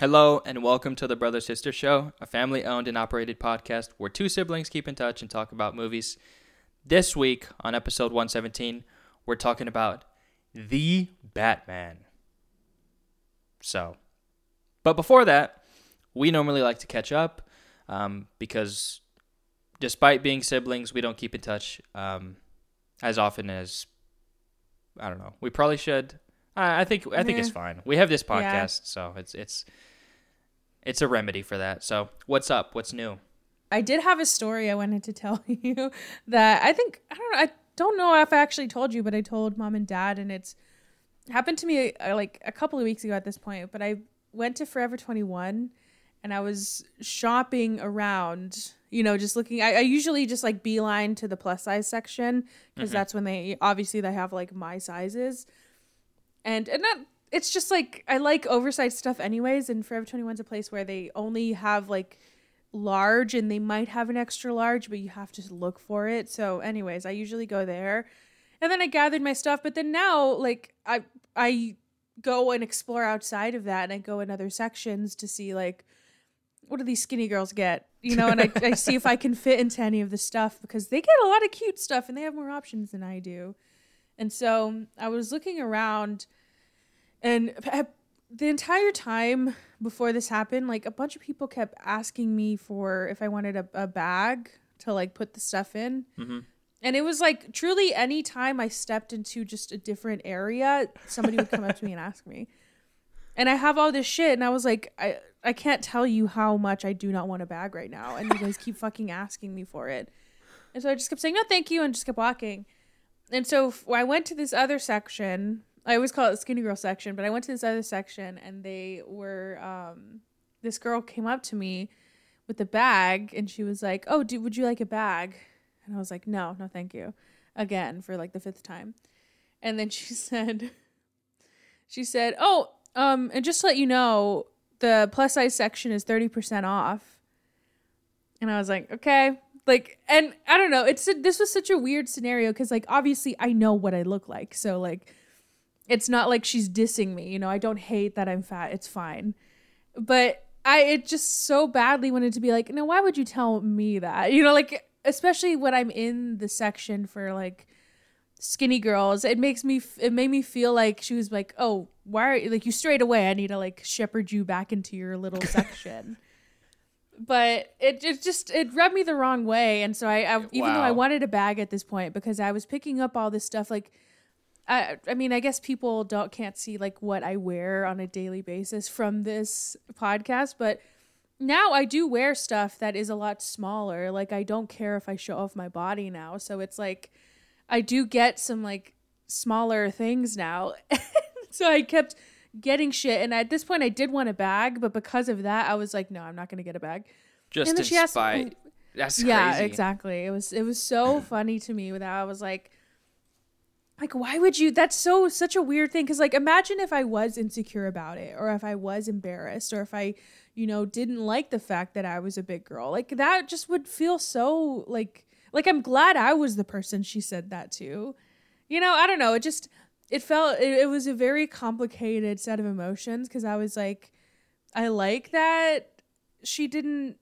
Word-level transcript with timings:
Hello, 0.00 0.42
and 0.46 0.64
welcome 0.64 0.96
to 0.96 1.06
the 1.06 1.14
Brother 1.14 1.40
Sister 1.40 1.70
Show, 1.70 2.12
a 2.20 2.26
family 2.26 2.64
owned 2.64 2.88
and 2.88 2.98
operated 2.98 3.38
podcast 3.38 3.90
where 3.98 4.10
two 4.10 4.28
siblings 4.28 4.68
keep 4.68 4.88
in 4.88 4.96
touch 4.96 5.22
and 5.22 5.30
talk 5.30 5.52
about 5.52 5.76
movies. 5.76 6.16
This 6.84 7.14
week, 7.14 7.46
on 7.60 7.74
episode 7.74 8.10
117, 8.10 8.82
we're 9.26 9.36
talking 9.36 9.68
about 9.68 10.04
The 10.54 11.08
Batman. 11.34 11.98
So, 13.60 13.96
but 14.82 14.94
before 14.94 15.24
that, 15.24 15.57
we 16.18 16.30
normally 16.30 16.62
like 16.62 16.78
to 16.80 16.86
catch 16.86 17.10
up 17.12 17.48
um, 17.88 18.26
because 18.38 19.00
despite 19.80 20.22
being 20.22 20.42
siblings, 20.42 20.92
we 20.92 21.00
don't 21.00 21.16
keep 21.16 21.34
in 21.34 21.40
touch 21.40 21.80
um, 21.94 22.36
as 23.02 23.18
often 23.18 23.48
as 23.50 23.86
I 25.00 25.08
don't 25.08 25.18
know. 25.18 25.34
We 25.40 25.50
probably 25.50 25.76
should. 25.76 26.18
I 26.56 26.80
I 26.80 26.84
think 26.84 27.06
I 27.12 27.22
think 27.22 27.38
it's 27.38 27.50
fine. 27.50 27.82
We 27.84 27.96
have 27.98 28.08
this 28.08 28.22
podcast, 28.22 28.80
Yeah. 28.80 28.94
so 28.94 29.14
it's 29.16 29.34
it's 29.34 29.64
it's 30.82 31.02
a 31.02 31.08
remedy 31.08 31.42
for 31.42 31.56
that. 31.58 31.84
So, 31.84 32.08
what's 32.26 32.50
up? 32.50 32.74
What's 32.74 32.92
new? 32.92 33.18
I 33.70 33.80
did 33.82 34.00
have 34.02 34.18
a 34.18 34.26
story 34.26 34.70
I 34.70 34.74
wanted 34.74 35.02
to 35.04 35.12
tell 35.12 35.42
you 35.46 35.90
that 36.26 36.62
I 36.62 36.72
think 36.72 37.00
I 37.10 37.14
don't 37.14 37.32
know. 37.32 37.38
I 37.38 37.50
don't 37.76 37.96
know 37.96 38.20
if 38.20 38.32
I 38.32 38.38
actually 38.38 38.66
told 38.68 38.92
you, 38.94 39.02
but 39.04 39.14
I 39.14 39.20
told 39.20 39.56
mom 39.56 39.74
and 39.76 39.86
dad, 39.86 40.18
and 40.18 40.32
it's 40.32 40.56
happened 41.30 41.58
to 41.58 41.66
me 41.66 41.92
uh, 41.94 42.16
like 42.16 42.40
a 42.44 42.50
couple 42.52 42.78
of 42.78 42.84
weeks 42.84 43.04
ago 43.04 43.12
at 43.14 43.24
this 43.24 43.38
point. 43.38 43.70
But 43.70 43.82
I 43.82 43.96
went 44.32 44.56
to 44.56 44.66
Forever 44.66 44.96
Twenty 44.96 45.22
One, 45.22 45.70
and 46.22 46.32
I 46.32 46.40
was 46.40 46.84
shopping 47.00 47.80
around. 47.80 48.72
You 48.90 49.02
know, 49.02 49.18
just 49.18 49.36
looking. 49.36 49.60
I, 49.60 49.74
I 49.74 49.80
usually 49.80 50.24
just 50.24 50.42
like 50.42 50.62
beeline 50.62 51.14
to 51.16 51.28
the 51.28 51.36
plus 51.36 51.64
size 51.64 51.86
section 51.86 52.44
because 52.74 52.90
mm-hmm. 52.90 52.96
that's 52.96 53.12
when 53.12 53.24
they 53.24 53.56
obviously 53.60 54.00
they 54.00 54.12
have 54.12 54.32
like 54.32 54.54
my 54.54 54.78
sizes, 54.78 55.46
and 56.44 56.68
and 56.68 56.82
not. 56.82 56.98
It's 57.30 57.50
just 57.50 57.70
like 57.70 58.04
I 58.08 58.16
like 58.16 58.46
oversized 58.46 58.96
stuff 58.96 59.20
anyways, 59.20 59.68
and 59.68 59.84
Forever 59.84 60.06
21's 60.06 60.40
a 60.40 60.44
place 60.44 60.72
where 60.72 60.84
they 60.84 61.10
only 61.14 61.52
have 61.52 61.90
like 61.90 62.18
large 62.72 63.34
and 63.34 63.50
they 63.50 63.58
might 63.58 63.88
have 63.88 64.10
an 64.10 64.16
extra 64.16 64.52
large, 64.52 64.88
but 64.88 64.98
you 64.98 65.08
have 65.10 65.32
to 65.32 65.54
look 65.54 65.78
for 65.78 66.08
it. 66.08 66.30
So, 66.30 66.60
anyways, 66.60 67.06
I 67.06 67.10
usually 67.10 67.46
go 67.46 67.64
there. 67.64 68.06
And 68.60 68.70
then 68.70 68.82
I 68.82 68.86
gathered 68.86 69.22
my 69.22 69.32
stuff, 69.32 69.60
but 69.62 69.74
then 69.74 69.92
now 69.92 70.32
like 70.32 70.74
I 70.84 71.02
I 71.36 71.76
go 72.20 72.50
and 72.50 72.62
explore 72.62 73.04
outside 73.04 73.54
of 73.54 73.64
that 73.64 73.84
and 73.84 73.92
I 73.92 73.98
go 73.98 74.20
in 74.20 74.30
other 74.30 74.50
sections 74.50 75.14
to 75.16 75.28
see 75.28 75.54
like 75.54 75.84
what 76.68 76.78
do 76.78 76.84
these 76.84 77.02
skinny 77.02 77.28
girls 77.28 77.52
get? 77.52 77.86
You 78.02 78.16
know, 78.20 78.28
and 78.28 78.40
I, 78.40 78.50
I 78.56 78.72
see 78.72 78.94
if 78.94 79.06
I 79.06 79.16
can 79.16 79.34
fit 79.34 79.60
into 79.60 79.82
any 79.82 80.00
of 80.00 80.10
the 80.10 80.18
stuff 80.18 80.60
because 80.60 80.88
they 80.88 81.00
get 81.00 81.14
a 81.24 81.26
lot 81.28 81.44
of 81.44 81.50
cute 81.50 81.78
stuff 81.78 82.08
and 82.08 82.16
they 82.16 82.22
have 82.22 82.34
more 82.34 82.50
options 82.50 82.90
than 82.90 83.02
I 83.02 83.18
do. 83.18 83.54
And 84.16 84.32
so 84.32 84.86
I 84.98 85.08
was 85.08 85.30
looking 85.30 85.60
around 85.60 86.26
and 87.22 87.54
the 88.30 88.48
entire 88.48 88.92
time 88.92 89.54
before 89.80 90.12
this 90.12 90.28
happened, 90.28 90.68
like 90.68 90.86
a 90.86 90.90
bunch 90.90 91.16
of 91.16 91.22
people 91.22 91.46
kept 91.46 91.74
asking 91.84 92.34
me 92.34 92.56
for 92.56 93.08
if 93.08 93.22
I 93.22 93.28
wanted 93.28 93.56
a, 93.56 93.68
a 93.74 93.86
bag 93.86 94.50
to 94.80 94.92
like 94.92 95.14
put 95.14 95.34
the 95.34 95.40
stuff 95.40 95.74
in. 95.74 96.04
Mhm. 96.18 96.44
And 96.80 96.94
it 96.94 97.02
was 97.02 97.20
like 97.20 97.52
truly 97.52 97.92
any 97.94 98.22
time 98.22 98.60
I 98.60 98.68
stepped 98.68 99.12
into 99.12 99.44
just 99.44 99.72
a 99.72 99.78
different 99.78 100.22
area, 100.24 100.88
somebody 101.06 101.36
would 101.36 101.50
come 101.50 101.64
up 101.64 101.76
to 101.76 101.84
me 101.84 101.92
and 101.92 102.00
ask 102.00 102.26
me. 102.26 102.48
And 103.38 103.48
I 103.48 103.54
have 103.54 103.78
all 103.78 103.92
this 103.92 104.04
shit, 104.04 104.32
and 104.32 104.42
I 104.42 104.48
was 104.48 104.64
like, 104.64 104.92
I 104.98 105.18
I 105.44 105.52
can't 105.52 105.80
tell 105.80 106.04
you 106.04 106.26
how 106.26 106.56
much 106.56 106.84
I 106.84 106.92
do 106.92 107.12
not 107.12 107.28
want 107.28 107.40
a 107.40 107.46
bag 107.46 107.76
right 107.76 107.90
now, 107.90 108.16
and 108.16 108.30
you 108.32 108.38
guys 108.38 108.56
keep 108.56 108.76
fucking 108.84 109.12
asking 109.12 109.54
me 109.54 109.64
for 109.64 109.88
it. 109.88 110.10
And 110.74 110.82
so 110.82 110.90
I 110.90 110.94
just 110.94 111.08
kept 111.08 111.22
saying 111.22 111.34
no, 111.34 111.42
thank 111.48 111.70
you, 111.70 111.84
and 111.84 111.94
just 111.94 112.04
kept 112.04 112.18
walking. 112.18 112.66
And 113.30 113.46
so 113.46 113.68
f- 113.68 113.88
I 113.88 114.02
went 114.02 114.26
to 114.26 114.34
this 114.34 114.52
other 114.52 114.80
section. 114.80 115.62
I 115.86 115.94
always 115.94 116.10
call 116.10 116.26
it 116.26 116.32
the 116.32 116.36
skinny 116.38 116.62
girl 116.62 116.74
section, 116.74 117.14
but 117.14 117.24
I 117.24 117.30
went 117.30 117.44
to 117.44 117.52
this 117.52 117.62
other 117.62 117.82
section, 117.82 118.38
and 118.38 118.64
they 118.64 119.02
were. 119.06 119.60
Um, 119.62 120.20
this 120.60 120.78
girl 120.78 121.00
came 121.00 121.28
up 121.28 121.44
to 121.44 121.54
me 121.54 121.88
with 122.48 122.60
a 122.60 122.64
bag, 122.66 123.32
and 123.34 123.48
she 123.48 123.62
was 123.62 123.84
like, 123.84 124.04
"Oh, 124.08 124.24
do, 124.24 124.40
would 124.40 124.56
you 124.56 124.64
like 124.64 124.80
a 124.80 124.86
bag?" 124.86 125.36
And 125.86 125.94
I 125.94 125.98
was 125.98 126.10
like, 126.10 126.26
"No, 126.26 126.56
no, 126.58 126.66
thank 126.66 126.92
you." 126.92 127.14
Again 127.54 128.02
for 128.02 128.16
like 128.16 128.32
the 128.32 128.40
fifth 128.40 128.64
time, 128.64 128.94
and 129.62 129.78
then 129.78 129.90
she 129.90 130.14
said, 130.28 130.72
"She 131.86 132.02
said, 132.02 132.34
oh, 132.40 132.72
um, 132.98 133.30
and 133.32 133.44
just 133.44 133.60
to 133.60 133.68
let 133.68 133.76
you 133.76 133.86
know, 133.86 134.46
the 134.80 135.08
plus 135.12 135.34
size 135.34 135.54
section 135.54 135.92
is 135.92 136.02
thirty 136.02 136.28
percent 136.28 136.66
off." 136.66 137.16
And 138.40 138.50
I 138.50 138.58
was 138.58 138.68
like, 138.68 138.90
"Okay." 138.92 139.38
Like, 139.66 139.98
and 140.08 140.34
I 140.48 140.56
don't 140.56 140.70
know. 140.70 140.84
It's 140.84 141.08
this 141.20 141.38
was 141.38 141.52
such 141.52 141.70
a 141.70 141.78
weird 141.78 142.08
scenario 142.08 142.50
because, 142.50 142.70
like, 142.70 142.86
obviously 142.88 143.36
I 143.38 143.52
know 143.52 143.74
what 143.74 143.94
I 143.94 144.02
look 144.02 144.28
like, 144.28 144.54
so 144.54 144.80
like, 144.80 145.14
it's 145.88 146.08
not 146.08 146.28
like 146.28 146.44
she's 146.44 146.68
dissing 146.68 147.14
me. 147.14 147.28
You 147.28 147.38
know, 147.38 147.50
I 147.50 147.58
don't 147.58 147.78
hate 147.78 148.16
that 148.16 148.28
I'm 148.28 148.42
fat. 148.42 148.72
It's 148.72 148.88
fine, 148.88 149.34
but 149.96 150.44
I 150.64 150.80
it 150.80 151.06
just 151.06 151.46
so 151.46 151.68
badly 151.68 152.10
wanted 152.10 152.32
to 152.32 152.40
be 152.40 152.50
like, 152.50 152.70
no, 152.70 152.84
why 152.84 153.00
would 153.00 153.16
you 153.16 153.24
tell 153.24 153.60
me 153.60 153.98
that? 154.00 154.32
You 154.32 154.42
know, 154.42 154.54
like 154.54 154.88
especially 155.04 155.54
when 155.54 155.74
I'm 155.74 155.90
in 155.90 156.38
the 156.38 156.48
section 156.48 157.06
for 157.06 157.32
like 157.32 157.66
skinny 158.40 158.78
girls, 158.78 159.24
it 159.24 159.38
makes 159.38 159.64
me 159.64 159.80
it 159.98 160.12
made 160.12 160.30
me 160.30 160.42
feel 160.42 160.72
like 160.72 161.00
she 161.02 161.14
was 161.14 161.30
like, 161.30 161.54
oh, 161.58 161.88
why 162.04 162.28
are 162.28 162.36
you 162.36 162.50
like 162.50 162.66
you 162.66 162.72
straight 162.72 163.02
away? 163.02 163.28
I 163.30 163.34
need 163.34 163.48
to 163.48 163.58
like 163.58 163.82
shepherd 163.84 164.32
you 164.32 164.44
back 164.44 164.72
into 164.72 164.96
your 164.96 165.16
little 165.16 165.40
section. 165.42 166.16
But 167.18 167.74
it, 167.80 168.04
it 168.04 168.22
just 168.22 168.50
it 168.50 168.72
rubbed 168.74 168.94
me 168.94 169.02
the 169.02 169.14
wrong 169.14 169.44
way, 169.44 169.82
and 169.82 169.96
so 169.96 170.06
I, 170.06 170.36
I 170.36 170.46
even 170.52 170.72
though 170.72 170.80
I 170.80 170.92
wanted 170.92 171.22
a 171.22 171.28
bag 171.28 171.58
at 171.58 171.70
this 171.70 171.82
point 171.82 172.14
because 172.14 172.38
I 172.38 172.52
was 172.52 172.64
picking 172.64 173.00
up 173.00 173.16
all 173.16 173.30
this 173.30 173.44
stuff 173.44 173.70
like 173.70 173.90
I 174.68 174.98
I 175.08 175.14
mean 175.14 175.32
I 175.32 175.40
guess 175.40 175.58
people 175.58 176.04
don't 176.04 176.30
can't 176.30 176.56
see 176.56 176.78
like 176.78 177.02
what 177.02 177.24
I 177.24 177.36
wear 177.36 177.84
on 177.86 177.98
a 177.98 178.06
daily 178.06 178.40
basis 178.40 178.88
from 178.88 179.24
this 179.24 179.76
podcast, 179.94 180.54
but 180.58 180.80
now 181.40 181.72
I 181.72 181.84
do 181.84 182.06
wear 182.06 182.34
stuff 182.34 182.78
that 182.78 182.94
is 182.94 183.10
a 183.10 183.14
lot 183.16 183.42
smaller. 183.42 184.12
Like 184.12 184.32
I 184.32 184.44
don't 184.44 184.68
care 184.68 184.96
if 184.96 185.08
I 185.08 185.16
show 185.16 185.38
off 185.38 185.56
my 185.56 185.68
body 185.68 186.10
now. 186.10 186.38
So 186.38 186.60
it's 186.60 186.78
like 186.78 187.10
I 187.68 187.80
do 187.80 188.06
get 188.06 188.38
some 188.38 188.62
like 188.62 188.94
smaller 189.26 189.90
things 189.90 190.36
now. 190.36 190.72
so 191.50 191.70
I 191.70 191.82
kept 191.82 192.14
getting 192.60 192.90
shit 192.90 193.20
and 193.20 193.32
at 193.34 193.50
this 193.50 193.64
point 193.64 193.82
I 193.82 193.88
did 193.88 194.10
want 194.10 194.28
a 194.28 194.34
bag, 194.34 194.80
but 194.80 194.92
because 194.92 195.28
of 195.28 195.42
that 195.42 195.68
I 195.70 195.74
was 195.74 195.92
like 195.94 196.10
no, 196.10 196.22
I'm 196.22 196.34
not 196.36 196.48
going 196.48 196.58
to 196.58 196.64
get 196.64 196.76
a 196.76 196.80
bag. 196.80 197.04
Just 197.50 197.68
And 197.68 197.78
then 197.78 197.84
she 197.84 197.96
asked- 197.96 198.14
spite. 198.14 198.56
That's 198.94 199.22
yeah, 199.22 199.50
crazy. 199.52 199.64
exactly. 199.64 200.24
It 200.24 200.30
was 200.30 200.52
it 200.52 200.62
was 200.62 200.82
so 200.82 201.20
funny 201.34 201.60
to 201.60 201.74
me 201.74 201.92
that 201.92 202.02
I 202.02 202.24
was 202.24 202.40
like 202.40 202.70
like 204.00 204.14
why 204.14 204.38
would 204.38 204.58
you 204.58 204.70
that's 204.70 204.96
so 204.96 205.28
such 205.28 205.54
a 205.56 205.62
weird 205.62 205.92
thing 205.92 206.06
cuz 206.06 206.18
like 206.18 206.34
imagine 206.34 206.80
if 206.80 206.92
I 206.92 207.04
was 207.04 207.36
insecure 207.36 207.86
about 207.86 208.16
it 208.18 208.34
or 208.38 208.50
if 208.54 208.64
I 208.64 208.74
was 208.74 209.08
embarrassed 209.08 209.72
or 209.72 209.82
if 209.82 209.92
I 209.92 210.14
you 210.54 210.66
know 210.66 210.84
didn't 210.84 211.18
like 211.20 211.50
the 211.50 211.58
fact 211.60 211.94
that 211.94 212.04
I 212.04 212.18
was 212.18 212.38
a 212.38 212.42
big 212.42 212.64
girl. 212.64 212.90
Like 212.90 213.10
that 213.16 213.46
just 213.48 213.68
would 213.68 213.86
feel 213.86 214.18
so 214.18 214.84
like 214.88 215.24
like 215.52 215.66
I'm 215.66 215.80
glad 215.80 216.16
I 216.16 216.34
was 216.34 216.56
the 216.56 216.64
person 216.64 217.02
she 217.02 217.20
said 217.20 217.50
that 217.50 217.72
to. 217.72 218.14
You 218.68 218.80
know, 218.80 218.92
I 218.92 219.06
don't 219.06 219.18
know, 219.18 219.34
it 219.34 219.42
just 219.42 219.68
it 220.10 220.22
felt 220.22 220.58
it, 220.58 220.80
it 220.80 220.88
was 220.88 221.06
a 221.06 221.14
very 221.14 221.46
complicated 221.46 222.40
set 222.40 222.60
of 222.60 222.66
emotions 222.66 223.28
cuz 223.28 223.44
I 223.44 223.56
was 223.56 223.76
like 223.76 224.10
I 224.74 224.88
like 224.88 225.30
that 225.32 226.02
she 226.44 226.68
didn't 226.68 227.16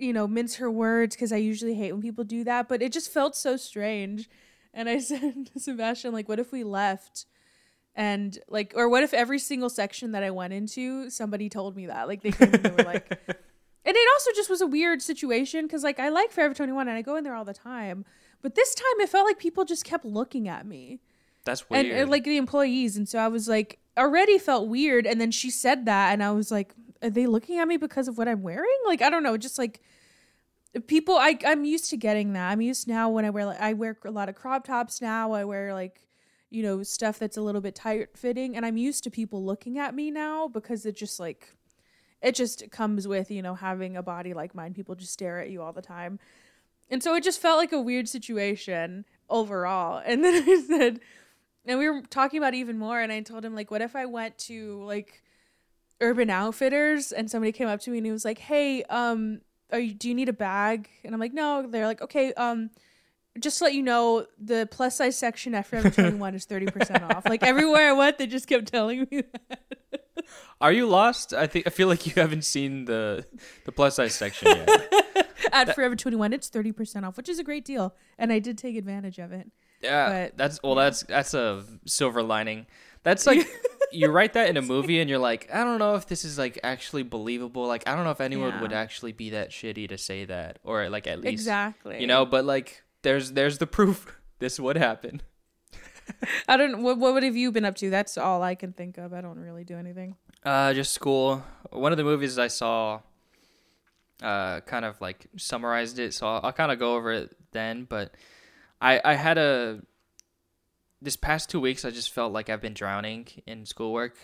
you 0.00 0.12
know, 0.12 0.26
mince 0.26 0.56
her 0.56 0.70
words 0.70 1.14
because 1.14 1.32
I 1.32 1.36
usually 1.36 1.74
hate 1.74 1.92
when 1.92 2.00
people 2.00 2.24
do 2.24 2.42
that, 2.44 2.68
but 2.68 2.82
it 2.82 2.92
just 2.92 3.12
felt 3.12 3.36
so 3.36 3.56
strange. 3.56 4.28
And 4.72 4.88
I 4.88 4.98
said 4.98 5.50
to 5.52 5.60
Sebastian, 5.60 6.12
like, 6.12 6.28
what 6.28 6.40
if 6.40 6.50
we 6.50 6.64
left 6.64 7.26
and 7.94 8.38
like, 8.48 8.72
or 8.74 8.88
what 8.88 9.02
if 9.02 9.12
every 9.12 9.38
single 9.38 9.68
section 9.68 10.12
that 10.12 10.22
I 10.22 10.30
went 10.30 10.52
into, 10.52 11.10
somebody 11.10 11.48
told 11.48 11.76
me 11.76 11.86
that? 11.86 12.08
Like, 12.08 12.22
they 12.22 12.32
came 12.32 12.54
and 12.54 12.62
they 12.62 12.70
were 12.70 12.84
like, 12.84 13.20
and 13.84 13.96
it 13.96 14.08
also 14.14 14.30
just 14.34 14.50
was 14.50 14.60
a 14.60 14.66
weird 14.66 15.02
situation 15.02 15.66
because 15.66 15.82
like 15.82 15.98
I 15.98 16.08
like 16.08 16.30
Forever 16.30 16.54
21 16.54 16.88
and 16.88 16.96
I 16.96 17.02
go 17.02 17.16
in 17.16 17.24
there 17.24 17.34
all 17.34 17.44
the 17.44 17.54
time, 17.54 18.04
but 18.42 18.54
this 18.54 18.74
time 18.74 19.00
it 19.00 19.08
felt 19.08 19.26
like 19.26 19.38
people 19.38 19.64
just 19.64 19.84
kept 19.84 20.04
looking 20.04 20.48
at 20.48 20.66
me. 20.66 21.00
That's 21.44 21.68
weird. 21.70 21.86
and, 21.86 21.94
and 21.94 22.10
like 22.10 22.24
the 22.24 22.36
employees 22.36 22.98
and 22.98 23.08
so 23.08 23.18
i 23.18 23.26
was 23.26 23.48
like 23.48 23.78
already 23.96 24.36
felt 24.36 24.68
weird 24.68 25.06
and 25.06 25.18
then 25.18 25.30
she 25.30 25.50
said 25.50 25.86
that 25.86 26.12
and 26.12 26.22
i 26.22 26.30
was 26.30 26.50
like 26.50 26.74
are 27.02 27.08
they 27.08 27.26
looking 27.26 27.58
at 27.58 27.66
me 27.66 27.78
because 27.78 28.08
of 28.08 28.18
what 28.18 28.28
i'm 28.28 28.42
wearing? 28.42 28.76
Like 28.86 29.00
i 29.00 29.08
don't 29.08 29.22
know 29.22 29.38
just 29.38 29.58
like 29.58 29.80
people 30.86 31.16
i 31.16 31.36
i'm 31.46 31.64
used 31.64 31.88
to 31.90 31.96
getting 31.96 32.34
that. 32.34 32.50
I'm 32.50 32.60
used 32.60 32.86
now 32.86 33.08
when 33.08 33.24
i 33.24 33.30
wear 33.30 33.46
like 33.46 33.60
i 33.60 33.72
wear 33.72 33.96
a 34.04 34.10
lot 34.10 34.28
of 34.28 34.34
crop 34.34 34.66
tops 34.66 35.00
now 35.00 35.32
i 35.32 35.44
wear 35.44 35.72
like 35.72 36.02
you 36.50 36.62
know 36.62 36.82
stuff 36.82 37.18
that's 37.18 37.36
a 37.38 37.42
little 37.42 37.60
bit 37.62 37.74
tight 37.74 38.16
fitting 38.16 38.54
and 38.56 38.66
i'm 38.66 38.76
used 38.76 39.02
to 39.04 39.10
people 39.10 39.44
looking 39.44 39.78
at 39.78 39.94
me 39.94 40.10
now 40.10 40.46
because 40.46 40.84
it 40.84 40.94
just 40.94 41.18
like 41.18 41.54
it 42.22 42.34
just 42.34 42.70
comes 42.70 43.06
with 43.08 43.30
you 43.30 43.42
know 43.42 43.54
having 43.54 43.96
a 43.96 44.02
body 44.02 44.34
like 44.34 44.54
mine 44.54 44.74
people 44.74 44.94
just 44.94 45.12
stare 45.12 45.38
at 45.38 45.50
you 45.50 45.62
all 45.62 45.72
the 45.72 45.82
time 45.82 46.18
and 46.90 47.02
so 47.02 47.14
it 47.14 47.22
just 47.22 47.40
felt 47.40 47.58
like 47.58 47.72
a 47.72 47.80
weird 47.80 48.08
situation 48.08 49.04
overall 49.28 50.02
and 50.04 50.24
then 50.24 50.42
i 50.48 50.62
said 50.66 51.00
and 51.66 51.78
we 51.78 51.88
were 51.88 52.02
talking 52.10 52.38
about 52.38 52.54
even 52.54 52.78
more 52.78 53.00
and 53.00 53.12
i 53.12 53.20
told 53.20 53.44
him 53.44 53.54
like 53.54 53.70
what 53.70 53.82
if 53.82 53.94
i 53.94 54.04
went 54.04 54.36
to 54.38 54.82
like 54.84 55.22
urban 56.00 56.30
outfitters 56.30 57.12
and 57.12 57.30
somebody 57.30 57.52
came 57.52 57.68
up 57.68 57.80
to 57.80 57.90
me 57.90 57.98
and 57.98 58.06
he 58.06 58.12
was 58.12 58.24
like 58.24 58.38
hey 58.38 58.82
um 58.84 59.40
you, 59.78 59.94
do 59.94 60.08
you 60.08 60.14
need 60.14 60.28
a 60.28 60.34
bag? 60.34 60.88
And 61.04 61.14
I'm 61.14 61.20
like, 61.20 61.32
no. 61.32 61.66
They're 61.66 61.86
like, 61.86 62.02
okay, 62.02 62.32
um, 62.34 62.70
just 63.38 63.58
to 63.58 63.64
let 63.64 63.74
you 63.74 63.82
know, 63.82 64.26
the 64.38 64.68
plus 64.70 64.96
size 64.96 65.16
section 65.16 65.54
at 65.54 65.66
Forever 65.66 65.90
21 65.90 66.34
is 66.34 66.46
30% 66.46 67.14
off. 67.14 67.26
Like 67.26 67.42
everywhere 67.42 67.90
I 67.90 67.92
went, 67.92 68.18
they 68.18 68.26
just 68.26 68.48
kept 68.48 68.66
telling 68.66 69.06
me 69.10 69.22
that. 69.48 70.09
Are 70.60 70.72
you 70.72 70.86
lost? 70.86 71.32
I 71.34 71.46
think 71.46 71.66
I 71.66 71.70
feel 71.70 71.88
like 71.88 72.06
you 72.06 72.12
haven't 72.16 72.44
seen 72.44 72.84
the 72.84 73.24
the 73.64 73.72
plus 73.72 73.96
size 73.96 74.14
section 74.14 74.48
yet. 74.48 74.92
at 75.52 75.74
Forever 75.74 75.96
21, 75.96 76.32
it's 76.32 76.48
30% 76.50 77.06
off, 77.06 77.16
which 77.16 77.28
is 77.28 77.38
a 77.38 77.44
great 77.44 77.64
deal. 77.64 77.94
And 78.18 78.32
I 78.32 78.38
did 78.38 78.58
take 78.58 78.76
advantage 78.76 79.18
of 79.18 79.32
it. 79.32 79.50
Yeah, 79.82 80.24
But- 80.26 80.36
that's 80.36 80.62
well, 80.62 80.74
that's 80.74 81.02
that's 81.04 81.32
a 81.34 81.64
silver 81.86 82.22
lining. 82.22 82.66
That's 83.02 83.26
like 83.26 83.48
you 83.92 84.08
write 84.08 84.34
that 84.34 84.50
in 84.50 84.58
a 84.58 84.62
movie, 84.62 85.00
and 85.00 85.08
you're 85.08 85.18
like, 85.18 85.48
I 85.52 85.64
don't 85.64 85.78
know 85.78 85.94
if 85.94 86.06
this 86.06 86.24
is 86.26 86.36
like 86.38 86.58
actually 86.62 87.02
believable. 87.02 87.66
Like, 87.66 87.88
I 87.88 87.94
don't 87.94 88.04
know 88.04 88.10
if 88.10 88.20
anyone 88.20 88.50
Yeah. 88.50 88.60
would 88.60 88.72
actually 88.74 89.12
be 89.12 89.30
that 89.30 89.50
shitty 89.50 89.88
to 89.88 89.96
say 89.96 90.26
that, 90.26 90.58
or 90.64 90.88
like 90.90 91.06
at 91.06 91.20
least 91.22 91.32
Exactly. 91.32 91.98
you 92.00 92.06
know. 92.06 92.26
But 92.26 92.44
like, 92.44 92.82
there's 93.02 93.32
there's 93.32 93.56
the 93.56 93.66
proof. 93.66 94.18
This 94.38 94.60
would 94.60 94.76
happen. 94.76 95.22
I 96.48 96.56
don't, 96.56 96.82
what, 96.82 96.98
what 96.98 97.22
have 97.22 97.36
you 97.36 97.52
been 97.52 97.64
up 97.64 97.76
to? 97.76 97.90
That's 97.90 98.18
all 98.18 98.42
I 98.42 98.54
can 98.54 98.72
think 98.72 98.98
of. 98.98 99.12
I 99.12 99.20
don't 99.20 99.38
really 99.38 99.64
do 99.64 99.76
anything. 99.76 100.16
Uh, 100.44 100.72
just 100.72 100.92
school. 100.92 101.42
One 101.70 101.92
of 101.92 101.98
the 101.98 102.04
movies 102.04 102.38
I 102.38 102.48
saw, 102.48 103.00
uh, 104.22 104.60
kind 104.60 104.84
of 104.84 105.00
like 105.00 105.26
summarized 105.36 105.98
it. 105.98 106.14
So 106.14 106.26
I'll, 106.26 106.40
I'll 106.44 106.52
kind 106.52 106.72
of 106.72 106.78
go 106.78 106.94
over 106.96 107.12
it 107.12 107.36
then. 107.52 107.84
But 107.84 108.14
I 108.80 109.00
I 109.04 109.14
had 109.14 109.38
a 109.38 109.80
this 111.02 111.16
past 111.16 111.50
two 111.50 111.60
weeks 111.60 111.84
I 111.84 111.90
just 111.90 112.12
felt 112.12 112.32
like 112.32 112.50
I've 112.50 112.60
been 112.60 112.74
drowning 112.74 113.26
in 113.46 113.64
schoolwork, 113.66 114.16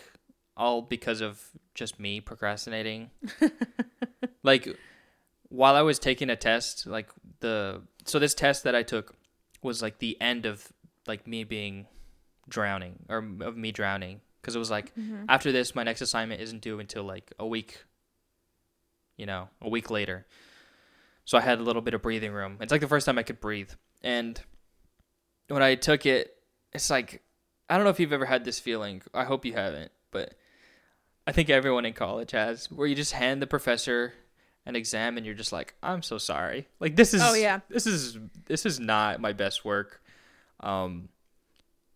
all 0.56 0.82
because 0.82 1.20
of 1.20 1.42
just 1.74 1.98
me 1.98 2.20
procrastinating. 2.20 3.10
like 4.42 4.76
while 5.48 5.74
I 5.74 5.82
was 5.82 5.98
taking 5.98 6.30
a 6.30 6.36
test, 6.36 6.86
like 6.86 7.10
the 7.40 7.82
so 8.04 8.18
this 8.18 8.34
test 8.34 8.64
that 8.64 8.74
I 8.74 8.82
took 8.82 9.14
was 9.62 9.82
like 9.82 9.98
the 9.98 10.20
end 10.20 10.46
of 10.46 10.72
like 11.08 11.26
me 11.26 11.44
being 11.44 11.86
drowning 12.48 13.04
or 13.08 13.18
of 13.40 13.56
me 13.56 13.72
drowning. 13.72 14.20
Because 14.40 14.54
it 14.54 14.60
was 14.60 14.70
like 14.70 14.94
mm-hmm. 14.94 15.24
after 15.28 15.50
this 15.50 15.74
my 15.74 15.82
next 15.82 16.00
assignment 16.00 16.40
isn't 16.40 16.62
due 16.62 16.78
until 16.78 17.02
like 17.02 17.32
a 17.38 17.46
week 17.46 17.84
you 19.16 19.26
know 19.26 19.48
a 19.60 19.68
week 19.68 19.90
later. 19.90 20.26
So 21.24 21.36
i 21.36 21.40
had 21.40 21.58
a 21.58 21.62
little 21.62 21.82
bit 21.82 21.94
of 21.94 22.02
breathing 22.02 22.32
room. 22.32 22.58
It's 22.60 22.70
like 22.70 22.80
the 22.80 22.88
first 22.88 23.06
time 23.06 23.18
i 23.18 23.22
could 23.22 23.40
breathe. 23.40 23.70
And 24.02 24.40
when 25.48 25.62
i 25.62 25.74
took 25.74 26.06
it 26.06 26.34
it's 26.72 26.90
like 26.90 27.22
i 27.68 27.76
don't 27.76 27.84
know 27.84 27.90
if 27.90 27.98
you've 27.98 28.12
ever 28.12 28.26
had 28.26 28.44
this 28.44 28.60
feeling. 28.60 29.02
I 29.12 29.24
hope 29.24 29.44
you 29.44 29.54
haven't. 29.54 29.90
But 30.12 30.34
i 31.26 31.32
think 31.32 31.50
everyone 31.50 31.84
in 31.84 31.92
college 31.92 32.30
has 32.30 32.70
where 32.70 32.86
you 32.86 32.94
just 32.94 33.12
hand 33.12 33.42
the 33.42 33.46
professor 33.48 34.14
an 34.64 34.76
exam 34.76 35.16
and 35.16 35.24
you're 35.26 35.34
just 35.34 35.52
like 35.52 35.74
i'm 35.82 36.02
so 36.02 36.18
sorry. 36.18 36.68
Like 36.78 36.94
this 36.94 37.14
is 37.14 37.22
Oh, 37.24 37.34
yeah. 37.34 37.60
this 37.68 37.86
is 37.86 38.16
this 38.44 38.64
is 38.64 38.78
not 38.78 39.20
my 39.20 39.32
best 39.32 39.64
work 39.64 40.02
um 40.60 41.08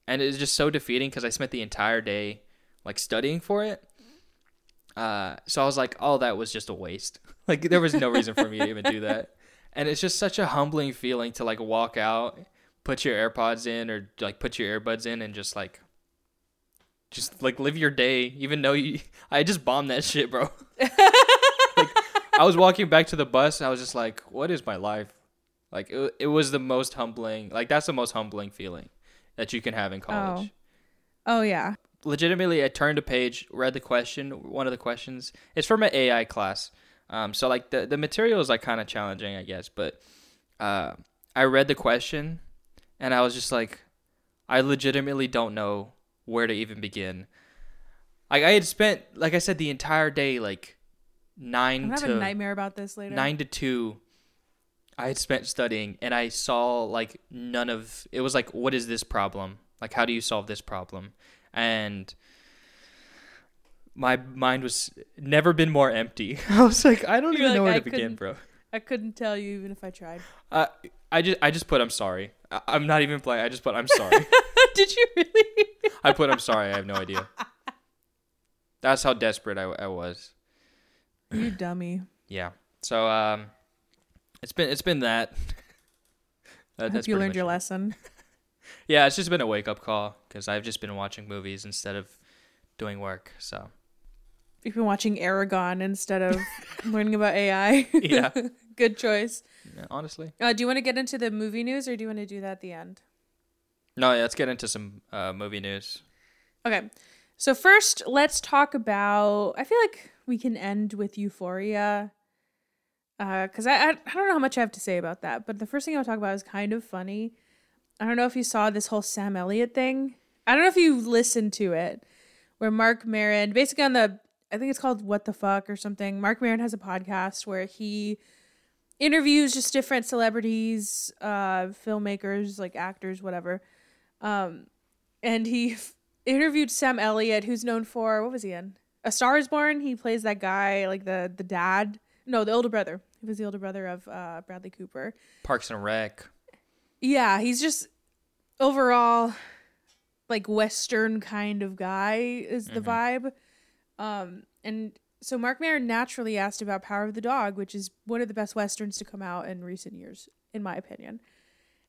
and 0.06 0.20
it's 0.20 0.38
just 0.38 0.54
so 0.54 0.70
defeating 0.70 1.08
because 1.08 1.24
I 1.24 1.28
spent 1.28 1.52
the 1.52 1.62
entire 1.62 2.00
day 2.00 2.42
like 2.84 2.98
studying 2.98 3.38
for 3.38 3.64
it. 3.64 3.82
Uh, 4.96 5.36
so 5.46 5.62
I 5.62 5.66
was 5.66 5.76
like, 5.76 5.96
oh, 6.00 6.18
that 6.18 6.36
was 6.36 6.52
just 6.52 6.68
a 6.68 6.74
waste. 6.74 7.20
Like 7.48 7.62
there 7.62 7.80
was 7.80 7.94
no 7.94 8.10
reason 8.10 8.34
for 8.34 8.48
me 8.48 8.58
to 8.58 8.68
even 8.68 8.84
do 8.84 9.00
that. 9.08 9.30
And 9.72 9.88
it's 9.88 10.00
just 10.00 10.20
such 10.20 10.38
a 10.38 10.46
humbling 10.46 10.92
feeling 10.92 11.32
to 11.32 11.42
like 11.42 11.58
walk 11.58 11.96
out, 11.96 12.38
put 12.84 13.04
your 13.04 13.16
AirPods 13.16 13.66
in 13.66 13.90
or 13.90 14.08
like 14.20 14.38
put 14.38 14.56
your 14.56 14.80
earbuds 14.80 15.04
in 15.04 15.20
and 15.20 15.34
just 15.34 15.56
like 15.56 15.80
just 17.10 17.42
like 17.42 17.58
live 17.58 17.76
your 17.76 17.90
day 17.90 18.22
even 18.38 18.62
though 18.62 18.74
you 18.74 19.00
I 19.32 19.42
just 19.42 19.64
bombed 19.64 19.90
that 19.90 20.04
shit, 20.04 20.30
bro. 20.30 20.48
like 20.78 21.90
I 22.38 22.44
was 22.44 22.56
walking 22.56 22.88
back 22.88 23.08
to 23.08 23.16
the 23.16 23.26
bus 23.26 23.60
and 23.60 23.66
I 23.66 23.70
was 23.70 23.80
just 23.80 23.96
like, 23.96 24.20
what 24.30 24.52
is 24.52 24.64
my 24.64 24.76
life? 24.76 25.12
Like 25.72 25.90
it, 25.90 26.14
it 26.18 26.26
was 26.26 26.50
the 26.50 26.58
most 26.58 26.94
humbling. 26.94 27.50
Like 27.50 27.68
that's 27.68 27.86
the 27.86 27.92
most 27.92 28.12
humbling 28.12 28.50
feeling 28.50 28.88
that 29.36 29.52
you 29.52 29.62
can 29.62 29.74
have 29.74 29.92
in 29.92 30.00
college. 30.00 30.52
Oh, 31.26 31.42
yeah. 31.42 31.74
Legitimately, 32.04 32.64
I 32.64 32.68
turned 32.68 32.98
a 32.98 33.02
page, 33.02 33.46
read 33.50 33.74
the 33.74 33.80
question, 33.80 34.30
one 34.30 34.66
of 34.66 34.70
the 34.70 34.78
questions. 34.78 35.32
It's 35.54 35.66
from 35.66 35.82
an 35.82 35.90
AI 35.92 36.24
class. 36.24 36.70
Um, 37.10 37.34
so 37.34 37.48
like 37.48 37.70
the 37.70 37.86
the 37.86 37.96
material 37.96 38.40
is 38.40 38.48
like 38.48 38.62
kind 38.62 38.80
of 38.80 38.86
challenging, 38.86 39.36
I 39.36 39.42
guess, 39.42 39.68
but 39.68 40.00
uh, 40.60 40.92
I 41.34 41.44
read 41.44 41.68
the 41.68 41.74
question 41.74 42.40
and 42.98 43.12
I 43.12 43.20
was 43.20 43.34
just 43.34 43.50
like, 43.50 43.80
I 44.48 44.60
legitimately 44.60 45.28
don't 45.28 45.54
know 45.54 45.94
where 46.24 46.46
to 46.46 46.54
even 46.54 46.80
begin. 46.80 47.26
Like 48.30 48.44
I 48.44 48.52
had 48.52 48.64
spent, 48.64 49.02
like 49.14 49.34
I 49.34 49.38
said, 49.38 49.58
the 49.58 49.70
entire 49.70 50.10
day, 50.10 50.38
like 50.38 50.78
I'm 51.38 51.50
nine 51.50 51.90
to 51.90 52.06
to 52.06 52.16
a 52.16 52.20
nightmare 52.20 52.52
about 52.52 52.76
this 52.76 52.96
later. 52.96 53.14
nine 53.14 53.36
to 53.38 53.44
two 53.44 54.00
i 55.04 55.08
had 55.08 55.18
spent 55.18 55.46
studying 55.46 55.98
and 56.02 56.14
i 56.14 56.28
saw 56.28 56.84
like 56.84 57.20
none 57.30 57.68
of 57.70 58.06
it 58.12 58.20
was 58.20 58.34
like 58.34 58.52
what 58.54 58.74
is 58.74 58.86
this 58.86 59.02
problem? 59.02 59.58
Like 59.80 59.92
how 59.94 60.04
do 60.04 60.12
you 60.12 60.20
solve 60.20 60.46
this 60.46 60.60
problem? 60.60 61.12
And 61.52 62.14
my 63.94 64.16
mind 64.16 64.62
was 64.62 64.90
never 65.18 65.52
been 65.52 65.70
more 65.70 65.90
empty. 65.90 66.38
I 66.50 66.62
was 66.62 66.84
like 66.84 67.04
i 67.08 67.20
don't 67.20 67.32
You're 67.32 67.42
even 67.42 67.54
know 67.56 67.64
where 67.64 67.74
I 67.74 67.78
to 67.78 67.84
begin 67.90 68.14
bro. 68.14 68.36
I 68.72 68.78
couldn't 68.78 69.16
tell 69.16 69.36
you 69.36 69.58
even 69.58 69.72
if 69.72 69.82
I 69.82 69.90
tried. 69.90 70.20
uh, 70.52 70.66
i 71.10 71.22
just 71.22 71.38
i 71.42 71.50
just 71.50 71.66
put 71.66 71.80
i'm 71.80 71.90
sorry. 71.90 72.30
I- 72.52 72.62
i'm 72.68 72.86
not 72.86 73.02
even 73.02 73.20
playing 73.20 73.44
i 73.44 73.48
just 73.48 73.62
put 73.64 73.74
i'm 73.74 73.88
sorry. 74.00 74.24
Did 74.74 74.94
you 74.96 75.06
really? 75.16 75.66
i 76.04 76.12
put 76.12 76.30
i'm 76.30 76.38
sorry 76.38 76.70
i 76.72 76.76
have 76.76 76.86
no 76.86 76.94
idea. 76.94 77.28
That's 78.80 79.02
how 79.02 79.12
desperate 79.14 79.58
i, 79.58 79.64
I 79.64 79.86
was. 79.88 80.30
You 81.32 81.50
dummy. 81.50 82.02
yeah. 82.28 82.50
So 82.82 83.06
um 83.08 83.46
it's 84.42 84.52
been 84.52 84.68
it's 84.70 84.82
been 84.82 85.00
that 85.00 85.32
I 86.78 86.84
That- 86.84 86.92
hope 86.92 87.08
you 87.08 87.16
learned 87.18 87.34
your 87.34 87.44
it. 87.44 87.48
lesson. 87.48 87.94
Yeah, 88.86 89.06
it's 89.06 89.16
just 89.16 89.30
been 89.30 89.40
a 89.40 89.46
wake 89.46 89.66
up 89.66 89.80
call 89.80 90.16
because 90.28 90.46
I've 90.46 90.62
just 90.62 90.80
been 90.80 90.94
watching 90.94 91.26
movies 91.26 91.64
instead 91.64 91.96
of 91.96 92.06
doing 92.78 93.00
work. 93.00 93.32
So 93.38 93.68
You've 94.62 94.74
been 94.76 94.84
watching 94.84 95.16
Eragon 95.16 95.80
instead 95.80 96.22
of 96.22 96.36
learning 96.84 97.14
about 97.16 97.34
AI. 97.34 97.88
Yeah. 97.92 98.30
Good 98.76 98.96
choice. 98.96 99.42
yeah, 99.76 99.86
honestly, 99.90 100.32
Uh, 100.40 100.52
do 100.52 100.62
you 100.62 100.66
want 100.68 100.76
to 100.76 100.82
get 100.82 100.96
into 100.98 101.18
the 101.18 101.30
movie 101.32 101.64
news 101.64 101.88
or 101.88 101.96
do 101.96 102.02
you 102.04 102.08
want 102.08 102.18
to 102.20 102.26
do 102.26 102.40
that 102.42 102.50
at 102.52 102.60
the 102.60 102.72
end? 102.72 103.00
no. 103.96 104.12
Yeah, 104.12 104.22
let's 104.22 104.34
get 104.36 104.48
into 104.48 104.68
some 104.68 105.00
uh, 105.12 105.32
movie 105.32 105.60
news. 105.60 106.02
Okay. 106.64 106.90
So 107.36 107.54
first, 107.54 108.02
let's 108.06 108.40
talk 108.40 108.74
about. 108.74 109.54
I 109.56 109.64
feel 109.64 109.78
like 109.80 110.12
we 110.26 110.38
can 110.38 110.56
end 110.56 110.92
with 110.94 111.18
Euphoria, 111.18 112.12
because 113.20 113.66
I, 113.66 113.74
I 113.74 113.88
I 113.90 114.14
don't 114.14 114.28
know 114.28 114.32
how 114.32 114.38
much 114.38 114.56
I 114.56 114.62
have 114.62 114.72
to 114.72 114.80
say 114.80 114.96
about 114.96 115.20
that. 115.20 115.46
But 115.46 115.58
the 115.58 115.66
first 115.66 115.84
thing 115.84 115.96
I'll 115.96 116.04
talk 116.04 116.16
about 116.16 116.34
is 116.34 116.42
kind 116.42 116.72
of 116.72 116.82
funny. 116.82 117.32
I 118.00 118.06
don't 118.06 118.16
know 118.16 118.24
if 118.24 118.34
you 118.34 118.42
saw 118.42 118.70
this 118.70 118.86
whole 118.86 119.02
Sam 119.02 119.36
Elliott 119.36 119.74
thing. 119.74 120.14
I 120.46 120.54
don't 120.54 120.64
know 120.64 120.68
if 120.68 120.76
you 120.76 120.98
listened 120.98 121.52
to 121.54 121.74
it, 121.74 122.02
where 122.58 122.70
Marc 122.70 123.04
Maron, 123.04 123.52
basically 123.52 123.84
on 123.84 123.92
the, 123.92 124.18
I 124.50 124.56
think 124.56 124.70
it's 124.70 124.78
called 124.78 125.02
What 125.02 125.26
the 125.26 125.34
Fuck 125.34 125.68
or 125.68 125.76
something. 125.76 126.18
Marc 126.18 126.40
Maron 126.40 126.60
has 126.60 126.72
a 126.72 126.78
podcast 126.78 127.46
where 127.46 127.66
he 127.66 128.16
interviews 128.98 129.52
just 129.52 129.72
different 129.72 130.06
celebrities, 130.06 131.12
uh, 131.20 131.66
filmmakers, 131.86 132.58
like 132.58 132.74
actors, 132.74 133.22
whatever. 133.22 133.60
Um, 134.22 134.66
and 135.22 135.46
he 135.46 135.72
f- 135.72 135.92
interviewed 136.24 136.70
Sam 136.70 136.98
Elliott, 136.98 137.44
who's 137.44 137.64
known 137.64 137.84
for 137.84 138.22
what 138.22 138.32
was 138.32 138.42
he 138.42 138.52
in? 138.52 138.76
A 139.04 139.12
Star 139.12 139.36
Is 139.36 139.46
Born. 139.46 139.80
He 139.80 139.94
plays 139.94 140.22
that 140.22 140.40
guy, 140.40 140.86
like 140.88 141.04
the 141.04 141.30
the 141.34 141.44
dad. 141.44 142.00
No, 142.26 142.44
the 142.44 142.52
older 142.52 142.68
brother. 142.68 143.00
He 143.20 143.26
was 143.26 143.38
the 143.38 143.44
older 143.44 143.58
brother 143.58 143.86
of 143.86 144.08
uh, 144.08 144.42
Bradley 144.46 144.70
Cooper. 144.70 145.14
Parks 145.42 145.70
and 145.70 145.82
Rec. 145.82 146.26
Yeah, 147.00 147.40
he's 147.40 147.60
just 147.60 147.88
overall 148.58 149.34
like 150.28 150.48
western 150.48 151.20
kind 151.20 151.62
of 151.62 151.76
guy 151.76 152.16
is 152.16 152.66
the 152.66 152.80
vibe. 152.80 153.32
Um 153.98 154.44
and 154.62 154.92
so 155.22 155.36
Marc 155.36 155.60
Maron 155.60 155.86
naturally 155.86 156.38
asked 156.38 156.62
about 156.62 156.82
Power 156.82 157.04
of 157.04 157.14
the 157.14 157.20
Dog, 157.20 157.56
which 157.56 157.74
is 157.74 157.90
one 158.06 158.20
of 158.22 158.28
the 158.28 158.34
best 158.34 158.54
westerns 158.54 158.96
to 158.98 159.04
come 159.04 159.20
out 159.20 159.48
in 159.48 159.64
recent 159.64 159.94
years 159.94 160.28
in 160.54 160.62
my 160.62 160.76
opinion. 160.76 161.20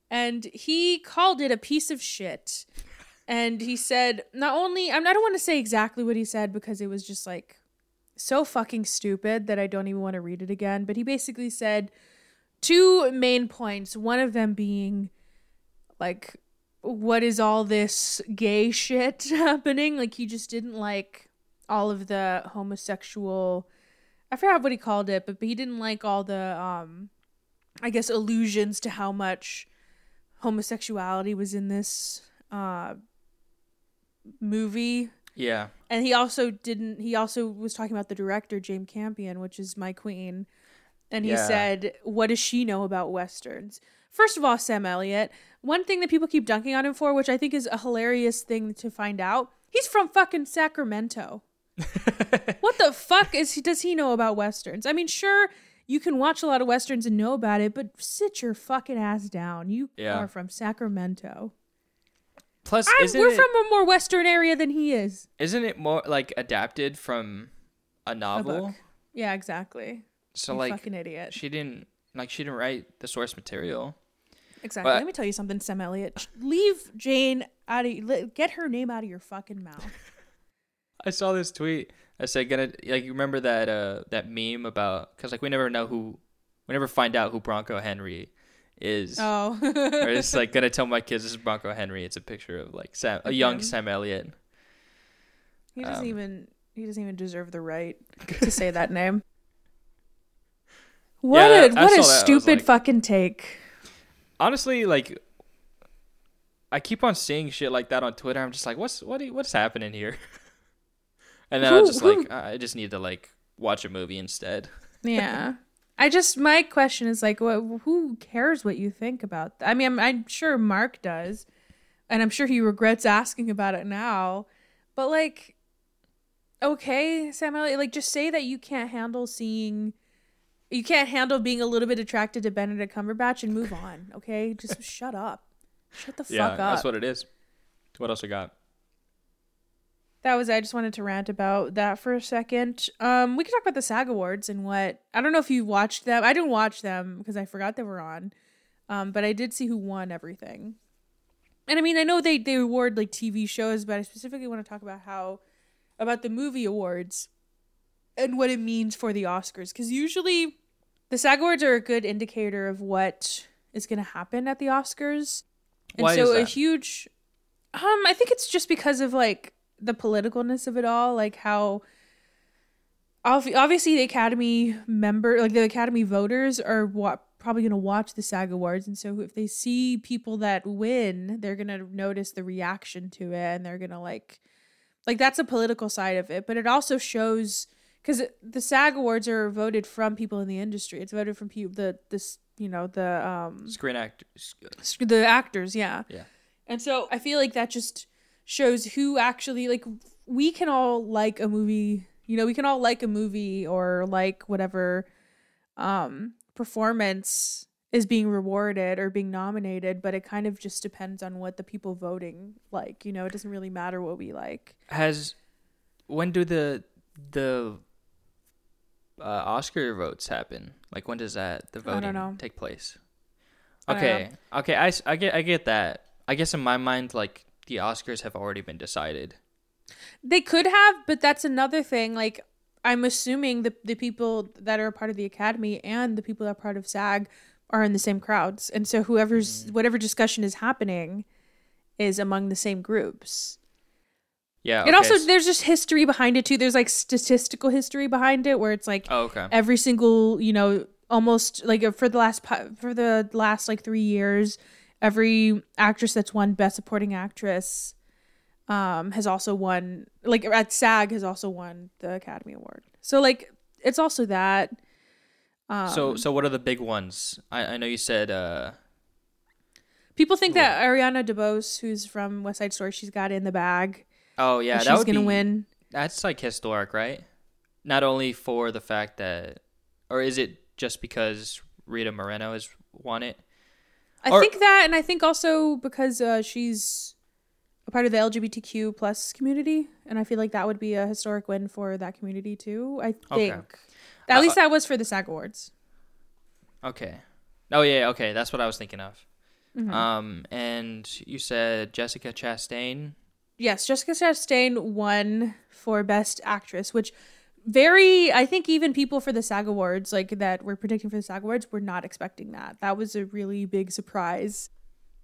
And 0.09 0.45
he 0.53 0.99
called 0.99 1.39
it 1.39 1.51
a 1.51 1.57
piece 1.57 1.89
of 1.89 2.01
shit. 2.01 2.65
And 3.27 3.61
he 3.61 3.77
said 3.77 4.23
not 4.33 4.55
only 4.55 4.91
I'm 4.91 5.05
I 5.05 5.13
don't 5.13 5.21
want 5.21 5.35
to 5.35 5.39
say 5.39 5.59
exactly 5.59 6.03
what 6.03 6.15
he 6.15 6.25
said 6.25 6.51
because 6.51 6.81
it 6.81 6.87
was 6.87 7.05
just 7.05 7.27
like 7.27 7.60
so 8.15 8.45
fucking 8.45 8.85
stupid 8.85 9.47
that 9.47 9.59
I 9.59 9.67
don't 9.67 9.87
even 9.87 10.01
want 10.01 10.13
to 10.13 10.21
read 10.21 10.41
it 10.41 10.49
again, 10.49 10.85
but 10.85 10.95
he 10.95 11.03
basically 11.03 11.49
said 11.49 11.91
two 12.61 13.11
main 13.11 13.47
points. 13.47 13.97
One 13.97 14.19
of 14.19 14.33
them 14.33 14.53
being 14.53 15.09
like, 15.99 16.35
what 16.81 17.23
is 17.23 17.39
all 17.39 17.63
this 17.63 18.21
gay 18.33 18.71
shit 18.71 19.27
happening? 19.29 19.97
Like, 19.97 20.15
he 20.15 20.25
just 20.25 20.49
didn't 20.49 20.73
like 20.73 21.29
all 21.69 21.89
of 21.89 22.07
the 22.07 22.43
homosexual. 22.53 23.67
I 24.31 24.35
forgot 24.35 24.61
what 24.61 24.71
he 24.71 24.77
called 24.77 25.09
it, 25.09 25.25
but, 25.25 25.39
but 25.39 25.47
he 25.47 25.55
didn't 25.55 25.79
like 25.79 26.05
all 26.05 26.23
the, 26.23 26.59
um, 26.59 27.09
I 27.81 27.89
guess, 27.89 28.09
allusions 28.09 28.79
to 28.81 28.89
how 28.91 29.11
much 29.11 29.67
homosexuality 30.39 31.33
was 31.33 31.53
in 31.53 31.67
this 31.67 32.21
uh, 32.51 32.95
movie. 34.39 35.09
Yeah, 35.35 35.67
And 35.89 36.05
he 36.05 36.13
also 36.13 36.51
didn't. 36.51 36.99
He 36.99 37.15
also 37.15 37.47
was 37.47 37.73
talking 37.73 37.95
about 37.95 38.09
the 38.09 38.15
director 38.15 38.59
Jane 38.59 38.85
Campion, 38.85 39.39
which 39.39 39.59
is 39.59 39.77
my 39.77 39.93
queen. 39.93 40.45
and 41.13 41.25
he 41.25 41.31
Yeah. 41.31 41.45
said, 41.47 41.93
"What 42.03 42.27
does 42.27 42.39
she 42.39 42.63
know 42.63 42.83
about 42.83 43.11
westerns?" 43.11 43.81
First 44.09 44.37
of 44.37 44.45
all, 44.45 44.57
Sam 44.57 44.85
Elliott. 44.85 45.29
One 45.61 45.83
thing 45.83 45.99
that 45.99 46.09
people 46.09 46.27
keep 46.27 46.45
dunking 46.45 46.73
on 46.73 46.85
him 46.85 46.93
for, 46.93 47.13
which 47.13 47.27
I 47.29 47.35
think 47.37 47.53
is 47.53 47.67
a 47.71 47.77
hilarious 47.79 48.43
thing 48.43 48.73
to 48.75 48.89
find 48.89 49.19
out, 49.19 49.51
he's 49.69 49.87
from 49.87 50.07
fucking 50.09 50.45
Sacramento. 50.45 51.43
what 52.61 52.77
the 52.77 52.91
fuck 52.93 53.33
is 53.35 53.53
he, 53.53 53.61
does 53.61 53.81
he 53.81 53.93
know 53.95 54.13
about 54.13 54.35
westerns? 54.35 54.85
I 54.85 54.93
mean, 54.93 55.07
sure, 55.07 55.49
you 55.87 55.99
can 55.99 56.17
watch 56.17 56.43
a 56.43 56.47
lot 56.47 56.61
of 56.61 56.67
westerns 56.67 57.05
and 57.05 57.17
know 57.17 57.33
about 57.33 57.59
it, 57.61 57.73
but 57.73 58.01
sit 58.01 58.41
your 58.41 58.53
fucking 58.53 58.97
ass 58.97 59.29
down. 59.29 59.69
You 59.69 59.89
Yeah. 59.97 60.17
are 60.17 60.27
from 60.27 60.47
Sacramento. 60.49 61.51
Plus, 62.63 62.87
we're 63.13 63.27
it, 63.29 63.35
from 63.35 63.45
a 63.45 63.69
more 63.69 63.85
western 63.85 64.25
area 64.25 64.55
than 64.55 64.69
he 64.69 64.93
is. 64.93 65.27
isn't 65.39 65.63
it 65.65 65.77
more 65.77 66.01
like 66.05 66.33
adapted 66.37 66.97
from 66.97 67.49
a 68.05 68.11
A 68.11 68.15
novel? 68.15 68.67
book. 68.67 68.75
Yeah, 69.13 69.33
exactly. 69.33 70.03
So 70.35 70.53
you 70.53 70.59
like 70.59 70.71
fucking 70.73 70.93
idiot. 70.93 71.33
she 71.33 71.49
didn't 71.49 71.87
like 72.15 72.29
she 72.29 72.43
didn't 72.43 72.57
write 72.57 72.99
the 72.99 73.07
source 73.07 73.35
material. 73.35 73.95
Exactly. 74.63 74.89
But- 74.89 74.97
Let 74.97 75.05
me 75.07 75.11
tell 75.11 75.25
you 75.25 75.33
something, 75.33 75.59
Sam 75.59 75.81
Elliott. 75.81 76.27
Leave 76.39 76.91
Jane 76.95 77.45
out 77.67 77.85
of 77.85 78.33
get 78.35 78.51
her 78.51 78.69
name 78.69 78.89
out 78.89 79.03
of 79.03 79.09
your 79.09 79.19
fucking 79.19 79.63
mouth. 79.63 79.85
I 81.05 81.09
saw 81.09 81.33
this 81.33 81.51
tweet. 81.51 81.91
I 82.19 82.25
said, 82.25 82.47
"Gonna 82.49 82.71
like 82.85 83.03
you 83.03 83.11
remember 83.11 83.39
that 83.39 83.67
uh 83.67 84.03
that 84.11 84.29
meme 84.29 84.65
about 84.67 85.17
because 85.17 85.31
like 85.31 85.41
we 85.41 85.49
never 85.49 85.69
know 85.69 85.87
who 85.87 86.19
we 86.67 86.73
never 86.73 86.87
find 86.87 87.15
out 87.15 87.31
who 87.31 87.39
Bronco 87.39 87.79
Henry 87.79 88.31
is. 88.79 89.17
Oh, 89.19 89.57
Or 89.61 90.09
it's 90.09 90.33
like 90.33 90.51
gonna 90.53 90.69
tell 90.69 90.85
my 90.85 91.01
kids 91.01 91.23
this 91.23 91.31
is 91.31 91.37
Bronco 91.37 91.73
Henry. 91.73 92.05
It's 92.05 92.15
a 92.17 92.21
picture 92.21 92.57
of 92.59 92.73
like 92.73 92.95
Sam, 92.95 93.21
a 93.25 93.31
young 93.31 93.55
Okay. 93.55 93.63
Sam 93.63 93.87
Elliott. 93.87 94.31
he 95.73 95.83
doesn't 95.83 96.03
um, 96.03 96.09
even 96.09 96.47
he 96.73 96.85
doesn't 96.85 97.01
even 97.01 97.15
deserve 97.15 97.51
the 97.51 97.61
right 97.61 97.97
to 98.41 98.49
say 98.51 98.71
that 98.71 98.91
name. 98.91 99.23
What 101.21 101.39
Yeah, 101.49 101.65
a 101.65 101.79
I 101.79 101.83
what 101.85 101.93
a 101.93 101.95
that. 101.97 102.03
Stupid 102.03 102.45
like- 102.59 102.61
fucking 102.65 103.01
take. 103.01 103.57
Honestly, 104.39 104.85
like 104.85 105.19
I 106.71 106.79
keep 106.79 107.03
on 107.03 107.13
seeing 107.15 107.49
shit 107.49 107.71
like 107.71 107.89
that 107.89 108.01
on 108.03 108.13
Twitter. 108.13 108.39
I'm 108.41 108.51
just 108.51 108.65
like, 108.65 108.77
what's 108.77 109.03
what 109.03 109.21
what's 109.31 109.51
happening 109.51 109.93
here? 109.93 110.17
and 111.51 111.63
then 111.63 111.73
I'm 111.73 111.85
just 111.85 111.99
who- 112.01 112.21
like, 112.23 112.31
I 112.31 112.57
just 112.57 112.75
need 112.75 112.91
to 112.91 112.99
like 112.99 113.29
watch 113.57 113.85
a 113.85 113.89
movie 113.89 114.17
instead. 114.17 114.69
Yeah. 115.03 115.53
I 116.01 116.09
just 116.09 116.35
my 116.35 116.63
question 116.63 117.07
is 117.07 117.21
like, 117.21 117.39
what? 117.39 117.61
Who 117.83 118.15
cares 118.15 118.65
what 118.65 118.75
you 118.75 118.89
think 118.89 119.21
about? 119.21 119.59
That? 119.59 119.69
I 119.69 119.75
mean, 119.75 119.85
I'm, 119.85 119.99
I'm 119.99 120.27
sure 120.27 120.57
Marc 120.57 120.99
does, 121.03 121.45
and 122.09 122.23
I'm 122.23 122.31
sure 122.31 122.47
he 122.47 122.59
regrets 122.59 123.05
asking 123.05 123.51
about 123.51 123.75
it 123.75 123.85
now. 123.85 124.47
But 124.95 125.09
like, 125.09 125.57
okay, 126.63 127.31
Sam 127.31 127.55
Elliott, 127.55 127.77
like, 127.77 127.91
just 127.91 128.09
say 128.09 128.31
that 128.31 128.41
you 128.41 128.57
can't 128.57 128.89
handle 128.89 129.27
seeing, 129.27 129.93
you 130.71 130.83
can't 130.83 131.07
handle 131.07 131.37
being 131.37 131.61
a 131.61 131.67
little 131.67 131.87
bit 131.87 131.99
attracted 131.99 132.41
to 132.43 132.49
Benedict 132.49 132.95
Cumberbatch 132.95 133.43
and 133.43 133.53
move 133.53 133.71
on. 133.71 134.11
Okay, 134.15 134.55
just 134.55 134.81
shut 134.83 135.13
up, 135.13 135.43
shut 135.91 136.17
the 136.17 136.25
yeah, 136.29 136.49
fuck 136.49 136.53
up. 136.53 136.57
that's 136.57 136.83
what 136.83 136.95
it 136.95 137.03
is. 137.03 137.27
What 137.99 138.09
else 138.09 138.23
we 138.23 138.27
got? 138.27 138.55
That 140.23 140.35
was 140.35 140.49
I 140.49 140.61
just 140.61 140.73
wanted 140.73 140.93
to 140.93 141.03
rant 141.03 141.29
about 141.29 141.73
that 141.73 141.97
for 141.97 142.13
a 142.13 142.21
second. 142.21 142.89
Um, 142.99 143.35
we 143.35 143.43
could 143.43 143.51
talk 143.51 143.63
about 143.63 143.73
the 143.73 143.81
SAG 143.81 144.07
Awards 144.07 144.49
and 144.49 144.63
what 144.63 145.01
I 145.13 145.21
don't 145.21 145.31
know 145.31 145.39
if 145.39 145.49
you 145.49 145.65
watched 145.65 146.05
them. 146.05 146.23
I 146.23 146.33
didn't 146.33 146.49
watch 146.49 146.81
them 146.81 147.17
because 147.17 147.35
I 147.35 147.45
forgot 147.45 147.75
they 147.75 147.83
were 147.83 148.01
on. 148.01 148.31
Um, 148.87 149.11
but 149.11 149.23
I 149.23 149.33
did 149.33 149.53
see 149.53 149.67
who 149.67 149.77
won 149.77 150.11
everything. 150.11 150.75
And 151.67 151.79
I 151.79 151.81
mean, 151.81 151.97
I 151.97 152.03
know 152.03 152.21
they 152.21 152.37
they 152.37 152.55
award 152.55 152.97
like 152.97 153.11
TV 153.11 153.49
shows, 153.49 153.85
but 153.85 153.97
I 153.97 154.01
specifically 154.03 154.47
want 154.47 154.63
to 154.63 154.69
talk 154.69 154.81
about 154.81 155.01
how 155.05 155.39
about 155.97 156.21
the 156.21 156.29
movie 156.29 156.65
awards 156.65 157.29
and 158.17 158.37
what 158.37 158.49
it 158.49 158.59
means 158.59 158.95
for 158.95 159.13
the 159.13 159.23
Oscars 159.23 159.71
because 159.71 159.91
usually 159.91 160.57
the 161.09 161.17
SAG 161.17 161.39
Awards 161.39 161.63
are 161.63 161.75
a 161.75 161.81
good 161.81 162.05
indicator 162.05 162.67
of 162.67 162.81
what 162.81 163.47
is 163.73 163.87
going 163.87 163.97
to 163.97 164.03
happen 164.03 164.47
at 164.47 164.59
the 164.59 164.65
Oscars. 164.67 165.43
And 165.97 166.03
Why 166.03 166.15
so 166.15 166.35
a 166.35 166.43
huge 166.43 167.07
um 167.73 168.03
I 168.05 168.13
think 168.13 168.31
it's 168.31 168.49
just 168.49 168.67
because 168.67 168.99
of 169.01 169.13
like 169.13 169.53
the 169.81 169.93
politicalness 169.93 170.67
of 170.67 170.77
it 170.77 170.85
all, 170.85 171.15
like 171.15 171.37
how 171.37 171.81
obviously 173.23 173.95
the 173.95 174.03
Academy 174.03 174.75
member, 174.87 175.39
like 175.41 175.53
the 175.53 175.63
Academy 175.63 176.03
voters 176.03 176.59
are 176.59 176.85
what 176.85 177.23
probably 177.39 177.63
going 177.63 177.71
to 177.71 177.77
watch 177.77 178.13
the 178.13 178.21
SAG 178.21 178.51
Awards, 178.51 178.87
and 178.87 178.97
so 178.97 179.19
if 179.19 179.33
they 179.33 179.47
see 179.47 179.97
people 179.97 180.37
that 180.37 180.65
win, 180.65 181.37
they're 181.39 181.55
going 181.55 181.67
to 181.67 181.87
notice 181.95 182.31
the 182.31 182.43
reaction 182.43 183.09
to 183.11 183.31
it, 183.33 183.35
and 183.55 183.65
they're 183.65 183.79
going 183.79 183.89
to 183.91 183.99
like, 183.99 184.39
like 185.07 185.17
that's 185.17 185.39
a 185.39 185.43
political 185.43 185.89
side 185.89 186.17
of 186.17 186.29
it, 186.29 186.45
but 186.45 186.57
it 186.57 186.67
also 186.67 186.97
shows 186.97 187.67
because 188.01 188.21
the 188.41 188.61
SAG 188.61 188.95
Awards 188.95 189.27
are 189.27 189.49
voted 189.49 189.85
from 189.87 190.15
people 190.15 190.39
in 190.39 190.47
the 190.47 190.59
industry. 190.59 190.99
It's 191.01 191.11
voted 191.11 191.37
from 191.37 191.49
people 191.49 191.73
the 191.73 191.97
this 192.09 192.37
you 192.57 192.69
know 192.69 192.85
the 192.85 193.27
um 193.27 193.67
Screen 193.69 193.95
actors, 193.95 194.55
the 194.99 195.25
actors 195.25 195.75
yeah 195.75 196.03
Yeah. 196.09 196.23
and 196.67 196.79
so 196.81 197.07
i 197.09 197.17
feel 197.17 197.39
like 197.39 197.53
that 197.53 197.71
just 197.71 198.05
shows 198.45 198.85
who 198.85 199.17
actually 199.17 199.67
like 199.67 199.85
we 200.25 200.51
can 200.51 200.69
all 200.69 201.05
like 201.05 201.39
a 201.39 201.47
movie 201.47 202.07
you 202.25 202.37
know 202.37 202.45
we 202.45 202.53
can 202.53 202.65
all 202.65 202.79
like 202.79 203.03
a 203.03 203.07
movie 203.07 203.65
or 203.65 204.05
like 204.07 204.43
whatever 204.47 205.05
um 205.77 206.33
performance 206.55 207.67
is 207.91 208.05
being 208.05 208.27
rewarded 208.27 208.99
or 208.99 209.09
being 209.09 209.31
nominated 209.31 210.01
but 210.01 210.13
it 210.13 210.23
kind 210.23 210.47
of 210.47 210.59
just 210.59 210.81
depends 210.81 211.21
on 211.21 211.39
what 211.39 211.57
the 211.57 211.63
people 211.63 211.95
voting 211.95 212.53
like 212.71 213.05
you 213.05 213.11
know 213.11 213.25
it 213.25 213.31
doesn't 213.31 213.51
really 213.51 213.69
matter 213.69 214.01
what 214.01 214.17
we 214.17 214.33
like 214.33 214.75
Has 214.87 215.35
when 216.07 216.31
do 216.31 216.43
the 216.43 216.83
the 217.31 217.77
uh, 219.21 219.43
Oscar 219.45 219.93
votes 219.95 220.27
happen? 220.27 220.73
Like 220.93 221.07
when 221.07 221.17
does 221.17 221.33
that 221.35 221.71
the 221.71 221.79
voting 221.79 222.37
take 222.37 222.55
place? 222.55 222.97
I 223.87 223.93
Okay, 224.53 224.75
I, 224.75 224.91
I 225.05 225.15
get 225.15 225.33
I 225.33 225.41
get 225.41 225.65
that. 225.65 226.05
I 226.27 226.35
guess 226.35 226.53
in 226.53 226.59
my 226.59 226.77
mind, 226.77 227.13
like 227.13 227.45
the 227.71 227.77
Oscars 227.77 228.21
have 228.23 228.35
already 228.35 228.59
been 228.59 228.77
decided. 228.77 229.35
They 230.21 230.41
could 230.41 230.67
have, 230.67 230.95
but 231.07 231.21
that's 231.21 231.45
another 231.45 231.81
thing. 231.81 232.13
Like, 232.13 232.41
I'm 232.83 233.05
assuming 233.05 233.63
the 233.63 233.73
the 233.83 233.95
people 233.95 234.51
that 234.59 234.79
are 234.79 234.87
a 234.87 234.91
part 234.91 235.09
of 235.09 235.15
the 235.15 235.23
academy 235.23 235.81
and 235.83 236.17
the 236.17 236.21
people 236.21 236.45
that 236.45 236.51
are 236.51 236.55
part 236.55 236.75
of 236.75 236.85
SAG 236.85 237.29
are 237.69 237.81
in 237.81 237.93
the 237.93 237.99
same 237.99 238.19
crowds, 238.19 238.69
and 238.69 238.85
so 238.85 239.03
whoever's 239.03 239.63
mm-hmm. 239.63 239.73
whatever 239.73 239.97
discussion 239.97 240.43
is 240.43 240.55
happening 240.55 241.23
is 241.97 242.19
among 242.19 242.49
the 242.49 242.55
same 242.57 242.81
groups. 242.81 243.57
Yeah. 244.63 244.81
And 244.81 244.93
okay, 244.93 244.97
also, 244.97 245.25
there's 245.25 245.45
just 245.45 245.63
history 245.63 246.03
behind 246.03 246.35
it 246.35 246.45
too. 246.45 246.57
There's 246.57 246.75
like 246.75 246.89
statistical 246.89 247.69
history 247.69 248.07
behind 248.07 248.45
it, 248.47 248.59
where 248.59 248.73
it's 248.73 248.87
like 248.87 249.07
oh, 249.09 249.23
okay. 249.25 249.47
every 249.49 249.77
single 249.77 250.41
you 250.41 250.51
know 250.51 250.87
almost 251.09 251.63
like 251.63 251.95
for 251.95 252.09
the 252.09 252.17
last 252.17 252.45
for 252.77 252.93
the 252.93 253.29
last 253.31 253.69
like 253.69 253.81
three 253.81 254.01
years 254.01 254.57
every 255.01 255.61
actress 255.77 256.13
that's 256.13 256.33
won 256.33 256.53
best 256.53 256.75
supporting 256.75 257.13
actress 257.13 257.95
um 258.67 259.11
has 259.11 259.25
also 259.25 259.55
won 259.55 260.05
like 260.23 260.45
at 260.45 260.71
sag 260.71 261.11
has 261.11 261.23
also 261.23 261.49
won 261.49 261.89
the 261.99 262.13
academy 262.13 262.53
award 262.53 262.83
so 263.01 263.19
like 263.19 263.51
it's 263.83 263.99
also 263.99 264.25
that 264.25 264.71
um 265.69 265.89
so 265.89 266.15
so 266.15 266.31
what 266.31 266.45
are 266.45 266.49
the 266.49 266.59
big 266.59 266.79
ones? 266.79 267.39
I 267.51 267.65
I 267.65 267.77
know 267.77 267.87
you 267.87 267.97
said 267.97 268.29
uh 268.29 268.71
people 270.15 270.37
think 270.37 270.53
that 270.53 270.81
ariana 270.83 271.25
debose 271.25 271.79
who's 271.79 272.05
from 272.05 272.43
west 272.43 272.59
side 272.59 272.73
story 272.73 272.91
she's 272.91 273.09
got 273.09 273.31
it 273.31 273.35
in 273.35 273.43
the 273.43 273.51
bag 273.51 274.05
oh 274.37 274.59
yeah 274.59 274.83
that 274.83 274.95
she's 274.95 275.03
gonna 275.05 275.19
be, 275.19 275.25
win 275.25 275.65
That's 275.91 276.23
like 276.23 276.39
historic, 276.39 276.93
right? 276.93 277.23
Not 277.83 278.03
only 278.03 278.31
for 278.33 278.71
the 278.71 278.79
fact 278.79 279.17
that, 279.17 279.59
or 280.09 280.21
is 280.21 280.37
it 280.37 280.77
just 280.77 281.01
because 281.01 281.61
Rita 281.85 282.11
Moreno 282.11 282.53
has 282.53 282.69
won 282.93 283.23
it? 283.23 283.37
I 284.23 284.29
Or- 284.31 284.39
think 284.41 284.59
that 284.59 284.81
and 284.85 284.93
i 284.95 285.01
think 285.01 285.23
also 285.23 285.75
because 285.77 286.21
uh 286.21 286.41
she's 286.41 287.15
a 287.87 287.91
part 287.91 288.05
of 288.05 288.11
the 288.11 288.17
lgbtq 288.19 288.95
plus 288.95 289.33
community 289.33 289.87
and 290.05 290.19
i 290.19 290.23
feel 290.23 290.37
like 290.37 290.51
that 290.51 290.67
would 290.67 290.79
be 290.79 290.93
a 290.93 291.07
historic 291.07 291.47
win 291.47 291.67
for 291.67 291.97
that 291.97 292.13
community 292.17 292.55
too 292.55 292.99
i 293.03 293.07
Okay. 293.31 293.49
think 293.49 293.79
at 294.29 294.37
Uh, 294.37 294.41
least 294.41 294.55
that 294.55 294.69
was 294.69 294.85
for 294.85 294.95
the 294.97 295.05
sag 295.05 295.27
awards 295.27 295.71
Okay. 296.83 297.15
Oh 297.71 297.83
yeah, 297.83 298.07
okay. 298.09 298.33
That's 298.33 298.51
what 298.51 298.59
I 298.59 298.65
was 298.65 298.75
thinking 298.77 298.99
of. 298.99 299.25
Mhm. 299.77 299.93
Um, 299.93 300.45
and 300.49 301.07
you 301.27 301.37
said 301.37 301.93
Jessica 301.93 302.33
Chastain. 302.33 303.13
yes 303.57 303.85
jessica 303.85 304.11
chastain 304.13 304.79
won 304.81 305.53
for 305.69 306.01
best 306.01 306.41
actress 306.43 306.91
which 306.93 307.13
very 307.65 308.31
i 308.33 308.45
think 308.45 308.67
even 308.67 308.93
people 308.93 309.19
for 309.19 309.31
the 309.31 309.41
sag 309.41 309.67
awards 309.67 310.11
like 310.11 310.29
that 310.39 310.63
were 310.63 310.75
predicting 310.75 311.09
for 311.09 311.15
the 311.15 311.21
sag 311.21 311.43
awards 311.43 311.71
were 311.71 311.81
not 311.81 312.03
expecting 312.05 312.51
that 312.51 312.77
that 312.81 312.97
was 312.97 313.15
a 313.15 313.25
really 313.25 313.65
big 313.65 313.91
surprise 313.91 314.69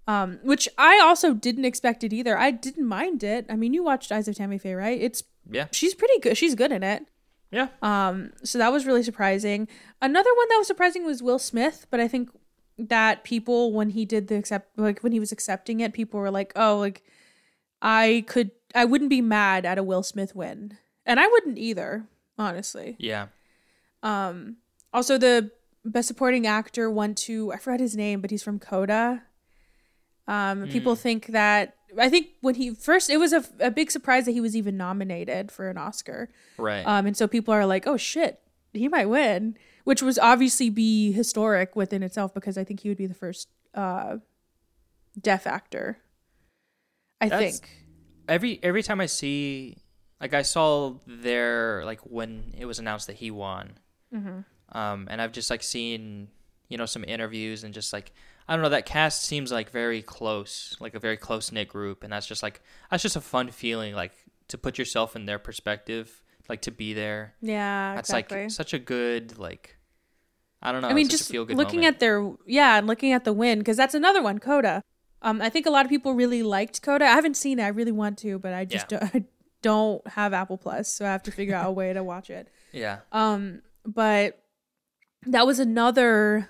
um 0.06 0.38
which 0.42 0.68
i 0.78 1.00
also 1.02 1.34
didn't 1.34 1.64
expect 1.64 2.04
it 2.04 2.12
either 2.12 2.36
i 2.38 2.50
didn't 2.50 2.86
mind 2.86 3.22
it 3.24 3.44
i 3.50 3.56
mean 3.56 3.74
you 3.74 3.82
watched 3.82 4.12
eyes 4.12 4.28
of 4.28 4.34
tammy 4.36 4.58
faye 4.58 4.74
right 4.74 5.00
it's 5.00 5.22
Yeah. 5.50 5.66
she's 5.72 5.94
pretty 5.94 6.18
good 6.20 6.36
she's 6.36 6.54
good 6.54 6.72
in 6.72 6.82
it 6.82 7.02
Yeah. 7.50 7.68
Um, 7.80 8.32
so 8.44 8.58
that 8.58 8.70
was 8.72 8.84
really 8.84 9.02
surprising. 9.02 9.68
Another 10.02 10.28
one 10.36 10.48
that 10.50 10.58
was 10.58 10.66
surprising 10.66 11.06
was 11.06 11.22
Will 11.22 11.38
Smith, 11.38 11.86
but 11.90 11.98
I 11.98 12.06
think 12.06 12.28
that 12.76 13.24
people 13.24 13.72
when 13.72 13.88
he 13.96 14.04
did 14.04 14.28
the 14.28 14.36
accept 14.36 14.78
like 14.78 15.00
when 15.00 15.12
he 15.12 15.18
was 15.20 15.32
accepting 15.32 15.80
it, 15.80 15.94
people 15.94 16.20
were 16.20 16.30
like, 16.30 16.52
"Oh, 16.56 16.76
like 16.76 17.00
I 17.80 18.24
could 18.28 18.50
I 18.74 18.84
wouldn't 18.84 19.08
be 19.08 19.22
mad 19.22 19.64
at 19.64 19.78
a 19.78 19.82
Will 19.82 20.02
Smith 20.02 20.36
win." 20.36 20.76
And 21.06 21.18
I 21.18 21.26
wouldn't 21.26 21.56
either, 21.56 22.04
honestly. 22.38 22.96
Yeah. 22.98 23.26
Um 24.02 24.56
also 24.92 25.18
the 25.18 25.50
best 25.84 26.08
supporting 26.08 26.46
actor 26.46 26.90
went 26.90 27.18
to 27.18 27.52
I 27.52 27.56
forgot 27.58 27.80
his 27.80 27.96
name, 27.96 28.20
but 28.20 28.30
he's 28.30 28.42
from 28.42 28.58
Coda. 28.58 29.22
Um, 30.26 30.68
people 30.68 30.94
think 30.94 31.28
that 31.28 31.74
I 31.98 32.10
think 32.10 32.28
when 32.42 32.54
he 32.54 32.74
first, 32.74 33.08
it 33.08 33.16
was 33.16 33.32
a, 33.32 33.42
a 33.60 33.70
big 33.70 33.90
surprise 33.90 34.26
that 34.26 34.32
he 34.32 34.42
was 34.42 34.54
even 34.54 34.76
nominated 34.76 35.50
for 35.50 35.70
an 35.70 35.78
Oscar. 35.78 36.28
Right. 36.58 36.82
Um, 36.86 37.06
and 37.06 37.16
so 37.16 37.26
people 37.26 37.54
are 37.54 37.64
like, 37.64 37.86
"Oh 37.86 37.96
shit, 37.96 38.38
he 38.74 38.88
might 38.88 39.06
win," 39.06 39.56
which 39.84 40.02
was 40.02 40.18
obviously 40.18 40.68
be 40.68 41.12
historic 41.12 41.74
within 41.74 42.02
itself 42.02 42.34
because 42.34 42.58
I 42.58 42.64
think 42.64 42.80
he 42.80 42.90
would 42.90 42.98
be 42.98 43.06
the 43.06 43.14
first 43.14 43.48
uh, 43.74 44.18
deaf 45.18 45.46
actor. 45.46 45.98
I 47.22 47.30
That's- 47.30 47.60
think. 47.60 47.70
every 48.28 48.60
every 48.62 48.82
time 48.82 49.00
I 49.00 49.06
see, 49.06 49.78
like 50.20 50.34
I 50.34 50.42
saw 50.42 50.94
there, 51.06 51.82
like 51.84 52.00
when 52.00 52.52
it 52.56 52.64
was 52.66 52.78
announced 52.78 53.06
that 53.06 53.16
he 53.16 53.30
won, 53.30 53.78
um, 54.72 55.06
and 55.10 55.20
I've 55.20 55.32
just 55.32 55.50
like 55.50 55.62
seen, 55.62 56.28
you 56.68 56.76
know, 56.78 56.86
some 56.86 57.04
interviews 57.04 57.64
and 57.64 57.72
just 57.74 57.92
like 57.92 58.12
I 58.48 58.54
don't 58.54 58.62
know, 58.62 58.70
that 58.70 58.86
cast 58.86 59.22
seems 59.24 59.52
like 59.52 59.70
very 59.70 60.00
close, 60.00 60.74
like 60.80 60.94
a 60.94 60.98
very 60.98 61.16
close 61.18 61.52
knit 61.52 61.68
group, 61.68 62.02
and 62.02 62.12
that's 62.12 62.26
just 62.26 62.42
like 62.42 62.60
that's 62.90 63.02
just 63.02 63.16
a 63.16 63.20
fun 63.20 63.50
feeling, 63.50 63.94
like 63.94 64.12
to 64.48 64.56
put 64.58 64.78
yourself 64.78 65.14
in 65.14 65.26
their 65.26 65.38
perspective, 65.38 66.22
like 66.48 66.62
to 66.62 66.70
be 66.70 66.94
there. 66.94 67.34
Yeah, 67.42 67.94
That's 67.94 68.08
exactly. 68.10 68.42
like 68.42 68.50
such 68.50 68.72
a 68.72 68.78
good 68.78 69.38
like. 69.38 69.76
I 70.60 70.72
don't 70.72 70.82
know. 70.82 70.88
I 70.88 70.92
mean, 70.94 71.08
just 71.08 71.30
feel 71.30 71.44
good 71.44 71.56
looking 71.56 71.80
moment. 71.80 71.96
at 71.96 72.00
their 72.00 72.32
yeah, 72.46 72.78
and 72.78 72.86
looking 72.88 73.12
at 73.12 73.24
the 73.24 73.32
win 73.32 73.58
because 73.60 73.76
that's 73.76 73.94
another 73.94 74.20
one, 74.22 74.38
Coda. 74.40 74.82
Um, 75.22 75.40
I 75.42 75.50
think 75.50 75.66
a 75.66 75.70
lot 75.70 75.84
of 75.84 75.88
people 75.90 76.14
really 76.14 76.42
liked 76.42 76.80
Coda. 76.82 77.04
I 77.04 77.10
haven't 77.10 77.36
seen 77.36 77.58
it. 77.58 77.62
I 77.64 77.68
really 77.68 77.92
want 77.92 78.18
to, 78.18 78.38
but 78.38 78.52
I 78.54 78.64
just 78.64 78.90
Yeah. 78.90 78.98
don't, 78.98 79.14
I 79.14 79.24
don't 79.62 80.06
have 80.08 80.32
Apple 80.32 80.56
Plus, 80.58 80.92
so 80.92 81.04
I 81.04 81.08
have 81.08 81.22
to 81.24 81.30
figure 81.32 81.54
out 81.54 81.66
a 81.66 81.72
way 81.72 81.92
to 81.92 82.02
watch 82.04 82.30
it. 82.30 82.48
yeah, 82.72 82.98
Um, 83.12 83.62
but 83.84 84.42
that 85.26 85.46
was 85.46 85.58
another 85.58 86.48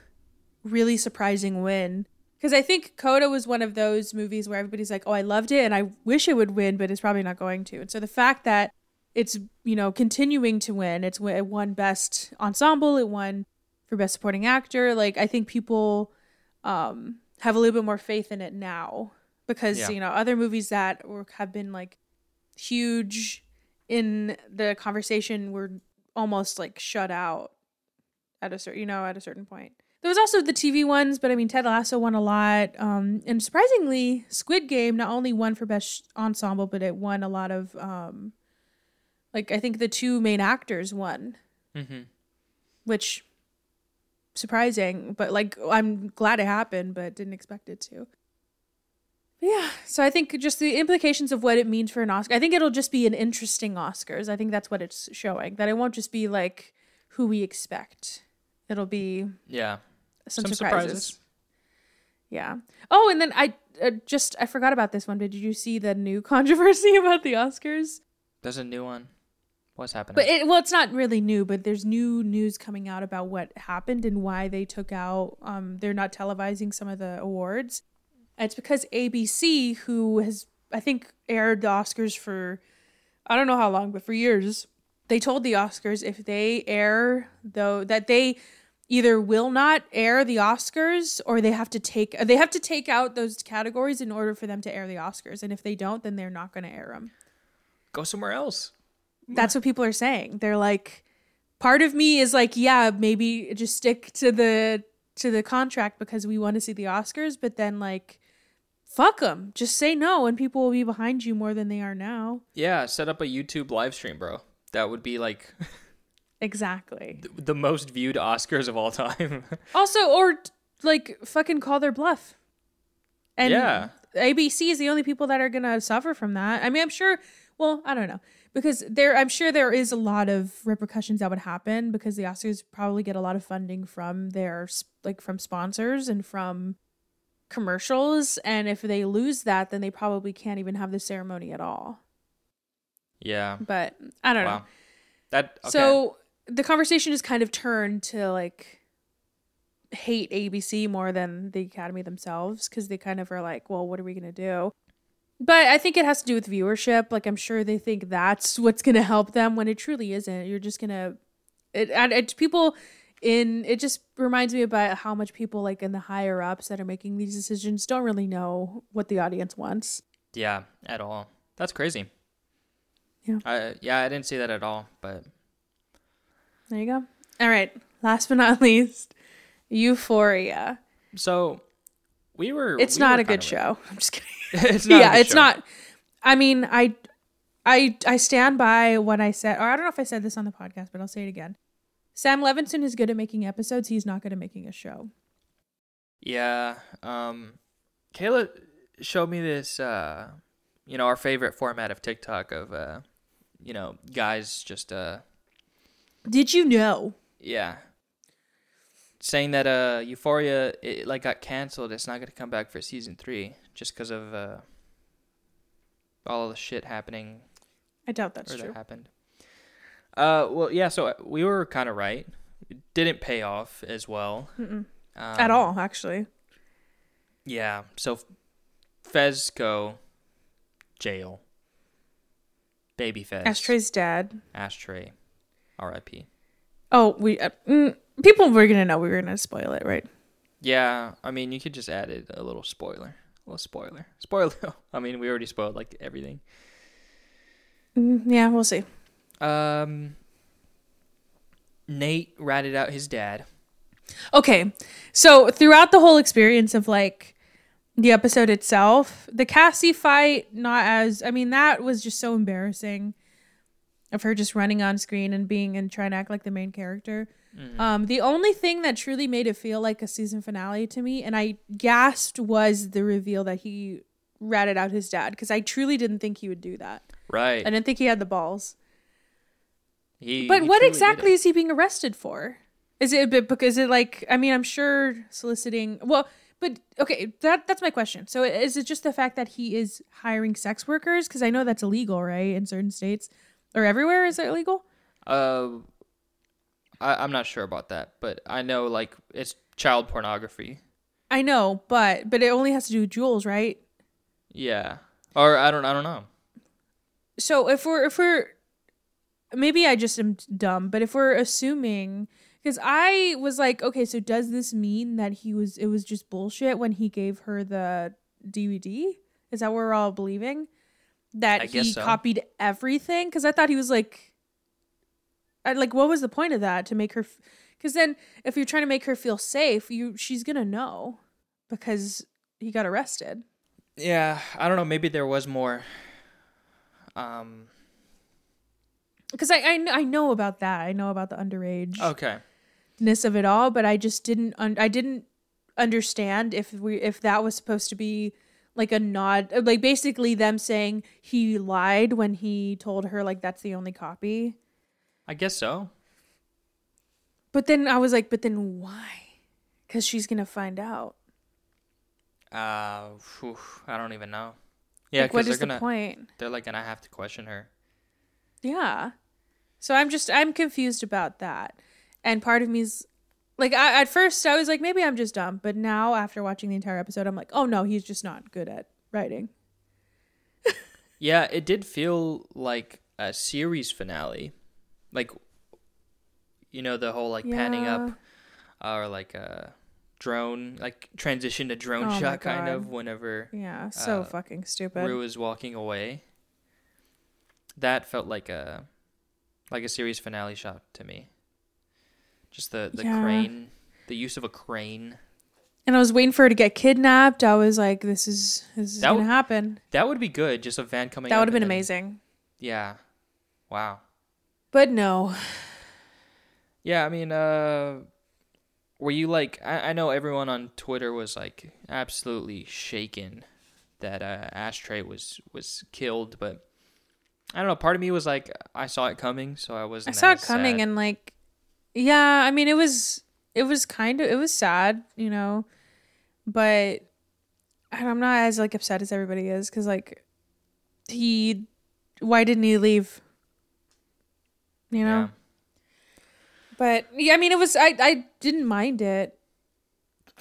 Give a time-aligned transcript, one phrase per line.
[0.65, 5.03] really surprising win because I think Coda was one of those movies where everybody's like,
[5.07, 7.65] "Oh, I loved it, and I wish it would win, but it's probably not going
[7.65, 8.71] to." And so the fact that
[9.15, 13.47] it's you know continuing to win, it's it won Best Ensemble, it won
[13.87, 14.95] for Best Supporting Actor.
[14.95, 16.13] Like I think people
[16.63, 19.13] um, have a little bit more faith in it now
[19.47, 19.89] because Yeah.
[19.91, 21.97] you know other movies that were, have been like
[22.59, 23.45] huge
[23.89, 25.71] in the conversation were
[26.15, 27.53] almost like shut out
[28.43, 29.73] at a certain you know at a certain point.
[30.01, 33.21] There was also the tv ones but i mean ted lasso won a lot um
[33.27, 37.51] and surprisingly squid game not only won for best ensemble but it won a lot
[37.51, 38.33] of um
[39.35, 41.37] like i think the two main actors won.
[41.75, 42.03] Hmm
[42.89, 43.25] which
[44.35, 48.07] surprising but like i'm glad it happened but didn't expect it to
[49.41, 52.39] yeah so i think just the implications of what it means for an oscar i
[52.41, 55.77] think it'll just be an interesting oscars i think that's what it's showing that it
[55.77, 56.75] won't just be like
[57.11, 58.25] who we expect
[58.69, 59.79] it'll be yeah.
[60.29, 61.05] some, Some surprises.
[61.05, 61.21] surprises.
[62.31, 62.57] yeah
[62.91, 65.79] oh and then i uh, just i forgot about this one but did you see
[65.79, 68.01] the new controversy about the oscars
[68.43, 69.09] There's a new one.
[69.75, 70.17] What's happening?
[70.17, 73.53] But it, well, it's not really new, but there's new news coming out about what
[73.57, 75.39] happened and why they took out.
[75.41, 77.83] Um, they're not televising some of the awards.
[78.39, 82.61] It's because ABC, who has I think aired the Oscars for
[83.27, 84.67] I don't know how long, but for years,
[85.09, 88.37] they told the Oscars if they air though that they
[88.89, 92.89] either will not air the Oscars or they have to take they have to take
[92.89, 96.03] out those categories in order for them to air the Oscars, and if they don't,
[96.03, 97.11] then they're not going to air them.
[97.93, 98.73] Go somewhere else.
[99.29, 100.39] That's what people are saying.
[100.39, 101.05] They're like,
[101.59, 104.85] part of me is like, yeah, maybe just stick to the
[105.17, 108.21] to the contract because we want to see the Oscars, but then like,
[108.89, 109.53] fuck them.
[109.55, 112.41] Just say no, and people will be behind you more than they are now.
[112.55, 114.41] Yeah, set up a YouTube live stream, bro.
[114.73, 115.55] That would be like
[116.41, 117.21] Exactly.
[117.37, 119.45] the most viewed Oscars of all time.
[119.75, 120.35] Also, or
[120.83, 122.35] like, fucking call their bluff.
[123.37, 123.89] And Yeah.
[124.17, 126.65] ABC is the only people that are gonna suffer from that.
[126.65, 127.19] I mean, I'm sure.
[127.59, 128.21] Well, I don't know
[128.55, 129.17] because there.
[129.17, 133.03] I'm sure there is a lot of repercussions that would happen because the Oscars probably
[133.03, 134.69] get a lot of funding from their
[135.05, 136.77] like from sponsors and from
[137.49, 141.61] commercials, and if they lose that, then they probably can't even have the ceremony at
[141.61, 142.01] all.
[143.21, 143.57] yeah.
[143.61, 144.63] But I don't know.
[145.31, 145.71] That okay.
[145.71, 148.81] So the conversation has kind of turned to like
[149.91, 154.01] hate ABC more than the Academy themselves because they kind of are like, well, what
[154.01, 154.73] are we gonna do?
[155.41, 157.13] But I think it has to do with viewership.
[157.13, 160.47] Like I'm sure they think that's what's gonna help them when it truly isn't.
[160.47, 161.15] You're just gonna
[161.75, 162.75] it and it, people
[163.23, 166.81] in it just reminds me about how much people like in the higher ups that
[166.81, 170.03] are making these decisions don't really know what the audience wants.
[170.35, 171.29] yeah, at all.
[171.57, 172.07] That's crazy.
[173.25, 173.39] Yeah.
[173.45, 175.25] I yeah, I didn't see that at all, but
[176.71, 177.03] There you go.
[177.41, 177.73] All right.
[178.03, 179.15] Last but not least,
[179.69, 180.79] Euphoria.
[181.17, 181.61] so
[182.37, 183.79] we were It's we not were a good show.
[183.91, 184.29] I'm just kidding.
[184.77, 185.35] it's not a yeah, it's show.
[185.37, 185.63] not.
[186.23, 186.95] I mean, I,
[187.67, 190.37] I, I stand by what I said, or I don't know if I said this
[190.37, 191.57] on the podcast, but I'll say it again.
[192.19, 193.87] Sam Levinson is good at making episodes.
[193.87, 195.09] He's not good at making a show.
[196.21, 196.75] Yeah.
[197.01, 197.61] Um
[198.13, 198.49] Kayla
[199.01, 200.31] showed me this uh
[200.85, 203.03] you know, our favorite format of TikTok of uh
[203.63, 205.19] you know, guys just uh
[206.29, 207.15] Did you know?
[207.39, 207.77] yeah.
[209.21, 212.83] Saying that uh Euphoria it like got canceled, it's not going to come back for
[212.83, 214.57] season 3 just cuz of uh
[216.27, 217.43] all of the shit happening
[218.09, 218.67] I doubt that's or true.
[218.67, 219.09] that happened.
[220.19, 222.27] Uh well, yeah, so we were kind of right.
[222.69, 224.51] It didn't pay off as well.
[224.59, 226.27] Um, At all, actually.
[227.45, 227.85] Yeah.
[227.97, 228.19] So
[229.05, 229.99] Fez go
[230.99, 231.41] jail.
[232.97, 233.45] Baby Fez.
[233.47, 234.41] Ashtray's dad.
[234.55, 235.13] Ashtray.
[235.79, 236.27] R.I.P.
[236.91, 237.39] Oh, we.
[237.39, 240.05] Uh, mm, people were gonna know we were gonna spoil it, right?
[240.61, 243.15] Yeah, I mean, you could just add it a little spoiler,
[243.47, 244.53] a little spoiler, spoiler.
[244.93, 246.41] I mean, we already spoiled like everything.
[247.97, 248.83] Mm, yeah, we'll see.
[249.41, 250.17] Um,
[251.87, 253.45] Nate ratted out his dad.
[254.33, 254.73] Okay,
[255.13, 257.35] so throughout the whole experience of like
[257.97, 263.15] the episode itself, the Cassie fight, not as I mean, that was just so embarrassing
[264.11, 266.73] of her just running on screen and being and trying to act like the main
[266.73, 267.29] character.
[267.79, 271.25] Um, the only thing that truly made it feel like a season finale to me,
[271.25, 274.03] and I gasped, was the reveal that he
[274.39, 277.03] ratted out his dad because I truly didn't think he would do that.
[277.29, 277.67] Right.
[277.67, 278.77] I didn't think he had the balls.
[280.21, 282.59] He, But he what exactly is he being arrested for?
[283.01, 286.29] Is it a bit because it like I mean I'm sure soliciting well
[286.61, 288.27] but okay that that's my question.
[288.27, 291.63] So is it just the fact that he is hiring sex workers because I know
[291.65, 293.31] that's illegal right in certain states
[293.75, 294.85] or everywhere is it illegal?
[295.27, 295.69] Uh,
[297.01, 300.81] I, I'm not sure about that, but I know like it's child pornography.
[301.31, 303.79] I know, but but it only has to do with Jules, right?
[304.53, 304.99] Yeah.
[305.37, 305.85] Or I don't.
[305.85, 306.25] I don't know.
[307.39, 308.49] So if we're if we're
[309.55, 312.29] maybe I just am dumb, but if we're assuming
[312.63, 316.29] because I was like, okay, so does this mean that he was it was just
[316.29, 318.15] bullshit when he gave her the
[318.49, 319.15] DVD?
[319.51, 320.67] Is that what we're all believing?
[321.35, 322.03] That I he so.
[322.03, 323.29] copied everything?
[323.29, 324.33] Because I thought he was like,
[325.65, 327.25] I, like, what was the point of that to make her?
[327.77, 331.21] Because then, if you're trying to make her feel safe, you she's gonna know
[331.69, 332.27] because
[332.59, 333.43] he got arrested.
[333.97, 334.41] Yeah.
[334.57, 334.85] I don't know.
[334.85, 335.85] Maybe there was more.
[337.15, 337.69] Um.
[339.31, 340.81] Because I, I I know about that.
[340.81, 342.01] I know about the underage.
[342.01, 342.39] Okay.
[343.01, 345.23] ness of it all but i just didn't un- i didn't
[345.77, 348.33] understand if we if that was supposed to be
[348.75, 353.63] like a nod like basically them saying he lied when he told her like that's
[353.63, 354.57] the only copy
[355.29, 355.91] I guess so.
[357.53, 359.39] but then i was like but then why
[359.87, 361.15] because she's gonna find out
[362.51, 363.11] Uh.
[363.21, 364.55] phew, I don't even know.
[365.13, 365.75] Yeah, like, because they're is gonna.
[365.75, 367.69] the point They're like gonna have to question her.
[368.63, 369.13] Yeah.
[369.81, 371.79] So i'm just i'm confused about that.
[372.25, 373.07] And part of me's
[373.57, 376.71] like I, at first i was like maybe i'm just dumb but now after watching
[376.71, 379.49] the entire episode i'm like oh no he's just not good at writing.
[381.21, 384.53] Yeah, it did feel like a series finale,
[385.13, 385.31] like
[386.71, 388.13] you know the whole like panning up
[388.85, 389.75] or like a
[390.21, 395.05] drone like transition to drone Oh shot kind of whenever Yeah, so uh, fucking stupid.
[395.05, 396.23] Rue is walking away.
[397.79, 398.85] That felt like a
[399.71, 401.29] like a series finale shot to me.
[402.51, 403.23] Just the the Yeah.
[403.23, 403.71] crane,
[404.07, 405.19] the use of a crane.
[405.87, 407.43] And I was waiting for her to get kidnapped.
[407.43, 409.81] I was like, this is this is That gonna w- happen.
[409.93, 410.63] That would be good.
[410.63, 411.31] Just a van coming.
[411.31, 412.21] That would have been amazing.
[412.59, 412.97] Yeah.
[413.71, 414.01] Wow.
[414.71, 415.35] But no.
[416.83, 418.01] Yeah, I mean, uh,
[418.99, 419.61] were you like?
[419.65, 423.45] I, I know everyone on Twitter was like absolutely shaken
[424.01, 426.68] that uh, Ashtray was was killed, but
[427.55, 427.77] I don't know.
[427.77, 430.17] Part of me was like, I saw it coming, so I wasn't.
[430.17, 430.83] I saw it coming sad.
[430.83, 431.33] and like
[431.95, 433.23] yeah, I mean it was
[433.55, 435.65] it was kind of it was sad, you know.
[436.47, 437.01] But
[437.91, 440.25] I'm not as like upset as everybody is cuz like
[441.09, 441.67] he
[442.21, 443.21] why didn't he leave?
[444.91, 445.21] You know?
[445.21, 445.29] Yeah.
[446.77, 449.39] But yeah, I mean it was I I didn't mind it.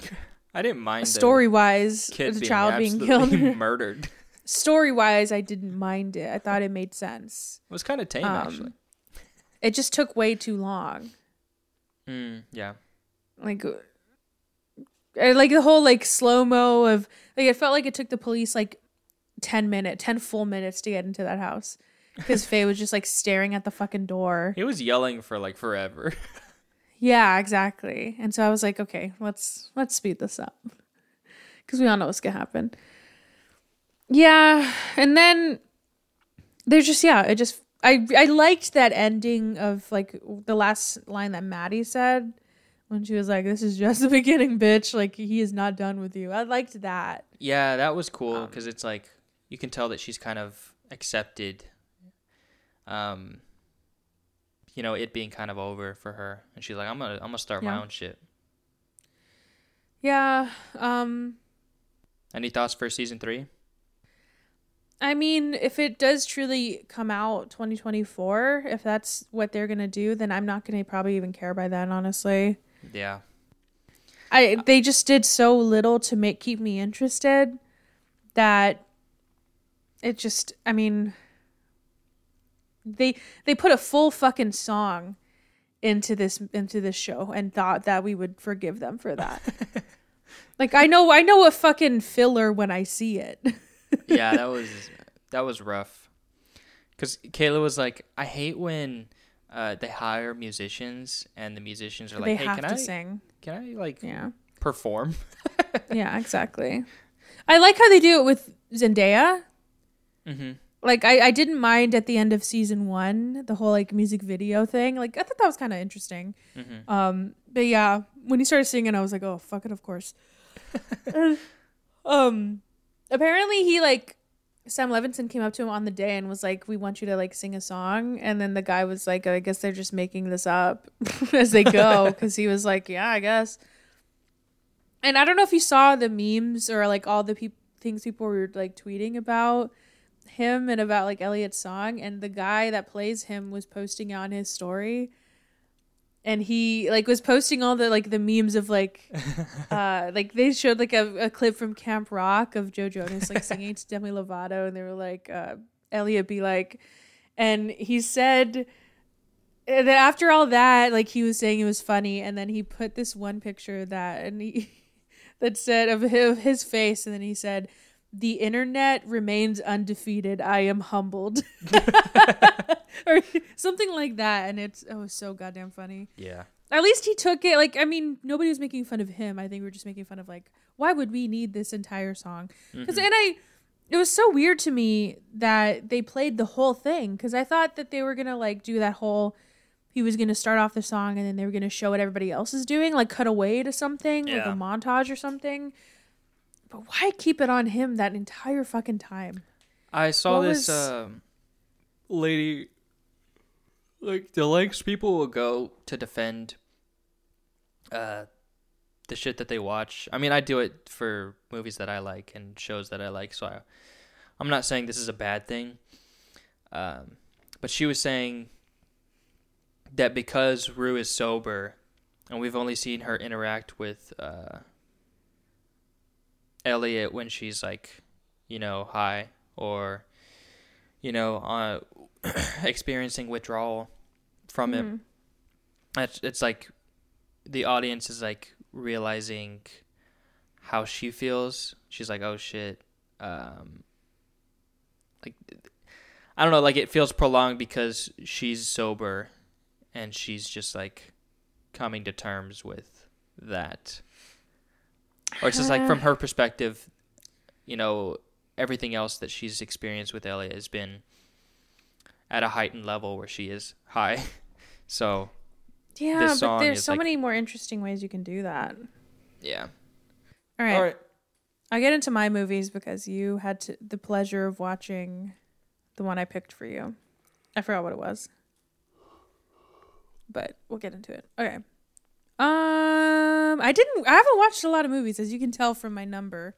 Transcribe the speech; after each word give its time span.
I 0.54 0.62
didn't 0.62 0.80
mind 0.80 1.06
Story 1.08 1.48
wise, 1.48 2.06
the 2.08 2.40
child 2.40 2.78
being 2.78 3.00
absolutely 3.00 3.38
killed. 3.38 3.56
murdered. 3.56 4.08
It 4.48 4.50
story 4.50 4.90
wise, 4.92 5.30
I 5.30 5.40
didn't 5.40 5.76
mind 5.78 6.16
it. 6.16 6.30
I 6.30 6.38
thought 6.38 6.62
it 6.62 6.70
made 6.70 6.94
sense. 6.94 7.60
It 7.68 7.72
was 7.72 7.82
kind 7.82 8.00
of 8.00 8.08
tame, 8.08 8.24
Um, 8.24 8.34
actually. 8.34 8.72
It 9.60 9.74
just 9.74 9.92
took 9.92 10.16
way 10.16 10.34
too 10.34 10.56
long. 10.56 11.10
Mm, 12.08 12.44
yeah. 12.52 12.74
Like, 13.42 13.64
uh, 13.64 13.72
like 15.16 15.50
the 15.50 15.62
whole 15.62 15.82
like 15.82 16.04
slow 16.04 16.44
mo 16.44 16.84
of 16.84 17.08
like 17.36 17.46
it 17.46 17.56
felt 17.56 17.72
like 17.72 17.86
it 17.86 17.94
took 17.94 18.08
the 18.08 18.16
police 18.18 18.54
like 18.54 18.80
ten 19.40 19.68
minute, 19.68 19.98
ten 19.98 20.18
full 20.18 20.44
minutes 20.44 20.80
to 20.82 20.90
get 20.90 21.04
into 21.04 21.22
that 21.22 21.38
house 21.38 21.76
because 22.16 22.46
Faye 22.46 22.64
was 22.64 22.78
just 22.78 22.92
like 22.92 23.06
staring 23.06 23.54
at 23.54 23.64
the 23.64 23.70
fucking 23.70 24.06
door. 24.06 24.54
He 24.56 24.64
was 24.64 24.80
yelling 24.80 25.22
for 25.22 25.38
like 25.38 25.56
forever. 25.56 26.12
Yeah, 27.00 27.38
exactly. 27.38 28.16
And 28.18 28.34
so 28.34 28.44
I 28.44 28.50
was 28.50 28.62
like, 28.64 28.80
okay, 28.80 29.12
let's 29.20 29.70
let's 29.76 29.94
speed 29.94 30.18
this 30.18 30.40
up 30.40 30.56
because 31.64 31.80
we 31.80 31.86
all 31.86 31.96
know 31.96 32.06
what's 32.06 32.20
gonna 32.20 32.36
happen. 32.36 32.72
Yeah, 34.10 34.72
and 34.96 35.16
then 35.16 35.58
there's 36.66 36.86
just 36.86 37.04
yeah, 37.04 37.22
it 37.22 37.34
just 37.36 37.60
I 37.82 38.06
I 38.16 38.24
liked 38.24 38.72
that 38.72 38.92
ending 38.92 39.58
of 39.58 39.90
like 39.92 40.20
the 40.46 40.54
last 40.54 41.06
line 41.08 41.32
that 41.32 41.44
Maddie 41.44 41.84
said 41.84 42.32
when 42.88 43.04
she 43.04 43.14
was 43.14 43.28
like, 43.28 43.44
"This 43.44 43.62
is 43.62 43.76
just 43.78 44.00
the 44.06 44.08
beginning, 44.08 44.58
bitch." 44.58 44.94
Like 44.94 45.14
he 45.16 45.40
is 45.40 45.52
not 45.52 45.76
done 45.76 46.00
with 46.00 46.16
you. 46.16 46.32
I 46.32 46.42
liked 46.44 46.80
that. 46.82 47.26
yeah, 47.38 47.76
that 47.76 47.94
was 47.94 48.08
cool 48.08 48.36
Um, 48.36 48.46
because 48.46 48.66
it's 48.66 48.82
like 48.84 49.10
you 49.50 49.58
can 49.58 49.70
tell 49.70 49.88
that 49.90 50.00
she's 50.00 50.18
kind 50.18 50.38
of 50.38 50.74
accepted. 50.90 51.64
Um. 52.86 53.40
You 54.74 54.82
know, 54.84 54.94
it 54.94 55.12
being 55.12 55.30
kind 55.30 55.50
of 55.50 55.58
over 55.58 55.94
for 55.94 56.12
her, 56.12 56.44
and 56.54 56.62
she's 56.64 56.76
like, 56.76 56.88
"I'm 56.88 56.98
gonna, 57.00 57.14
I'm 57.14 57.28
gonna 57.28 57.38
start 57.38 57.64
my 57.64 57.80
own 57.82 57.88
shit." 57.88 58.16
Yeah. 60.00 60.50
Um. 60.78 61.34
Any 62.32 62.48
thoughts 62.50 62.74
for 62.74 62.88
season 62.88 63.18
three? 63.18 63.46
I 65.00 65.14
mean, 65.14 65.54
if 65.54 65.78
it 65.78 65.98
does 65.98 66.26
truly 66.26 66.84
come 66.88 67.10
out 67.10 67.50
2024, 67.50 68.64
if 68.66 68.82
that's 68.82 69.26
what 69.30 69.52
they're 69.52 69.68
gonna 69.68 69.86
do, 69.86 70.14
then 70.14 70.32
I'm 70.32 70.44
not 70.44 70.64
gonna 70.64 70.84
probably 70.84 71.16
even 71.16 71.32
care 71.32 71.54
by 71.54 71.68
then, 71.68 71.92
honestly. 71.92 72.56
Yeah, 72.92 73.20
I 74.30 74.56
they 74.66 74.80
just 74.80 75.06
did 75.06 75.24
so 75.24 75.56
little 75.56 76.00
to 76.00 76.16
make 76.16 76.40
keep 76.40 76.60
me 76.60 76.80
interested 76.80 77.58
that 78.34 78.84
it 80.02 80.18
just 80.18 80.52
I 80.66 80.72
mean 80.72 81.14
they 82.84 83.16
they 83.44 83.54
put 83.54 83.72
a 83.72 83.76
full 83.76 84.10
fucking 84.10 84.52
song 84.52 85.16
into 85.80 86.16
this 86.16 86.40
into 86.52 86.80
this 86.80 86.96
show 86.96 87.32
and 87.32 87.52
thought 87.52 87.84
that 87.84 88.02
we 88.02 88.14
would 88.14 88.40
forgive 88.40 88.80
them 88.80 88.98
for 88.98 89.14
that. 89.14 89.42
like 90.58 90.74
I 90.74 90.86
know 90.86 91.10
I 91.10 91.22
know 91.22 91.46
a 91.46 91.50
fucking 91.50 92.00
filler 92.00 92.52
when 92.52 92.70
I 92.70 92.82
see 92.82 93.18
it. 93.18 93.40
yeah, 94.06 94.36
that 94.36 94.46
was 94.46 94.90
that 95.30 95.40
was 95.40 95.60
rough. 95.60 96.10
Cuz 96.98 97.18
Kayla 97.28 97.60
was 97.62 97.78
like, 97.78 98.04
"I 98.16 98.24
hate 98.24 98.58
when 98.58 99.06
uh, 99.52 99.76
they 99.76 99.88
hire 99.88 100.34
musicians 100.34 101.26
and 101.36 101.56
the 101.56 101.60
musicians 101.60 102.12
are 102.12 102.16
they 102.20 102.32
like, 102.32 102.38
"Hey, 102.38 102.44
have 102.46 102.56
can 102.56 102.64
I 102.64 102.76
sing. 102.76 103.20
can 103.40 103.54
I 103.62 103.74
like 103.78 104.02
Yeah. 104.02 104.30
perform?" 104.60 105.14
Yeah, 105.92 106.18
exactly. 106.22 106.84
I 107.46 107.58
like 107.58 107.78
how 107.78 107.88
they 107.88 108.00
do 108.00 108.20
it 108.20 108.24
with 108.24 108.50
Zendaya. 108.74 109.42
mhm. 110.26 110.56
Like 110.82 111.04
I, 111.04 111.26
I 111.26 111.30
didn't 111.30 111.58
mind 111.58 111.94
at 111.94 112.06
the 112.06 112.16
end 112.16 112.32
of 112.32 112.44
season 112.44 112.86
one 112.86 113.44
the 113.46 113.56
whole 113.56 113.70
like 113.72 113.92
music 113.92 114.22
video 114.22 114.64
thing. 114.66 114.96
Like 114.96 115.16
I 115.16 115.22
thought 115.22 115.38
that 115.38 115.46
was 115.46 115.56
kind 115.56 115.72
of 115.72 115.78
interesting. 115.80 116.34
Mhm. 116.56 116.88
Um, 116.88 117.34
but 117.52 117.66
yeah, 117.66 118.02
when 118.24 118.38
he 118.38 118.44
started 118.44 118.64
singing, 118.66 118.94
I 118.94 119.00
was 119.00 119.12
like, 119.12 119.22
oh 119.22 119.38
fuck 119.38 119.64
it, 119.66 119.72
of 119.72 119.82
course. 119.82 120.14
um, 122.04 122.62
apparently 123.10 123.64
he 123.64 123.80
like 123.80 124.16
Sam 124.66 124.90
Levinson 124.90 125.30
came 125.30 125.42
up 125.42 125.54
to 125.54 125.62
him 125.62 125.68
on 125.68 125.84
the 125.84 125.90
day 125.90 126.16
and 126.16 126.28
was 126.28 126.42
like, 126.42 126.68
"We 126.68 126.76
want 126.76 127.00
you 127.00 127.06
to 127.06 127.16
like 127.16 127.34
sing 127.34 127.54
a 127.54 127.60
song," 127.60 128.18
and 128.18 128.40
then 128.40 128.54
the 128.54 128.62
guy 128.62 128.84
was 128.84 129.06
like, 129.06 129.26
"I 129.26 129.40
guess 129.40 129.58
they're 129.58 129.72
just 129.72 129.92
making 129.92 130.28
this 130.30 130.46
up 130.46 130.90
as 131.32 131.52
they 131.52 131.64
go," 131.64 132.06
because 132.10 132.36
he 132.36 132.46
was 132.46 132.64
like, 132.64 132.88
"Yeah, 132.88 133.08
I 133.08 133.20
guess." 133.20 133.58
And 135.02 135.16
I 135.16 135.24
don't 135.24 135.36
know 135.36 135.42
if 135.42 135.52
you 135.52 135.60
saw 135.60 135.96
the 135.96 136.08
memes 136.08 136.68
or 136.68 136.86
like 136.86 137.06
all 137.06 137.22
the 137.22 137.34
peop- 137.34 137.56
things 137.80 138.02
people 138.02 138.26
were 138.26 138.50
like 138.54 138.76
tweeting 138.76 139.16
about 139.16 139.70
him 140.26 140.68
and 140.68 140.80
about 140.80 141.04
like 141.04 141.20
Elliot's 141.22 141.58
song, 141.58 142.00
and 142.00 142.20
the 142.20 142.28
guy 142.28 142.70
that 142.70 142.90
plays 142.90 143.24
him 143.24 143.50
was 143.50 143.64
posting 143.64 144.12
on 144.12 144.32
his 144.32 144.50
story 144.50 145.10
and 146.24 146.42
he 146.42 146.90
like 146.90 147.06
was 147.06 147.20
posting 147.20 147.62
all 147.62 147.76
the 147.76 147.88
like 147.88 148.10
the 148.10 148.18
memes 148.18 148.54
of 148.54 148.68
like 148.68 149.10
uh 149.70 150.10
like 150.14 150.32
they 150.34 150.52
showed 150.52 150.78
like 150.78 150.92
a, 150.92 151.24
a 151.24 151.30
clip 151.30 151.56
from 151.56 151.74
Camp 151.74 152.10
Rock 152.10 152.56
of 152.56 152.72
Joe 152.72 152.88
Jonas 152.88 153.30
like 153.30 153.44
singing 153.44 153.74
to 153.74 153.86
Demi 153.86 154.10
Lovato 154.10 154.66
and 154.66 154.76
they 154.76 154.82
were 154.82 154.94
like 154.94 155.30
uh 155.30 155.56
Elliot 155.92 156.28
be 156.28 156.40
like 156.40 156.80
and 157.36 157.70
he 157.70 158.00
said 158.00 158.66
and 159.66 159.86
then 159.86 159.96
after 159.96 160.30
all 160.30 160.46
that 160.46 160.92
like 160.92 161.08
he 161.08 161.22
was 161.22 161.38
saying 161.38 161.60
it 161.60 161.64
was 161.64 161.80
funny 161.80 162.20
and 162.20 162.36
then 162.36 162.48
he 162.48 162.62
put 162.62 162.94
this 162.94 163.14
one 163.14 163.40
picture 163.40 163.84
that 163.84 164.24
and 164.24 164.40
he 164.40 164.70
that 165.40 165.56
said 165.56 165.88
of 165.88 166.02
his, 166.02 166.32
of 166.32 166.38
his 166.38 166.64
face 166.64 167.06
and 167.06 167.14
then 167.14 167.22
he 167.22 167.34
said 167.34 167.68
the 168.12 168.32
internet 168.32 169.06
remains 169.06 169.60
undefeated. 169.60 170.40
I 170.40 170.60
am 170.60 170.80
humbled. 170.80 171.42
Or 173.06 173.20
something 173.56 173.90
like 173.92 174.16
that 174.16 174.48
and 174.48 174.58
it's 174.58 174.84
oh 174.90 175.06
so 175.06 175.32
goddamn 175.32 175.70
funny. 175.70 176.08
Yeah. 176.16 176.44
at 176.70 176.82
least 176.82 177.04
he 177.04 177.14
took 177.14 177.44
it 177.44 177.56
like 177.56 177.76
i 177.78 177.84
mean 177.84 178.18
nobody 178.24 178.48
was 178.48 178.58
making 178.58 178.84
fun 178.86 179.00
of 179.00 179.08
him. 179.08 179.38
I 179.38 179.46
think 179.46 179.60
we 179.60 179.64
were 179.66 179.70
just 179.70 179.86
making 179.86 180.04
fun 180.04 180.18
of 180.18 180.28
like 180.28 180.50
why 180.76 180.92
would 180.92 181.12
we 181.12 181.28
need 181.28 181.52
this 181.52 181.72
entire 181.72 182.14
song? 182.14 182.50
Because 182.72 182.96
Mhm. 182.96 183.04
and 183.04 183.12
i 183.14 183.36
it 183.90 183.96
was 183.96 184.10
so 184.10 184.30
weird 184.30 184.58
to 184.60 184.70
me 184.70 185.18
that 185.32 185.88
they 185.88 186.02
played 186.02 186.36
the 186.38 186.44
whole 186.44 186.74
thing 186.74 187.12
because 187.12 187.34
i 187.34 187.44
thought 187.44 187.76
that 187.76 187.90
they 187.90 188.02
were 188.02 188.14
gonna 188.16 188.36
like 188.36 188.62
do 188.62 188.78
that 188.80 188.94
whole 188.94 189.36
he 189.88 190.02
was 190.02 190.16
gonna 190.16 190.34
start 190.34 190.58
off 190.58 190.74
the 190.74 190.82
song 190.82 191.16
and 191.18 191.26
then 191.26 191.36
they 191.36 191.46
were 191.46 191.52
gonna 191.52 191.70
show 191.70 191.90
what 191.90 192.00
everybody 192.00 192.32
else 192.32 192.52
is 192.52 192.66
doing 192.66 192.92
like 192.94 193.08
cut 193.08 193.26
away 193.28 193.62
to 193.62 193.70
something 193.72 194.26
like 194.26 194.44
a 194.44 194.48
montage 194.50 195.10
or 195.10 195.16
something 195.16 195.72
but 196.70 196.80
why 196.88 197.10
keep 197.18 197.40
it 197.40 197.48
on 197.50 197.66
him 197.66 197.96
that 197.96 198.14
entire 198.14 198.64
fucking 198.64 198.98
time 198.98 199.42
I 199.92 200.10
saw 200.10 200.38
What 200.38 200.48
this 200.48 200.68
was- 200.68 200.90
um, 200.90 201.22
lady, 202.10 202.68
like 204.00 204.32
the 204.34 204.44
lengths 204.46 204.82
people 204.82 205.16
will 205.16 205.26
go 205.26 205.72
to 205.86 205.96
defend 205.96 206.56
uh, 207.90 208.26
the 209.08 209.16
shit 209.16 209.38
that 209.38 209.48
they 209.48 209.58
watch. 209.58 210.06
I 210.12 210.18
mean, 210.18 210.30
I 210.30 210.40
do 210.40 210.58
it 210.58 210.88
for 210.90 211.36
movies 211.50 211.78
that 211.78 211.88
I 211.88 212.00
like 212.00 212.32
and 212.34 212.58
shows 212.60 212.90
that 212.90 213.00
I 213.00 213.08
like, 213.08 213.32
so 213.32 213.46
I, 213.46 213.60
I'm 214.38 214.50
not 214.50 214.66
saying 214.66 214.84
this 214.86 214.98
is 214.98 215.08
a 215.08 215.14
bad 215.14 215.46
thing. 215.46 215.78
Um, 216.70 217.16
but 217.62 217.70
she 217.70 217.86
was 217.86 217.98
saying 218.00 218.50
that 219.94 220.14
because 220.14 220.68
Rue 220.70 220.96
is 220.96 221.08
sober, 221.10 221.76
and 222.30 222.40
we've 222.40 222.54
only 222.56 222.74
seen 222.74 223.00
her 223.00 223.16
interact 223.16 223.78
with 223.78 224.12
uh, 224.18 224.58
Elliot 226.68 227.12
when 227.12 227.28
she's 227.28 227.62
like, 227.62 228.02
you 228.46 228.58
know, 228.58 228.88
high 228.90 229.28
or, 229.56 230.04
you 231.00 231.12
know, 231.12 231.36
uh, 231.36 231.80
experiencing 232.62 233.28
withdrawal 233.28 233.88
from 234.48 234.74
it. 234.74 234.84
Mhm. 234.84 235.00
It's, 235.96 236.20
it's 236.22 236.42
like 236.42 236.68
the 237.44 237.64
audience 237.64 238.10
is 238.10 238.22
like 238.22 238.54
realizing 238.72 239.60
how 240.60 240.84
she 240.84 241.10
feels. 241.10 241.74
She's 241.88 242.08
like, 242.10 242.22
oh 242.22 242.36
shit. 242.36 242.82
Um, 243.20 243.82
like, 245.24 245.34
I 246.36 246.44
don't 246.44 246.52
know, 246.52 246.60
like 246.60 246.76
it 246.76 246.88
feels 246.88 247.10
prolonged 247.12 247.58
because 247.58 248.12
she's 248.24 248.66
sober 248.66 249.30
and 249.94 250.14
she's 250.14 250.48
just 250.48 250.74
like 250.74 251.12
coming 251.72 252.04
to 252.04 252.12
terms 252.12 252.64
with 252.64 253.06
that. 253.40 254.02
Or 255.42 255.48
it's 255.48 255.56
just 255.56 255.70
like 255.70 255.86
from 255.86 255.98
uh. 255.98 256.02
her 256.02 256.16
perspective, 256.16 256.88
you 257.66 257.76
know, 257.76 258.16
everything 258.56 258.94
else 258.94 259.18
that 259.18 259.30
she's 259.30 259.60
experienced 259.60 260.12
with 260.12 260.26
Elliot 260.26 260.52
has 260.52 260.68
been 260.68 261.02
at 262.30 262.42
a 262.42 262.48
heightened 262.48 262.84
level 262.84 263.16
where 263.16 263.28
she 263.28 263.48
is 263.48 263.74
high. 263.86 264.22
So, 264.90 265.28
yeah 265.98 266.28
This 266.28 266.40
but 266.40 266.60
there's 266.60 266.78
is, 266.78 266.84
so 266.84 266.92
like- 266.92 266.98
many 266.98 267.14
more 267.14 267.34
interesting 267.34 267.82
ways 267.82 268.02
you 268.02 268.08
can 268.08 268.22
do 268.22 268.42
that 268.42 268.74
yeah. 269.42 269.66
all 270.58 270.64
right 270.64 270.96
I'll 271.70 271.80
get 271.80 271.92
into 271.92 272.10
my 272.10 272.30
movies 272.30 272.70
because 272.70 273.06
you 273.06 273.36
had 273.36 273.60
to, 273.62 273.76
the 273.86 273.98
pleasure 273.98 274.46
of 274.46 274.58
watching 274.58 275.34
the 275.96 276.02
one 276.02 276.18
I 276.18 276.24
picked 276.24 276.52
for 276.52 276.64
you. 276.64 276.94
I 277.54 277.60
forgot 277.60 277.82
what 277.82 277.92
it 277.92 277.98
was. 277.98 278.28
But 280.30 280.56
we'll 280.68 280.78
get 280.78 280.94
into 280.94 281.12
it. 281.12 281.26
Okay. 281.38 281.58
Um 282.38 283.60
I 283.60 283.72
didn't 283.72 284.06
I 284.06 284.12
haven't 284.12 284.38
watched 284.38 284.64
a 284.64 284.68
lot 284.70 284.84
of 284.84 284.90
movies 284.90 285.18
as 285.18 285.32
you 285.32 285.38
can 285.38 285.50
tell 285.50 285.74
from 285.74 285.94
my 285.94 286.04
number. 286.04 286.54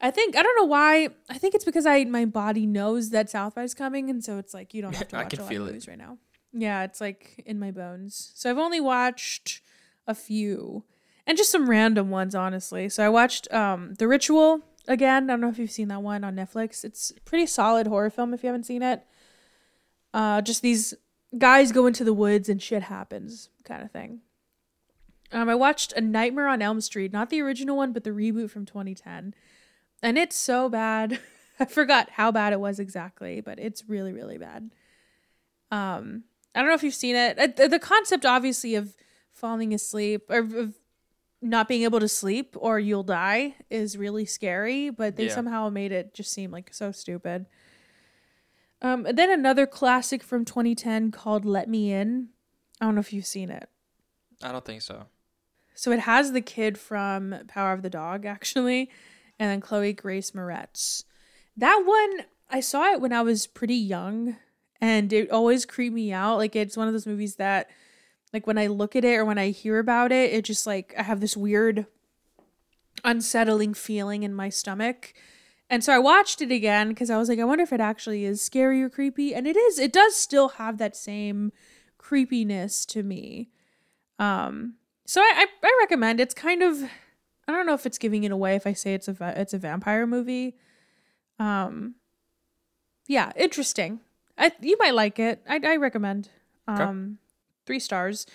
I 0.00 0.10
think 0.10 0.36
I 0.36 0.42
don't 0.42 0.56
know 0.56 0.64
why. 0.66 1.08
I 1.30 1.38
think 1.38 1.54
it's 1.54 1.64
because 1.64 1.86
I 1.86 2.04
my 2.04 2.24
body 2.24 2.66
knows 2.66 3.10
that 3.10 3.30
South 3.30 3.54
by 3.54 3.62
is 3.62 3.74
coming 3.74 4.10
and 4.10 4.24
so 4.24 4.38
it's 4.38 4.52
like 4.52 4.74
you 4.74 4.82
don't 4.82 4.94
have 4.96 5.08
to 5.08 5.16
I 5.16 5.22
watch 5.22 5.30
can 5.30 5.38
a 5.40 5.42
lot 5.42 5.48
feel 5.48 5.62
of 5.62 5.68
it. 5.68 5.70
movies 5.72 5.88
right 5.88 5.98
now. 5.98 6.18
Yeah, 6.52 6.84
it's 6.84 7.00
like 7.00 7.42
in 7.46 7.58
my 7.58 7.70
bones. 7.70 8.32
So 8.34 8.50
I've 8.50 8.58
only 8.58 8.80
watched 8.80 9.60
a 10.06 10.14
few 10.14 10.84
and 11.26 11.38
just 11.38 11.50
some 11.50 11.70
random 11.70 12.10
ones 12.10 12.34
honestly 12.34 12.90
so 12.90 13.02
i 13.02 13.08
watched 13.08 13.50
um 13.54 13.94
the 13.94 14.06
ritual 14.06 14.60
again 14.86 15.30
i 15.30 15.32
don't 15.32 15.40
know 15.40 15.48
if 15.48 15.58
you've 15.58 15.70
seen 15.70 15.88
that 15.88 16.02
one 16.02 16.22
on 16.22 16.36
netflix 16.36 16.84
it's 16.84 17.10
a 17.16 17.20
pretty 17.22 17.46
solid 17.46 17.86
horror 17.86 18.10
film 18.10 18.34
if 18.34 18.42
you 18.42 18.48
haven't 18.48 18.64
seen 18.66 18.82
it 18.82 19.02
uh 20.12 20.42
just 20.42 20.60
these 20.60 20.92
guys 21.38 21.72
go 21.72 21.86
into 21.86 22.04
the 22.04 22.12
woods 22.12 22.50
and 22.50 22.60
shit 22.60 22.82
happens 22.82 23.48
kind 23.64 23.82
of 23.82 23.90
thing 23.90 24.20
um 25.34 25.48
i 25.50 25.54
watched 25.54 25.92
a 25.92 26.00
nightmare 26.00 26.48
on 26.48 26.62
elm 26.62 26.80
street 26.80 27.12
not 27.12 27.28
the 27.28 27.40
original 27.42 27.76
one 27.76 27.92
but 27.92 28.04
the 28.04 28.10
reboot 28.10 28.50
from 28.50 28.64
2010 28.64 29.34
and 30.02 30.16
it's 30.18 30.36
so 30.36 30.68
bad 30.70 31.18
i 31.60 31.64
forgot 31.66 32.08
how 32.10 32.32
bad 32.32 32.52
it 32.54 32.60
was 32.60 32.78
exactly 32.80 33.40
but 33.42 33.58
it's 33.58 33.86
really 33.88 34.12
really 34.12 34.38
bad 34.38 34.70
um 35.70 36.24
i 36.54 36.60
don't 36.60 36.68
know 36.68 36.74
if 36.74 36.82
you've 36.82 36.94
seen 36.94 37.16
it 37.16 37.38
Uh, 37.38 37.48
the, 37.54 37.68
the 37.68 37.78
concept 37.78 38.24
obviously 38.24 38.74
of 38.74 38.96
falling 39.32 39.74
asleep 39.74 40.22
or 40.30 40.38
of 40.38 40.74
not 41.42 41.68
being 41.68 41.82
able 41.82 42.00
to 42.00 42.08
sleep 42.08 42.54
or 42.58 42.78
you'll 42.78 43.02
die 43.02 43.54
is 43.68 43.98
really 43.98 44.24
scary, 44.24 44.88
but 44.88 45.16
they 45.16 45.26
Yeah. 45.26 45.34
somehow 45.34 45.68
made 45.68 45.92
it 45.92 46.14
just 46.14 46.30
seem 46.32 46.50
like 46.50 46.72
so 46.72 46.90
stupid. 46.90 47.44
Um, 48.80 49.04
and 49.04 49.18
then 49.18 49.30
another 49.30 49.66
classic 49.66 50.22
from 50.22 50.46
2010 50.46 51.10
called 51.10 51.44
Let 51.44 51.68
Me 51.68 51.92
In. 51.92 52.30
I 52.80 52.86
don't 52.86 52.94
know 52.94 53.00
if 53.02 53.12
you've 53.12 53.26
seen 53.26 53.50
it. 53.50 53.68
I 54.42 54.52
don't 54.52 54.64
think 54.64 54.80
so. 54.80 55.04
So 55.74 55.90
it 55.90 56.00
has 56.00 56.32
the 56.32 56.40
kid 56.40 56.78
from 56.78 57.34
Power 57.48 57.72
of 57.72 57.82
the 57.82 57.90
Dog, 57.90 58.24
actually, 58.24 58.90
and 59.38 59.50
then 59.50 59.60
Chloe 59.60 59.92
Grace 59.92 60.30
Moretz. 60.30 61.04
That 61.56 61.82
one, 61.84 62.26
I 62.48 62.60
saw 62.60 62.92
it 62.92 63.00
when 63.00 63.12
I 63.12 63.22
was 63.22 63.46
pretty 63.46 63.74
young, 63.74 64.36
and 64.80 65.12
it 65.12 65.30
always 65.30 65.66
creeped 65.66 65.94
me 65.94 66.12
out. 66.12 66.36
Like, 66.36 66.54
it's 66.54 66.76
one 66.76 66.86
of 66.86 66.94
those 66.94 67.06
movies 67.06 67.36
that, 67.36 67.70
like, 68.32 68.46
when 68.46 68.58
I 68.58 68.68
look 68.68 68.94
at 68.94 69.04
it 69.04 69.16
or 69.16 69.24
when 69.24 69.38
I 69.38 69.50
hear 69.50 69.78
about 69.78 70.12
it, 70.12 70.32
it 70.32 70.44
just, 70.44 70.66
like, 70.66 70.94
I 70.96 71.02
have 71.02 71.20
this 71.20 71.36
weird, 71.36 71.86
unsettling 73.02 73.74
feeling 73.74 74.22
in 74.22 74.34
my 74.34 74.48
stomach. 74.48 75.12
And 75.68 75.82
so 75.82 75.92
I 75.92 75.98
watched 75.98 76.40
it 76.40 76.52
again 76.52 76.90
because 76.90 77.10
I 77.10 77.16
was 77.16 77.28
like, 77.28 77.38
I 77.38 77.44
wonder 77.44 77.64
if 77.64 77.72
it 77.72 77.80
actually 77.80 78.24
is 78.24 78.42
scary 78.42 78.82
or 78.82 78.88
creepy. 78.88 79.34
And 79.34 79.46
it 79.46 79.56
is. 79.56 79.78
It 79.78 79.92
does 79.92 80.14
still 80.14 80.50
have 80.50 80.78
that 80.78 80.94
same 80.94 81.52
creepiness 81.98 82.84
to 82.86 83.02
me. 83.02 83.48
Um, 84.18 84.74
so 85.06 85.20
I, 85.20 85.32
I, 85.36 85.46
I 85.62 85.78
recommend. 85.82 86.20
It's 86.20 86.34
kind 86.34 86.62
of 86.62 86.82
I 87.46 87.52
don't 87.52 87.66
know 87.66 87.74
if 87.74 87.86
it's 87.86 87.98
giving 87.98 88.24
it 88.24 88.32
away 88.32 88.56
if 88.56 88.66
I 88.66 88.72
say 88.72 88.94
it's 88.94 89.08
a 89.08 89.16
it's 89.36 89.54
a 89.54 89.58
vampire 89.58 90.06
movie. 90.06 90.56
Um, 91.38 91.96
yeah, 93.06 93.32
interesting. 93.36 94.00
I 94.38 94.52
you 94.60 94.76
might 94.78 94.94
like 94.94 95.18
it. 95.18 95.42
I 95.48 95.60
I 95.64 95.76
recommend. 95.76 96.30
Okay. 96.68 96.82
Um, 96.82 97.18
three 97.66 97.80
stars. 97.80 98.26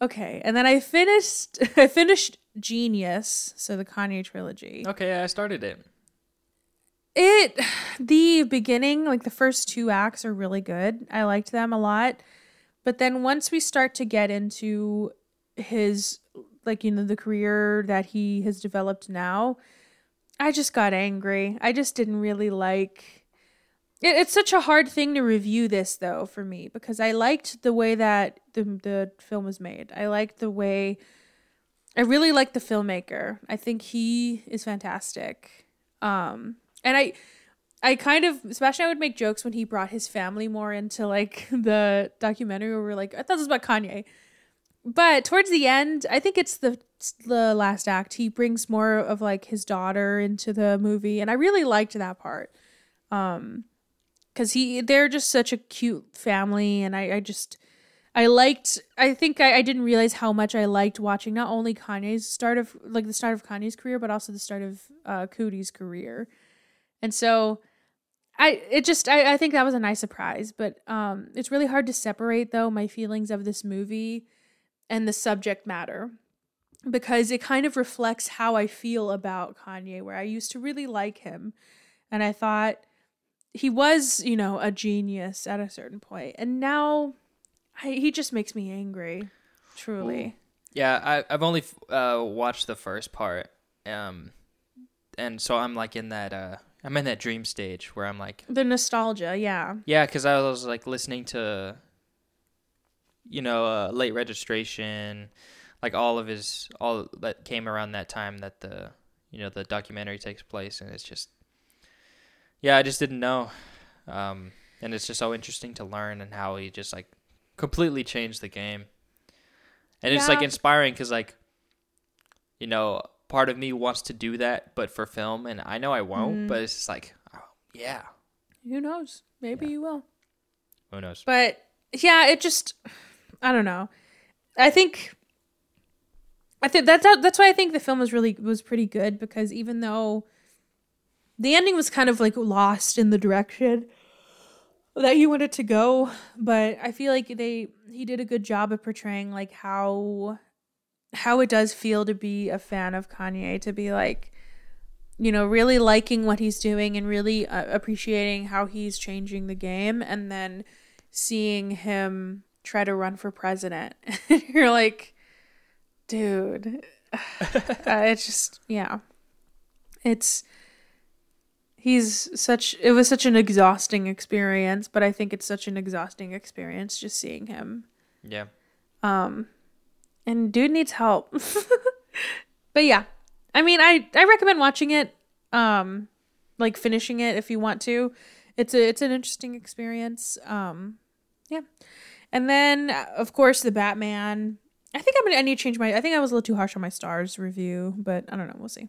Okay, 0.00 0.42
and 0.44 0.56
then 0.56 0.66
I 0.66 0.80
finished 0.80 1.58
I 1.76 1.86
finished 1.86 2.38
Genius, 2.58 3.54
so 3.56 3.76
the 3.76 3.84
Kanye 3.84 4.24
trilogy. 4.24 4.84
Okay, 4.86 5.22
I 5.22 5.26
started 5.26 5.64
it. 5.64 5.84
It 7.14 7.58
the 7.98 8.42
beginning, 8.42 9.04
like 9.04 9.22
the 9.22 9.30
first 9.30 9.68
two 9.68 9.90
acts 9.90 10.24
are 10.24 10.34
really 10.34 10.60
good. 10.60 11.06
I 11.10 11.24
liked 11.24 11.52
them 11.52 11.72
a 11.72 11.78
lot. 11.78 12.22
But 12.84 12.98
then 12.98 13.22
once 13.22 13.52
we 13.52 13.60
start 13.60 13.94
to 13.94 14.04
get 14.04 14.30
into 14.30 15.12
his 15.62 16.20
like 16.64 16.84
you 16.84 16.90
know 16.90 17.04
the 17.04 17.16
career 17.16 17.84
that 17.86 18.06
he 18.06 18.42
has 18.42 18.60
developed 18.60 19.08
now, 19.08 19.56
I 20.38 20.52
just 20.52 20.72
got 20.72 20.92
angry. 20.92 21.58
I 21.60 21.72
just 21.72 21.94
didn't 21.94 22.16
really 22.16 22.50
like 22.50 23.22
it, 24.02 24.16
it's 24.16 24.32
such 24.32 24.52
a 24.52 24.60
hard 24.60 24.88
thing 24.88 25.14
to 25.14 25.22
review 25.22 25.68
this 25.68 25.96
though 25.96 26.26
for 26.26 26.44
me 26.44 26.68
because 26.68 27.00
I 27.00 27.12
liked 27.12 27.62
the 27.62 27.72
way 27.72 27.94
that 27.94 28.40
the 28.52 28.64
the 28.64 29.12
film 29.18 29.44
was 29.44 29.60
made. 29.60 29.92
I 29.96 30.06
liked 30.08 30.38
the 30.38 30.50
way 30.50 30.98
I 31.96 32.00
really 32.02 32.32
like 32.32 32.52
the 32.52 32.60
filmmaker. 32.60 33.38
I 33.48 33.56
think 33.56 33.82
he 33.82 34.44
is 34.46 34.64
fantastic. 34.64 35.66
Um 36.00 36.56
and 36.84 36.96
I 36.96 37.12
I 37.82 37.96
kind 37.96 38.24
of 38.24 38.40
Sebastian 38.50 38.86
I 38.86 38.88
would 38.88 38.98
make 38.98 39.16
jokes 39.16 39.44
when 39.44 39.52
he 39.52 39.64
brought 39.64 39.90
his 39.90 40.08
family 40.08 40.48
more 40.48 40.72
into 40.72 41.06
like 41.06 41.48
the 41.50 42.12
documentary 42.20 42.70
where 42.70 42.82
we're 42.82 42.94
like, 42.94 43.14
I 43.14 43.18
thought 43.18 43.38
this 43.38 43.38
was 43.38 43.46
about 43.46 43.62
Kanye. 43.62 44.04
But 44.84 45.24
towards 45.24 45.50
the 45.50 45.66
end, 45.66 46.06
I 46.10 46.18
think 46.18 46.36
it's 46.36 46.56
the 46.56 46.78
the 47.26 47.54
last 47.54 47.88
act. 47.88 48.14
He 48.14 48.28
brings 48.28 48.68
more 48.68 48.98
of 48.98 49.20
like 49.20 49.46
his 49.46 49.64
daughter 49.64 50.20
into 50.20 50.52
the 50.52 50.78
movie, 50.78 51.20
and 51.20 51.30
I 51.30 51.34
really 51.34 51.64
liked 51.64 51.94
that 51.94 52.18
part. 52.18 52.54
Um, 53.10 53.64
because 54.32 54.52
he 54.52 54.80
they're 54.80 55.08
just 55.08 55.30
such 55.30 55.52
a 55.52 55.56
cute 55.56 56.16
family, 56.16 56.82
and 56.82 56.96
I 56.96 57.16
I 57.16 57.20
just 57.20 57.58
I 58.14 58.26
liked. 58.26 58.80
I 58.98 59.14
think 59.14 59.40
I, 59.40 59.56
I 59.56 59.62
didn't 59.62 59.82
realize 59.82 60.14
how 60.14 60.32
much 60.32 60.54
I 60.54 60.64
liked 60.64 60.98
watching 60.98 61.34
not 61.34 61.48
only 61.48 61.74
Kanye's 61.74 62.28
start 62.28 62.58
of 62.58 62.76
like 62.84 63.06
the 63.06 63.12
start 63.12 63.34
of 63.34 63.44
Kanye's 63.44 63.76
career, 63.76 63.98
but 63.98 64.10
also 64.10 64.32
the 64.32 64.38
start 64.38 64.62
of 64.62 64.82
uh, 65.06 65.26
Coodie's 65.26 65.70
career, 65.70 66.28
and 67.02 67.12
so 67.12 67.60
I 68.38 68.62
it 68.70 68.84
just 68.84 69.08
I, 69.08 69.34
I 69.34 69.36
think 69.36 69.52
that 69.52 69.64
was 69.64 69.74
a 69.74 69.80
nice 69.80 70.00
surprise. 70.00 70.52
But 70.52 70.76
um, 70.86 71.28
it's 71.34 71.50
really 71.50 71.66
hard 71.66 71.86
to 71.86 71.92
separate 71.92 72.52
though 72.52 72.70
my 72.70 72.86
feelings 72.86 73.30
of 73.30 73.44
this 73.44 73.64
movie 73.64 74.26
and 74.92 75.08
the 75.08 75.12
subject 75.12 75.66
matter 75.66 76.10
because 76.88 77.30
it 77.30 77.40
kind 77.40 77.64
of 77.64 77.78
reflects 77.78 78.28
how 78.28 78.56
I 78.56 78.66
feel 78.66 79.10
about 79.10 79.56
Kanye, 79.56 80.02
where 80.02 80.16
I 80.16 80.22
used 80.22 80.52
to 80.52 80.58
really 80.58 80.86
like 80.86 81.18
him, 81.18 81.54
and 82.10 82.22
I 82.22 82.32
thought 82.32 82.76
he 83.54 83.70
was, 83.70 84.22
you 84.22 84.36
know, 84.36 84.58
a 84.58 84.70
genius 84.70 85.46
at 85.46 85.60
a 85.60 85.70
certain 85.70 85.98
point. 85.98 86.36
and 86.38 86.60
now 86.60 87.14
I, 87.82 87.92
he 87.92 88.10
just 88.10 88.34
makes 88.34 88.54
me 88.54 88.70
angry. 88.70 89.30
Truly, 89.76 90.36
Yeah, 90.74 91.00
I, 91.02 91.24
I've 91.32 91.42
only 91.42 91.64
uh, 91.88 92.22
watched 92.22 92.66
the 92.66 92.76
first 92.76 93.12
part, 93.12 93.48
um, 93.86 94.32
and 95.16 95.40
so 95.40 95.56
I'm 95.56 95.74
like 95.74 95.96
in 95.96 96.10
that 96.10 96.34
uh, 96.34 96.56
I'm 96.84 96.96
in 96.98 97.06
that 97.06 97.18
dream 97.18 97.46
stage 97.46 97.96
where 97.96 98.04
I'm 98.04 98.18
like, 98.18 98.44
the 98.46 98.64
nostalgia, 98.64 99.38
yeah, 99.38 99.76
yeah, 99.86 100.04
because 100.04 100.26
I 100.26 100.38
was 100.42 100.66
like 100.66 100.86
listening 100.86 101.24
to, 101.26 101.76
you 103.28 103.42
know, 103.42 103.64
uh, 103.66 103.90
late 103.92 104.12
registration, 104.14 105.30
like 105.82 105.94
all 105.94 106.18
of 106.18 106.26
his 106.26 106.68
all 106.80 107.08
that 107.20 107.44
came 107.44 107.68
around 107.68 107.92
that 107.92 108.08
time 108.08 108.38
that 108.38 108.60
the 108.60 108.90
you 109.30 109.38
know 109.38 109.48
the 109.48 109.64
documentary 109.64 110.18
takes 110.18 110.42
place, 110.42 110.80
and 110.80 110.90
it's 110.90 111.02
just, 111.02 111.30
yeah, 112.60 112.76
I 112.76 112.82
just 112.82 112.98
didn't 113.00 113.20
know, 113.20 113.50
um, 114.06 114.52
and 114.80 114.94
it's 114.94 115.06
just 115.06 115.18
so 115.18 115.32
interesting 115.34 115.74
to 115.74 115.84
learn 115.84 116.20
and 116.20 116.32
how 116.34 116.56
he 116.56 116.70
just 116.70 116.92
like 116.92 117.06
completely 117.56 118.04
changed 118.04 118.40
the 118.40 118.48
game, 118.48 118.84
and 120.02 120.14
it's 120.14 120.28
like 120.28 120.42
inspiring 120.42 120.92
because 120.92 121.10
like, 121.10 121.36
you 122.60 122.66
know, 122.66 123.02
part 123.28 123.48
of 123.48 123.56
me 123.58 123.72
wants 123.72 124.02
to 124.02 124.12
do 124.12 124.36
that, 124.38 124.74
but 124.74 124.90
for 124.90 125.06
film, 125.06 125.46
and 125.46 125.62
I 125.64 125.78
know 125.78 125.92
I 125.92 126.02
won't, 126.02 126.40
Mhm. 126.40 126.48
but 126.48 126.62
it's 126.62 126.74
just 126.74 126.88
like, 126.88 127.14
oh, 127.34 127.40
yeah, 127.74 128.02
who 128.64 128.80
knows? 128.80 129.22
Maybe 129.40 129.66
Yeah. 129.66 129.72
you 129.72 129.80
will. 129.80 130.02
who 130.90 131.00
knows. 131.00 131.22
But 131.24 131.58
yeah, 131.92 132.26
it 132.26 132.40
just 132.40 132.74
I 133.42 133.52
don't 133.52 133.64
know. 133.64 133.88
I 134.56 134.70
think 134.70 135.14
I 136.62 136.68
think 136.68 136.86
that's 136.86 137.04
how, 137.04 137.16
that's 137.16 137.38
why 137.38 137.48
I 137.48 137.52
think 137.52 137.72
the 137.72 137.80
film 137.80 137.98
was 137.98 138.12
really 138.12 138.36
was 138.40 138.62
pretty 138.62 138.86
good 138.86 139.18
because 139.18 139.52
even 139.52 139.80
though 139.80 140.26
the 141.38 141.56
ending 141.56 141.74
was 141.74 141.90
kind 141.90 142.08
of 142.08 142.20
like 142.20 142.36
lost 142.36 142.98
in 142.98 143.10
the 143.10 143.18
direction 143.18 143.86
that 144.94 145.16
he 145.16 145.26
wanted 145.26 145.50
to 145.52 145.62
go, 145.64 146.10
but 146.36 146.78
I 146.80 146.92
feel 146.92 147.12
like 147.12 147.36
they 147.36 147.68
he 147.90 148.04
did 148.04 148.20
a 148.20 148.24
good 148.24 148.44
job 148.44 148.70
of 148.70 148.82
portraying 148.82 149.32
like 149.32 149.52
how 149.52 150.38
how 151.14 151.40
it 151.40 151.48
does 151.50 151.74
feel 151.74 152.04
to 152.04 152.14
be 152.14 152.48
a 152.48 152.58
fan 152.58 152.94
of 152.94 153.10
Kanye 153.10 153.60
to 153.60 153.72
be 153.72 153.92
like 153.92 154.32
you 155.18 155.32
know 155.32 155.44
really 155.44 155.78
liking 155.78 156.24
what 156.24 156.38
he's 156.38 156.58
doing 156.58 156.96
and 156.96 157.06
really 157.06 157.46
uh, 157.46 157.74
appreciating 157.74 158.46
how 158.46 158.66
he's 158.66 158.98
changing 158.98 159.46
the 159.46 159.54
game 159.54 160.00
and 160.00 160.30
then 160.30 160.64
seeing 161.10 161.72
him 161.72 162.44
try 162.62 162.84
to 162.84 162.94
run 162.94 163.16
for 163.16 163.30
president. 163.30 163.94
You're 164.28 164.70
like, 164.70 165.14
dude, 166.08 166.84
uh, 167.12 167.18
it's 167.86 168.26
just 168.26 168.60
yeah, 168.68 168.98
it's 170.04 170.44
he's 171.76 172.28
such. 172.40 172.74
It 172.80 172.92
was 172.92 173.08
such 173.08 173.26
an 173.26 173.36
exhausting 173.36 174.06
experience, 174.06 174.88
but 174.88 175.02
I 175.02 175.12
think 175.12 175.32
it's 175.32 175.46
such 175.46 175.68
an 175.68 175.76
exhausting 175.76 176.32
experience 176.32 176.98
just 176.98 177.18
seeing 177.18 177.46
him. 177.46 177.84
Yeah. 178.22 178.46
Um, 179.02 179.48
and 180.26 180.52
dude 180.52 180.70
needs 180.70 180.92
help. 180.92 181.32
but 182.72 182.84
yeah, 182.84 183.04
I 183.54 183.62
mean, 183.62 183.80
I 183.80 184.08
I 184.14 184.24
recommend 184.24 184.58
watching 184.58 184.90
it. 184.90 185.16
Um, 185.52 186.08
like 186.62 186.78
finishing 186.78 187.20
it 187.20 187.36
if 187.36 187.50
you 187.50 187.60
want 187.60 187.82
to. 187.82 188.12
It's 188.56 188.72
a 188.72 188.88
it's 188.88 189.02
an 189.02 189.10
interesting 189.10 189.54
experience. 189.54 190.38
Um, 190.46 190.94
yeah, 191.50 191.60
and 192.32 192.48
then 192.48 192.90
of 192.90 193.32
course 193.32 193.62
the 193.62 193.72
Batman. 193.72 194.58
I 194.94 194.98
think 194.98 195.16
I'm 195.18 195.24
gonna 195.24 195.38
I 195.38 195.42
need 195.42 195.58
to 195.58 195.62
change 195.62 195.78
my. 195.78 195.94
I 195.94 196.00
think 196.00 196.14
I 196.14 196.20
was 196.20 196.32
a 196.32 196.34
little 196.34 196.42
too 196.42 196.56
harsh 196.56 196.76
on 196.76 196.82
my 196.82 196.88
stars 196.88 197.38
review, 197.38 197.94
but 197.96 198.24
I 198.30 198.36
don't 198.36 198.48
know. 198.48 198.56
We'll 198.58 198.68
see. 198.68 198.88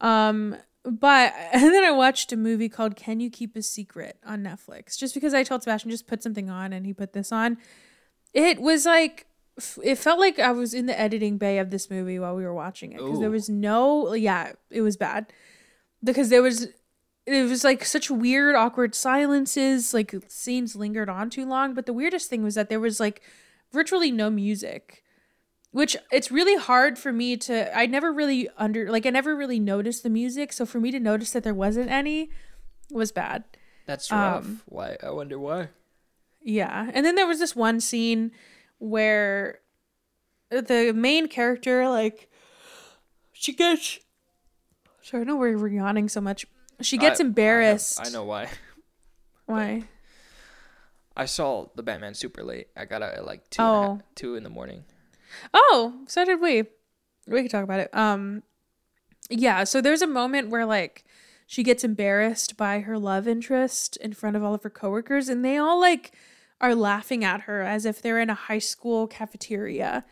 Um, 0.00 0.56
but 0.84 1.32
and 1.52 1.62
then 1.62 1.84
I 1.84 1.90
watched 1.90 2.32
a 2.32 2.36
movie 2.36 2.68
called 2.68 2.96
Can 2.96 3.20
You 3.20 3.30
Keep 3.30 3.56
a 3.56 3.62
Secret 3.62 4.18
on 4.24 4.42
Netflix. 4.42 4.98
Just 4.98 5.14
because 5.14 5.34
I 5.34 5.42
told 5.42 5.62
Sebastian 5.62 5.90
just 5.90 6.06
put 6.06 6.22
something 6.22 6.50
on 6.50 6.72
and 6.72 6.86
he 6.86 6.92
put 6.92 7.12
this 7.12 7.32
on. 7.32 7.58
It 8.32 8.60
was 8.60 8.84
like 8.84 9.26
it 9.82 9.96
felt 9.96 10.20
like 10.20 10.38
I 10.38 10.52
was 10.52 10.74
in 10.74 10.86
the 10.86 10.98
editing 10.98 11.38
bay 11.38 11.58
of 11.58 11.70
this 11.70 11.90
movie 11.90 12.18
while 12.18 12.36
we 12.36 12.44
were 12.44 12.54
watching 12.54 12.92
it 12.92 12.98
because 12.98 13.20
there 13.20 13.30
was 13.30 13.48
no 13.48 14.12
yeah, 14.12 14.52
it 14.70 14.82
was 14.82 14.96
bad. 14.96 15.32
Because 16.04 16.28
there 16.28 16.42
was 16.42 16.68
it 17.26 17.48
was 17.48 17.64
like 17.64 17.84
such 17.84 18.10
weird 18.10 18.54
awkward 18.54 18.94
silences, 18.94 19.92
like 19.92 20.14
scenes 20.28 20.76
lingered 20.76 21.08
on 21.08 21.28
too 21.28 21.44
long, 21.44 21.74
but 21.74 21.86
the 21.86 21.92
weirdest 21.92 22.30
thing 22.30 22.42
was 22.42 22.54
that 22.54 22.68
there 22.68 22.80
was 22.80 23.00
like 23.00 23.22
virtually 23.72 24.10
no 24.10 24.30
music. 24.30 25.02
Which 25.72 25.94
it's 26.10 26.30
really 26.30 26.56
hard 26.56 26.98
for 26.98 27.12
me 27.12 27.36
to 27.38 27.76
I 27.76 27.84
never 27.84 28.10
really 28.10 28.48
under 28.56 28.90
like 28.90 29.04
I 29.04 29.10
never 29.10 29.36
really 29.36 29.60
noticed 29.60 30.02
the 30.02 30.08
music, 30.08 30.52
so 30.52 30.64
for 30.64 30.80
me 30.80 30.90
to 30.90 31.00
notice 31.00 31.32
that 31.32 31.42
there 31.42 31.52
wasn't 31.52 31.90
any 31.90 32.30
was 32.90 33.12
bad. 33.12 33.44
That's 33.86 34.10
rough. 34.10 34.44
Um, 34.44 34.62
why? 34.66 34.96
I 35.02 35.10
wonder 35.10 35.38
why. 35.38 35.68
Yeah. 36.40 36.90
And 36.94 37.04
then 37.04 37.14
there 37.14 37.26
was 37.26 37.40
this 37.40 37.54
one 37.54 37.80
scene 37.80 38.32
where 38.78 39.58
the 40.50 40.92
main 40.94 41.28
character, 41.28 41.88
like, 41.88 42.30
she 43.32 43.52
gets. 43.52 43.98
Sorry, 45.02 45.22
I 45.22 45.26
know 45.26 45.36
we're 45.36 45.58
we're 45.58 45.68
yawning 45.68 46.08
so 46.08 46.20
much. 46.20 46.46
She 46.80 46.98
gets 46.98 47.20
I- 47.20 47.22
I 47.22 47.24
have- 47.24 47.28
embarrassed. 47.28 48.00
I, 48.04 48.10
know 48.10 48.24
why. 48.24 48.48
Why? 49.46 49.84
I 51.16 51.24
saw 51.26 51.68
the 51.76 51.82
Batman 51.82 52.14
super 52.14 52.42
late. 52.42 52.68
I 52.76 52.84
got 52.84 53.00
out 53.02 53.14
at 53.14 53.24
like 53.24 53.48
two, 53.48 53.62
Oh. 53.62 53.82
half- 53.96 54.14
two 54.14 54.34
in 54.34 54.42
the 54.42 54.50
morning. 54.50 54.84
Oh, 55.54 56.00
so 56.06 56.24
did 56.24 56.40
we. 56.40 56.64
We 57.26 57.42
could 57.42 57.50
talk 57.50 57.64
about 57.64 57.80
it. 57.80 57.94
Um, 57.94 58.42
yeah. 59.30 59.64
So 59.64 59.80
there's 59.80 60.02
a 60.02 60.06
moment 60.06 60.50
where 60.50 60.66
like 60.66 61.04
she 61.46 61.62
gets 61.62 61.84
embarrassed 61.84 62.56
by 62.56 62.80
her 62.80 62.98
love 62.98 63.26
interest 63.28 63.96
in 63.98 64.12
front 64.12 64.36
of 64.36 64.42
all 64.44 64.52
of 64.54 64.62
her 64.62 64.70
coworkers, 64.70 65.28
and 65.28 65.44
they 65.44 65.56
all 65.56 65.80
like 65.80 66.12
are 66.60 66.74
laughing 66.74 67.24
at 67.24 67.42
her 67.42 67.62
as 67.62 67.84
if 67.86 68.02
they're 68.02 68.20
in 68.20 68.30
a 68.30 68.34
high 68.34 68.58
school 68.58 69.06
cafeteria. 69.06 70.04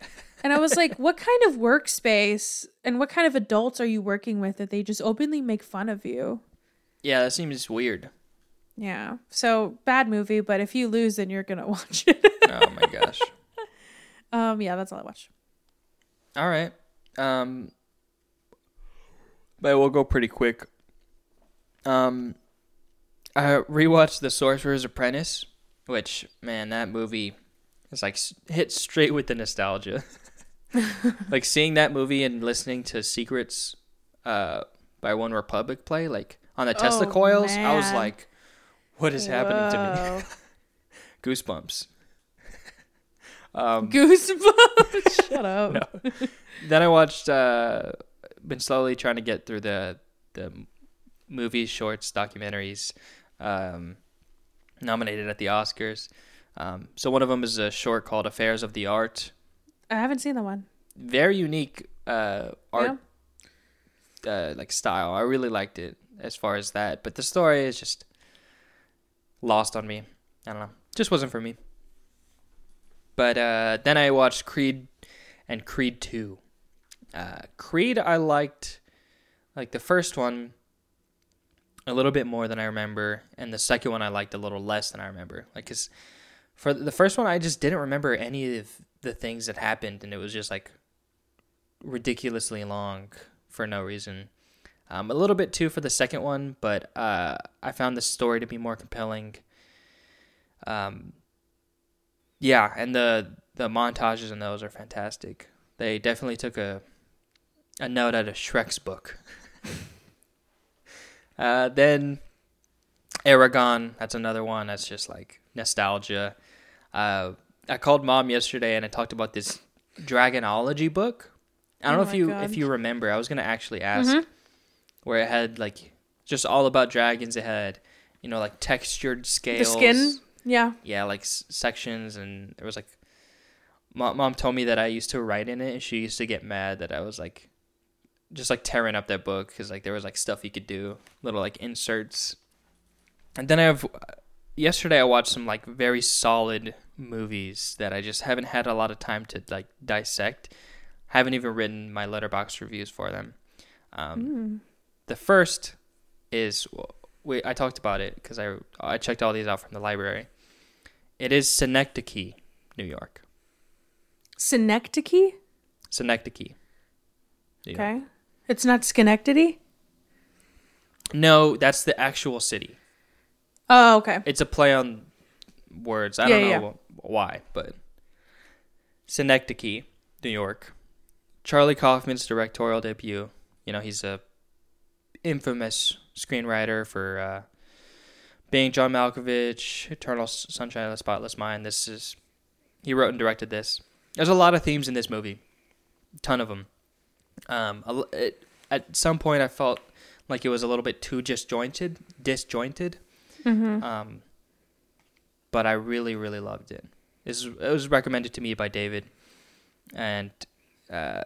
And 0.43 0.53
I 0.53 0.59
was 0.59 0.77
like, 0.77 0.95
what 0.99 1.17
kind 1.17 1.43
of 1.47 1.55
workspace 1.61 2.67
and 2.85 2.99
what 2.99 3.09
kind 3.09 3.27
of 3.27 3.35
adults 3.35 3.81
are 3.81 3.87
you 3.87 4.01
working 4.03 4.41
with 4.41 4.57
that 4.59 4.71
they 4.71 4.83
just 4.83 5.03
openly 5.03 5.41
make 5.41 5.63
fun 5.63 5.89
of 5.89 6.05
you? 6.05 6.41
Yeah, 7.05 7.23
that 7.23 7.35
seems 7.35 7.69
weird. 7.69 8.09
Yeah. 8.77 9.19
So 9.29 9.79
bad 9.85 10.09
movie, 10.09 10.41
but 10.41 10.61
if 10.61 10.75
you 10.75 10.89
lose, 10.89 11.17
then 11.17 11.31
you're 11.31 11.43
gonna 11.43 11.69
watch 11.69 12.05
it. 12.09 12.25
Oh 12.49 12.71
my 12.71 12.87
gosh. 12.91 13.21
um, 14.33 14.61
yeah, 14.61 14.75
that's 14.75 14.91
all 14.91 14.99
I 14.99 15.03
watched. 15.03 15.29
All 16.35 16.49
right. 16.49 16.73
Um, 17.19 17.71
but 19.61 19.79
we'll 19.79 19.91
go 19.91 20.03
pretty 20.03 20.29
quick. 20.29 20.67
Um, 21.85 22.37
I 23.37 23.61
rewatched 23.69 24.21
The 24.21 24.31
Sorcerer's 24.31 24.85
Apprentice, 24.85 25.45
which 25.87 26.27
man, 26.41 26.71
that 26.71 26.89
movie 26.89 27.35
is 27.93 28.03
like 28.03 28.19
hit 28.49 28.73
straight 28.73 29.13
with 29.13 29.27
the 29.27 29.35
nostalgia. 29.35 30.03
like 31.31 31.45
seeing 31.45 31.75
that 31.75 31.93
movie 31.93 32.25
and 32.25 32.43
listening 32.43 32.83
to 32.85 33.03
Secrets 33.03 33.77
uh, 34.25 34.63
by 35.03 35.13
OneRepublic 35.13 35.85
play, 35.85 36.09
like 36.09 36.39
on 36.57 36.67
the 36.67 36.75
Tesla 36.75 37.07
Oh, 37.07 37.11
coils, 37.11 37.53
I 37.53 37.77
was 37.77 37.93
like, 37.93 38.29
"What 38.99 39.15
is 39.15 39.27
happening 39.27 39.71
to 39.73 40.19
me?" 40.19 40.25
Goosebumps. 41.23 41.87
um, 43.55 43.91
Goosebumps. 43.91 45.27
Shut 45.29 45.45
up. 45.45 45.73
No. 45.73 46.11
then 46.69 46.83
I 46.83 46.89
watched. 46.89 47.29
Uh, 47.29 47.93
been 48.47 48.61
slowly 48.61 48.95
trying 48.95 49.17
to 49.17 49.23
get 49.23 49.47
through 49.47 49.61
the 49.61 49.99
the 50.35 50.53
movies, 51.29 51.71
shorts, 51.71 52.13
documentaries 52.13 52.93
um, 53.41 53.97
nominated 54.81 55.29
at 55.29 55.39
the 55.39 55.47
Oscars. 55.47 56.09
Um, 56.57 56.89
so 56.95 57.11
one 57.11 57.23
of 57.23 57.29
them 57.29 57.43
is 57.43 57.59
a 57.59 57.71
short 57.71 58.05
called 58.05 58.27
"Affairs 58.27 58.63
of 58.63 58.73
the 58.73 58.87
Art." 58.87 59.33
I 59.91 59.97
haven't 59.97 60.21
seen 60.21 60.35
the 60.35 60.43
one. 60.43 60.67
Very 60.97 61.37
unique 61.37 61.89
uh, 62.07 62.51
art, 62.73 62.99
uh, 64.27 64.55
like 64.57 64.71
style. 64.71 65.13
I 65.13 65.21
really 65.23 65.49
liked 65.49 65.79
it 65.79 65.97
as 66.21 66.37
far 66.37 66.57
as 66.57 66.73
that, 66.73 67.03
but 67.03 67.15
the 67.15 67.23
story 67.23 67.65
is 67.65 67.79
just 67.79 68.05
lost 69.43 69.77
on 69.77 69.87
me. 69.87 70.03
I 70.47 70.53
don't 70.53 70.61
know, 70.61 70.71
just 70.95 71.11
wasn't 71.11 71.33
for 71.33 71.41
me. 71.41 71.57
But 73.17 73.39
uh, 73.39 73.79
then 73.85 73.97
I 73.97 74.11
watched 74.11 74.45
Creed 74.45 74.89
and 75.49 75.65
Creed 75.65 76.01
Two. 76.01 76.39
Uh, 77.13 77.43
Creed 77.57 77.99
I 77.99 78.17
liked, 78.17 78.81
like 79.55 79.71
the 79.71 79.79
first 79.79 80.17
one, 80.17 80.53
a 81.87 81.95
little 81.95 82.11
bit 82.11 82.27
more 82.27 82.49
than 82.49 82.59
I 82.59 82.65
remember, 82.65 83.23
and 83.39 83.53
the 83.53 83.59
second 83.59 83.93
one 83.93 84.03
I 84.03 84.09
liked 84.09 84.35
a 84.35 84.39
little 84.39 84.63
less 84.63 84.91
than 84.91 85.01
I 85.01 85.07
remember. 85.07 85.47
Like, 85.55 85.67
cause 85.67 85.91
for 86.55 86.73
the 86.73 86.93
first 86.93 87.19
one 87.19 87.27
I 87.27 87.39
just 87.39 87.61
didn't 87.61 87.79
remember 87.79 88.15
any 88.15 88.59
of 88.59 88.71
the 89.03 89.13
things 89.13 89.47
that 89.47 89.59
happened, 89.59 90.03
and 90.03 90.13
it 90.13 90.17
was 90.17 90.33
just 90.33 90.51
like 90.51 90.73
ridiculously 91.85 92.65
long 92.65 93.13
for 93.49 93.67
no 93.67 93.83
reason. 93.83 94.29
Um, 94.91 95.11
a 95.11 95.15
little 95.15 95.37
bit 95.37 95.53
too 95.53 95.71
for 95.71 95.81
the 95.81 95.91
second 95.91 96.23
one, 96.23 96.57
but 96.61 96.91
uh, 96.97 97.37
I 97.63 97.73
found 97.73 97.97
the 97.97 98.03
story 98.03 98.39
to 98.41 98.47
be 98.47 98.59
more 98.59 98.77
compelling. 98.77 99.37
Um, 100.67 101.13
yeah, 102.39 102.73
and 102.77 102.95
the 102.95 103.37
the 103.55 103.69
montages 103.69 104.31
in 104.33 104.39
those 104.41 104.63
are 104.63 104.69
fantastic. 104.71 105.49
They 105.79 105.99
definitely 105.99 106.37
took 106.37 106.57
a 106.59 106.83
a 107.81 107.89
note 107.89 108.15
out 108.15 108.29
of 108.29 108.35
Shrek's 108.35 108.79
book. 108.79 109.19
uh, 111.39 111.69
then 111.71 112.21
Eragon, 113.25 113.97
that's 113.99 114.15
another 114.15 114.45
one 114.45 114.67
that's 114.67 114.87
just 114.87 115.09
like 115.09 115.41
nostalgia. 115.55 116.37
Uh, 116.93 117.33
I 117.69 117.79
called 117.79 118.05
mom 118.05 118.31
yesterday 118.31 118.77
and 118.77 118.85
I 118.85 118.89
talked 118.89 119.13
about 119.13 119.33
this 119.33 119.61
Dragonology 120.01 120.93
book. 120.93 121.31
I 121.83 121.91
don't 121.91 122.01
Oh 122.01 122.03
know 122.05 122.09
if 122.09 122.15
you 122.15 122.29
God. 122.29 122.45
if 122.45 122.57
you 122.57 122.67
remember. 122.67 123.11
I 123.11 123.17
was 123.17 123.29
gonna 123.29 123.43
actually 123.43 123.83
ask 123.83 124.11
Mhm. 124.11 124.27
Where 125.05 125.21
it 125.21 125.29
had 125.29 125.59
like 125.59 125.93
just 126.25 126.45
all 126.45 126.67
about 126.67 126.91
dragons. 126.91 127.37
It 127.37 127.45
had 127.45 127.79
you 128.23 128.29
know 128.29 128.39
like 128.41 128.59
textured 128.61 129.27
scales, 129.27 129.59
The 129.61 129.65
skin. 129.79 130.19
Yeah. 130.47 130.73
yeah, 130.83 131.05
like 131.05 131.21
s- 131.23 131.45
sections, 131.49 132.17
and 132.17 132.55
there 132.59 132.67
was 132.67 132.77
like. 132.77 132.87
Mom, 133.97 134.17
mom 134.17 134.35
told 134.35 134.57
me 134.57 134.65
that 134.65 134.77
I 134.79 134.87
used 134.87 135.11
to 135.11 135.23
write 135.23 135.49
in 135.49 135.61
it, 135.61 135.73
and 135.73 135.81
she 135.83 135.99
used 135.99 136.19
to 136.19 136.27
get 136.27 136.43
mad 136.43 136.81
that 136.81 136.91
I 136.91 136.99
was 137.01 137.17
like, 137.17 137.49
just 138.33 138.51
like 138.51 138.65
tearing 138.65 138.97
up 138.97 139.07
that 139.07 139.25
book 139.25 139.49
because 139.49 139.71
like 139.71 139.85
there 139.85 139.93
was 139.93 140.03
like 140.03 140.17
stuff 140.17 140.43
you 140.43 140.51
could 140.51 140.67
do, 140.67 140.97
little 141.23 141.39
like 141.41 141.59
inserts. 141.59 142.35
And 143.39 143.47
then 143.47 143.61
I 143.61 143.63
have, 143.63 143.87
yesterday 144.57 144.99
I 144.99 145.05
watched 145.05 145.29
some 145.29 145.47
like 145.47 145.65
very 145.65 146.01
solid 146.03 146.75
movies 146.97 147.77
that 147.79 147.93
I 147.93 148.01
just 148.01 148.23
haven't 148.23 148.47
had 148.49 148.67
a 148.67 148.75
lot 148.75 148.91
of 148.91 148.99
time 148.99 149.27
to 149.27 149.43
like 149.49 149.67
dissect. 149.85 150.53
Haven't 151.07 151.35
even 151.35 151.55
written 151.55 151.93
my 151.93 152.05
Letterboxd 152.05 152.61
reviews 152.63 152.91
for 152.91 153.13
them. 153.13 153.35
Um, 153.93 154.21
Mm. 154.25 154.61
The 155.07 155.17
first 155.17 155.75
is 156.33 156.67
we 157.23 157.43
I 157.45 157.53
talked 157.53 157.79
about 157.79 158.01
it 158.01 158.15
because 158.17 158.39
I 158.39 158.57
I 158.81 158.99
checked 158.99 159.23
all 159.23 159.33
these 159.33 159.47
out 159.47 159.61
from 159.61 159.73
the 159.73 159.81
library. 159.81 160.27
It 161.19 161.33
is 161.33 161.49
Synecdoche, 161.51 162.35
New 162.77 162.85
York. 162.85 163.23
Synecdoche. 164.37 165.35
Synecdoche. 165.91 166.55
New 167.67 167.73
York. 167.73 167.81
Okay. 167.81 168.03
It's 168.49 168.65
not 168.65 168.85
Schenectady. 168.85 169.59
No, 171.13 171.57
that's 171.57 171.85
the 171.85 171.99
actual 171.99 172.41
city. 172.41 172.77
Oh, 173.71 173.99
okay. 173.99 174.19
It's 174.27 174.41
a 174.41 174.47
play 174.47 174.75
on 174.75 175.07
words. 175.83 176.19
I 176.19 176.29
Yeah, 176.29 176.39
don't 176.41 176.49
yeah, 176.51 176.59
know 176.59 176.79
wh- 176.99 177.05
why, 177.05 177.41
but 177.53 177.75
Synecdoche, 179.07 179.85
New 180.23 180.31
York. 180.31 180.75
Charlie 181.45 181.75
Kaufman's 181.75 182.27
directorial 182.27 182.81
debut. 182.81 183.31
You 183.67 183.73
know, 183.73 183.81
he's 183.81 184.03
a 184.03 184.21
infamous 185.25 185.97
screenwriter 186.17 186.87
for 186.87 187.19
uh, 187.19 187.43
being 188.51 188.71
John 188.71 188.93
Malkovich, 188.93 189.91
Eternal 189.91 190.27
Sunshine 190.27 190.85
of 190.85 190.93
the 190.93 190.97
Spotless 190.97 191.37
Mind. 191.37 191.67
This 191.67 191.89
is 191.89 192.17
he 192.83 192.95
wrote 192.95 193.09
and 193.09 193.19
directed 193.19 193.51
this. 193.51 193.83
There's 194.15 194.29
a 194.29 194.35
lot 194.35 194.55
of 194.55 194.63
themes 194.63 194.87
in 194.87 194.95
this 194.95 195.11
movie, 195.11 195.41
ton 196.23 196.41
of 196.41 196.49
them. 196.49 196.67
Um, 197.49 198.05
it, 198.13 198.45
at 198.71 198.95
some 198.95 199.19
point, 199.19 199.43
I 199.43 199.49
felt 199.49 199.81
like 200.29 200.45
it 200.45 200.51
was 200.51 200.63
a 200.63 200.67
little 200.67 200.83
bit 200.83 201.03
too 201.03 201.21
disjointed, 201.21 201.99
disjointed. 202.23 202.99
Mm-hmm. 203.45 203.83
Um, 203.83 204.23
but 205.51 205.67
I 205.67 205.73
really, 205.73 206.17
really 206.17 206.41
loved 206.41 206.71
it. 206.71 206.85
This 207.25 207.45
it 207.45 207.59
was 207.59 207.89
recommended 207.89 208.33
to 208.35 208.41
me 208.41 208.55
by 208.55 208.69
David, 208.69 209.07
and 209.95 210.31
uh, 210.91 211.23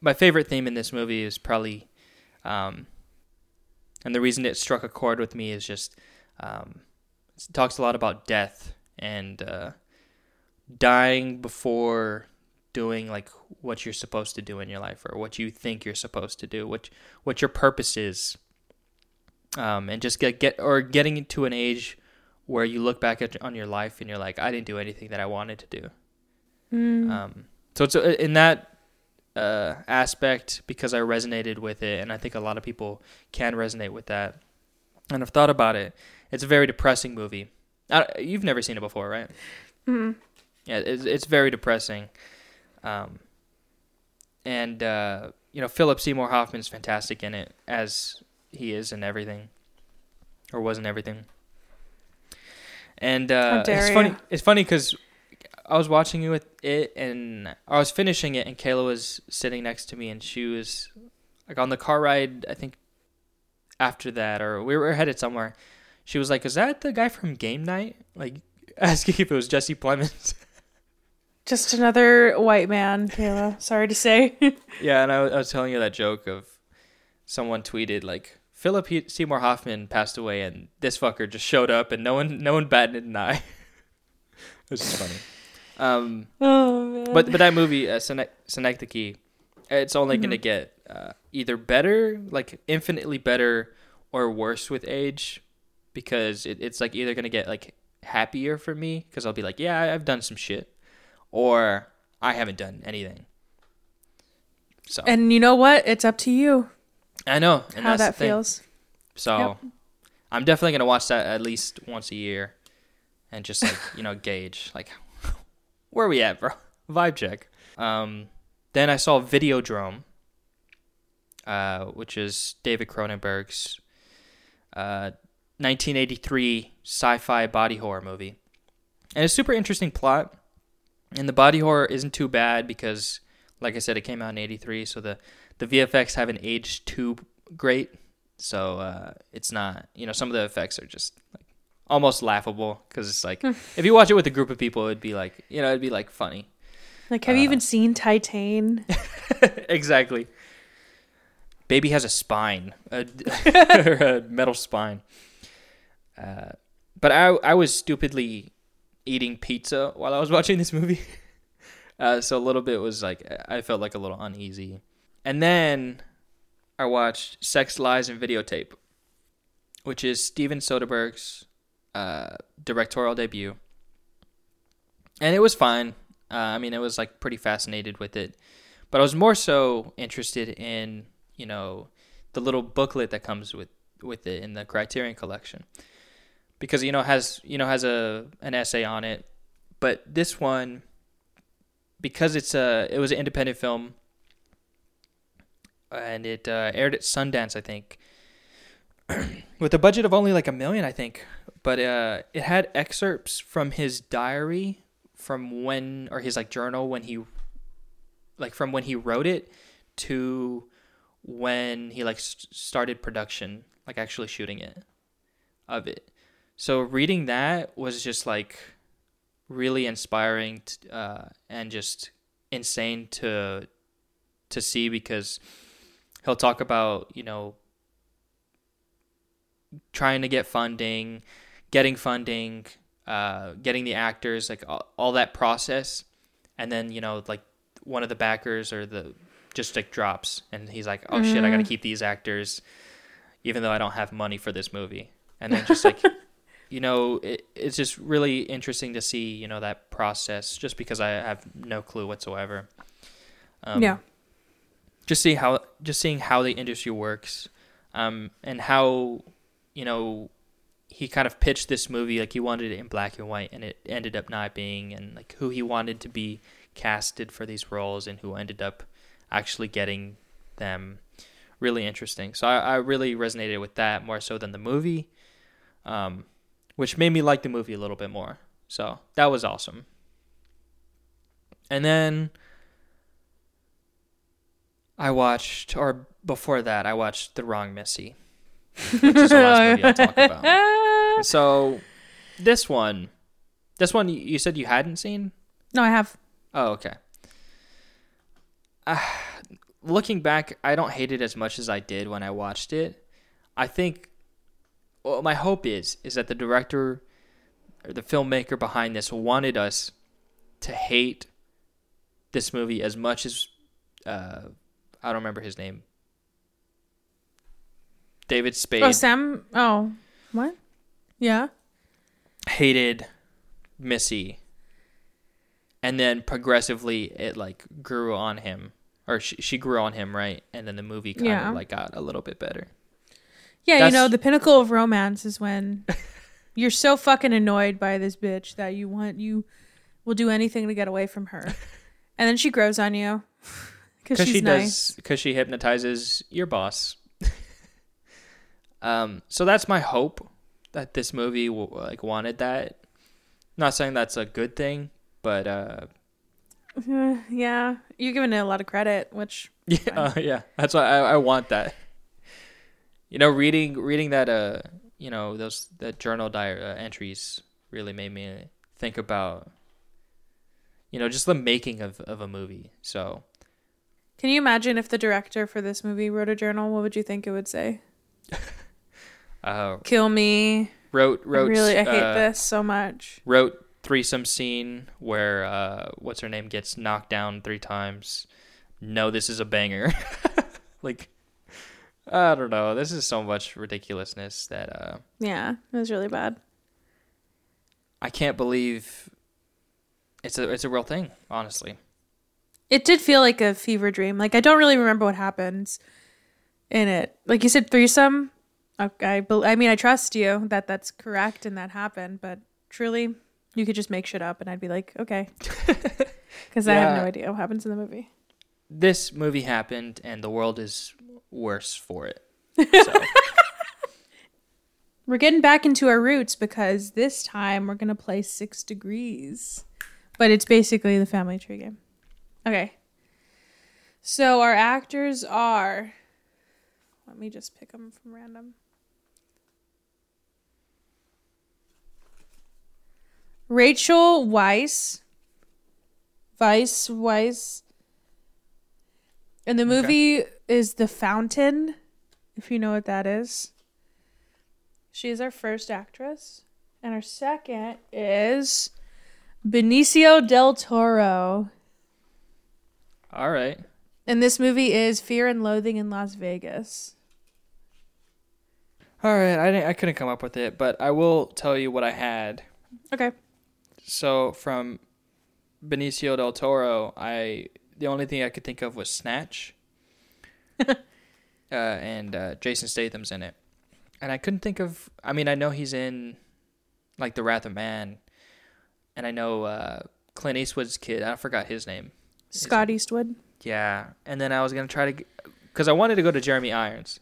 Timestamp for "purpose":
17.48-17.96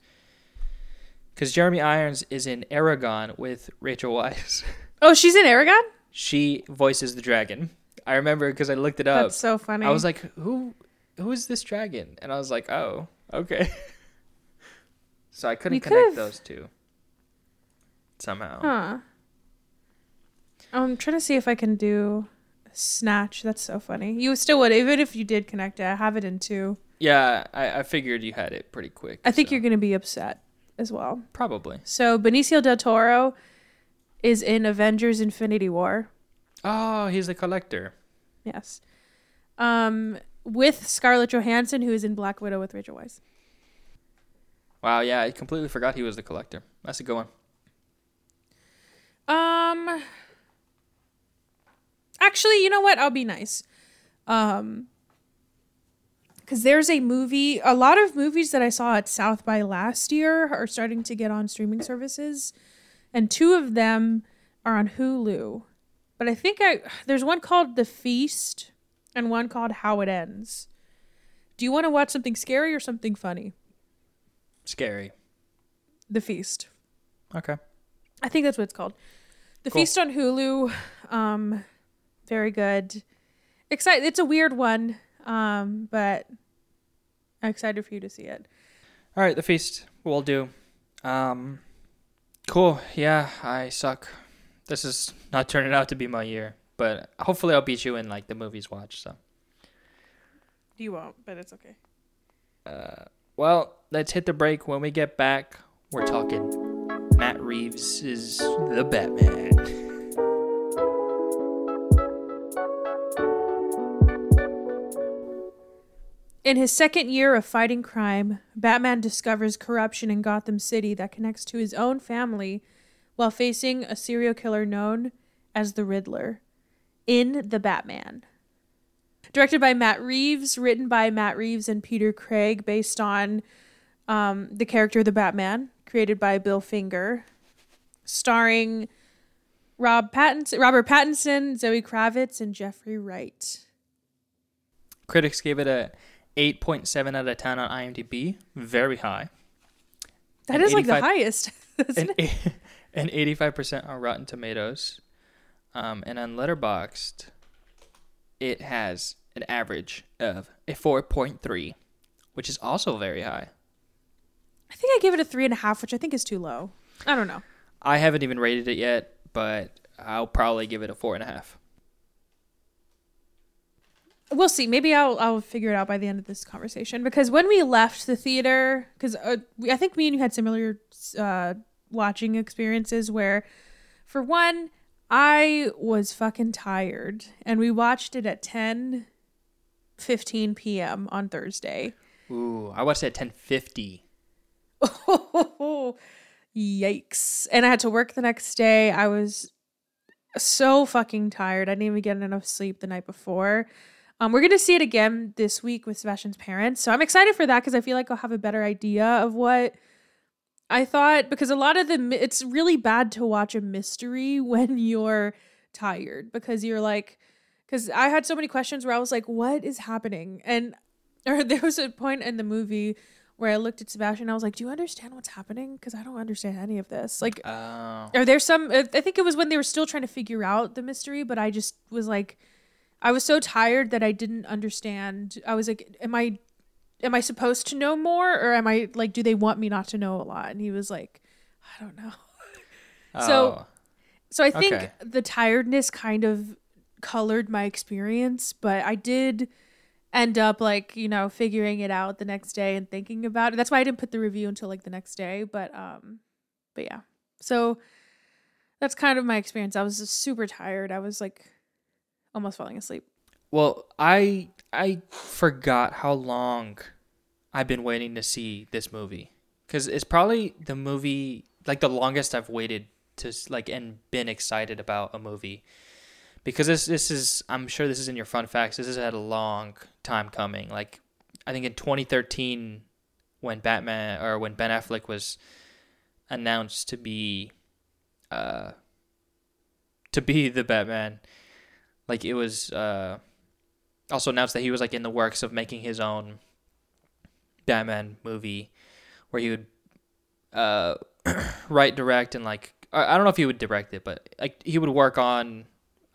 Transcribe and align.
because 1.35 1.53
Jeremy 1.53 1.81
Irons 1.81 2.25
is 2.31 2.47
in 2.47 2.65
Eragon 2.71 3.37
with 3.39 3.71
Rachel 3.81 4.15
Weisz. 4.15 4.65
Oh, 5.01 5.15
she's 5.15 5.35
in 5.37 5.47
Eragon? 5.47 5.81
She 6.11 6.65
voices 6.69 7.15
the 7.15 7.23
dragon. 7.23 7.71
I 8.07 8.15
remember 8.15 8.51
because 8.51 8.71
I 8.71 8.75
looked 8.75 9.01
it 9.01 9.07
up. 9.07 9.25
That's 9.27 9.37
so 9.37 9.59
funny. 9.59 9.85
I 9.87 9.91
was 9.91 10.05
like, 10.05 10.19
who, 10.37 10.75
who 11.19 11.31
is 11.33 11.47
this 11.47 11.63
dragon? 11.63 12.17
And 12.23 12.33
I 12.33 12.39
was 12.39 12.51
like, 12.51 12.71
oh, 12.71 13.09
okay. 13.33 13.71
so 15.31 15.49
I 15.49 15.55
couldn't 15.55 15.81
connect 15.81 16.03
could've- 16.11 16.17
those 16.17 16.39
two. 16.41 16.69
Somehow. 18.19 18.61
huh. 18.61 18.99
I'm 20.73 20.97
trying 20.97 21.17
to 21.17 21.21
see 21.21 21.37
if 21.37 21.47
I 21.47 21.55
can 21.55 21.77
do 21.77 22.27
Snatch. 22.73 23.43
That's 23.43 23.63
so 23.63 23.79
funny. 23.79 24.13
You 24.13 24.35
still 24.37 24.59
would, 24.59 24.73
even 24.73 24.99
if 25.01 25.15
you 25.15 25.25
did 25.25 25.47
connect 25.47 25.79
it. 25.81 25.85
I 25.85 25.95
have 25.95 26.17
it 26.17 26.25
in 26.25 26.39
two. 26.39 26.77
Yeah, 26.99 27.47
I, 27.55 27.79
I 27.79 27.83
figured 27.85 28.23
you 28.23 28.33
had 28.33 28.53
it 28.53 28.73
pretty 28.73 28.89
quick. 28.89 29.21
I 29.25 29.31
think 29.31 29.49
so- 29.49 29.53
you're 29.55 29.61
going 29.63 29.73
to 29.73 29.79
be 29.79 29.95
upset 29.95 30.43
as 30.79 30.91
well. 30.93 31.23
probably. 31.33 31.79
So 31.85 32.19
Benicio 32.19 32.63
del 32.63 32.77
Toro 32.77 33.35
is 34.23 34.43
in 34.43 34.67
Avengers 34.67 35.21
Infinity 35.21 35.69
War. 35.69 36.09
Oh, 36.65 37.07
he's 37.07 37.27
the 37.27 37.35
collector. 37.35 37.95
Yes. 38.45 38.81
Um, 39.59 40.19
with 40.45 40.87
Scarlett 40.87 41.31
Johansson, 41.31 41.83
who 41.83 41.93
is 41.93 42.05
in 42.05 42.15
Black 42.15 42.41
Widow 42.41 42.61
with 42.61 42.75
Rachel 42.75 42.97
Weisz. 42.97 43.21
Wow, 44.83 45.01
yeah, 45.01 45.23
I 45.23 45.31
completely 45.31 45.69
forgot 45.69 45.97
he 45.97 46.03
was 46.03 46.17
the 46.17 46.23
collector. 46.23 46.63
That's 46.85 47.01
a 47.01 47.03
good 47.03 47.15
one. 47.15 47.27
Um, 49.27 50.03
actually, 52.21 52.63
you 52.63 52.71
know 52.71 52.81
what? 52.81 52.99
I'll 52.99 53.11
be 53.11 53.25
nice. 53.25 53.63
Um, 54.27 54.87
because 56.41 56.63
there's 56.63 56.89
a 56.89 57.01
movie, 57.01 57.61
a 57.63 57.75
lot 57.75 58.03
of 58.03 58.17
movies 58.17 58.53
that 58.53 58.63
I 58.63 58.71
saw 58.71 58.95
at 58.95 59.07
South 59.07 59.45
by 59.45 59.61
last 59.61 60.11
year 60.11 60.49
are 60.49 60.67
starting 60.67 61.03
to 61.03 61.15
get 61.15 61.31
on 61.31 61.47
streaming 61.47 61.83
services, 61.83 62.55
and 63.13 63.31
two 63.31 63.55
of 63.55 63.75
them 63.75 64.23
are 64.65 64.77
on 64.77 64.91
Hulu. 64.91 65.63
But 66.19 66.29
I 66.29 66.35
think 66.35 66.59
I 66.61 66.83
there's 67.07 67.25
one 67.25 67.41
called 67.41 67.77
The 67.77 67.85
Feast 67.85 68.73
and 69.15 69.31
one 69.31 69.49
called 69.49 69.73
How 69.73 70.01
It 70.01 70.09
Ends. 70.09 70.69
Do 71.57 71.65
you 71.65 71.73
want 71.73 71.85
to 71.85 71.91
watch 71.91 72.11
something 72.11 72.37
scary 72.37 72.75
or 72.75 72.81
something 72.81 73.15
funny? 73.15 73.53
Scary. 74.65 75.13
The 76.11 76.21
Feast. 76.21 76.69
Okay. 77.35 77.57
I 78.23 78.29
think 78.29 78.45
that's 78.45 78.59
what 78.59 78.65
it's 78.65 78.73
called. 78.73 78.95
The 79.63 79.71
Cool. 79.71 79.83
Feast 79.83 79.99
on 79.99 80.13
Hulu. 80.13 80.73
Um, 81.11 81.65
very 82.27 82.51
good. 82.51 83.03
Excited. 83.71 84.05
It's 84.05 84.19
a 84.19 84.25
weird 84.25 84.57
one. 84.57 84.97
Um, 85.27 85.89
but 85.91 86.27
I'm 87.43 87.51
excited 87.51 87.85
for 87.85 87.95
you 87.95 88.01
to 88.01 88.09
see 88.09 88.23
it. 88.23 88.47
All 89.17 89.23
right, 89.23 89.37
the 89.37 89.43
feast 89.43 89.85
will 90.05 90.23
do. 90.23 90.49
Um, 91.05 91.59
cool. 92.49 92.81
Yeah, 92.95 93.29
I 93.43 93.69
suck. 93.69 94.09
This 94.67 94.85
is 94.85 95.13
not 95.33 95.49
turning 95.49 95.73
out 95.73 95.89
to 95.91 95.95
be 95.95 96.07
my 96.07 96.23
year, 96.25 96.55
but 96.77 97.11
hopefully 97.21 97.55
I'll 97.55 97.63
beat 97.63 97.85
you 97.85 97.97
in 97.97 98.09
like 98.09 98.27
the 98.27 98.35
movies 98.35 98.71
watch. 98.71 99.01
So, 99.01 99.15
You 100.77 100.93
won't, 100.93 101.15
but 101.25 101.39
it's 101.39 101.53
okay. 101.53 101.77
uh, 102.67 103.05
well, 103.37 103.75
let's 103.91 104.13
hit 104.13 104.27
the 104.27 104.33
break. 104.33 104.67
When 104.69 104.81
we 104.81 104.91
get 104.91 105.17
back, 105.17 105.59
we're 105.93 106.07
talking 106.07 106.87
Matt 107.17 107.41
Reeves 107.41 108.03
is 108.03 108.39
the 108.39 108.87
Batman. 108.91 109.98
In 116.49 116.57
his 116.57 116.73
second 116.73 117.11
year 117.11 117.35
of 117.35 117.45
fighting 117.45 117.83
crime, 117.83 118.39
Batman 118.57 119.03
discovers 119.03 119.59
corruption 119.59 120.11
in 120.11 120.23
Gotham 120.23 120.59
City 120.59 120.95
that 120.95 121.13
connects 121.13 121.45
to 121.45 121.59
his 121.59 121.75
own 121.75 122.01
family 122.01 122.63
while 123.17 123.31
facing 123.31 123.85
a 123.85 123.95
serial 123.95 124.33
killer 124.33 124.65
known 124.65 125.13
as 125.55 125.75
the 125.75 125.85
Riddler 125.85 126.41
in 127.07 127.51
The 127.51 127.61
Batman. 127.61 128.25
Directed 129.35 129.61
by 129.61 129.75
Matt 129.75 130.01
Reeves, 130.01 130.57
written 130.57 130.89
by 130.89 131.11
Matt 131.11 131.37
Reeves 131.37 131.69
and 131.69 131.83
Peter 131.83 132.15
Craig, 132.15 132.65
based 132.65 132.99
on 132.99 133.43
um, 134.09 134.49
the 134.51 134.65
character 134.65 135.01
of 135.01 135.05
the 135.05 135.13
Batman, 135.13 135.69
created 135.85 136.19
by 136.19 136.39
Bill 136.39 136.63
Finger, 136.63 137.27
starring 138.07 138.89
Rob 139.77 140.11
Pattinson, 140.13 140.59
Robert 140.59 140.89
Pattinson, 140.89 141.59
Zoe 141.59 141.83
Kravitz, 141.83 142.41
and 142.41 142.55
Jeffrey 142.55 142.97
Wright. 142.97 143.67
Critics 145.09 145.43
gave 145.43 145.59
it 145.59 145.67
a 145.67 145.93
8.7 146.39 147.17
out 147.17 147.27
of 147.27 147.37
10 147.37 147.59
on 147.59 147.69
IMDb. 147.71 148.37
Very 148.55 148.97
high. 148.97 149.29
That 150.47 150.55
And 150.55 150.63
is 150.63 150.73
like 150.73 150.87
the 150.87 151.01
highest. 151.01 151.51
and 152.95 153.11
85% 153.11 153.89
on 153.89 154.01
Rotten 154.01 154.25
Tomatoes. 154.25 155.01
Um, 155.75 156.03
and 156.07 156.19
on 156.19 156.37
Letterboxd, 156.37 157.27
it 158.41 158.61
has 158.63 159.17
an 159.37 159.45
average 159.49 160.05
of 160.21 160.49
a 160.67 160.73
4.3, 160.73 161.75
which 162.35 162.49
is 162.49 162.57
also 162.59 162.97
very 162.97 163.23
high. 163.23 163.49
I 164.71 164.75
think 164.75 164.93
I 164.97 165.03
gave 165.03 165.15
it 165.15 165.21
a 165.21 165.25
three 165.25 165.45
and 165.45 165.53
a 165.53 165.57
half, 165.57 165.83
which 165.83 165.93
I 165.93 165.99
think 165.99 166.15
is 166.15 166.25
too 166.25 166.39
low. 166.39 166.71
I 167.07 167.17
don't 167.17 167.27
know. 167.27 167.43
I 167.83 167.99
haven't 167.99 168.23
even 168.23 168.39
rated 168.39 168.69
it 168.69 168.79
yet, 168.79 169.15
but 169.33 169.79
I'll 169.99 170.27
probably 170.27 170.67
give 170.67 170.83
it 170.83 170.91
a 170.91 170.95
four 170.95 171.15
and 171.15 171.23
a 171.23 171.27
half. 171.27 171.58
We'll 174.31 174.49
see. 174.49 174.67
Maybe 174.67 174.95
I'll 174.95 175.19
I'll 175.19 175.41
figure 175.41 175.71
it 175.71 175.75
out 175.75 175.89
by 175.89 175.99
the 175.99 176.07
end 176.07 176.19
of 176.19 176.27
this 176.27 176.45
conversation. 176.45 177.03
Because 177.03 177.31
when 177.31 177.49
we 177.49 177.63
left 177.63 178.07
the 178.07 178.17
theater, 178.17 178.89
because 178.95 179.17
uh, 179.17 179.39
I 179.71 179.77
think 179.77 179.97
me 179.97 180.07
and 180.07 180.17
you 180.17 180.23
had 180.23 180.35
similar 180.35 180.81
uh, 181.19 181.55
watching 181.91 182.35
experiences. 182.35 183.11
Where, 183.11 183.45
for 184.07 184.23
one, 184.23 184.71
I 185.11 185.71
was 185.79 186.13
fucking 186.13 186.53
tired, 186.53 187.25
and 187.43 187.59
we 187.59 187.71
watched 187.71 188.15
it 188.15 188.27
at 188.27 188.43
10, 188.43 189.07
15 189.97 190.55
p.m. 190.55 191.09
on 191.11 191.31
Thursday. 191.31 191.95
Ooh, 192.31 192.73
I 192.77 192.83
watched 192.83 193.03
it 193.03 193.19
at 193.19 193.33
10:50. 193.35 194.03
Yikes. 196.57 197.47
And 197.53 197.65
I 197.65 197.69
had 197.71 197.81
to 197.81 197.91
work 197.91 198.15
the 198.15 198.23
next 198.23 198.55
day. 198.57 198.91
I 198.91 199.07
was 199.09 199.53
so 200.37 200.85
fucking 200.85 201.31
tired. 201.31 201.69
I 201.69 201.73
didn't 201.73 201.87
even 201.87 202.01
get 202.01 202.17
enough 202.19 202.45
sleep 202.45 202.81
the 202.81 202.87
night 202.87 203.07
before. 203.07 203.67
Um, 204.21 204.33
we're 204.33 204.41
going 204.41 204.51
to 204.51 204.59
see 204.59 204.75
it 204.75 204.83
again 204.83 205.33
this 205.37 205.63
week 205.63 205.87
with 205.87 205.97
Sebastian's 205.99 206.37
parents. 206.37 206.81
So 206.81 206.93
I'm 206.93 207.03
excited 207.03 207.35
for 207.37 207.47
that 207.47 207.61
because 207.61 207.75
I 207.75 207.81
feel 207.81 207.97
like 207.97 208.11
I'll 208.11 208.17
have 208.19 208.33
a 208.33 208.39
better 208.39 208.65
idea 208.65 209.05
of 209.07 209.35
what 209.35 209.75
I 210.69 210.85
thought. 210.85 211.31
Because 211.31 211.51
a 211.51 211.57
lot 211.57 211.77
of 211.77 211.87
the, 211.89 212.09
it's 212.21 212.43
really 212.43 212.77
bad 212.77 213.13
to 213.13 213.25
watch 213.25 213.55
a 213.55 213.61
mystery 213.61 214.41
when 214.53 214.77
you're 214.79 215.35
tired 215.73 216.33
because 216.33 216.65
you're 216.65 216.81
like 216.81 217.19
because 217.67 217.91
I 217.91 218.09
had 218.09 218.25
so 218.25 218.35
many 218.35 218.49
questions 218.49 218.87
where 218.87 218.95
I 218.95 218.99
was 218.99 219.13
like, 219.13 219.29
what 219.29 219.63
is 219.65 219.79
happening? 219.79 220.41
And 220.45 220.75
or 221.27 221.45
there 221.45 221.61
was 221.61 221.79
a 221.79 221.89
point 221.91 222.23
in 222.23 222.39
the 222.39 222.43
movie 222.45 222.97
where 223.37 223.53
I 223.53 223.57
looked 223.57 223.81
at 223.81 223.89
Sebastian 223.91 224.25
and 224.25 224.31
I 224.33 224.35
was 224.35 224.43
like, 224.43 224.57
do 224.57 224.65
you 224.65 224.71
understand 224.71 225.15
what's 225.15 225.29
happening? 225.29 225.77
Because 225.77 225.95
I 225.95 226.03
don't 226.03 226.17
understand 226.17 226.59
any 226.59 226.79
of 226.79 226.89
this. 226.89 227.23
Like, 227.23 227.41
Oh. 227.45 228.11
are 228.15 228.25
there 228.25 228.41
some? 228.41 228.73
I 228.73 228.83
think 228.83 229.17
it 229.17 229.25
was 229.25 229.37
when 229.37 229.49
they 229.49 229.57
were 229.57 229.63
still 229.63 229.87
trying 229.87 230.01
to 230.03 230.09
figure 230.09 230.43
out 230.43 230.75
the 230.75 230.83
mystery, 230.83 231.23
but 231.23 231.39
I 231.39 231.53
just 231.53 231.77
was 231.91 232.09
like, 232.09 232.37
I 233.01 233.13
was 233.13 233.25
so 233.25 233.39
tired 233.41 233.91
that 233.93 234.03
I 234.03 234.13
didn't 234.13 234.47
understand. 234.47 235.39
I 235.47 235.55
was 235.55 235.69
like, 235.69 235.97
am 236.01 236.15
I, 236.15 236.39
am 237.03 237.15
I 237.15 237.21
supposed 237.21 237.67
to 237.69 237.77
know 237.77 237.97
more, 237.97 238.33
or 238.35 238.55
am 238.55 238.67
I 238.67 238.89
like, 238.95 239.13
do 239.13 239.23
they 239.23 239.35
want 239.35 239.59
me 239.59 239.69
not 239.69 239.87
to 239.89 239.99
know 239.99 240.21
a 240.21 240.25
lot? 240.25 240.51
And 240.51 240.61
he 240.61 240.71
was 240.71 240.91
like, 240.91 241.23
I 241.63 241.85
don't 241.85 241.97
know. 241.97 242.13
So- 243.27 243.57
Oh. 243.61 243.67
So 244.31 244.45
I 244.45 244.51
think 244.51 244.75
Okay. 244.75 244.91
the 245.01 245.23
tiredness 245.23 245.91
kind 245.91 246.23
of 246.23 246.55
colored 247.01 247.49
my 247.49 247.65
experience, 247.65 248.53
but 248.53 248.85
I 248.85 248.95
did 248.95 249.49
end 250.13 250.37
up 250.37 250.61
like, 250.61 250.95
you 250.97 251.09
know, 251.09 251.31
figuring 251.31 251.81
it 251.81 251.91
out 251.91 252.19
the 252.19 252.27
next 252.27 252.53
day 252.53 252.77
and 252.77 252.91
thinking 252.91 253.25
about 253.25 253.55
it. 253.55 253.57
That's 253.57 253.71
why 253.71 253.79
I 253.81 253.85
didn't 253.85 253.97
put 253.99 254.11
the 254.11 254.21
review 254.21 254.47
until 254.47 254.69
like 254.69 254.83
the 254.83 254.91
next 254.91 255.15
day, 255.15 255.45
but 255.45 255.75
um 255.75 256.19
but 256.75 256.85
yeah. 256.85 257.01
So 257.41 257.79
that's 258.81 258.95
kind 258.95 259.19
of 259.19 259.25
my 259.25 259.37
experience. 259.39 259.77
I 259.77 259.83
was 259.83 259.97
just 259.99 260.21
super 260.21 260.47
tired. 260.47 260.93
I 260.93 260.99
was 260.99 261.23
like 261.23 261.51
almost 262.35 262.59
falling 262.59 262.77
asleep. 262.77 263.05
Well, 263.51 263.87
I 263.99 264.49
I 264.73 265.03
forgot 265.11 265.95
how 265.95 266.13
long 266.13 266.79
I've 267.53 267.67
been 267.67 267.83
waiting 267.83 268.15
to 268.15 268.23
see 268.23 268.67
this 268.71 268.93
movie 268.93 269.33
because 269.67 269.89
it's 269.89 270.05
probably 270.05 270.55
the 270.65 270.77
movie 270.77 271.45
like 271.67 271.81
the 271.81 271.89
longest 271.89 272.35
I've 272.35 272.49
waited 272.49 272.87
to 273.17 273.33
like 273.49 273.69
and 273.69 273.99
been 274.11 274.29
excited 274.29 274.81
about 274.81 275.15
a 275.15 275.19
movie 275.19 275.65
because 276.45 276.67
this 276.67 276.87
this 276.87 277.11
is 277.11 277.43
I'm 277.49 277.69
sure 277.69 277.89
this 277.89 277.99
is 277.99 278.09
in 278.09 278.17
your 278.17 278.25
fun 278.25 278.47
facts. 278.47 278.77
This 278.77 278.87
has 278.87 278.97
had 278.97 279.15
a 279.15 279.19
long 279.19 279.77
time 280.03 280.29
coming. 280.29 280.69
Like 280.69 281.01
I 281.47 281.53
think 281.53 281.65
in 281.65 281.75
2013 281.75 282.83
when 283.41 283.61
Batman 283.61 284.23
or 284.23 284.39
when 284.39 284.55
Ben 284.55 284.71
Affleck 284.71 285.09
was 285.09 285.39
announced 286.31 286.89
to 286.91 286.97
be 286.97 287.53
uh 288.31 288.73
to 290.13 290.21
be 290.21 290.49
the 290.49 290.65
Batman 290.65 291.21
like 292.09 292.25
it 292.25 292.35
was 292.35 292.73
uh 292.73 293.19
also 294.11 294.31
announced 294.31 294.55
that 294.55 294.63
he 294.63 294.71
was 294.71 294.81
like 294.81 294.95
in 294.95 295.03
the 295.03 295.11
works 295.11 295.43
of 295.43 295.53
making 295.53 295.83
his 295.83 296.01
own 296.01 296.39
Batman 297.67 298.17
movie 298.25 298.71
where 299.31 299.41
he 299.41 299.51
would 299.51 299.67
uh 300.53 300.95
write 301.69 301.95
direct 301.95 302.35
and 302.35 302.45
like 302.45 302.75
I 302.93 303.17
don't 303.17 303.25
know 303.25 303.31
if 303.31 303.37
he 303.37 303.45
would 303.47 303.59
direct 303.59 303.93
it 303.93 304.03
but 304.03 304.35
like 304.41 304.63
he 304.65 304.79
would 304.79 304.89
work 304.89 305.19
on 305.19 305.67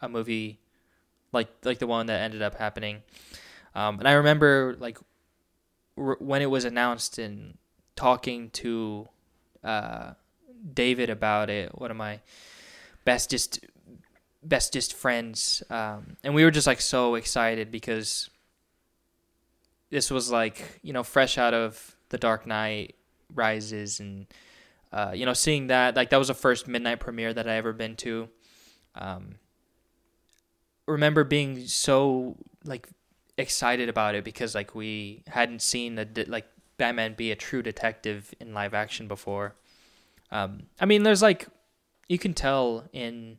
a 0.01 0.09
movie 0.09 0.59
like 1.31 1.49
like 1.63 1.79
the 1.79 1.87
one 1.87 2.07
that 2.07 2.21
ended 2.21 2.41
up 2.41 2.55
happening. 2.55 3.03
Um 3.75 3.99
and 3.99 4.07
I 4.07 4.13
remember 4.13 4.75
like 4.79 4.97
r- 5.97 6.17
when 6.19 6.41
it 6.41 6.49
was 6.49 6.65
announced 6.65 7.19
and 7.19 7.57
talking 7.95 8.49
to 8.51 9.07
uh 9.63 10.13
David 10.73 11.09
about 11.11 11.49
it 11.51 11.77
one 11.77 11.91
of 11.91 11.97
my 11.97 12.21
bestest 13.05 13.59
bestest 14.45 14.93
friends 14.93 15.63
um, 15.69 16.17
and 16.23 16.35
we 16.35 16.43
were 16.43 16.51
just 16.51 16.67
like 16.67 16.81
so 16.81 17.15
excited 17.15 17.71
because 17.71 18.29
this 19.89 20.09
was 20.09 20.31
like 20.31 20.79
you 20.81 20.91
know 20.91 21.03
fresh 21.03 21.37
out 21.37 21.53
of 21.53 21.95
the 22.09 22.17
dark 22.17 22.47
knight 22.47 22.95
rises 23.33 23.99
and 23.99 24.25
uh, 24.91 25.11
you 25.13 25.25
know 25.25 25.33
seeing 25.33 25.67
that 25.67 25.95
like 25.95 26.09
that 26.09 26.17
was 26.17 26.27
the 26.27 26.33
first 26.33 26.67
midnight 26.67 26.99
premiere 26.99 27.33
that 27.33 27.47
i 27.47 27.55
ever 27.55 27.73
been 27.73 27.95
to. 27.95 28.29
Um, 28.95 29.35
remember 30.85 31.23
being 31.23 31.65
so 31.65 32.35
like 32.63 32.87
excited 33.37 33.89
about 33.89 34.15
it 34.15 34.23
because 34.23 34.53
like 34.53 34.75
we 34.75 35.23
hadn't 35.27 35.61
seen 35.61 35.97
a 35.97 36.05
de- 36.05 36.25
like 36.25 36.45
batman 36.77 37.13
be 37.13 37.31
a 37.31 37.35
true 37.35 37.61
detective 37.61 38.33
in 38.39 38.53
live 38.53 38.73
action 38.73 39.07
before. 39.07 39.55
Um, 40.31 40.63
i 40.79 40.85
mean 40.85 41.03
there's 41.03 41.21
like 41.21 41.47
you 42.09 42.17
can 42.17 42.33
tell 42.33 42.85
in 42.93 43.37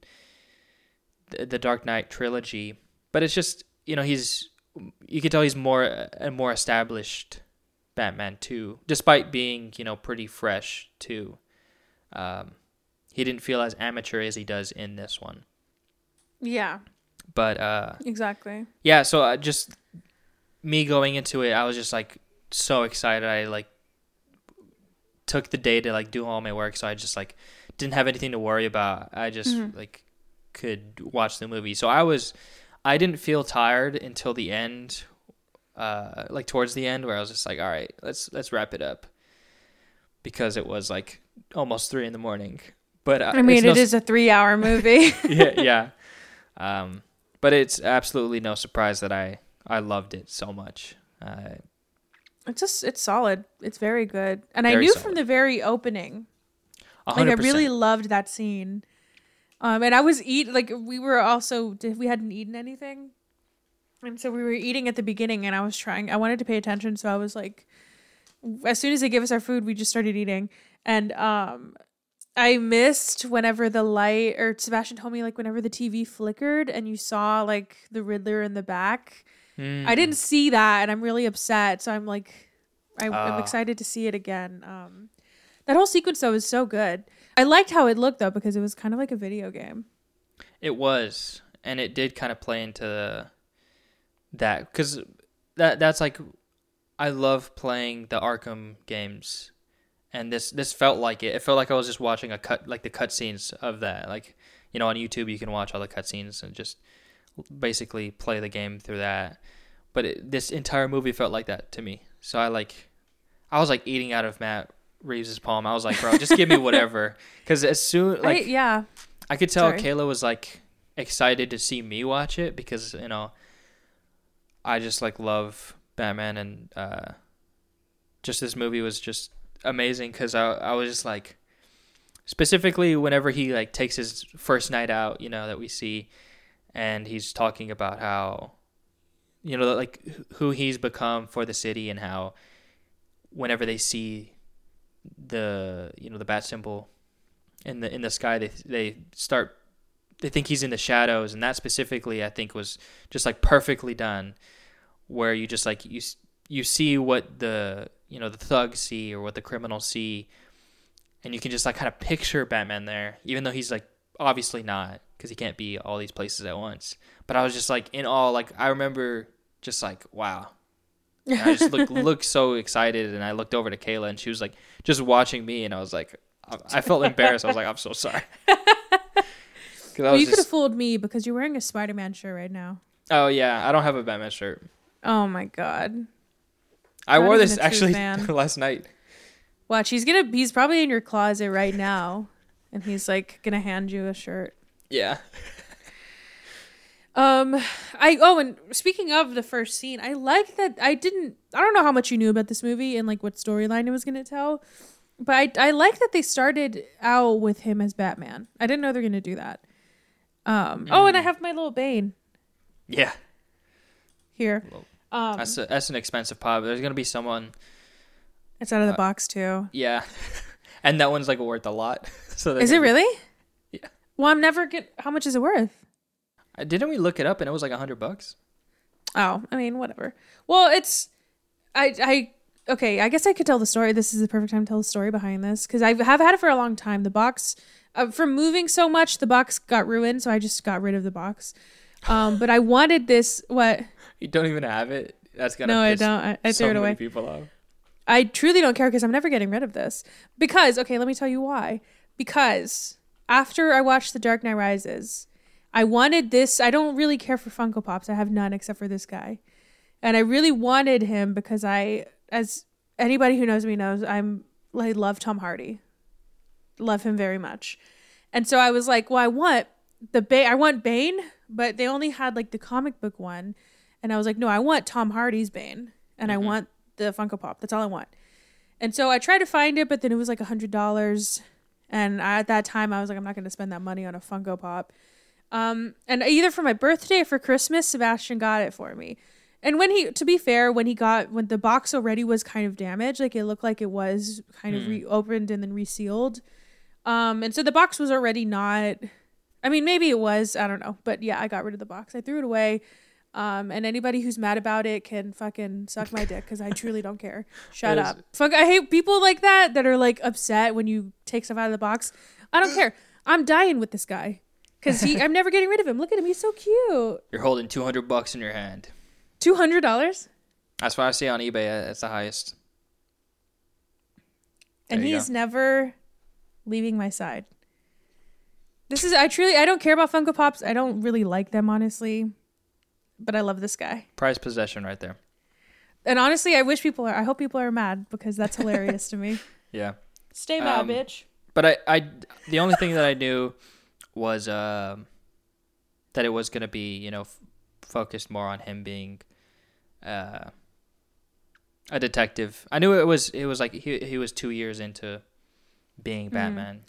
the, 1.49 1.59
Dark 1.59 1.85
Knight 1.87 2.11
trilogy, 2.11 2.79
but 3.13 3.23
it's 3.23 3.35
just 3.35 3.65
you 3.87 3.97
know 3.97 4.03
he's 4.03 4.49
you 5.07 5.21
can 5.21 5.31
tell 5.31 5.43
he's 5.43 5.55
more 5.57 6.09
a 6.21 6.31
more 6.31 6.51
established 6.53 7.41
Batman 7.95 8.39
too, 8.41 8.81
despite 8.87 9.31
being 9.33 9.73
you 9.77 9.85
know 9.85 9.97
pretty 9.97 10.27
fresh 10.27 10.91
too. 10.99 11.39
Um, 12.13 12.53
he 13.13 13.23
didn't 13.25 13.43
feel 13.43 13.61
as 13.61 13.75
amateur 13.79 14.21
as 14.21 14.35
he 14.35 14.45
does 14.45 14.73
in 14.73 14.97
this 14.97 15.21
one, 15.21 15.45
Yeah, 16.41 16.81
but 17.35 17.59
uh, 17.61 17.93
exactly. 18.05 18.67
yeah. 18.83 19.03
So 19.03 19.23
uh, 19.23 19.37
just 19.37 19.77
me 20.63 20.85
going 20.85 21.15
into 21.17 21.43
it, 21.43 21.53
I 21.53 21.65
was 21.65 21.77
just 21.77 21.93
like 21.93 22.19
so 22.51 22.83
excited. 22.85 23.29
I 23.29 23.45
like 23.47 23.67
took 25.27 25.51
the 25.51 25.57
day 25.59 25.81
to 25.81 25.93
like 25.93 26.11
do 26.11 26.27
all 26.27 26.41
my 26.41 26.53
work, 26.53 26.77
so 26.77 26.87
I 26.87 26.95
just 26.95 27.17
like 27.17 27.37
didn't 27.79 27.95
have 27.95 28.07
anything 28.07 28.33
to 28.33 28.39
worry 28.39 28.67
about. 28.67 29.11
I 29.13 29.31
just 29.31 29.57
Mhm. 29.57 29.75
like 29.77 30.04
could 30.55 31.01
watch 31.01 31.39
the 31.39 31.49
movie. 31.49 31.75
So 31.75 31.89
I 31.89 32.03
was 32.03 32.33
I 32.85 32.97
didn't 32.97 33.19
feel 33.19 33.45
tired 33.45 33.97
until 33.97 34.33
the 34.33 34.51
end, 34.51 35.05
uh, 35.77 36.25
like 36.31 36.47
towards 36.47 36.75
the 36.75 36.87
end, 36.87 37.05
where 37.05 37.17
I 37.17 37.21
was 37.21 37.31
just 37.31 37.47
like, 37.47 37.61
all 37.61 37.69
right, 37.69 37.93
let's 38.03 38.33
let's 38.33 38.53
wrap 38.53 38.73
it 38.73 38.81
up, 38.81 39.07
because 40.23 40.57
it 40.57 40.67
was 40.67 40.89
like 40.89 41.21
almost 41.55 41.91
three 41.91 42.07
in 42.07 42.13
the 42.13 42.19
morning. 42.19 42.61
But 43.05 43.21
uh, 43.21 43.33
I 43.35 43.43
mean, 43.43 43.65
no 43.65 43.71
it 43.71 43.77
is 43.77 43.93
a 43.93 44.01
three-hour 44.01 44.57
movie. 44.57 45.13
yeah, 45.29 45.61
yeah. 45.61 45.89
Um, 46.57 47.03
but 47.41 47.53
it's 47.53 47.81
absolutely 47.81 48.41
no 48.41 48.55
surprise 48.55 49.01
that 49.01 49.13
I 49.13 49.41
I 49.67 49.81
loved 49.81 50.15
it 50.15 50.31
so 50.31 50.53
much. 50.53 50.97
Uh, 51.21 51.57
it's 52.47 52.61
just 52.61 52.85
it's 52.85 53.03
solid. 53.03 53.45
It's 53.61 53.79
very 53.79 54.07
good, 54.07 54.43
and 54.55 54.67
I 54.67 54.75
knew 54.77 54.93
solid. 54.93 55.03
from 55.03 55.15
the 55.15 55.25
very 55.25 55.63
opening 55.63 56.27
a 57.07 57.11
like 57.11 57.29
I 57.29 57.33
really 57.35 57.69
loved 57.69 58.09
that 58.09 58.29
scene. 58.29 58.85
Um, 59.65 59.83
and 59.83 59.95
I 59.95 60.03
was 60.03 60.23
eat 60.23 60.53
like 60.53 60.71
we 60.77 60.99
were 60.99 61.19
also 61.21 61.77
we 61.83 62.07
hadn't 62.07 62.31
eaten 62.33 62.55
anything, 62.55 63.11
and 64.03 64.21
so 64.21 64.31
we 64.31 64.43
were 64.43 64.53
eating 64.53 64.89
at 64.89 64.95
the 64.97 65.03
beginning, 65.03 65.47
and 65.47 65.57
I 65.57 65.63
was 65.63 65.75
trying. 65.77 66.11
I 66.11 66.17
wanted 66.17 66.39
to 66.41 66.45
pay 66.45 66.59
attention, 66.59 66.97
so 66.97 67.09
I 67.09 67.17
was 67.17 67.35
like, 67.35 67.67
as 68.67 68.79
soon 68.79 68.93
as 68.93 69.01
they 69.01 69.09
gave 69.09 69.23
us 69.23 69.31
our 69.33 69.41
food, 69.41 69.65
we 69.65 69.73
just 69.73 69.91
started 69.91 70.17
eating, 70.17 70.51
and 70.85 71.13
um, 71.13 71.77
I 72.37 72.59
missed 72.59 73.23
whenever 73.25 73.71
the 73.71 73.83
light 73.83 74.35
or 74.39 74.55
Sebastian 74.59 74.99
told 74.99 75.15
me 75.15 75.23
like 75.23 75.39
whenever 75.39 75.63
the 75.63 75.71
TV 75.71 76.07
flickered 76.07 76.69
and 76.69 76.87
you 76.87 76.99
saw 76.99 77.41
like 77.43 77.77
the 77.91 78.03
Riddler 78.03 78.43
in 78.43 78.53
the 78.53 78.63
back. 78.63 79.25
Mm. 79.59 79.87
I 79.89 79.95
didn't 79.95 80.17
see 80.17 80.51
that, 80.51 80.83
and 80.83 80.91
I'm 80.91 81.01
really 81.01 81.25
upset. 81.25 81.81
So 81.81 81.91
I'm 81.91 82.05
like, 82.05 82.51
I, 83.01 83.07
I'm 83.07 83.15
Ah. 83.15 83.39
excited 83.39 83.79
to 83.79 83.85
see 83.85 84.09
it 84.09 84.15
again. 84.15 84.63
Um, 84.67 85.09
that 85.65 85.75
whole 85.75 85.87
sequence 85.87 86.21
though 86.21 86.35
is 86.35 86.47
so 86.47 86.67
good. 86.67 87.05
I 87.37 87.43
liked 87.43 87.71
how 87.71 87.87
it 87.87 87.99
looked 87.99 88.19
though 88.19 88.31
because 88.31 88.57
it 88.57 88.61
was 88.61 88.75
kind 88.75 88.95
of 88.95 89.01
like 89.01 89.11
a 89.11 89.17
video 89.17 89.51
game. 89.51 89.87
It 90.61 90.77
was, 90.77 91.43
and 91.63 91.81
it 91.81 91.95
did 91.95 92.15
kind 92.15 92.33
of 92.33 92.41
play 92.41 92.63
into 92.63 93.31
that 94.33 94.73
because 94.73 95.01
that 95.57 95.79
that's 95.79 96.01
like 96.01 96.19
I 96.99 97.11
love 97.11 97.55
playing 97.57 98.07
the 98.09 98.21
Arkham 98.21 98.77
games, 98.87 99.51
and 100.13 100.33
this 100.33 100.51
this 100.51 100.73
felt 100.73 100.99
like 100.99 101.23
it. 101.23 101.35
It 101.35 101.43
felt 101.43 101.57
like 101.57 101.71
I 101.71 101.75
was 101.75 101.87
just 101.87 102.01
watching 102.01 102.33
a 102.33 102.39
cut 102.39 102.69
like 102.69 102.83
the 102.83 102.91
cutscenes 102.91 103.53
of 103.55 103.81
that. 103.81 104.09
Like 104.09 104.37
you 104.73 104.79
know 104.79 104.89
on 104.89 104.97
YouTube 104.97 105.31
you 105.31 105.39
can 105.39 105.51
watch 105.51 105.75
all 105.75 105.81
the 105.81 105.89
cutscenes 105.89 106.43
and 106.43 106.55
just 106.55 106.79
basically 107.59 108.11
play 108.11 108.41
the 108.41 108.49
game 108.49 108.79
through 108.79 108.99
that. 108.99 109.39
But 109.93 110.05
it, 110.05 110.31
this 110.31 110.51
entire 110.51 110.89
movie 110.89 111.13
felt 111.13 111.33
like 111.33 111.47
that 111.47 111.73
to 111.73 111.83
me. 111.83 112.03
So 112.21 112.39
I 112.39 112.49
like 112.49 112.91
I 113.51 113.61
was 113.61 113.69
like 113.69 113.83
eating 113.87 114.13
out 114.13 114.25
of 114.25 114.41
Matt 114.41 114.71
Reeves' 115.05 115.39
palm. 115.39 115.67
I 115.67 115.75
was 115.75 115.85
like, 115.85 116.01
bro, 116.01 116.17
just 116.17 116.37
give 116.37 116.49
me 116.49 116.57
whatever. 116.57 117.17
Because 117.45 117.63
as 117.63 117.79
soon 117.79 118.23
like 118.23 118.39
I, 118.39 118.47
yeah, 118.47 118.85
I 119.29 119.37
could 119.37 119.51
tell 119.51 119.69
Sorry. 119.69 119.79
Kayla 119.79 120.07
was 120.07 120.23
like 120.23 120.63
excited 120.97 121.51
to 121.51 121.59
see 121.59 121.83
me 121.83 122.03
watch 122.03 122.39
it 122.39 122.57
because 122.57 122.95
you 122.95 123.09
know 123.09 123.33
I 124.65 124.79
just 124.79 125.03
like 125.03 125.19
love 125.19 125.77
Batman 125.97 126.39
and 126.39 126.73
uh, 126.75 127.13
just 128.23 128.41
this 128.41 128.57
movie 128.57 128.81
was 128.81 128.99
just 128.99 129.31
amazing 129.63 130.13
because 130.13 130.35
I 130.35 130.53
I 130.53 130.73
was 130.73 130.89
just 130.89 131.05
like 131.05 131.37
specifically 132.25 132.97
whenever 132.97 133.31
he 133.31 133.53
like 133.53 133.73
takes 133.75 133.97
his 133.97 134.25
first 134.39 134.71
night 134.71 134.89
out 134.89 135.21
you 135.21 135.29
know 135.29 135.47
that 135.47 135.59
we 135.59 135.69
see 135.69 136.09
and 136.75 137.07
he's 137.07 137.33
talking 137.33 137.71
about 137.71 138.01
how 138.01 138.53
you 139.43 139.57
know 139.59 139.75
like 139.75 140.03
who 140.37 140.51
he's 140.51 140.79
become 140.79 141.27
for 141.27 141.45
the 141.45 141.53
city 141.53 141.91
and 141.91 142.01
how 142.01 142.33
whenever 143.31 143.67
they 143.67 143.77
see 143.77 144.33
the 145.27 145.91
you 145.99 146.11
know 146.11 146.19
the 146.19 146.25
bat 146.25 146.45
symbol 146.45 146.89
in 147.65 147.81
the 147.81 147.93
in 147.93 148.03
the 148.03 148.11
sky 148.11 148.39
they 148.39 148.51
they 148.65 148.97
start 149.15 149.57
they 150.21 150.29
think 150.29 150.47
he's 150.47 150.63
in 150.63 150.71
the 150.71 150.77
shadows 150.77 151.35
and 151.35 151.43
that 151.43 151.57
specifically 151.57 152.25
I 152.25 152.31
think 152.31 152.55
was 152.55 152.79
just 153.11 153.27
like 153.27 153.43
perfectly 153.43 153.95
done 153.95 154.35
where 155.07 155.35
you 155.35 155.47
just 155.47 155.67
like 155.67 155.85
you 155.85 156.01
you 156.49 156.65
see 156.65 156.99
what 156.99 157.39
the 157.39 157.89
you 158.09 158.21
know 158.21 158.29
the 158.29 158.39
thugs 158.39 158.81
see 158.81 159.15
or 159.15 159.21
what 159.21 159.35
the 159.35 159.43
criminals 159.43 159.87
see 159.87 160.29
and 161.23 161.35
you 161.35 161.41
can 161.41 161.51
just 161.51 161.67
like 161.67 161.77
kind 161.77 161.89
of 161.89 161.99
picture 161.99 162.47
Batman 162.47 162.85
there 162.85 163.19
even 163.25 163.45
though 163.45 163.51
he's 163.51 163.71
like 163.71 163.87
obviously 164.21 164.63
not 164.63 165.01
because 165.17 165.31
he 165.31 165.37
can't 165.37 165.57
be 165.57 165.79
all 165.79 165.99
these 165.99 166.11
places 166.11 166.45
at 166.47 166.59
once. 166.59 166.97
But 167.27 167.37
I 167.37 167.43
was 167.43 167.55
just 167.55 167.71
like 167.71 167.89
in 167.93 168.07
awe. 168.07 168.31
Like 168.31 168.53
I 168.59 168.69
remember 168.69 169.29
just 169.63 169.83
like 169.83 170.05
wow. 170.13 170.51
And 171.27 171.41
I 171.41 171.55
just 171.55 171.73
looked 171.73 171.91
looked 171.91 172.25
so 172.25 172.55
excited, 172.55 173.15
and 173.15 173.25
I 173.25 173.33
looked 173.33 173.55
over 173.55 173.71
to 173.71 173.77
Kayla, 173.77 174.11
and 174.11 174.21
she 174.21 174.29
was 174.29 174.41
like 174.41 174.53
just 174.83 175.01
watching 175.01 175.45
me, 175.47 175.65
and 175.65 175.75
I 175.75 175.81
was 175.81 175.93
like, 175.93 176.15
I, 176.47 176.57
I 176.75 176.81
felt 176.81 177.05
embarrassed. 177.05 177.45
I 177.45 177.49
was 177.49 177.57
like, 177.57 177.67
I'm 177.67 177.77
so 177.77 177.93
sorry. 177.93 178.23
Well, 179.99 180.17
you 180.17 180.27
could 180.27 180.39
have 180.39 180.47
fooled 180.49 180.75
me 180.75 180.97
because 180.97 181.25
you're 181.25 181.37
wearing 181.37 181.57
a 181.57 181.61
Spider-Man 181.61 182.15
shirt 182.15 182.35
right 182.35 182.51
now. 182.51 182.81
oh 183.13 183.29
yeah, 183.29 183.67
I 183.69 183.71
don't 183.71 183.85
have 183.85 183.95
a 183.97 184.03
Batman 184.03 184.31
shirt. 184.31 184.61
Oh 185.05 185.29
my 185.29 185.45
god. 185.45 186.07
I 187.07 187.19
Not 187.19 187.27
wore 187.27 187.39
this 187.39 187.59
actually 187.59 187.93
last 188.29 188.57
night. 188.57 188.87
Watch, 189.69 189.91
he's 189.91 190.05
gonna 190.05 190.29
he's 190.33 190.51
probably 190.53 190.83
in 190.83 190.91
your 190.91 191.01
closet 191.01 191.51
right 191.51 191.75
now. 191.75 192.29
And 192.73 192.83
he's 192.83 193.09
like 193.09 193.39
gonna 193.45 193.61
hand 193.61 193.93
you 193.93 194.09
a 194.09 194.15
shirt. 194.15 194.57
Yeah. 194.91 195.19
Um 197.17 197.55
I 197.99 198.19
oh 198.21 198.39
and 198.39 198.57
speaking 198.73 199.13
of 199.13 199.35
the 199.35 199.43
first 199.43 199.79
scene, 199.79 200.01
I 200.03 200.15
like 200.15 200.57
that 200.57 200.79
I 200.83 200.95
didn't 200.95 201.37
I 201.55 201.61
don't 201.61 201.73
know 201.75 201.83
how 201.83 201.93
much 201.93 202.11
you 202.11 202.19
knew 202.19 202.31
about 202.31 202.49
this 202.49 202.63
movie 202.63 202.97
and 202.97 203.07
like 203.07 203.23
what 203.23 203.35
storyline 203.35 203.87
it 203.87 203.91
was 203.93 204.05
gonna 204.05 204.25
tell. 204.25 204.63
But 205.21 205.35
I 205.59 205.69
I 205.69 205.71
like 205.71 206.01
that 206.01 206.11
they 206.13 206.23
started 206.23 206.83
out 207.01 207.41
with 207.41 207.61
him 207.61 207.81
as 207.81 207.95
Batman. 207.95 208.49
I 208.59 208.67
didn't 208.67 208.83
know 208.83 208.93
they're 208.93 209.03
gonna 209.03 209.21
do 209.21 209.37
that. 209.37 209.61
Um 210.45 210.89
oh 210.91 211.07
and 211.07 211.17
I 211.17 211.21
have 211.21 211.41
my 211.41 211.51
little 211.53 211.71
Bane 211.71 212.15
Yeah. 212.89 213.13
here. 214.33 214.65
Well, 214.71 214.85
Um 215.13 215.37
That's 215.37 215.57
a, 215.59 215.67
that's 215.67 215.91
an 215.91 215.97
expensive 215.97 216.41
pop. 216.41 216.65
There's 216.65 216.81
gonna 216.81 216.95
be 216.95 217.05
someone. 217.05 217.53
it's 218.61 218.73
out 218.73 218.81
of 218.83 218.89
the 218.89 218.95
uh, 218.95 218.97
box 218.97 219.29
too. 219.29 219.69
Yeah. 219.73 220.03
and 220.83 221.01
that 221.01 221.13
one's 221.13 221.29
like 221.29 221.39
worth 221.39 221.65
a 221.67 221.71
lot. 221.71 222.09
so 222.37 222.57
Is 222.57 222.73
it 222.73 222.79
really? 222.79 223.07
Yeah. 223.71 223.87
Well, 224.17 224.33
I'm 224.33 224.41
never 224.41 224.67
get. 224.67 224.93
How 224.99 225.11
much 225.13 225.27
is 225.27 225.37
it 225.37 225.43
worth? 225.43 225.71
Didn't 226.59 226.89
we 226.89 226.99
look 226.99 227.19
it 227.19 227.27
up 227.27 227.41
and 227.41 227.49
it 227.49 227.53
was 227.53 227.63
like 227.63 227.73
a 227.73 227.79
hundred 227.79 227.97
bucks? 227.97 228.37
Oh, 229.15 229.43
I 229.51 229.57
mean, 229.57 229.79
whatever. 229.79 230.15
Well, 230.47 230.71
it's. 230.71 231.09
I 231.75 231.95
I 232.03 232.31
okay. 232.73 233.01
I 233.01 233.09
guess 233.09 233.27
I 233.27 233.33
could 233.33 233.47
tell 233.47 233.59
the 233.59 233.67
story. 233.67 233.93
This 233.93 234.15
is 234.15 234.21
the 234.21 234.29
perfect 234.29 234.53
time 234.53 234.65
to 234.65 234.69
tell 234.69 234.79
the 234.79 234.85
story 234.85 235.11
behind 235.11 235.43
this 235.43 235.67
because 235.67 235.83
I 235.83 235.95
have 235.95 236.21
had 236.21 236.35
it 236.35 236.41
for 236.41 236.49
a 236.49 236.57
long 236.57 236.77
time. 236.77 237.03
The 237.03 237.11
box, 237.11 237.57
uh, 237.95 238.11
from 238.11 238.35
moving 238.35 238.69
so 238.69 238.89
much, 238.89 239.19
the 239.19 239.27
box 239.27 239.59
got 239.59 239.87
ruined, 239.87 240.23
so 240.23 240.31
I 240.31 240.39
just 240.39 240.63
got 240.65 240.83
rid 240.83 240.95
of 240.95 241.03
the 241.03 241.11
box. 241.11 241.55
Um, 242.07 242.39
but 242.39 242.51
I 242.51 242.59
wanted 242.59 243.07
this. 243.07 243.43
What? 243.49 243.81
You 244.21 244.29
don't 244.29 244.47
even 244.47 244.63
have 244.63 244.91
it. 244.91 245.17
That's 245.35 245.57
gonna. 245.57 245.73
No, 245.73 245.81
I 245.81 245.95
don't. 245.95 246.25
I, 246.25 246.39
I 246.45 246.51
so 246.53 246.65
threw 246.65 246.71
it 246.71 246.77
away. 246.77 246.95
People 246.95 247.29
off. 247.29 247.43
I 248.07 248.25
truly 248.25 248.61
don't 248.61 248.75
care 248.75 248.89
because 248.89 249.03
I'm 249.03 249.11
never 249.11 249.29
getting 249.29 249.51
rid 249.51 249.63
of 249.63 249.73
this. 249.73 250.05
Because, 250.39 250.79
okay, 250.79 250.99
let 250.99 251.09
me 251.09 251.15
tell 251.15 251.29
you 251.29 251.41
why. 251.41 251.81
Because 252.17 252.99
after 253.29 253.73
I 253.73 253.81
watched 253.81 254.13
The 254.13 254.19
Dark 254.19 254.45
Knight 254.45 254.55
Rises, 254.55 255.27
I 255.75 255.83
wanted 255.83 256.31
this. 256.31 256.61
I 256.61 256.71
don't 256.71 256.95
really 256.95 257.19
care 257.19 257.37
for 257.37 257.51
Funko 257.51 257.85
Pops. 257.85 258.09
I 258.09 258.15
have 258.15 258.31
none 258.31 258.53
except 258.53 258.79
for 258.79 258.87
this 258.87 259.05
guy. 259.05 259.41
And 260.01 260.17
I 260.17 260.21
really 260.21 260.53
wanted 260.53 261.03
him 261.03 261.35
because 261.35 261.65
I, 261.65 262.07
as 262.31 262.65
anybody 262.97 263.39
who 263.39 263.45
knows 263.45 263.67
me 263.67 263.75
knows, 263.75 264.05
I'm, 264.05 264.45
I 264.79 264.93
love 264.93 265.19
Tom 265.19 265.39
Hardy. 265.39 265.81
Love 266.79 267.03
him 267.03 267.17
very 267.17 267.39
much. 267.39 267.77
And 268.33 268.47
so 268.47 268.59
I 268.59 268.71
was 268.71 268.87
like, 268.87 269.11
well, 269.11 269.19
I 269.19 269.27
want 269.27 269.67
the 270.13 270.23
Bane. 270.23 270.47
I 270.47 270.55
want 270.55 270.85
Bane, 270.85 271.19
but 271.49 271.77
they 271.77 271.89
only 271.89 272.11
had 272.11 272.37
like 272.37 272.53
the 272.53 272.59
comic 272.59 273.01
book 273.01 273.19
one. 273.19 273.57
And 274.01 274.13
I 274.13 274.17
was 274.17 274.27
like, 274.27 274.39
no, 274.39 274.47
I 274.47 274.61
want 274.61 274.87
Tom 274.87 275.11
Hardy's 275.11 275.51
Bane. 275.51 275.93
And 276.17 276.31
I 276.31 276.37
mm-hmm. 276.37 276.45
want 276.45 276.69
the 276.97 277.13
Funko 277.13 277.41
Pop. 277.41 277.61
That's 277.61 277.73
all 277.73 277.83
I 277.83 277.87
want. 277.87 278.09
And 278.81 278.95
so 278.95 279.11
I 279.11 279.19
tried 279.19 279.39
to 279.39 279.47
find 279.47 279.77
it, 279.79 279.89
but 279.89 280.03
then 280.03 280.13
it 280.13 280.17
was 280.17 280.29
like 280.29 280.41
a 280.41 280.45
hundred 280.45 280.71
dollars. 280.71 281.43
And 281.89 282.23
I, 282.23 282.39
at 282.39 282.47
that 282.47 282.65
time, 282.65 282.93
I 282.93 283.01
was 283.01 283.09
like, 283.09 283.19
I'm 283.19 283.25
not 283.25 283.35
going 283.35 283.45
to 283.45 283.51
spend 283.51 283.73
that 283.73 283.83
money 283.83 284.07
on 284.07 284.15
a 284.15 284.21
Funko 284.21 284.61
Pop. 284.61 284.93
Um, 285.53 285.95
and 286.09 286.23
either 286.23 286.51
for 286.51 286.63
my 286.63 286.73
birthday 286.73 287.21
or 287.21 287.25
for 287.25 287.39
Christmas, 287.39 287.87
Sebastian 287.87 288.39
got 288.39 288.63
it 288.63 288.75
for 288.75 288.95
me. 288.95 289.17
And 289.63 289.79
when 289.79 289.91
he, 289.91 290.13
to 290.13 290.25
be 290.25 290.37
fair, 290.37 290.71
when 290.71 290.87
he 290.87 290.95
got 290.95 291.33
when 291.33 291.47
the 291.47 291.57
box 291.57 291.95
already 291.95 292.23
was 292.23 292.43
kind 292.43 292.67
of 292.67 292.77
damaged, 292.77 293.19
like 293.19 293.35
it 293.35 293.45
looked 293.45 293.65
like 293.65 293.81
it 293.81 293.91
was 293.91 294.43
kind 294.61 294.77
of 294.77 294.87
reopened 294.87 295.51
and 295.51 295.63
then 295.63 295.73
resealed. 295.73 296.43
Um, 297.07 297.43
and 297.43 297.55
so 297.55 297.63
the 297.63 297.73
box 297.73 297.99
was 297.99 298.11
already 298.11 298.45
not. 298.45 298.97
I 299.63 299.71
mean, 299.71 299.87
maybe 299.87 300.11
it 300.11 300.19
was. 300.19 300.55
I 300.55 300.69
don't 300.69 300.81
know, 300.81 300.99
but 301.03 301.23
yeah, 301.23 301.41
I 301.41 301.49
got 301.49 301.65
rid 301.65 301.73
of 301.73 301.81
the 301.81 301.87
box. 301.87 302.15
I 302.15 302.21
threw 302.21 302.39
it 302.39 302.45
away. 302.45 302.83
Um, 303.33 303.73
and 303.73 303.87
anybody 303.87 304.21
who's 304.21 304.39
mad 304.39 304.59
about 304.59 304.87
it 304.87 305.03
can 305.03 305.33
fucking 305.33 305.89
suck 305.89 306.13
my 306.13 306.25
dick 306.27 306.45
because 306.45 306.61
I 306.61 306.71
truly 306.71 307.01
don't 307.01 307.19
care. 307.19 307.47
Shut 307.73 307.99
up. 307.99 308.19
Fuck, 308.33 308.53
I 308.53 308.65
hate 308.65 308.91
people 308.91 309.21
like 309.21 309.41
that 309.41 309.73
that 309.75 309.87
are 309.87 309.97
like 309.97 310.21
upset 310.23 310.75
when 310.75 310.87
you 310.87 311.13
take 311.25 311.47
stuff 311.47 311.57
out 311.57 311.67
of 311.67 311.73
the 311.73 311.79
box. 311.79 312.13
I 312.53 312.61
don't 312.61 312.75
care. 312.77 312.95
I'm 313.27 313.47
dying 313.47 313.81
with 313.81 313.93
this 313.93 314.05
guy 314.05 314.43
because 314.85 315.01
he. 315.01 315.21
I'm 315.21 315.33
never 315.33 315.51
getting 315.51 315.69
rid 315.71 315.81
of 315.81 315.87
him. 315.87 315.99
Look 315.99 316.13
at 316.13 316.19
him. 316.19 316.27
He's 316.27 316.39
so 316.39 316.53
cute. 316.53 317.23
You're 317.33 317.41
holding 317.43 317.67
two 317.69 317.83
hundred 317.83 318.07
bucks 318.07 318.35
in 318.35 318.41
your 318.41 318.53
hand. 318.53 318.91
Two 319.41 319.55
hundred 319.55 319.81
dollars, 319.81 320.29
That's 320.79 320.97
what 320.99 321.07
I 321.07 321.11
see 321.13 321.29
on 321.29 321.41
eBay. 321.41 321.67
uh, 321.83 321.87
That's 321.87 322.01
the 322.01 322.09
highest. 322.09 322.55
and 324.91 325.01
There 325.03 325.09
you 325.09 325.15
he's 325.17 325.31
never 325.31 325.95
leaving 326.67 326.97
my 326.97 327.09
side. 327.09 327.45
This 328.89 329.05
is. 329.05 329.13
I 329.13 329.29
truly. 329.29 329.57
I 329.57 329.65
don't 329.65 329.81
care 329.81 329.95
about 329.95 330.13
Funko 330.13 330.35
Pops. 330.35 330.63
I 330.63 330.73
don't 330.73 331.01
really 331.01 331.25
like 331.25 331.51
them 331.51 331.69
honestly, 331.71 332.31
but 333.19 333.35
I 333.35 333.41
love 333.41 333.61
this 333.61 333.77
guy. 333.77 334.07
Prized 334.17 334.43
possession 334.43 334.85
right 334.85 335.01
there. 335.01 335.17
And 336.07 336.19
honestly, 336.19 336.55
I 336.55 336.63
wish 336.63 336.83
people 336.83 337.07
are. 337.07 337.15
I 337.15 337.23
hope 337.23 337.39
people 337.39 337.59
are 337.61 337.73
mad 337.73 338.07
because 338.11 338.37
that's 338.37 338.57
hilarious 338.57 339.09
to 339.11 339.17
me. 339.17 339.39
Yeah. 339.73 339.95
Stay 340.33 340.61
mad, 340.61 340.79
Um, 340.83 340.89
bitch. 340.89 341.25
But 341.53 341.67
I, 341.67 341.77
I, 341.89 342.09
the 342.49 342.61
only 342.61 342.77
thing 342.77 342.95
that 342.95 343.05
I 343.05 343.15
knew 343.15 343.53
was 344.15 344.49
um, 344.49 345.07
that 346.13 346.25
it 346.25 346.31
was 346.31 346.49
gonna 346.49 346.69
be, 346.69 346.97
you 346.97 347.11
know, 347.11 347.23
f- 347.23 347.39
focused 347.83 348.31
more 348.31 348.47
on 348.47 348.61
him 348.61 348.83
being 348.83 349.21
uh, 350.05 350.51
a 351.91 352.01
detective. 352.01 352.67
I 352.71 352.79
knew 352.79 352.93
it 352.99 353.07
was. 353.07 353.31
It 353.31 353.47
was 353.47 353.61
like 353.61 353.73
he 353.73 353.99
he 353.99 354.19
was 354.19 354.33
two 354.33 354.51
years 354.51 354.81
into 354.81 355.23
being 356.03 356.29
Batman. 356.29 356.83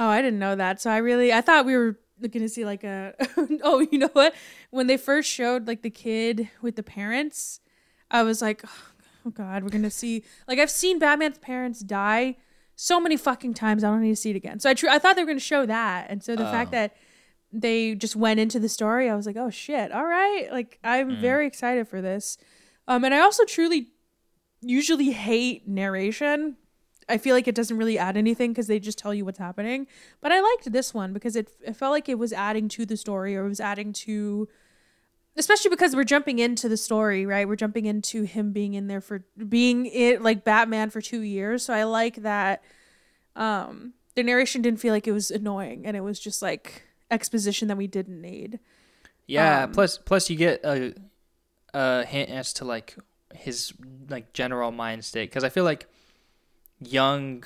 Oh, 0.00 0.08
I 0.08 0.22
didn't 0.22 0.38
know 0.38 0.54
that. 0.54 0.80
So 0.80 0.90
I 0.90 0.98
really, 0.98 1.32
I 1.32 1.40
thought 1.40 1.66
we 1.66 1.76
were 1.76 1.96
going 2.20 2.42
to 2.42 2.48
see 2.48 2.64
like 2.64 2.84
a. 2.84 3.14
oh, 3.62 3.80
you 3.90 3.98
know 3.98 4.10
what? 4.12 4.34
When 4.70 4.86
they 4.86 4.96
first 4.96 5.28
showed 5.28 5.66
like 5.66 5.82
the 5.82 5.90
kid 5.90 6.48
with 6.62 6.76
the 6.76 6.82
parents, 6.82 7.60
I 8.10 8.22
was 8.22 8.40
like, 8.40 8.64
oh 9.26 9.30
god, 9.30 9.62
we're 9.62 9.70
gonna 9.70 9.90
see. 9.90 10.24
Like 10.46 10.58
I've 10.58 10.70
seen 10.70 10.98
Batman's 10.98 11.38
parents 11.38 11.80
die 11.80 12.36
so 12.80 13.00
many 13.00 13.16
fucking 13.16 13.54
times. 13.54 13.82
I 13.82 13.88
don't 13.90 14.02
need 14.02 14.10
to 14.10 14.16
see 14.16 14.30
it 14.30 14.36
again. 14.36 14.60
So 14.60 14.70
I, 14.70 14.74
tr- 14.74 14.88
I 14.88 15.00
thought 15.00 15.16
they 15.16 15.22
were 15.22 15.26
gonna 15.26 15.40
show 15.40 15.66
that, 15.66 16.06
and 16.08 16.22
so 16.22 16.36
the 16.36 16.44
fact 16.44 16.68
Oh. 16.68 16.76
that 16.78 16.96
they 17.52 17.94
just 17.96 18.14
went 18.14 18.38
into 18.38 18.60
the 18.60 18.68
story, 18.68 19.10
I 19.10 19.16
was 19.16 19.26
like, 19.26 19.36
oh 19.36 19.50
shit, 19.50 19.90
all 19.90 20.04
right. 20.04 20.46
Like 20.52 20.78
I'm 20.84 21.20
very 21.20 21.46
excited 21.46 21.88
for 21.88 22.00
this. 22.00 22.38
Um, 22.86 23.04
and 23.04 23.12
I 23.14 23.20
also 23.20 23.44
truly 23.44 23.88
usually 24.60 25.10
hate 25.10 25.66
narration. 25.66 26.56
I 27.08 27.16
feel 27.16 27.34
like 27.34 27.48
it 27.48 27.54
doesn't 27.54 27.76
really 27.78 27.98
add 27.98 28.16
anything 28.18 28.50
because 28.52 28.66
they 28.66 28.78
just 28.78 28.98
tell 28.98 29.14
you 29.14 29.24
what's 29.24 29.38
happening. 29.38 29.86
But 30.20 30.30
I 30.30 30.40
liked 30.40 30.70
this 30.70 30.92
one 30.92 31.12
because 31.14 31.36
it, 31.36 31.50
it 31.64 31.74
felt 31.74 31.92
like 31.92 32.08
it 32.08 32.18
was 32.18 32.32
adding 32.34 32.68
to 32.68 32.84
the 32.84 32.96
story 32.98 33.34
or 33.34 33.46
it 33.46 33.48
was 33.48 33.60
adding 33.60 33.92
to, 33.94 34.46
especially 35.38 35.70
because 35.70 35.94
we're 35.94 36.04
jumping 36.04 36.40
into 36.40 36.68
the 36.68 36.76
story, 36.76 37.24
right? 37.24 37.46
We're 37.46 37.56
jumping 37.56 37.86
into 37.86 38.24
him 38.24 38.52
being 38.52 38.74
in 38.74 38.88
there 38.88 39.00
for 39.00 39.24
being 39.48 39.86
it 39.86 40.20
like 40.20 40.44
Batman 40.44 40.90
for 40.90 41.00
two 41.00 41.20
years. 41.20 41.64
So 41.64 41.72
I 41.72 41.84
like 41.84 42.16
that 42.16 42.62
um, 43.36 43.94
the 44.16 44.24
narration 44.24 44.62
didn't 44.62 44.80
feel 44.80 44.92
like 44.92 45.06
it 45.06 45.12
was 45.12 45.30
annoying 45.30 45.86
and 45.86 45.96
it 45.96 46.00
was 46.00 46.18
just 46.18 46.42
like 46.42 46.82
exposition 47.10 47.68
that 47.68 47.76
we 47.76 47.86
didn't 47.86 48.20
need. 48.20 48.58
Yeah. 49.26 49.64
Um, 49.64 49.72
plus, 49.72 49.96
plus 49.96 50.28
you 50.28 50.36
get 50.36 50.60
a 50.64 50.94
a 51.74 52.04
hint 52.04 52.30
as 52.30 52.52
to 52.54 52.64
like 52.64 52.96
his 53.34 53.72
like 54.08 54.32
general 54.32 54.72
mind 54.72 55.04
state 55.04 55.30
because 55.30 55.44
I 55.44 55.50
feel 55.50 55.64
like 55.64 55.86
young 56.80 57.44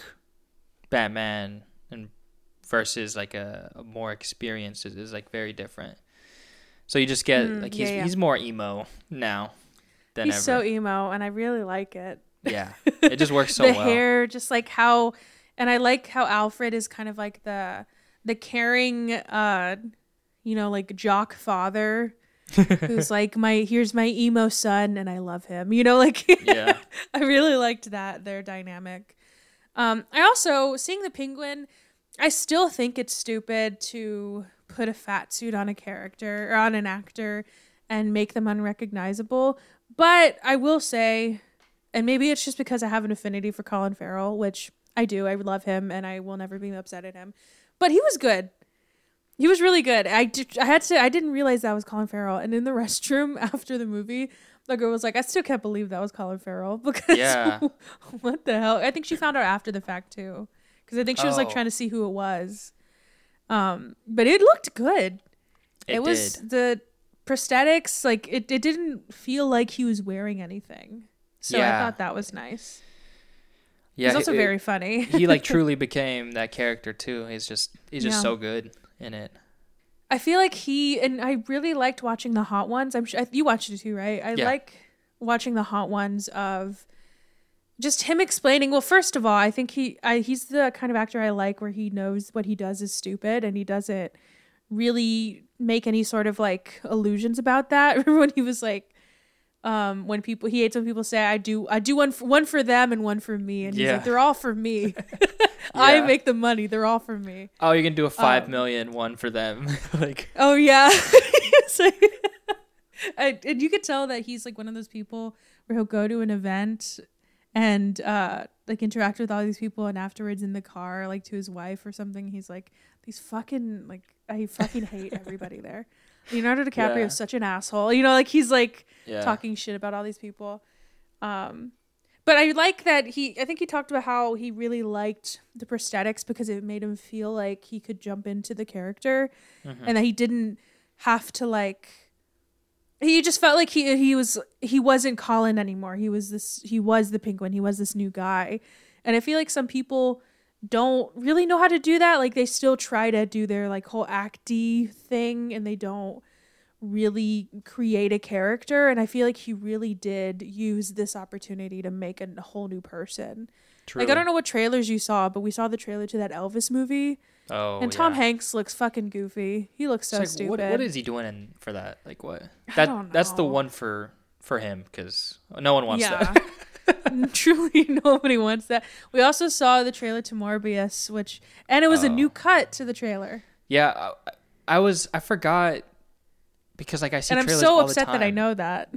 Batman 0.91 1.65
and 1.91 2.09
versus 2.67 3.17
like 3.17 3.35
a, 3.35 3.73
a 3.75 3.83
more 3.83 4.13
experienced 4.13 4.87
is, 4.87 4.97
is 4.97 5.13
like 5.13 5.31
very 5.31 5.53
different. 5.53 5.99
So 6.93 6.99
you 6.99 7.07
just 7.07 7.25
get 7.25 7.47
Mm, 7.47 7.63
like 7.63 7.73
he's 7.73 7.91
yeah. 7.91 8.03
he's 8.03 8.19
more 8.19 8.37
emo 8.37 8.87
now 9.09 9.53
than 10.13 10.29
ever. 10.29 10.35
He's 10.37 10.43
so 10.45 10.63
emo 10.63 11.11
and 11.11 11.25
I 11.25 11.29
really 11.29 11.65
like 11.65 11.97
it. 11.97 12.21
yeah, 12.45 12.75
it 12.85 13.17
just 13.17 13.33
works 13.33 13.55
so 13.55 13.63
the 13.63 13.73
well. 13.73 13.83
hair 13.87 14.27
just 14.27 14.51
like 14.51 14.69
how 14.69 15.15
and 15.57 15.71
i 15.71 15.79
like 15.79 16.07
how 16.09 16.27
alfred 16.27 16.75
is 16.75 16.89
kind 16.89 17.09
of 17.09 17.17
like 17.17 17.43
the 17.45 17.87
the 18.27 18.35
caring 18.35 19.13
uh 19.15 19.77
you 20.45 20.55
know 20.55 20.69
like 20.69 20.95
jock 20.95 21.33
father 21.35 22.15
who's 22.87 23.11
like 23.11 23.37
my 23.39 23.61
here's 23.61 23.95
my 23.95 24.07
emo 24.09 24.49
son 24.51 24.99
and 24.99 25.09
i 25.09 25.19
love 25.19 25.47
him 25.47 25.73
you 25.73 25.83
know 25.85 25.97
like 26.07 26.27
Yeah. 26.45 26.77
i 27.15 27.21
really 27.21 27.55
liked 27.57 27.91
that 27.93 28.25
their 28.25 28.43
dynamic 28.43 29.17
um 29.77 30.05
i 30.13 30.21
also 30.21 30.77
seeing 30.77 31.01
the 31.03 31.11
penguin 31.11 31.67
i 32.19 32.29
still 32.29 32.69
think 32.69 32.99
it's 32.99 33.17
stupid 33.17 33.81
to 33.93 34.45
put 34.75 34.89
a 34.89 34.95
fat 34.95 35.33
suit 35.33 35.55
on 35.55 35.69
a 35.69 35.75
character 35.75 36.51
or 36.53 36.57
on 36.57 36.75
an 36.75 36.87
actor 36.87 37.45
and 37.89 38.13
make 38.13 38.33
them 38.35 38.47
unrecognizable 38.49 39.59
but 39.97 40.39
i 40.43 40.57
will 40.57 40.81
say 40.81 41.41
and 41.95 42.07
maybe 42.07 42.31
it's 42.31 42.43
just 42.43 42.57
because 42.57 42.83
I 42.83 42.89
have 42.89 43.05
an 43.05 43.13
affinity 43.13 43.51
for 43.51 43.63
Colin 43.63 43.93
Farrell, 43.93 44.39
which 44.39 44.73
I 44.97 45.05
do. 45.05 45.27
I 45.27 45.35
love 45.35 45.65
him 45.65 45.91
and 45.91 46.07
I 46.07 46.21
will 46.21 46.39
never 46.39 46.59
be 46.59 46.71
upset 46.71 47.05
at 47.05 47.15
him. 47.15 47.35
But 47.79 47.91
he 47.91 48.01
was 48.01 48.17
good. 48.17 48.49
He 49.37 49.47
was 49.47 49.61
really 49.61 49.83
good. 49.83 50.07
I 50.07 50.25
did, 50.25 50.57
I 50.59 50.65
had 50.65 50.81
to 50.89 50.99
I 50.99 51.11
didn't 51.11 51.33
realize 51.33 51.61
that 51.61 51.75
was 51.75 51.85
Colin 51.85 52.07
Farrell. 52.07 52.39
And 52.39 52.55
in 52.55 52.65
the 52.65 52.71
restroom 52.83 53.37
after 53.39 53.77
the 53.77 53.85
movie, 53.85 54.31
the 54.67 54.79
girl 54.79 54.91
was 54.91 55.03
like, 55.03 55.17
"I 55.17 55.21
still 55.21 55.43
can't 55.43 55.61
believe 55.61 55.91
that 55.91 56.01
was 56.01 56.13
Colin 56.13 56.39
Farrell." 56.39 56.79
Because 56.83 57.19
Yeah. 57.19 57.61
what 58.23 58.47
the 58.47 58.59
hell? 58.59 58.77
I 58.79 58.91
think 58.91 59.05
she 59.05 59.15
found 59.17 59.37
out 59.37 59.45
after 59.45 59.71
the 59.71 59.83
fact 59.83 60.15
too, 60.15 60.49
because 60.87 60.97
I 60.97 61.05
think 61.05 61.19
she 61.19 61.27
was 61.27 61.37
like 61.37 61.49
Oh. 61.49 61.53
trying 61.53 61.67
to 61.67 61.71
see 61.71 61.89
who 61.89 62.07
it 62.07 62.13
was. 62.13 62.73
Um, 63.53 63.97
but 64.07 64.27
it 64.27 64.41
looked 64.41 64.75
good. 64.75 65.21
It, 65.87 66.03
was 66.03 66.35
did. 66.35 66.51
the 66.51 66.81
prosthetics 67.27 68.05
like 68.05 68.27
it, 68.29 68.51
it 68.51 68.63
didn't 68.63 69.13
feel 69.15 69.47
like 69.49 69.71
he 69.71 69.85
was 69.85 70.03
wearing 70.03 70.41
anything 70.43 71.05
so 71.41 71.59
i 71.61 71.71
thought 71.71 71.99
that 71.99 72.15
was 72.15 72.33
nice 72.33 72.83
Yeah, 73.95 74.09
he's 74.09 74.17
also 74.17 74.33
it- 74.33 74.37
very 74.37 74.59
funny 74.59 75.03
he 75.19 75.27
like 75.27 75.43
truly 75.53 75.75
became 75.77 76.33
that 76.33 76.51
character 76.53 76.93
too. 76.93 77.27
He's 77.27 77.47
just 77.47 77.77
he's 77.91 78.03
just 78.03 78.17
Yeah. 78.19 78.23
so 78.23 78.37
good 78.37 78.73
in 78.99 79.15
it. 79.15 79.33
i 80.11 80.19
feel 80.19 80.39
like 80.39 80.55
he 80.55 81.01
and 81.01 81.21
i 81.21 81.39
really 81.49 81.75
liked 81.75 82.03
watching 82.03 82.33
the 82.35 82.43
hot 82.45 82.69
ones 82.69 82.95
i'm 82.95 83.05
sure 83.05 83.25
you 83.31 83.45
watched 83.45 83.71
it 83.71 83.79
too 83.79 83.95
right 83.97 84.25
i 84.25 84.35
Yeah. 84.35 84.45
like 84.45 84.73
watching 85.21 85.55
the 85.55 85.63
hot 85.65 85.89
ones 85.91 86.27
of 86.29 86.85
just 87.83 88.03
him 88.05 88.21
explaining 88.21 88.71
well 88.71 88.81
first 88.81 89.17
of 89.17 89.27
all 89.27 89.37
i 89.37 89.51
think 89.51 89.73
he 89.73 89.99
I, 90.03 90.21
he's 90.21 90.47
the 90.47 90.71
kind 90.75 90.91
of 90.91 90.97
actor 90.97 91.21
i 91.21 91.31
like 91.31 91.61
where 91.61 91.71
he 91.71 91.91
knows 91.91 92.31
what 92.33 92.47
he 92.47 92.55
does 92.55 92.81
is 92.81 92.95
stupid 92.95 93.45
and 93.45 93.57
he 93.57 93.65
doesn't 93.65 94.13
really 94.71 95.45
make 95.59 95.87
any 95.87 96.03
sort 96.03 96.27
of 96.27 96.39
like 96.39 96.81
illusions 96.91 97.39
about 97.39 97.71
that 97.71 97.97
remember 98.07 98.21
when 98.21 98.33
he 98.35 98.43
was 98.43 98.63
like 98.63 98.95
um 99.65 100.07
when 100.07 100.23
people 100.23 100.49
he 100.49 100.63
hates 100.63 100.75
when 100.75 100.85
people 100.85 101.05
say 101.05 101.25
i 101.25 101.37
do 101.39 101.69
i 101.69 101.79
do 101.79 101.95
one 101.95 102.11
for, 102.11 102.25
one 102.25 102.45
for 102.47 102.63
them 102.63 102.91
and 102.93 103.03
one 103.05 103.21
for 103.21 103.39
me 103.39 103.65
and 103.67 103.75
he's 103.75 103.85
Yeah. 103.87 103.93
like 103.95 104.05
they're 104.05 104.19
all 104.19 104.35
for 104.35 104.55
me 104.55 104.95
i 105.75 105.97
Yeah. 105.97 106.07
make 106.07 106.25
the 106.25 106.35
money 106.35 106.67
they're 106.67 106.87
all 106.87 106.99
for 106.99 107.19
me 107.19 107.51
Oh, 107.61 107.73
you 107.73 107.83
can 107.85 107.95
do 107.95 108.05
a 108.07 108.11
five 108.11 108.45
Um, 108.45 108.51
million 108.51 108.91
one 108.93 109.17
for 109.17 109.31
them. 109.31 109.69
like 109.95 110.31
Oh 110.37 110.55
yeah, 110.57 110.89
It's 110.93 111.79
like- 111.79 112.03
and 113.17 113.63
you 113.63 113.69
could 113.71 113.83
tell 113.83 114.07
that 114.09 114.27
he's 114.27 114.45
like 114.45 114.57
one 114.59 114.69
of 114.69 114.75
those 114.75 114.89
people 114.89 115.37
where 115.67 115.77
he'll 115.77 115.85
go 115.85 116.07
to 116.09 116.21
an 116.23 116.31
event 116.31 116.99
and 117.55 118.01
uh 118.01 118.45
like 118.69 118.83
interact 118.83 119.19
with 119.19 119.31
all 119.31 119.43
these 119.45 119.59
people, 119.59 119.87
and 119.87 119.99
afterwards 119.99 120.43
in 120.43 120.53
the 120.53 120.63
car, 120.63 121.09
like 121.09 121.25
to 121.25 121.37
his 121.37 121.51
wife 121.51 121.85
or 121.85 121.93
something, 121.93 122.29
he's 122.29 122.49
like, 122.49 122.71
"These 123.05 123.19
fucking 123.19 123.87
like 123.89 124.03
I 124.29 124.47
fucking 124.47 124.85
hate 124.87 125.13
everybody 125.21 125.61
there." 125.61 125.87
Leonardo 126.31 126.63
DiCaprio 126.65 126.99
Yeah. 126.99 127.07
is 127.07 127.17
such 127.17 127.35
an 127.35 127.43
asshole, 127.43 127.93
you 127.93 128.03
know, 128.05 128.13
like 128.13 128.29
he's 128.29 128.51
like 128.51 128.87
yeah. 129.07 129.21
talking 129.23 129.55
shit 129.57 129.75
about 129.75 129.93
all 129.95 130.05
these 130.05 130.19
people. 130.19 130.63
Um, 131.21 131.73
but 132.25 132.37
I 132.37 132.53
like 132.53 132.85
that 132.85 133.09
he. 133.09 133.39
I 133.41 133.45
think 133.45 133.59
he 133.59 133.67
talked 133.67 133.91
about 133.91 134.05
how 134.05 134.35
he 134.35 134.53
really 134.53 134.85
liked 134.85 135.41
the 135.57 135.67
prosthetics 135.67 136.25
because 136.25 136.49
it 136.49 136.63
made 136.63 136.83
him 136.85 136.95
feel 136.95 137.33
like 137.33 137.65
he 137.65 137.81
could 137.81 138.01
jump 138.01 138.27
into 138.29 138.55
the 138.55 138.65
character, 138.65 139.29
Mhm. 139.65 139.77
and 139.87 139.97
that 139.97 140.05
he 140.05 140.13
didn't 140.13 140.59
have 140.99 141.33
to 141.33 141.47
like. 141.47 141.89
He 143.03 143.21
just 143.21 143.41
felt 143.41 143.57
like 143.57 143.71
he 143.71 143.97
he 143.97 144.15
was 144.15 144.39
he 144.61 144.79
wasn't 144.79 145.19
Colin 145.19 145.59
anymore. 145.59 145.97
He 145.97 146.09
was 146.09 146.31
this. 146.31 146.61
He 146.65 146.79
was 146.79 147.11
the 147.11 147.19
Penguin. 147.19 147.53
He 147.53 147.61
was 147.61 147.77
this 147.79 147.95
new 147.95 148.11
guy, 148.11 148.61
and 149.05 149.17
I 149.17 149.21
feel 149.21 149.39
like 149.39 149.51
some 149.51 149.67
people 149.67 150.23
don't 150.67 151.11
really 151.17 151.45
know 151.45 151.59
how 151.59 151.69
to 151.69 151.81
do 151.81 151.99
that. 151.99 152.19
Like 152.19 152.35
they 152.35 152.47
still 152.47 152.77
try 152.77 153.11
to 153.11 153.27
do 153.27 153.47
their 153.47 153.69
like 153.69 153.87
whole 153.89 154.07
acty 154.07 154.89
thing, 154.89 155.53
and 155.53 155.67
they 155.67 155.77
don't 155.77 156.23
really 156.83 157.49
create 157.65 158.13
a 158.13 158.19
character 158.19 158.89
and 158.89 158.99
i 158.99 159.07
feel 159.07 159.25
like 159.25 159.37
he 159.37 159.53
really 159.53 159.95
did 159.95 160.43
use 160.43 160.95
this 160.95 161.15
opportunity 161.15 161.81
to 161.81 161.93
make 161.93 162.21
a 162.21 162.41
whole 162.41 162.67
new 162.67 162.81
person 162.81 163.49
True. 163.87 164.01
like 164.03 164.11
i 164.11 164.15
don't 164.15 164.27
know 164.27 164.33
what 164.33 164.45
trailers 164.45 164.89
you 164.89 164.99
saw 164.99 165.29
but 165.29 165.41
we 165.41 165.53
saw 165.53 165.69
the 165.69 165.77
trailer 165.77 166.09
to 166.09 166.19
that 166.19 166.33
elvis 166.33 166.73
movie 166.73 167.21
Oh, 167.51 167.81
and 167.81 167.91
tom 167.91 168.13
yeah. 168.13 168.19
hanks 168.19 168.55
looks 168.55 168.73
fucking 168.73 169.11
goofy 169.11 169.69
he 169.75 169.89
looks 169.89 170.09
so 170.09 170.19
like, 170.19 170.29
stupid 170.29 170.51
what, 170.51 170.61
what 170.61 170.81
is 170.81 170.95
he 170.95 171.03
doing 171.03 171.27
in, 171.27 171.49
for 171.59 171.73
that? 171.73 171.99
Like 172.07 172.23
what? 172.23 172.45
That 172.77 173.13
that's 173.13 173.33
the 173.33 173.45
one 173.45 173.69
for 173.69 174.13
for 174.41 174.59
him 174.59 174.85
because 174.85 175.39
no 175.61 175.75
one 175.75 175.87
wants 175.87 176.03
yeah 176.03 176.33
that. 176.87 177.33
truly 177.33 177.85
nobody 178.05 178.39
wants 178.39 178.67
that 178.67 178.85
we 179.13 179.21
also 179.21 179.49
saw 179.49 179.83
the 179.83 179.93
trailer 179.93 180.23
to 180.23 180.35
morbius 180.35 181.11
which 181.11 181.41
and 181.69 181.85
it 181.85 181.89
was 181.89 182.03
a 182.05 182.09
Oh. 182.09 182.15
new 182.15 182.31
cut 182.31 182.73
to 182.73 182.85
the 182.85 182.93
trailer 182.95 183.45
yeah, 183.69 184.11
I, 184.27 184.77
I 184.77 184.79
was 184.79 185.09
I 185.15 185.21
forgot 185.21 185.83
because 186.77 187.03
like 187.03 187.15
I 187.15 187.21
see 187.21 187.35
and 187.35 187.41
i'm 187.41 187.49
so 187.49 187.81
upset 187.81 188.07
that 188.09 188.23
i 188.23 188.31
know 188.31 188.55
that 188.55 188.91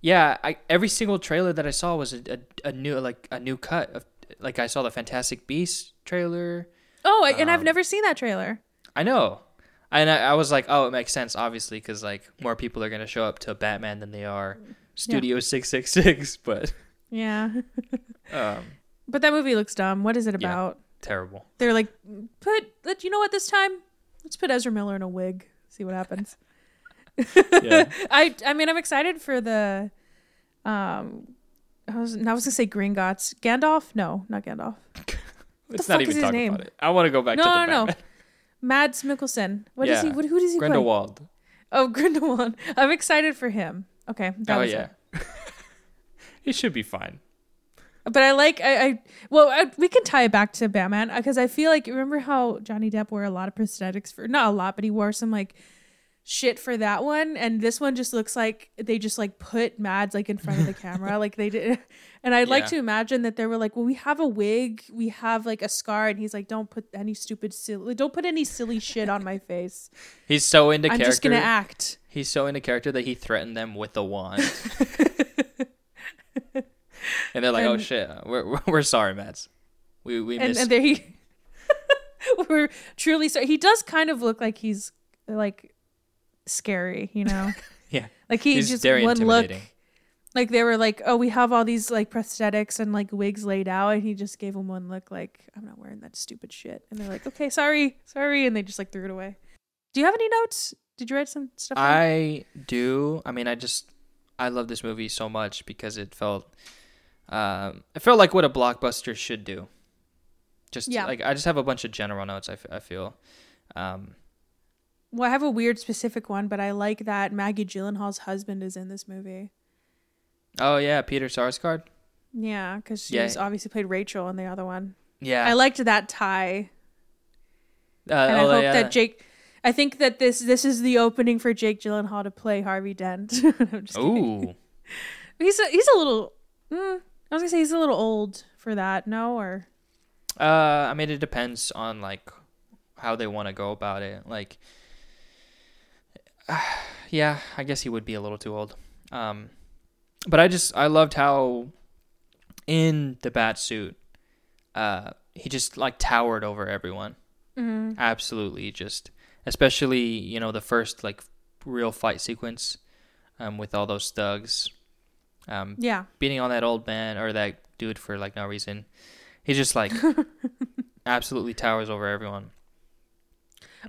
Yeah, 0.00 0.36
I, 0.44 0.56
every 0.70 0.88
single 0.88 1.18
trailer 1.18 1.52
that 1.52 1.66
I 1.66 1.70
saw 1.72 1.96
was 1.96 2.12
a, 2.12 2.22
a, 2.64 2.68
a 2.68 2.72
new 2.72 2.98
like 3.00 3.26
a 3.32 3.40
new 3.40 3.56
cut 3.56 3.90
of 3.94 4.04
like 4.38 4.58
I 4.60 4.66
saw 4.68 4.82
the 4.82 4.90
Fantastic 4.92 5.46
Beasts 5.48 5.92
trailer. 6.04 6.68
Oh 7.10 7.24
I- 7.24 7.32
and 7.40 7.50
i've 7.50 7.60
Um, 7.60 7.64
never 7.64 7.82
seen 7.82 8.02
that 8.02 8.16
trailer 8.16 8.60
I 8.96 9.02
know, 9.04 9.40
and 9.92 10.10
I, 10.10 10.30
I 10.30 10.34
was 10.34 10.50
like, 10.50 10.66
oh, 10.68 10.86
it 10.88 10.90
makes 10.90 11.12
sense, 11.12 11.36
obviously, 11.36 11.78
because 11.78 12.02
like 12.02 12.22
more 12.42 12.56
people 12.56 12.82
are 12.82 12.90
gonna 12.90 13.06
show 13.06 13.22
up 13.24 13.38
to 13.40 13.54
Batman 13.54 14.00
than 14.00 14.10
they 14.10 14.24
are 14.24 14.58
Studio 14.96 15.38
Six 15.40 15.68
Six 15.68 15.92
Six. 15.92 16.36
But 16.48 16.72
yeah 17.10 17.50
um, 18.32 18.62
but 19.06 19.22
that 19.22 19.32
movie 19.32 19.54
looks 19.54 19.74
dumb 19.74 20.02
what 20.04 20.16
is 20.16 20.26
it 20.26 20.34
Yeah. 20.40 20.48
about 20.48 20.78
terrible. 21.00 21.46
They're 21.58 21.72
like, 21.72 21.88
put. 22.40 22.72
Let 22.84 23.04
you 23.04 23.10
know 23.10 23.20
what? 23.20 23.30
This 23.30 23.46
time, 23.46 23.70
let's 24.24 24.36
put 24.36 24.50
Ezra 24.50 24.72
Miller 24.72 24.96
in 24.96 25.02
a 25.02 25.08
wig. 25.08 25.46
See 25.68 25.84
what 25.84 25.94
happens. 25.94 26.36
Yeah. 27.62 27.88
I 28.10 28.34
I 28.44 28.52
mean, 28.54 28.68
I'm 28.68 28.76
excited 28.76 29.20
for 29.22 29.40
the. 29.40 29.90
Um, 30.64 31.34
I 31.86 31.96
was 31.96 32.16
I 32.16 32.32
was 32.34 32.44
gonna 32.44 32.52
say 32.52 32.66
Gringotts. 32.66 33.34
Gandalf? 33.40 33.94
No, 33.94 34.26
not 34.28 34.44
Gandalf. 34.44 34.76
Let's 35.68 35.88
not 35.88 36.00
even 36.00 36.14
his 36.14 36.22
talk 36.22 36.32
name? 36.32 36.54
about 36.54 36.66
it. 36.66 36.74
I 36.80 36.90
want 36.90 37.06
to 37.06 37.10
go 37.10 37.22
back 37.22 37.36
No, 37.36 37.44
to 37.44 37.48
the 37.50 37.66
no, 37.66 37.84
no. 37.86 37.92
Mads 38.60 39.02
Mikkelsen. 39.02 39.66
What 39.74 39.88
is 39.88 40.02
he? 40.02 40.08
What, 40.10 40.24
who 40.24 40.40
does 40.40 40.52
he 40.52 40.58
play? 40.58 40.68
Grindelwald. 40.68 41.26
Oh, 41.70 41.88
Grindelwald. 41.98 42.56
I'm 42.76 42.90
excited 42.90 43.36
for 43.36 43.50
him. 43.50 43.86
Okay, 44.08 44.32
that 44.38 44.56
oh 44.56 44.60
was 44.60 44.72
yeah. 44.72 44.88
it. 45.12 45.22
he 46.42 46.52
should 46.52 46.72
be 46.72 46.82
fine. 46.82 47.20
But 48.04 48.22
I 48.22 48.32
like 48.32 48.60
I, 48.62 48.86
I 48.86 49.02
well 49.28 49.48
I, 49.50 49.70
we 49.76 49.88
can 49.88 50.02
tie 50.02 50.22
it 50.22 50.32
back 50.32 50.54
to 50.54 50.68
Batman 50.68 51.12
because 51.14 51.36
I 51.36 51.46
feel 51.46 51.70
like 51.70 51.86
remember 51.86 52.20
how 52.20 52.58
Johnny 52.60 52.90
Depp 52.90 53.10
wore 53.10 53.24
a 53.24 53.30
lot 53.30 53.48
of 53.48 53.54
prosthetics 53.54 54.14
for 54.14 54.26
not 54.26 54.46
a 54.46 54.50
lot 54.50 54.76
but 54.76 54.84
he 54.84 54.90
wore 54.90 55.12
some 55.12 55.30
like 55.30 55.54
shit 56.30 56.58
for 56.58 56.76
that 56.76 57.02
one 57.02 57.38
and 57.38 57.62
this 57.62 57.80
one 57.80 57.96
just 57.96 58.12
looks 58.12 58.36
like 58.36 58.70
they 58.76 58.98
just 58.98 59.16
like 59.16 59.38
put 59.38 59.78
Mads 59.80 60.14
like 60.14 60.28
in 60.28 60.36
front 60.36 60.60
of 60.60 60.66
the 60.66 60.74
camera 60.74 61.18
like 61.24 61.36
they 61.36 61.48
did 61.48 61.78
and 62.22 62.34
I'd 62.34 62.48
like 62.48 62.66
to 62.66 62.76
imagine 62.76 63.22
that 63.22 63.36
they 63.36 63.46
were 63.46 63.56
like 63.56 63.74
well 63.74 63.86
we 63.86 63.94
have 63.94 64.20
a 64.20 64.26
wig 64.26 64.82
we 64.92 65.08
have 65.08 65.46
like 65.46 65.62
a 65.62 65.70
scar 65.70 66.06
and 66.08 66.18
he's 66.18 66.34
like 66.34 66.46
don't 66.46 66.68
put 66.68 66.84
any 66.92 67.14
stupid 67.14 67.54
silly 67.54 67.94
don't 67.94 68.12
put 68.12 68.26
any 68.26 68.44
silly 68.44 68.78
shit 68.78 69.08
on 69.08 69.24
my 69.24 69.38
face 69.48 69.88
He's 70.26 70.44
so 70.44 70.70
into 70.70 70.88
I'm 70.88 70.98
character. 70.98 71.06
just 71.10 71.22
gonna 71.22 71.36
act 71.36 71.96
He's 72.10 72.28
so 72.28 72.46
into 72.46 72.60
character 72.60 72.92
that 72.92 73.06
he 73.06 73.14
threatened 73.14 73.56
them 73.56 73.74
with 73.74 73.96
a 73.96 74.04
wand. 74.04 74.42
and 77.34 77.44
they're 77.44 77.52
like, 77.52 77.64
"Oh 77.64 77.78
shit, 77.78 78.10
we're 78.26 78.44
we're, 78.46 78.60
we're 78.66 78.82
sorry, 78.82 79.14
Mads. 79.14 79.48
We 80.04 80.20
we 80.20 80.38
and, 80.38 80.48
missed." 80.48 80.60
and 80.60 80.70
there 80.70 80.80
he 80.80 81.16
we're 82.48 82.68
truly 82.96 83.28
sorry 83.28 83.46
he 83.46 83.56
does 83.56 83.82
kind 83.82 84.10
of 84.10 84.20
look 84.20 84.40
like 84.40 84.58
he's 84.58 84.92
like 85.26 85.74
scary 86.48 87.10
you 87.12 87.24
know 87.24 87.50
yeah, 87.90 88.06
like 88.28 88.42
he 88.42 88.54
he's 88.54 88.68
just 88.68 88.84
one 88.84 89.18
look 89.18 89.50
like 90.34 90.50
they 90.50 90.62
were 90.62 90.76
like 90.76 91.00
oh 91.06 91.16
we 91.16 91.28
have 91.30 91.52
all 91.52 91.64
these 91.64 91.90
like 91.90 92.10
prosthetics 92.10 92.78
and 92.80 92.92
like 92.92 93.10
wigs 93.12 93.44
laid 93.44 93.68
out 93.68 93.90
and 93.90 94.02
he 94.02 94.14
just 94.14 94.38
gave 94.38 94.54
him 94.54 94.68
one 94.68 94.88
look 94.88 95.10
like 95.10 95.48
i'm 95.56 95.64
not 95.64 95.78
wearing 95.78 96.00
that 96.00 96.14
stupid 96.16 96.52
shit 96.52 96.84
and 96.90 96.98
they're 97.00 97.08
like 97.08 97.26
okay 97.26 97.48
sorry 97.48 97.96
sorry 98.04 98.46
and 98.46 98.54
they 98.54 98.62
just 98.62 98.78
like 98.78 98.92
threw 98.92 99.04
it 99.04 99.10
away 99.10 99.36
do 99.94 100.00
you 100.00 100.06
have 100.06 100.14
any 100.14 100.28
notes 100.42 100.74
did 100.98 101.10
you 101.10 101.16
write 101.16 101.28
some 101.28 101.50
stuff 101.56 101.76
down? 101.76 101.86
I 101.86 102.44
do. 102.66 103.22
I 103.24 103.30
mean, 103.30 103.46
I 103.46 103.54
just 103.54 103.88
I 104.38 104.48
love 104.48 104.66
this 104.66 104.82
movie 104.82 105.08
so 105.08 105.28
much 105.28 105.64
because 105.64 105.96
it 105.96 106.12
felt 106.14 106.52
um 107.28 107.84
it 107.94 108.02
felt 108.02 108.18
like 108.18 108.34
what 108.34 108.44
a 108.44 108.50
blockbuster 108.50 109.14
should 109.14 109.44
do. 109.44 109.68
Just 110.72 110.88
Yeah. 110.88 111.06
like 111.06 111.22
I 111.22 111.32
just 111.34 111.46
have 111.46 111.56
a 111.56 111.62
bunch 111.62 111.84
of 111.84 111.92
general 111.92 112.26
notes. 112.26 112.48
I, 112.48 112.54
f- 112.54 112.66
I 112.70 112.80
feel. 112.80 113.16
Um, 113.76 114.16
well 115.12 115.28
i 115.28 115.32
have 115.32 115.42
a 115.42 115.50
weird 115.50 115.78
specific 115.78 116.28
one 116.28 116.48
but 116.48 116.60
i 116.60 116.70
like 116.70 117.04
that 117.04 117.32
maggie 117.32 117.64
gyllenhaal's 117.64 118.18
husband 118.18 118.62
is 118.62 118.76
in 118.76 118.88
this 118.88 119.06
movie 119.08 119.50
oh 120.60 120.76
yeah, 120.76 121.02
Peter 121.02 121.26
Sarsgaard. 121.26 121.82
yeah 122.32 122.76
because 122.76 123.04
she's 123.06 123.36
Yeah. 123.36 123.42
obviously 123.42 123.68
played 123.70 123.86
rachel 123.86 124.28
in 124.28 124.36
the 124.36 124.44
other 124.44 124.64
one 124.64 124.94
Yeah, 125.20 125.46
i 125.46 125.52
liked 125.52 125.84
that 125.84 126.08
tie 126.08 126.70
uh, 128.10 128.14
and 128.14 128.36
I 128.36 128.44
oh, 128.44 128.50
hope 128.50 128.62
yeah. 128.62 128.72
that 128.72 128.90
Jake. 128.90 129.22
I 129.62 129.70
think 129.72 129.98
that 129.98 130.18
this 130.18 130.38
this 130.40 130.64
is 130.64 130.80
the 130.80 130.96
opening 130.96 131.38
for 131.38 131.52
Jake 131.52 131.78
Gyllenhaal 131.80 132.22
to 132.22 132.30
play 132.30 132.62
Harvey 132.62 132.94
Dent. 132.94 133.34
Ooh, 133.98 134.54
he's 135.38 135.58
a, 135.60 135.66
he's 135.66 135.88
a 135.94 135.98
little. 135.98 136.32
Mm, 136.72 137.00
I 137.30 137.34
was 137.34 137.42
gonna 137.42 137.48
say 137.50 137.58
he's 137.58 137.72
a 137.72 137.78
little 137.78 137.96
old 137.96 138.44
for 138.56 138.74
that. 138.74 139.06
No, 139.06 139.36
or 139.38 139.66
uh, 140.40 140.44
I 140.88 140.94
mean, 140.94 141.10
it 141.10 141.18
depends 141.18 141.70
on 141.72 142.00
like 142.00 142.30
how 142.96 143.14
they 143.14 143.26
want 143.26 143.48
to 143.48 143.52
go 143.52 143.72
about 143.72 144.02
it. 144.02 144.26
Like, 144.26 144.56
yeah, 147.10 147.38
I 147.56 147.64
guess 147.64 147.82
he 147.82 147.88
would 147.88 148.04
be 148.04 148.14
a 148.14 148.20
little 148.20 148.38
too 148.38 148.56
old. 148.56 148.76
Um, 149.12 149.50
but 150.26 150.40
I 150.40 150.48
just 150.48 150.76
I 150.76 150.86
loved 150.86 151.14
how 151.14 151.68
in 152.66 153.18
the 153.22 153.30
bat 153.30 153.58
suit, 153.58 153.96
uh, 154.74 155.10
he 155.34 155.48
just 155.48 155.76
like 155.76 155.98
towered 155.98 156.44
over 156.44 156.66
everyone. 156.68 157.16
mm, 157.56 157.96
Absolutely, 157.98 158.70
just 158.72 159.10
especially 159.46 160.00
you 160.00 160.38
know 160.40 160.52
the 160.52 160.60
first 160.60 161.02
like 161.04 161.22
real 161.64 161.92
fight 161.92 162.20
sequence 162.20 162.78
um, 163.38 163.56
with 163.58 163.74
all 163.74 163.86
those 163.86 164.10
thugs 164.10 164.68
um, 165.48 165.76
Yeah. 165.78 166.04
beating 166.18 166.40
on 166.40 166.50
that 166.50 166.64
old 166.64 166.86
man 166.86 167.16
or 167.16 167.32
that 167.32 167.60
dude 167.78 167.98
for 167.98 168.18
like 168.18 168.36
no 168.36 168.46
reason. 168.46 168.84
He 169.42 169.54
just 169.54 169.74
like 169.74 169.92
absolutely 171.06 171.54
towers 171.54 171.88
over 171.88 172.06
everyone. 172.06 172.50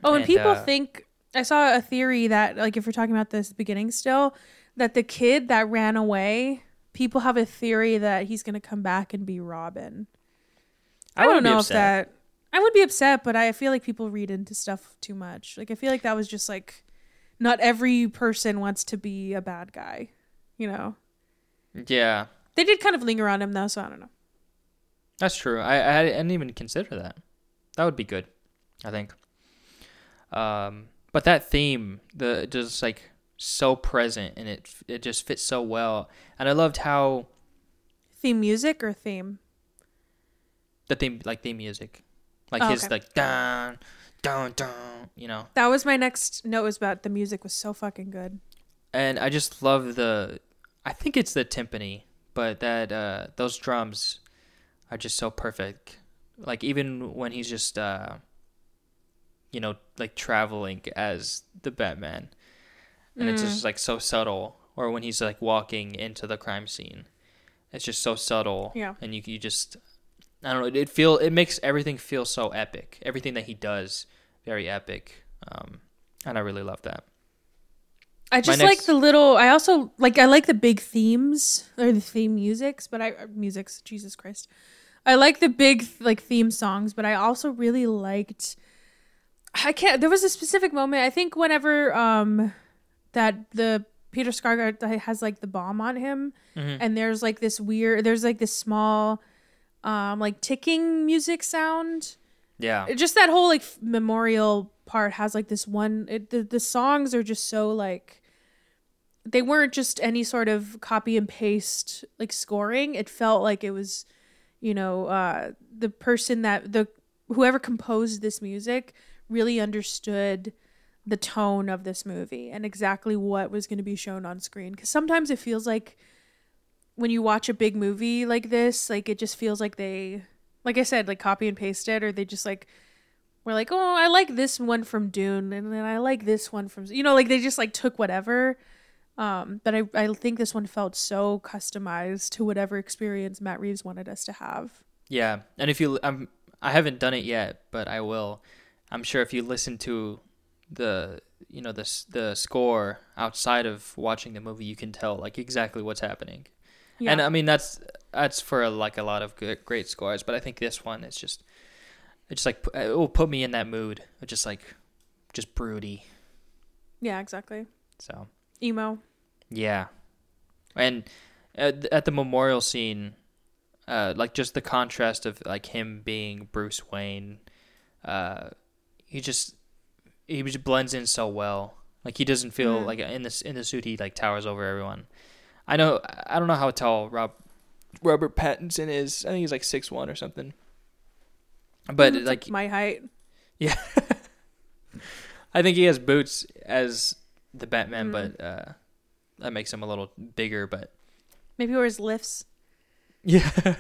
Oh, 0.04 0.14
and, 0.14 0.18
And, 0.24 0.26
people 0.26 0.52
uh, 0.52 0.64
think 0.64 1.06
I 1.36 1.44
saw 1.44 1.76
a 1.76 1.82
theory 1.82 2.28
that 2.28 2.58
like 2.58 2.76
if 2.78 2.86
we're 2.86 2.92
talking 2.92 3.16
about 3.16 3.30
this 3.30 3.54
beginning 3.54 3.92
still, 3.92 4.36
that 4.76 4.94
the 4.94 5.04
kid 5.04 5.48
that 5.50 5.70
ran 5.70 5.96
away, 5.96 6.64
people 6.94 7.22
have 7.22 7.38
a 7.38 7.46
theory 7.46 7.98
that 7.98 8.26
he's 8.26 8.44
gonna 8.44 8.60
come 8.60 8.82
back 8.82 9.14
and 9.14 9.26
be 9.26 9.40
Robin. 9.40 10.08
I, 11.16 11.26
don't 11.26 11.44
know 11.44 11.60
if 11.60 11.68
that 11.68 12.12
I 12.54 12.60
would 12.60 12.74
be 12.74 12.82
upset, 12.82 13.24
but 13.24 13.36
I 13.36 13.52
feel 13.52 13.72
like 13.72 13.84
people 13.84 14.10
read 14.10 14.32
into 14.32 14.56
stuff 14.56 14.96
too 15.02 15.14
much. 15.14 15.58
Like 15.58 15.70
I 15.70 15.76
feel 15.76 15.92
like 15.92 16.02
that 16.04 16.16
was 16.16 16.28
just 16.28 16.48
like 16.50 16.84
not 17.40 17.60
every 17.60 18.08
person 18.08 18.60
wants 18.60 18.84
to 18.86 18.98
be 18.98 19.34
a 19.34 19.42
bad 19.42 19.72
guy, 19.74 20.10
you 20.58 20.68
know. 20.68 20.96
Yeah, 21.88 22.26
They 22.56 22.64
did 22.64 22.80
kind 22.80 22.96
of 22.96 23.04
linger 23.04 23.28
on 23.30 23.42
him 23.42 23.54
though, 23.54 23.68
so 23.68 23.82
I 23.82 23.90
don't 23.90 24.00
know. 24.00 24.10
that's 25.20 25.36
true. 25.38 25.60
I 25.62 26.00
I 26.00 26.06
didn't 26.06 26.32
even 26.32 26.52
consider 26.54 26.96
that. 26.96 27.18
That 27.78 27.86
would 27.86 27.96
be 27.96 28.04
good, 28.04 28.26
I 28.84 28.90
think. 28.92 29.14
Um, 30.32 30.88
but 31.12 31.24
that 31.24 31.50
theme, 31.50 32.02
the 32.14 32.48
just 32.50 32.82
like 32.82 33.12
so 33.38 33.76
present 33.76 34.34
and 34.38 34.48
it 34.50 34.70
it 34.88 35.02
just 35.02 35.26
fits 35.26 35.42
so 35.44 35.62
well. 35.62 36.10
And 36.38 36.50
I 36.50 36.52
loved 36.54 36.78
how 36.78 37.28
Theme 38.22 38.40
music 38.42 38.84
or 38.84 38.92
theme? 38.94 39.40
the 40.88 40.96
theme 40.96 41.22
like 41.26 41.42
theme 41.42 41.58
music, 41.58 42.04
like 42.52 42.62
Oh, 42.64 42.70
his 42.70 42.84
okay. 42.86 42.96
like 42.96 43.14
dun 43.14 43.78
dun 44.22 44.54
dun, 44.56 45.10
you 45.16 45.28
know. 45.28 45.48
That 45.54 45.68
was 45.68 45.86
my 45.86 45.98
next 45.98 46.46
note 46.46 46.64
was 46.64 46.78
about 46.78 47.04
the 47.04 47.10
music 47.10 47.44
was 47.44 47.54
so 47.54 47.74
fucking 47.74 48.10
good. 48.10 48.40
and 48.94 49.20
I 49.20 49.30
just 49.30 49.62
love 49.62 49.96
the 49.96 50.40
I 50.86 50.94
think 50.94 51.16
it's 51.16 51.34
the 51.34 51.46
timpani, 51.46 52.04
but 52.34 52.60
that 52.60 52.92
uh 52.92 53.28
those 53.36 53.58
drums 53.58 54.20
are 54.92 54.98
just 54.98 55.16
so 55.18 55.30
perfect. 55.30 56.00
Like 56.38 56.64
even 56.64 57.14
when 57.14 57.32
he's 57.32 57.50
just 57.50 57.78
uh 57.78 58.18
you 59.52 59.60
know, 59.60 59.76
like 59.98 60.16
traveling 60.16 60.82
as 60.96 61.44
the 61.62 61.72
Batman. 61.72 62.30
And 63.18 63.30
it's 63.30 63.42
Mm. 63.42 63.46
just 63.46 63.64
like 63.64 63.80
so 63.80 64.00
subtle 64.00 64.58
or 64.76 64.92
when 64.92 65.04
he's 65.04 65.22
like 65.22 65.42
walking 65.42 65.96
into 65.96 66.26
the 66.28 66.38
crime 66.38 66.68
scene. 66.68 67.06
It's 67.72 67.86
just 67.86 68.02
so 68.02 68.16
subtle. 68.16 68.72
Yeah. 68.76 68.96
And 69.02 69.14
you 69.14 69.22
you 69.26 69.38
just 69.40 69.78
I 70.44 70.54
don't 70.54 70.74
know, 70.74 70.80
it 70.80 70.90
feel 70.90 71.18
it 71.18 71.32
makes 71.32 71.60
everything 71.62 71.98
feel 71.98 72.26
so 72.26 72.50
epic. 72.50 73.00
Everything 73.02 73.34
that 73.34 73.46
he 73.46 73.54
does 73.54 74.06
very 74.46 74.70
epic. 74.70 75.24
Um 75.52 75.82
and 76.26 76.38
I 76.38 76.42
really 76.42 76.64
love 76.64 76.82
that. 76.84 77.04
I 78.32 78.42
just 78.42 78.62
like 78.62 78.84
the 78.84 78.94
little. 78.94 79.38
I 79.38 79.50
also 79.50 79.92
like. 79.98 80.20
I 80.20 80.26
like 80.26 80.46
the 80.46 80.54
big 80.54 80.80
themes 80.80 81.68
or 81.78 81.92
the 81.92 82.02
theme 82.02 82.36
musics, 82.36 82.86
but 82.88 83.02
I 83.02 83.12
uh, 83.12 83.28
musics. 83.34 83.82
Jesus 83.82 84.16
Christ, 84.16 84.48
I 85.06 85.16
like 85.16 85.40
the 85.40 85.50
big 85.50 85.88
like 86.00 86.22
theme 86.22 86.52
songs, 86.52 86.94
but 86.94 87.06
I 87.06 87.16
also 87.16 87.50
really 87.50 87.88
liked. 87.88 88.56
I 89.54 89.72
can't. 89.72 90.00
There 90.02 90.10
was 90.10 90.24
a 90.24 90.30
specific 90.30 90.74
moment. 90.74 91.04
I 91.04 91.10
think 91.10 91.36
whenever 91.36 91.94
um, 91.96 92.54
that 93.14 93.50
the 93.52 93.86
Peter 94.12 94.32
Skarsgård 94.32 94.82
has 95.00 95.22
like 95.22 95.40
the 95.40 95.48
bomb 95.48 95.82
on 95.82 95.96
him, 95.96 96.34
Mhm. 96.56 96.78
and 96.80 96.98
there's 96.98 97.22
like 97.22 97.40
this 97.40 97.60
weird. 97.60 98.04
There's 98.04 98.24
like 98.24 98.38
this 98.40 98.56
small, 98.56 99.22
um, 99.84 100.20
like 100.20 100.42
ticking 100.42 101.06
music 101.06 101.44
sound 101.44 102.16
Yeah. 102.58 102.92
just 102.94 103.16
that 103.16 103.30
whole 103.30 103.48
like 103.48 103.62
f- 103.62 103.78
memorial 103.82 104.72
part 104.86 105.14
has 105.14 105.36
like 105.36 105.48
this 105.48 105.68
one 105.68 106.08
it, 106.10 106.32
the, 106.32 106.42
the 106.44 106.60
songs 106.60 107.14
are 107.14 107.22
just 107.24 107.48
so 107.48 107.72
like 107.72 108.22
they 109.24 109.42
weren't 109.44 109.72
just 109.72 110.00
any 110.02 110.24
sort 110.24 110.50
of 110.50 110.82
copy 110.82 111.16
and 111.16 111.30
paste 111.30 112.04
like 112.18 112.34
scoring 112.34 112.96
it 112.96 113.08
felt 113.08 113.44
like 113.44 113.64
it 113.64 113.70
was 113.70 114.04
you 114.60 114.74
know 114.74 115.06
uh 115.06 115.52
the 115.78 115.90
person 115.90 116.42
that 116.42 116.72
the 116.74 116.88
whoever 117.28 117.60
composed 117.60 118.24
this 118.24 118.42
music 118.42 118.96
really 119.30 119.60
understood 119.60 120.54
the 121.06 121.18
tone 121.18 121.70
of 121.70 121.84
this 121.84 122.06
movie 122.06 122.52
and 122.52 122.66
exactly 122.66 123.16
what 123.16 123.50
was 123.50 123.68
going 123.68 123.78
to 123.78 123.84
be 123.84 123.96
shown 123.96 124.26
on 124.26 124.40
screen 124.40 124.72
because 124.72 124.90
sometimes 124.90 125.30
it 125.32 125.40
feels 125.40 125.66
like 125.66 125.98
when 126.96 127.10
you 127.10 127.22
watch 127.22 127.50
a 127.50 127.54
big 127.54 127.76
movie 127.76 128.26
like 128.26 128.50
this 128.50 128.90
like 128.90 129.10
it 129.10 129.18
just 129.18 129.36
feels 129.36 129.60
like 129.60 129.78
they 129.78 130.22
like 130.64 130.78
I 130.78 130.84
said, 130.84 131.08
like 131.08 131.20
copy 131.20 131.48
and 131.48 131.58
paste 131.58 131.88
it, 131.88 132.04
or 132.04 132.12
they 132.12 132.26
just 132.26 132.46
like 132.46 132.68
were 133.44 133.54
like, 133.54 133.72
oh, 133.72 133.96
I 133.98 134.08
like 134.08 134.36
this 134.36 134.60
one 134.60 134.84
from 134.84 135.10
Dune, 135.10 135.54
and 135.54 135.72
then 135.72 135.86
I 135.86 135.98
like 135.98 136.26
this 136.26 136.52
one 136.52 136.68
from, 136.68 136.86
you 136.86 137.04
know, 137.04 137.14
like 137.14 137.28
they 137.28 137.40
just 137.40 137.58
like 137.58 137.74
took 137.74 137.98
whatever. 137.98 138.58
Um, 139.18 139.60
but 139.64 139.76
I, 139.76 139.84
I 139.94 140.14
think 140.14 140.38
this 140.38 140.54
one 140.54 140.66
felt 140.66 140.96
so 140.96 141.42
customized 141.44 142.30
to 142.32 142.46
whatever 142.46 142.78
experience 142.78 143.42
Matt 143.42 143.60
Reeves 143.60 143.84
wanted 143.84 144.08
us 144.08 144.24
to 144.26 144.34
have. 144.34 144.82
Yeah, 145.10 145.42
and 145.58 145.70
if 145.70 145.82
you, 145.82 146.00
I'm, 146.04 146.30
I 146.62 146.72
haven't 146.72 147.00
done 147.00 147.14
it 147.14 147.26
yet, 147.26 147.64
but 147.72 147.88
I 147.88 148.02
will. 148.02 148.42
I'm 148.92 149.04
sure 149.04 149.22
if 149.22 149.34
you 149.34 149.44
listen 149.44 149.78
to 149.80 150.20
the, 150.72 151.22
you 151.50 151.62
know, 151.62 151.72
the 151.72 151.90
the 152.10 152.36
score 152.36 153.00
outside 153.18 153.66
of 153.66 153.98
watching 153.98 154.34
the 154.34 154.42
movie, 154.42 154.66
you 154.66 154.76
can 154.76 154.92
tell 154.92 155.16
like 155.16 155.38
exactly 155.38 155.82
what's 155.82 156.02
happening. 156.02 156.48
Yeah. 157.00 157.12
And 157.12 157.22
I 157.22 157.30
mean 157.30 157.46
that's 157.46 157.80
that's 158.12 158.42
for 158.42 158.68
like 158.70 158.98
a 158.98 159.04
lot 159.04 159.22
of 159.22 159.36
good, 159.36 159.64
great 159.66 159.88
scores, 159.88 160.24
but 160.24 160.36
I 160.36 160.40
think 160.40 160.60
this 160.60 160.84
one 160.84 161.04
is 161.04 161.16
just, 161.16 161.44
it's 162.30 162.44
just 162.44 162.46
like 162.46 162.66
it 162.76 162.96
will 162.96 163.08
put 163.08 163.30
me 163.30 163.44
in 163.44 163.52
that 163.52 163.68
mood, 163.68 164.04
of 164.22 164.28
just 164.28 164.46
like, 164.46 164.62
just 165.32 165.54
broody. 165.56 166.06
yeah, 167.02 167.20
exactly. 167.20 167.68
So 168.00 168.28
Emo. 168.62 169.00
yeah, 169.50 169.88
and 170.76 171.04
at, 171.56 171.86
at 171.86 172.06
the 172.06 172.12
memorial 172.12 172.62
scene, 172.62 173.14
uh, 173.88 174.14
like 174.18 174.34
just 174.34 174.54
the 174.54 174.62
contrast 174.62 175.26
of 175.26 175.42
like 175.46 175.68
him 175.68 176.02
being 176.04 176.50
Bruce 176.52 176.92
Wayne, 176.92 177.40
uh, 178.04 178.50
he 179.10 179.20
just 179.20 179.56
he 180.28 180.42
just 180.44 180.64
blends 180.64 180.94
in 180.94 181.06
so 181.06 181.28
well. 181.28 181.76
Like 182.06 182.18
he 182.18 182.24
doesn't 182.26 182.52
feel 182.52 182.80
Mhm. 182.82 182.86
like 182.86 183.00
in 183.00 183.24
this 183.24 183.42
in 183.42 183.56
the 183.56 183.64
suit 183.66 183.84
he 183.84 183.98
like 183.98 184.16
towers 184.16 184.46
over 184.46 184.64
everyone. 184.64 185.08
I 185.68 185.76
know 185.76 186.00
I 186.28 186.40
don't 186.40 186.48
know 186.48 186.56
how 186.56 186.72
tall 186.72 187.10
Rob 187.10 187.34
Robert 188.02 188.36
Pattinson 188.36 188.88
is. 188.88 189.26
I 189.26 189.30
think 189.30 189.42
he's 189.42 189.52
like 189.52 189.64
six 189.66 189.92
one 189.92 190.10
or 190.10 190.16
something. 190.16 190.54
But 191.92 192.16
It's 192.16 192.26
like 192.28 192.48
my 192.50 192.68
height. 192.68 193.02
yeah, 193.60 193.76
I 195.54 195.62
think 195.62 195.76
he 195.76 195.84
has 195.86 195.98
boots 196.00 196.46
as 196.66 197.16
the 197.54 197.66
Batman, 197.68 198.10
Mm. 198.10 198.12
but 198.12 198.44
uh, 198.44 198.66
that 199.40 199.54
makes 199.54 199.74
him 199.74 199.82
a 199.84 199.88
little 199.88 200.12
bigger. 200.36 200.68
But 200.68 200.94
Maybe 201.58 201.74
wears 201.76 202.00
lifts. 202.00 202.46
Yeah, 203.24 203.76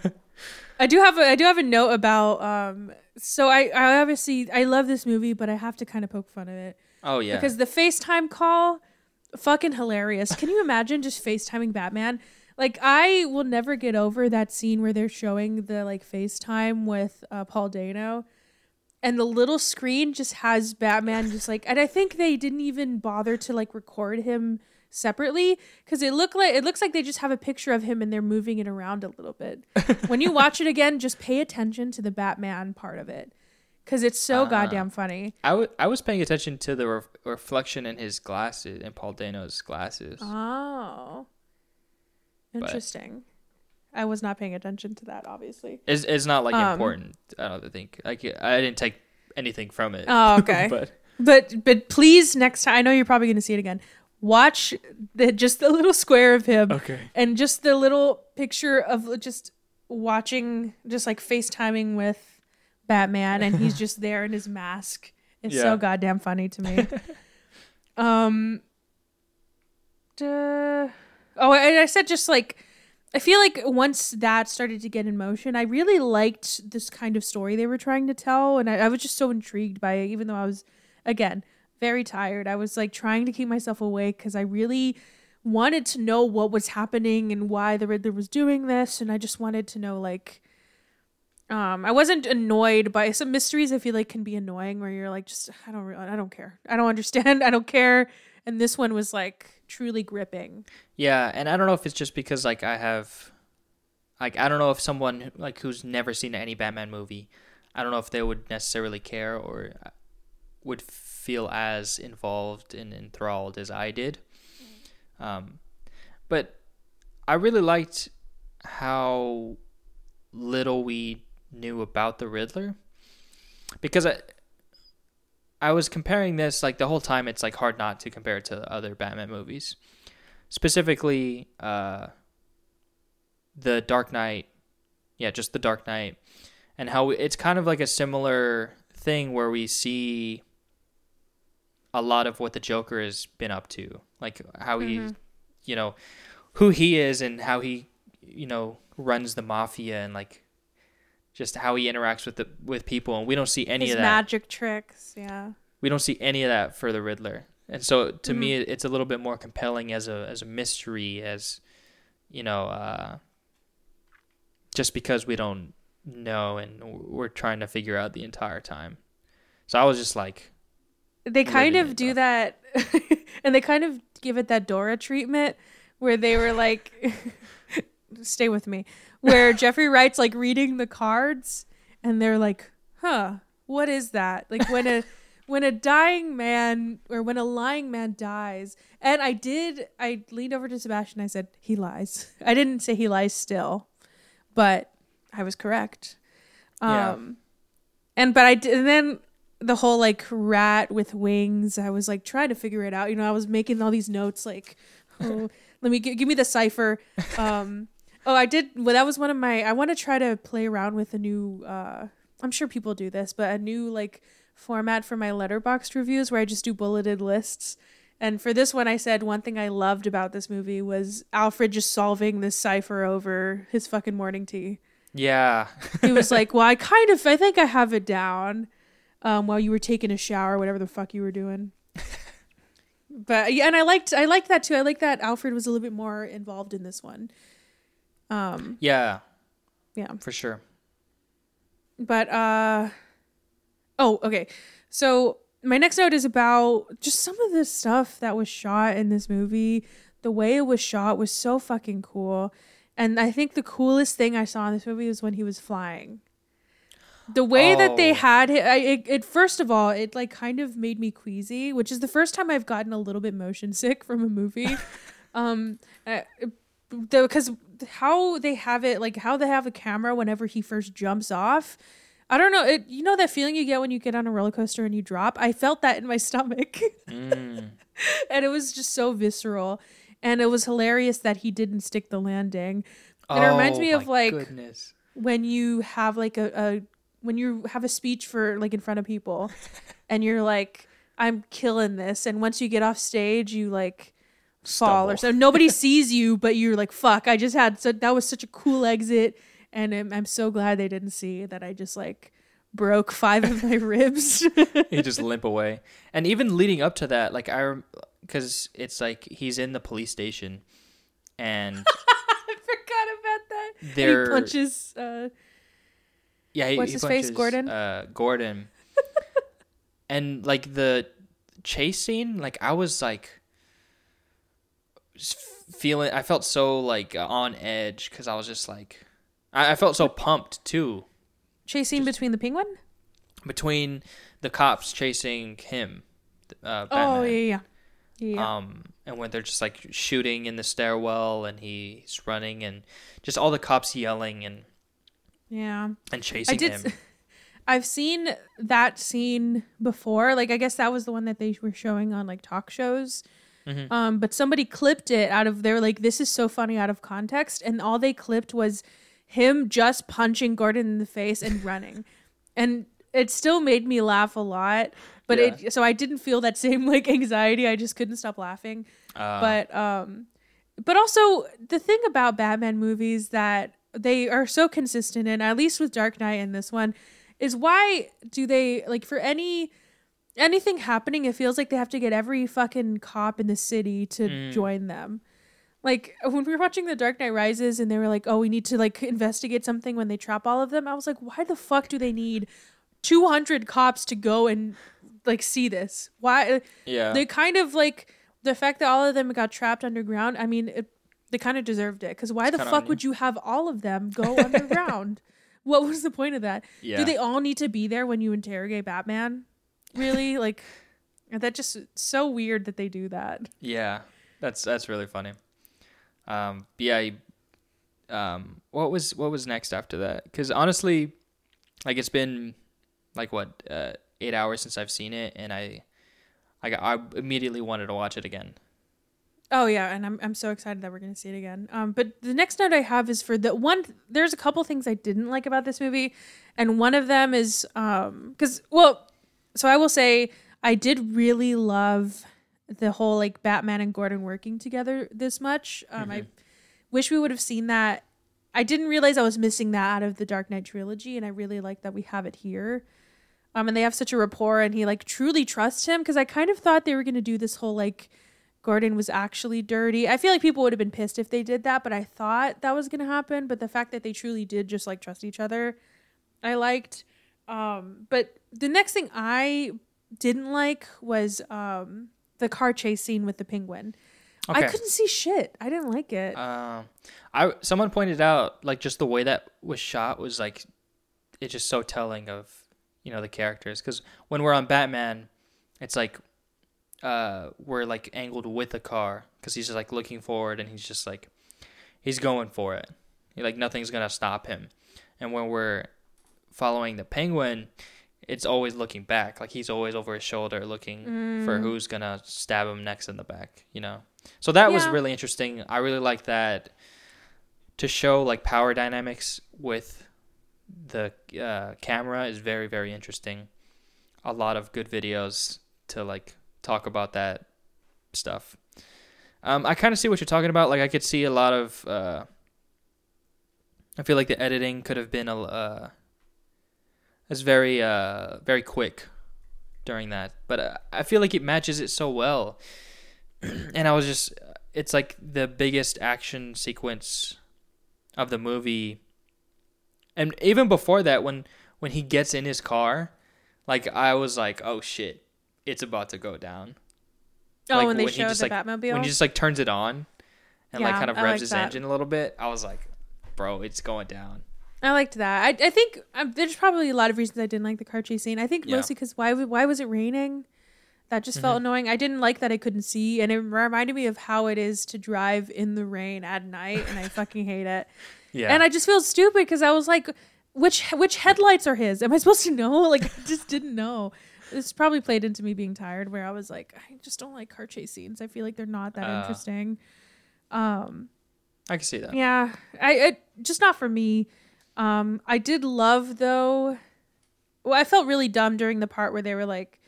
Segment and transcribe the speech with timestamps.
[0.79, 4.49] I do have a I do have a note about um so I I obviously
[4.51, 7.19] I love this movie but I have to kind of poke fun of it oh
[7.19, 8.79] yeah, because the FaceTime call
[9.37, 10.35] fucking hilarious.
[10.35, 12.19] Can you imagine just FaceTiming Batman?
[12.57, 17.23] Like I will never get over that scene where they're showing the like FaceTime with
[17.31, 18.25] uh, Paul Dano
[19.01, 22.99] and the little screen just has Batman just like and I think they didn't even
[22.99, 24.59] bother to like record him
[24.89, 28.01] separately cuz it looked like it looks like they just have a picture of him
[28.01, 29.63] and they're moving it around a little bit.
[30.07, 33.33] when you watch it again just pay attention to the Batman part of it
[33.85, 34.45] cuz it's so Ah.
[34.45, 35.33] goddamn funny.
[35.43, 39.13] I, w- I was paying attention to the ref- reflection in his glasses, in Paul
[39.13, 40.19] Dano's glasses.
[40.21, 41.25] Oh.
[42.53, 43.23] Interesting.
[43.93, 45.81] I was not paying attention to that, obviously.
[45.87, 47.15] It's, it's not like Um, important.
[47.37, 47.99] I don't think.
[48.05, 48.95] Like I didn't take
[49.35, 50.05] anything from it.
[50.07, 50.67] Oh, okay.
[50.69, 53.81] but But but please next time I know you're probably gonna see it again.
[54.21, 54.73] Watch
[55.15, 56.99] the just the little square of him okay.
[57.15, 59.51] and just the little picture of just
[59.87, 62.41] watching just like FaceTiming with
[62.87, 65.13] Batman and he's just there in his mask.
[65.41, 65.61] It's Yeah.
[65.61, 66.87] so goddamn funny to me.
[67.97, 68.61] um
[70.17, 70.89] duh.
[71.37, 72.57] Oh, and I said just like
[73.13, 77.17] I feel like once that started to get in motion, I really liked this kind
[77.17, 79.93] of story they were trying to tell, and I, I was just so intrigued by
[79.93, 80.63] it, even though I was,
[81.07, 81.43] again,
[81.79, 82.47] very tired.
[82.47, 84.97] I was like trying to keep myself awake because I really
[85.43, 89.17] wanted to know what was happening and why the Riddler was doing this, and I
[89.17, 90.41] just wanted to know like.
[91.51, 93.71] Um, I wasn't annoyed by some mysteries.
[93.71, 96.59] I feel like can be annoying, where you're like, just I don't, I don't care,
[96.69, 98.07] I don't understand, I don't care.
[98.45, 100.65] And this one was like truly gripping.
[100.95, 103.31] Yeah, and I don't know if it's just because like I have
[104.19, 107.29] like I don't know if someone like who's never seen any Batman movie,
[107.73, 109.73] I don't know if they would necessarily care or
[110.63, 114.19] would feel as involved and enthralled as I did.
[115.19, 115.59] Um,
[116.27, 116.59] but
[117.27, 118.09] I really liked
[118.63, 119.57] how
[120.31, 122.75] little we knew about the Riddler
[123.81, 124.19] because I
[125.61, 128.45] I was comparing this like the whole time it's like hard not to compare it
[128.45, 129.75] to other Batman movies.
[130.49, 132.07] Specifically uh
[133.55, 134.47] the Dark Knight.
[135.17, 136.17] Yeah, just the Dark Knight
[136.79, 140.43] and how it's kind of like a similar thing where we see
[141.93, 145.15] a lot of what the Joker has been up to, like how he, Mhm.
[145.65, 145.95] you know,
[146.53, 147.87] who he is and how he,
[148.21, 150.43] you know, runs the mafia and like
[151.33, 153.99] just how he interacts with the with people, and we don't see any His of
[153.99, 154.03] that.
[154.03, 155.53] magic tricks, yeah.
[155.81, 158.71] we don't see any of that for the Riddler, and so to me, Mm-hmm.
[158.71, 161.61] it's a little bit more compelling as a as a mystery, as
[162.29, 163.17] you know, uh,
[164.75, 165.73] just because we don't
[166.05, 168.97] know and we're trying to figure out the entire time.
[169.67, 170.51] So I was just like,
[171.25, 172.59] They kind of do that,
[173.43, 175.55] and they kind of give it that Dora treatment,
[175.99, 176.91] where they were like,
[178.21, 178.85] "Stay with me,"
[179.21, 181.65] where Jeffrey Wright's like reading the cards,
[182.03, 182.71] and they're like,
[183.01, 183.35] "Huh,
[183.65, 185.03] what is that?" Like when a
[185.45, 190.53] when a dying man or when a lying man dies, and I did, I leaned
[190.53, 191.21] over to Sebastian.
[191.21, 193.87] I said, "He lies." I didn't say he lies still,
[194.55, 194.91] but
[195.33, 196.15] I was correct.
[196.81, 197.11] Yeah.
[197.11, 197.37] Um,
[198.15, 199.19] and but I did, and then
[199.59, 201.77] the whole like rat with wings.
[201.77, 203.09] I was like trying to figure it out.
[203.09, 204.75] You know, I was making all these notes like,
[205.21, 205.49] oh,
[205.81, 206.99] let me gi- give me the cipher.
[207.37, 207.87] Um,
[208.25, 208.69] oh, I did.
[208.75, 209.63] Well, that was one of my.
[209.63, 211.63] I want to try to play around with a new.
[211.65, 212.07] Uh,
[212.41, 214.21] I'm sure people do this, but a new like
[214.55, 217.77] format for my letterboxd reviews where I just do bulleted lists.
[218.21, 221.71] And for this one, I said one thing I loved about this movie was Alfred
[221.71, 224.79] just solving this cipher over his fucking morning tea
[225.13, 225.67] yeah,
[226.01, 228.67] he was like, "Well, I kind of, I think I have it down."
[229.21, 231.73] Um, while you were taking a shower, whatever the fuck you were doing.
[233.09, 234.75] but yeah, and I liked, I liked that too.
[234.75, 237.29] I like that Alfred was a little bit more involved in this one.
[238.29, 239.19] Um, yeah,
[239.95, 240.61] yeah, for sure.
[241.97, 242.89] but uh,
[243.97, 244.47] oh, okay.
[244.89, 249.09] So my next note is about just some of the stuff that was shot in
[249.09, 249.85] this movie.
[250.21, 252.53] The way it was shot was so fucking cool.
[252.95, 255.59] And I think the coolest thing I saw in this movie was when he was
[255.59, 256.19] flying.
[257.33, 258.15] The way that they Oh.
[258.15, 261.71] had it, I, it, it, first of all, it like kind of made me queasy,
[261.73, 264.75] which is the first time I've gotten a little bit motion sick from a movie.
[265.33, 266.21] um, uh,
[267.09, 267.51] because
[267.87, 271.77] how they have it, like how they have the camera whenever he first jumps off.
[272.31, 272.65] I don't know.
[272.65, 274.93] It, you know that feeling you get when you get on a roller coaster and
[274.93, 275.37] you drop.
[275.39, 276.79] I felt that in my stomach,
[277.09, 277.71] Mm.
[278.29, 279.81] and it was just so visceral.
[280.21, 282.83] And it was hilarious that he didn't stick the landing.
[283.29, 284.93] And it reminds Oh, me of, like, goodness.
[285.13, 286.81] when you have like a, a
[287.21, 289.51] when you have a speech for like in front of people
[290.09, 290.87] and you're like
[291.17, 294.13] i'm killing this and once you get off stage you like
[294.63, 298.13] fall or so nobody sees you but you're like fuck i just had so that
[298.13, 299.37] was such a cool exit
[299.71, 302.31] and i'm, I'm so glad they didn't see that i just like
[302.73, 304.45] broke five of my ribs.
[304.89, 305.81] He just limp away.
[306.13, 307.75] And even leading up to that, like I,
[308.21, 310.61] because it's like he's in the police station,
[311.37, 314.25] and i forgot about that.
[314.25, 315.29] He punches uh
[316.53, 317.69] yeah, he, What's he his face, Gordon?
[317.69, 318.69] Uh, Gordon,
[320.09, 321.07] and like the
[321.63, 323.41] chase scene, like I was like
[325.15, 325.37] just
[325.71, 326.11] feeling.
[326.11, 329.05] I felt so like on edge because I was just like,
[329.53, 331.05] I, I felt so pumped too
[331.65, 332.65] chasing between the penguin
[333.45, 334.03] between
[334.41, 336.03] the cops chasing him.
[336.63, 337.59] Uh, oh yeah
[338.17, 338.57] yeah, yeah.
[338.57, 342.81] um and when they're just like shooting in the stairwell and he's running and
[343.21, 344.63] just all the cops yelling and
[345.49, 345.89] yeah.
[346.11, 346.71] and chasing I did.
[346.71, 346.93] him
[347.67, 350.33] I've seen that scene before.
[350.35, 353.23] Like I guess that was the one that they were showing on like talk shows.
[353.67, 353.91] Mhm.
[353.91, 355.61] Um, but somebody clipped it out of.
[355.61, 358.81] They were like, "This is so funny out of context," and all they clipped was
[359.27, 362.05] him just punching Gordon in the face and running,
[362.55, 364.93] and it still made me laugh a lot.
[365.27, 367.67] But it so I didn't feel that same like anxiety.
[367.67, 370.27] I just couldn't stop laughing uh, but um
[370.83, 375.79] but also the thing about batman movies that they are so consistent in at least
[375.79, 376.93] with dark knight and this one
[377.39, 379.71] is why do they like for any
[380.37, 384.05] anything happening, it feels like they have to get every fucking cop in the city
[384.05, 384.51] to Mm.
[384.51, 385.19] join them.
[385.83, 388.47] Like when we were watching The Dark Knight Rises and they were like, "Oh, we
[388.49, 391.43] need to like investigate something when they trap all of them." I was like, "Why
[391.43, 392.47] the fuck do they need
[393.01, 394.75] 200 cops to go and
[395.25, 396.09] like see this?
[396.19, 397.13] Why Yeah.
[397.13, 398.13] they kind of like
[398.43, 400.37] the fact that all of them got trapped underground.
[400.37, 400.89] I mean, it,
[401.31, 404.09] they kind of deserved it because why the fuck would you have all of them
[404.09, 405.21] go underground?
[405.63, 406.63] What was the point of that?
[406.81, 406.97] yeah.
[406.97, 409.43] Do they all need to be there when you interrogate Batman?
[409.95, 410.37] Really?
[410.45, 410.63] like
[411.31, 413.49] that just so weird that they do that.
[413.61, 414.01] Yeah,
[414.39, 415.33] that's that's really funny.
[416.27, 417.17] Um, yeah, he-
[418.09, 420.23] um, what was what was next after that?
[420.23, 421.11] Because honestly,
[421.85, 422.55] like it's been
[423.15, 425.83] like what uh, eight hours since I've seen it, and I,
[426.63, 428.55] I I immediately wanted to watch it again.
[429.51, 431.69] Oh yeah, and I'm I'm so excited that we're gonna see it again.
[431.71, 433.83] Um, but the next note I have is for the one.
[434.09, 436.13] There's a couple things I didn't like about this movie,
[436.55, 439.07] and one of them is um, because well,
[439.55, 440.29] so I will say
[440.61, 442.23] I did really love
[442.67, 445.83] the whole like Batman and Gordon working together this much.
[445.89, 446.25] Um, I
[446.91, 448.03] wish we would have seen that.
[448.53, 451.29] I didn't realize I was missing that out of the Dark Knight trilogy, and I
[451.29, 452.83] really like that we have it here.
[453.55, 456.23] Um, and they have such a rapport, and he like truly trusts him because I
[456.25, 458.09] kind of thought they were gonna do this whole like
[458.61, 460.07] Gordon was actually dirty.
[460.07, 462.61] I feel like people would have been pissed if they did that, but I thought
[462.61, 463.47] that was gonna happen.
[463.47, 465.77] But the fact that they truly did just like trust each other,
[466.43, 467.05] I liked.
[467.47, 469.71] Um, but the next thing I
[470.17, 472.09] didn't like was um
[472.39, 473.95] the car chase scene with the penguin.
[474.47, 475.55] I couldn't see shit.
[475.61, 476.35] I didn't like it.
[476.35, 476.85] Um,
[477.33, 480.65] I someone pointed out like just the way that was shot was like
[481.39, 482.51] it's just so telling of
[483.03, 485.29] you know the characters because when we're on Batman,
[485.79, 486.19] it's like
[487.01, 490.85] uh we're like angled with the car because he's just like looking forward and he's
[490.85, 491.29] just like
[492.01, 492.89] he's going for it.
[493.37, 494.69] Like nothing's gonna stop him.
[495.19, 495.85] And when we're
[496.51, 497.67] following the penguin,
[498.27, 499.39] it's always looking back.
[499.39, 503.23] Like he's always over his shoulder looking for who's gonna stab him next in the
[503.23, 503.65] back.
[503.73, 504.01] You know.
[504.39, 505.63] So that was really interesting.
[505.69, 506.69] I really like that
[507.77, 510.05] to show like power dynamics with
[510.89, 513.47] the uh, camera is very very interesting.
[514.25, 517.45] A lot of good videos to like talk about that
[518.13, 518.57] stuff.
[519.43, 520.69] Um, I kind of see what you're talking about.
[520.69, 521.87] Like I could see a lot of.
[521.87, 522.25] Uh,
[523.97, 525.41] I feel like the editing could have been a.
[525.41, 525.89] Uh,
[527.29, 529.05] it's very uh very quick
[529.85, 532.59] during that, but uh, I feel like it matches it so well.
[533.41, 534.33] and I was just,
[534.73, 537.37] it's like the biggest action sequence
[538.17, 539.01] of the movie.
[540.15, 541.45] And even before that, when
[541.79, 543.13] when he gets in his car,
[543.67, 545.23] like I was like, oh shit,
[545.69, 546.75] it's about to go down.
[547.71, 548.93] oh, like, when they when he just, the like, Batmobile.
[548.93, 550.05] When he just like turns it on,
[550.73, 551.65] and like kind of revs like his that.
[551.65, 552.79] engine a little bit, I was like,
[553.35, 554.41] bro, it's going down.
[554.81, 555.43] I liked that.
[555.43, 558.01] I, I think um, there's probably a lot of reasons I didn't like the car
[558.01, 558.39] chase scene.
[558.39, 558.77] I think Yeah.
[558.77, 560.45] mostly because why why was it raining?
[561.09, 561.65] That just felt Mm-hmm.
[561.65, 561.89] annoying.
[561.89, 564.85] I didn't like that I couldn't see, and it reminded me of how it is
[564.87, 567.87] to drive in the rain at night, and I fucking hate it.
[568.31, 568.53] Yeah.
[568.53, 570.07] And I just feel stupid because I was like,
[570.53, 572.01] which which headlights are his?
[572.03, 572.81] Am I supposed to know?
[572.89, 574.11] Like I just didn't know.
[574.51, 577.49] This probably played into me being tired, where I was like, I just don't like
[577.49, 578.21] car chase scenes.
[578.21, 579.19] I feel like they're not that Uh.
[579.21, 579.77] interesting.
[580.51, 581.09] Um,
[581.69, 582.13] I can see that.
[582.15, 584.27] yeah, I it, just not for me.
[584.77, 586.77] Um, I did love though.
[587.63, 589.79] Well, I felt really dumb during the part where they were like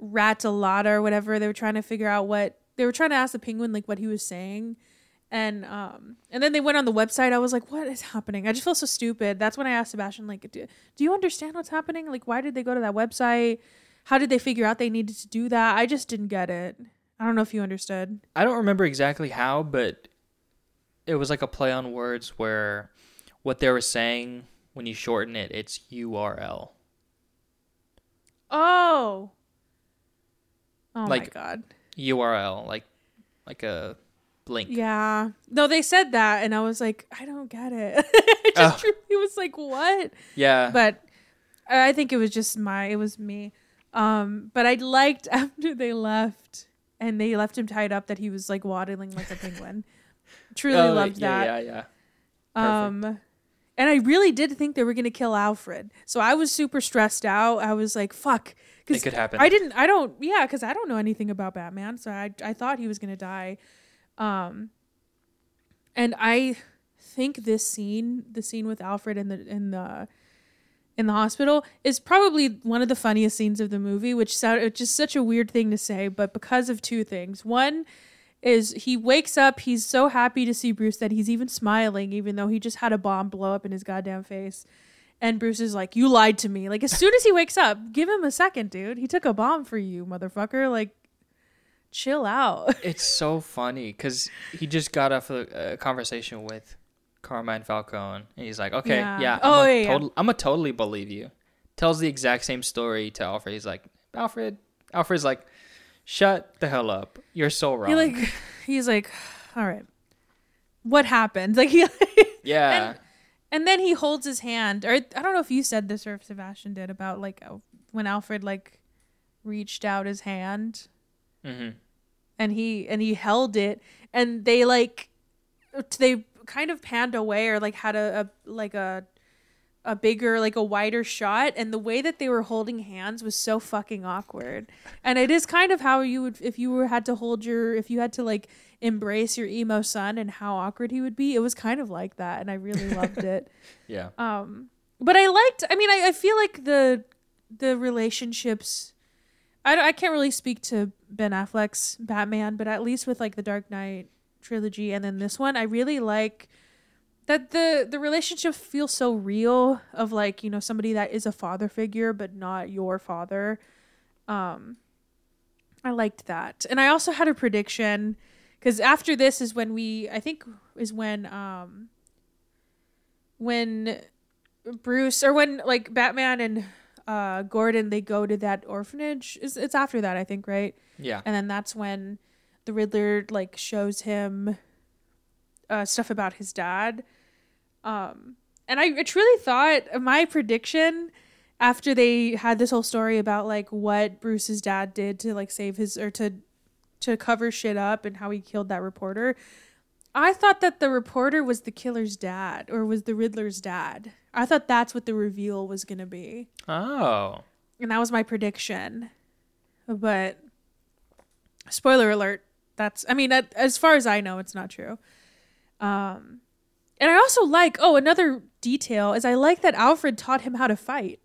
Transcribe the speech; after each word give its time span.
Ratalata 0.00 0.86
or 0.86 1.02
whatever. 1.02 1.38
They 1.38 1.46
were 1.46 1.52
trying 1.52 1.74
to 1.74 1.82
figure 1.82 2.08
out 2.08 2.26
what 2.26 2.58
they 2.76 2.84
were 2.86 2.92
trying 2.92 3.10
to 3.10 3.16
ask 3.16 3.32
the 3.32 3.38
penguin 3.38 3.72
like 3.72 3.86
what 3.88 3.98
he 3.98 4.06
was 4.06 4.24
saying, 4.24 4.76
and 5.30 5.64
um, 5.66 6.16
and 6.30 6.42
then 6.42 6.52
they 6.52 6.60
went 6.60 6.78
on 6.78 6.84
the 6.86 6.92
website. 6.92 7.32
I 7.32 7.38
was 7.38 7.52
like, 7.52 7.70
what 7.70 7.86
is 7.86 8.00
happening? 8.00 8.48
I 8.48 8.52
just 8.52 8.64
feel 8.64 8.74
so 8.74 8.86
stupid. 8.86 9.38
That's 9.38 9.58
when 9.58 9.66
I 9.66 9.70
asked 9.70 9.90
Sebastian 9.90 10.26
like, 10.26 10.50
do, 10.50 10.66
do 10.96 11.04
you 11.04 11.12
understand 11.12 11.54
what's 11.54 11.68
happening? 11.68 12.08
Like, 12.10 12.26
why 12.26 12.40
did 12.40 12.54
they 12.54 12.62
go 12.62 12.74
to 12.74 12.80
that 12.80 12.94
website? 12.94 13.58
How 14.10 14.18
did 14.18 14.28
they 14.28 14.38
figure 14.38 14.66
out 14.66 14.78
they 14.78 14.90
needed 14.90 15.16
to 15.18 15.28
do 15.28 15.48
that? 15.50 15.76
I 15.76 15.86
just 15.86 16.08
didn't 16.08 16.26
get 16.28 16.50
it. 16.50 16.74
I 17.20 17.24
don't 17.24 17.36
know 17.36 17.42
if 17.42 17.54
you 17.54 17.62
understood. 17.62 18.18
I 18.34 18.42
don't 18.42 18.56
remember 18.56 18.84
exactly 18.84 19.28
how, 19.28 19.62
but 19.62 20.08
it 21.06 21.14
was 21.14 21.30
like 21.30 21.42
a 21.42 21.46
play 21.46 21.70
on 21.70 21.92
words 21.92 22.30
where 22.36 22.90
what 23.42 23.60
they 23.60 23.70
were 23.70 23.80
saying 23.80 24.48
when 24.74 24.86
you 24.86 24.94
shorten 24.94 25.36
it, 25.36 25.52
it's 25.54 25.78
URL. 25.92 26.70
Oh. 28.50 29.30
Oh 30.94 31.00
my 31.02 31.06
Like- 31.06 31.32
god. 31.32 31.62
URL, 31.96 32.66
like 32.66 32.84
like 33.46 33.62
a 33.62 33.96
link. 34.48 34.70
Yeah. 34.72 35.30
No, 35.48 35.66
they 35.68 35.82
said 35.82 36.10
that 36.12 36.42
and 36.42 36.52
I 36.52 36.60
was 36.62 36.80
like, 36.80 37.06
I 37.16 37.24
don't 37.26 37.48
get 37.48 37.72
it. 37.72 38.04
I 38.14 38.52
just 38.56 38.84
Oh. 38.84 38.88
really 39.08 39.16
was 39.24 39.36
like, 39.36 39.56
what? 39.56 40.10
Yeah. 40.34 40.70
But 40.72 41.00
I 41.68 41.92
think 41.92 42.12
it 42.12 42.16
was 42.16 42.30
just 42.30 42.58
my 42.58 42.86
it 42.86 42.96
was 42.96 43.16
me. 43.20 43.52
Um, 43.92 44.50
but 44.54 44.66
I 44.66 44.74
liked 44.74 45.28
after 45.32 45.74
they 45.74 45.92
left 45.92 46.68
and 47.00 47.20
they 47.20 47.36
left 47.36 47.56
him 47.58 47.66
tied 47.66 47.92
up 47.92 48.06
that 48.06 48.18
he 48.18 48.30
was 48.30 48.48
like 48.48 48.64
waddling 48.64 49.14
like 49.14 49.30
a 49.30 49.36
penguin. 49.36 49.84
Truly 50.54 50.78
Oh, 50.78 50.92
loved 50.92 51.18
yeah, 51.18 51.44
that. 51.44 51.64
Yeah, 51.64 51.70
yeah. 51.72 51.82
Perfect. 52.54 53.06
Um 53.06 53.18
and 53.78 53.88
I 53.88 53.96
really 53.96 54.30
did 54.32 54.52
think 54.58 54.76
they 54.76 54.84
were 54.84 54.92
gonna 54.94 55.10
kill 55.10 55.34
Alfred. 55.34 55.90
So 56.04 56.20
I 56.20 56.34
was 56.34 56.52
super 56.52 56.80
stressed 56.80 57.24
out. 57.24 57.58
I 57.58 57.72
was 57.72 57.96
like, 57.96 58.12
fuck. 58.12 58.54
It 58.86 59.02
could 59.02 59.12
happen. 59.12 59.40
I 59.40 59.48
didn't 59.48 59.72
I 59.72 59.86
don't 59.86 60.12
yeah, 60.20 60.44
because 60.46 60.62
I 60.62 60.72
don't 60.72 60.88
know 60.88 60.96
anything 60.96 61.30
about 61.30 61.54
Batman. 61.54 61.96
So 61.98 62.10
I 62.10 62.30
I 62.44 62.52
thought 62.52 62.78
he 62.78 62.86
was 62.88 62.98
gonna 62.98 63.16
die. 63.16 63.56
Um 64.18 64.70
and 65.96 66.14
I 66.18 66.56
think 66.98 67.44
this 67.44 67.66
scene, 67.66 68.24
the 68.30 68.42
scene 68.42 68.66
with 68.66 68.80
Alfred 68.80 69.16
in 69.16 69.28
the 69.28 69.46
in 69.48 69.70
the 69.70 70.06
in 71.00 71.06
the 71.06 71.12
hospital, 71.12 71.64
is 71.82 71.98
probably 71.98 72.60
one 72.62 72.82
of 72.82 72.88
the 72.88 72.94
funniest 72.94 73.36
scenes 73.36 73.60
of 73.60 73.70
the 73.70 73.80
movie, 73.80 74.14
which 74.14 74.36
sound 74.36 74.72
just 74.74 74.94
such 74.94 75.16
a 75.16 75.22
weird 75.22 75.50
thing 75.50 75.70
to 75.72 75.78
say, 75.78 76.06
but 76.06 76.32
because 76.32 76.68
of 76.68 76.80
two 76.80 77.02
things. 77.02 77.44
One 77.44 77.84
is 78.42 78.72
he 78.72 78.96
wakes 78.96 79.36
up, 79.36 79.60
he's 79.60 79.84
so 79.84 80.08
happy 80.08 80.44
to 80.46 80.54
see 80.54 80.72
Bruce 80.72 80.98
that 80.98 81.10
he's 81.10 81.28
even 81.28 81.48
smiling, 81.48 82.12
even 82.12 82.36
though 82.36 82.48
he 82.48 82.60
just 82.60 82.76
had 82.76 82.92
a 82.92 82.98
bomb 82.98 83.28
blow 83.28 83.52
up 83.54 83.66
in 83.66 83.72
his 83.72 83.82
goddamn 83.82 84.22
face. 84.22 84.64
And 85.20 85.38
Bruce 85.38 85.60
is 85.60 85.74
like, 85.74 85.96
"You 85.96 86.08
lied 86.08 86.38
to 86.38 86.48
me." 86.48 86.70
Like 86.70 86.82
as 86.82 86.96
soon 86.96 87.12
as 87.14 87.24
he 87.24 87.32
wakes 87.32 87.58
up, 87.58 87.92
give 87.92 88.08
him 88.08 88.24
a 88.24 88.30
second, 88.30 88.70
dude. 88.70 88.96
He 88.96 89.06
took 89.06 89.26
a 89.26 89.34
bomb 89.34 89.64
for 89.66 89.76
you, 89.76 90.06
motherfucker. 90.06 90.70
Like, 90.70 90.90
chill 91.90 92.24
out. 92.24 92.74
It's 92.82 93.04
so 93.04 93.40
funny 93.40 93.92
because 93.92 94.30
he 94.58 94.66
just 94.66 94.92
got 94.92 95.12
off 95.12 95.28
a, 95.28 95.72
a 95.72 95.76
conversation 95.76 96.44
with 96.44 96.76
Carmine 97.22 97.62
Falcone, 97.62 98.24
and 98.36 98.46
he's 98.46 98.58
like, 98.58 98.72
"Okay, 98.72 98.98
Yeah. 99.00 99.20
yeah, 99.20 99.38
Oh, 99.42 99.60
I'm 99.62 99.66
yeah, 99.68 99.72
a 99.72 99.80
yeah. 99.82 99.86
total, 99.88 100.12
I'm 100.16 100.26
gonna 100.26 100.36
totally 100.38 100.72
believe 100.72 101.10
you." 101.10 101.30
Tells 101.76 101.98
the 101.98 102.08
exact 102.08 102.44
same 102.44 102.62
story 102.62 103.10
to 103.12 103.24
Alfred. 103.24 103.52
He's 103.54 103.66
like, 103.66 103.84
"Alfred," 104.14 104.58
Alfred's 104.92 105.24
like, 105.24 105.46
"Shut 106.04 106.54
the 106.60 106.68
hell 106.68 106.90
up! 106.90 107.18
You're 107.32 107.50
so 107.50 107.74
wrong." 107.74 107.90
He 107.90 107.94
like, 107.96 108.32
he's 108.66 108.88
like, 108.88 109.10
"All 109.56 109.66
right, 109.66 109.84
what 110.82 111.06
happened?" 111.06 111.56
Like 111.60 111.70
he, 111.70 111.86
yeah, 112.42 112.94
and 113.52 113.66
then 113.66 113.80
he 113.80 113.92
holds 113.92 114.26
his 114.26 114.40
hand. 114.40 114.84
Or 114.84 114.90
I 114.92 115.00
don't 115.00 115.34
know 115.34 115.40
if 115.40 115.50
you 115.50 115.62
said 115.62 115.88
this 115.88 116.06
or 116.06 116.14
if 116.14 116.24
Sebastian 116.24 116.74
did 116.74 116.90
about 116.90 117.20
like 117.20 117.42
uh, 117.46 117.56
when 117.92 118.06
Alfred 118.06 118.42
like 118.44 118.78
reached 119.42 119.84
out 119.86 120.04
his 120.04 120.20
hand 120.20 120.86
hmm 121.42 121.70
and 122.38 122.52
he 122.52 122.86
and 122.86 123.00
he 123.00 123.14
held 123.14 123.56
it 123.56 123.80
and 124.12 124.44
they 124.44 124.66
like 124.66 125.08
they 125.98 126.26
kind 126.46 126.70
of 126.70 126.82
panned 126.82 127.14
away 127.14 127.48
or 127.48 127.60
like 127.60 127.74
had 127.74 127.96
a, 127.96 128.28
a 128.46 128.50
like 128.50 128.74
a 128.74 129.04
a 129.84 129.96
bigger 129.96 130.38
like 130.38 130.56
a 130.56 130.62
wider 130.62 131.02
shot 131.02 131.54
and 131.56 131.72
the 131.72 131.78
way 131.78 132.02
that 132.02 132.18
they 132.18 132.28
were 132.28 132.42
holding 132.42 132.80
hands 132.80 133.22
was 133.22 133.34
so 133.34 133.58
fucking 133.58 134.04
awkward. 134.04 134.70
And 135.02 135.18
it 135.18 135.30
is 135.30 135.46
kind 135.46 135.72
of 135.72 135.80
how 135.80 136.02
you 136.02 136.22
would 136.22 136.38
if 136.40 136.58
you 136.58 136.70
were 136.70 136.88
had 136.88 137.06
to 137.06 137.14
hold 137.14 137.44
your 137.44 137.74
if 137.74 137.88
you 137.88 138.00
had 138.00 138.12
to 138.14 138.22
like 138.22 138.48
embrace 138.80 139.36
your 139.38 139.46
emo 139.46 139.82
son 139.82 140.18
and 140.18 140.30
how 140.30 140.56
awkward 140.56 140.90
he 140.90 141.00
would 141.00 141.16
be 141.16 141.34
it 141.34 141.40
was 141.40 141.54
kind 141.54 141.80
of 141.80 141.90
like 141.90 142.16
that 142.16 142.40
and 142.40 142.50
i 142.50 142.54
really 142.54 142.88
loved 142.90 143.18
it. 143.18 143.50
Yeah, 143.86 144.10
um 144.18 144.68
but 145.00 145.16
i 145.16 145.26
liked 145.26 145.64
i 145.68 145.74
mean 145.74 145.90
i, 145.90 146.04
I 146.06 146.12
feel 146.12 146.36
like 146.36 146.64
the 146.64 147.04
the 147.54 147.76
relationships 147.76 148.92
I, 149.64 149.88
I 149.88 149.92
can't 149.92 150.12
really 150.12 150.30
speak 150.30 150.62
to 150.62 150.92
ben 151.10 151.32
affleck's 151.32 151.96
batman 151.96 152.56
but 152.56 152.68
at 152.68 152.82
least 152.82 153.06
with 153.06 153.18
like 153.18 153.34
the 153.34 153.42
dark 153.42 153.70
knight 153.70 154.08
trilogy 154.40 154.92
and 154.92 155.04
then 155.04 155.18
this 155.18 155.38
one 155.38 155.56
i 155.56 155.62
really 155.62 156.00
like 156.00 156.48
that 157.30 157.52
the 157.52 157.86
the 157.88 158.00
relationship 158.00 158.54
feels 158.56 158.90
so 158.92 159.14
real 159.14 159.80
of 159.92 160.10
like 160.10 160.42
you 160.42 160.50
know 160.50 160.58
somebody 160.58 160.92
that 160.92 161.12
is 161.12 161.26
a 161.26 161.30
father 161.30 161.68
figure 161.68 162.12
but 162.12 162.34
not 162.34 162.70
your 162.70 162.98
father. 162.98 163.60
Um 164.26 164.78
i 165.84 165.92
liked 165.92 166.26
that. 166.26 166.66
And 166.68 166.80
i 166.80 166.88
also 166.88 167.12
had 167.12 167.28
a 167.28 167.34
prediction 167.34 168.16
because 168.58 168.80
after 168.80 169.14
this 169.14 169.40
is 169.40 169.54
when 169.54 169.74
we 169.74 170.08
i 170.10 170.18
think 170.18 170.44
is 170.74 170.92
when 170.92 171.24
um 171.26 171.88
when 173.38 174.00
bruce 174.82 175.22
or 175.22 175.32
when 175.32 175.62
like 175.64 175.94
batman 175.94 176.40
and 176.40 176.64
uh 177.06 177.42
gordon 177.42 177.90
they 177.90 178.00
go 178.00 178.26
to 178.26 178.36
that 178.38 178.64
orphanage. 178.66 179.38
Is 179.40 179.56
it's 179.56 179.76
after 179.76 180.00
that 180.00 180.16
i 180.16 180.24
think 180.24 180.48
right? 180.48 180.74
Yeah. 180.98 181.22
and 181.24 181.32
then 181.32 181.46
that's 181.46 181.76
when 181.76 182.18
the 182.64 182.72
Riddler 182.72 183.26
like 183.30 183.56
shows 183.56 184.02
him 184.02 184.56
uh, 185.68 185.84
stuff 185.84 186.10
about 186.10 186.34
his 186.34 186.52
dad. 186.52 187.04
Um, 187.84 188.36
and 188.68 188.78
I, 188.78 188.98
I 188.98 189.02
truly 189.02 189.38
thought 189.42 189.82
my 190.00 190.24
prediction 190.24 191.10
after 191.58 191.94
they 191.94 192.36
had 192.36 192.58
this 192.58 192.70
whole 192.70 192.82
story 192.82 193.18
about 193.18 193.46
like 193.46 193.68
what 193.70 194.20
Bruce's 194.20 194.60
dad 194.60 194.94
did 194.94 195.18
to 195.20 195.34
like 195.34 195.50
save 195.50 195.76
his 195.76 195.96
or 195.96 196.10
to 196.12 196.34
to 197.00 197.16
cover 197.16 197.50
shit 197.50 197.76
up 197.76 198.04
and 198.04 198.18
how 198.18 198.30
he 198.30 198.40
killed 198.40 198.68
that 198.68 198.82
reporter. 198.82 199.34
I 200.14 200.32
thought 200.32 200.60
that 200.60 200.80
the 200.80 200.90
reporter 200.90 201.42
was 201.42 201.62
the 201.62 201.70
killer's 201.70 202.16
dad 202.16 202.68
or 202.70 202.84
was 202.84 203.04
the 203.04 203.14
Riddler's 203.14 203.60
dad. 203.60 204.12
I 204.34 204.44
thought 204.44 204.68
that's 204.68 204.92
what 204.92 205.06
the 205.06 205.14
reveal 205.14 205.66
was 205.66 205.84
going 205.84 205.98
to 205.98 206.06
be. 206.06 206.48
Oh, 206.68 207.40
And 207.80 207.90
that 207.90 207.98
was 207.98 208.12
my 208.12 208.22
prediction. 208.22 209.10
But 209.88 210.38
spoiler 211.70 212.10
alert, 212.10 212.42
that's 212.76 213.04
I 213.08 213.14
mean 213.14 213.32
as 213.32 213.76
far 213.78 213.94
as 213.94 214.06
I 214.06 214.20
know 214.20 214.38
it's 214.38 214.54
not 214.54 214.70
true. 214.70 214.98
Um 215.80 216.40
and 216.98 217.10
I 217.10 217.14
also 217.14 217.44
like 217.44 217.78
oh 217.80 217.96
another 217.96 218.42
detail 218.60 219.12
is 219.12 219.24
I 219.24 219.34
like 219.34 219.62
that 219.62 219.74
Alfred 219.74 220.18
taught 220.18 220.42
him 220.42 220.54
how 220.54 220.66
to 220.66 220.76
fight. 220.76 221.20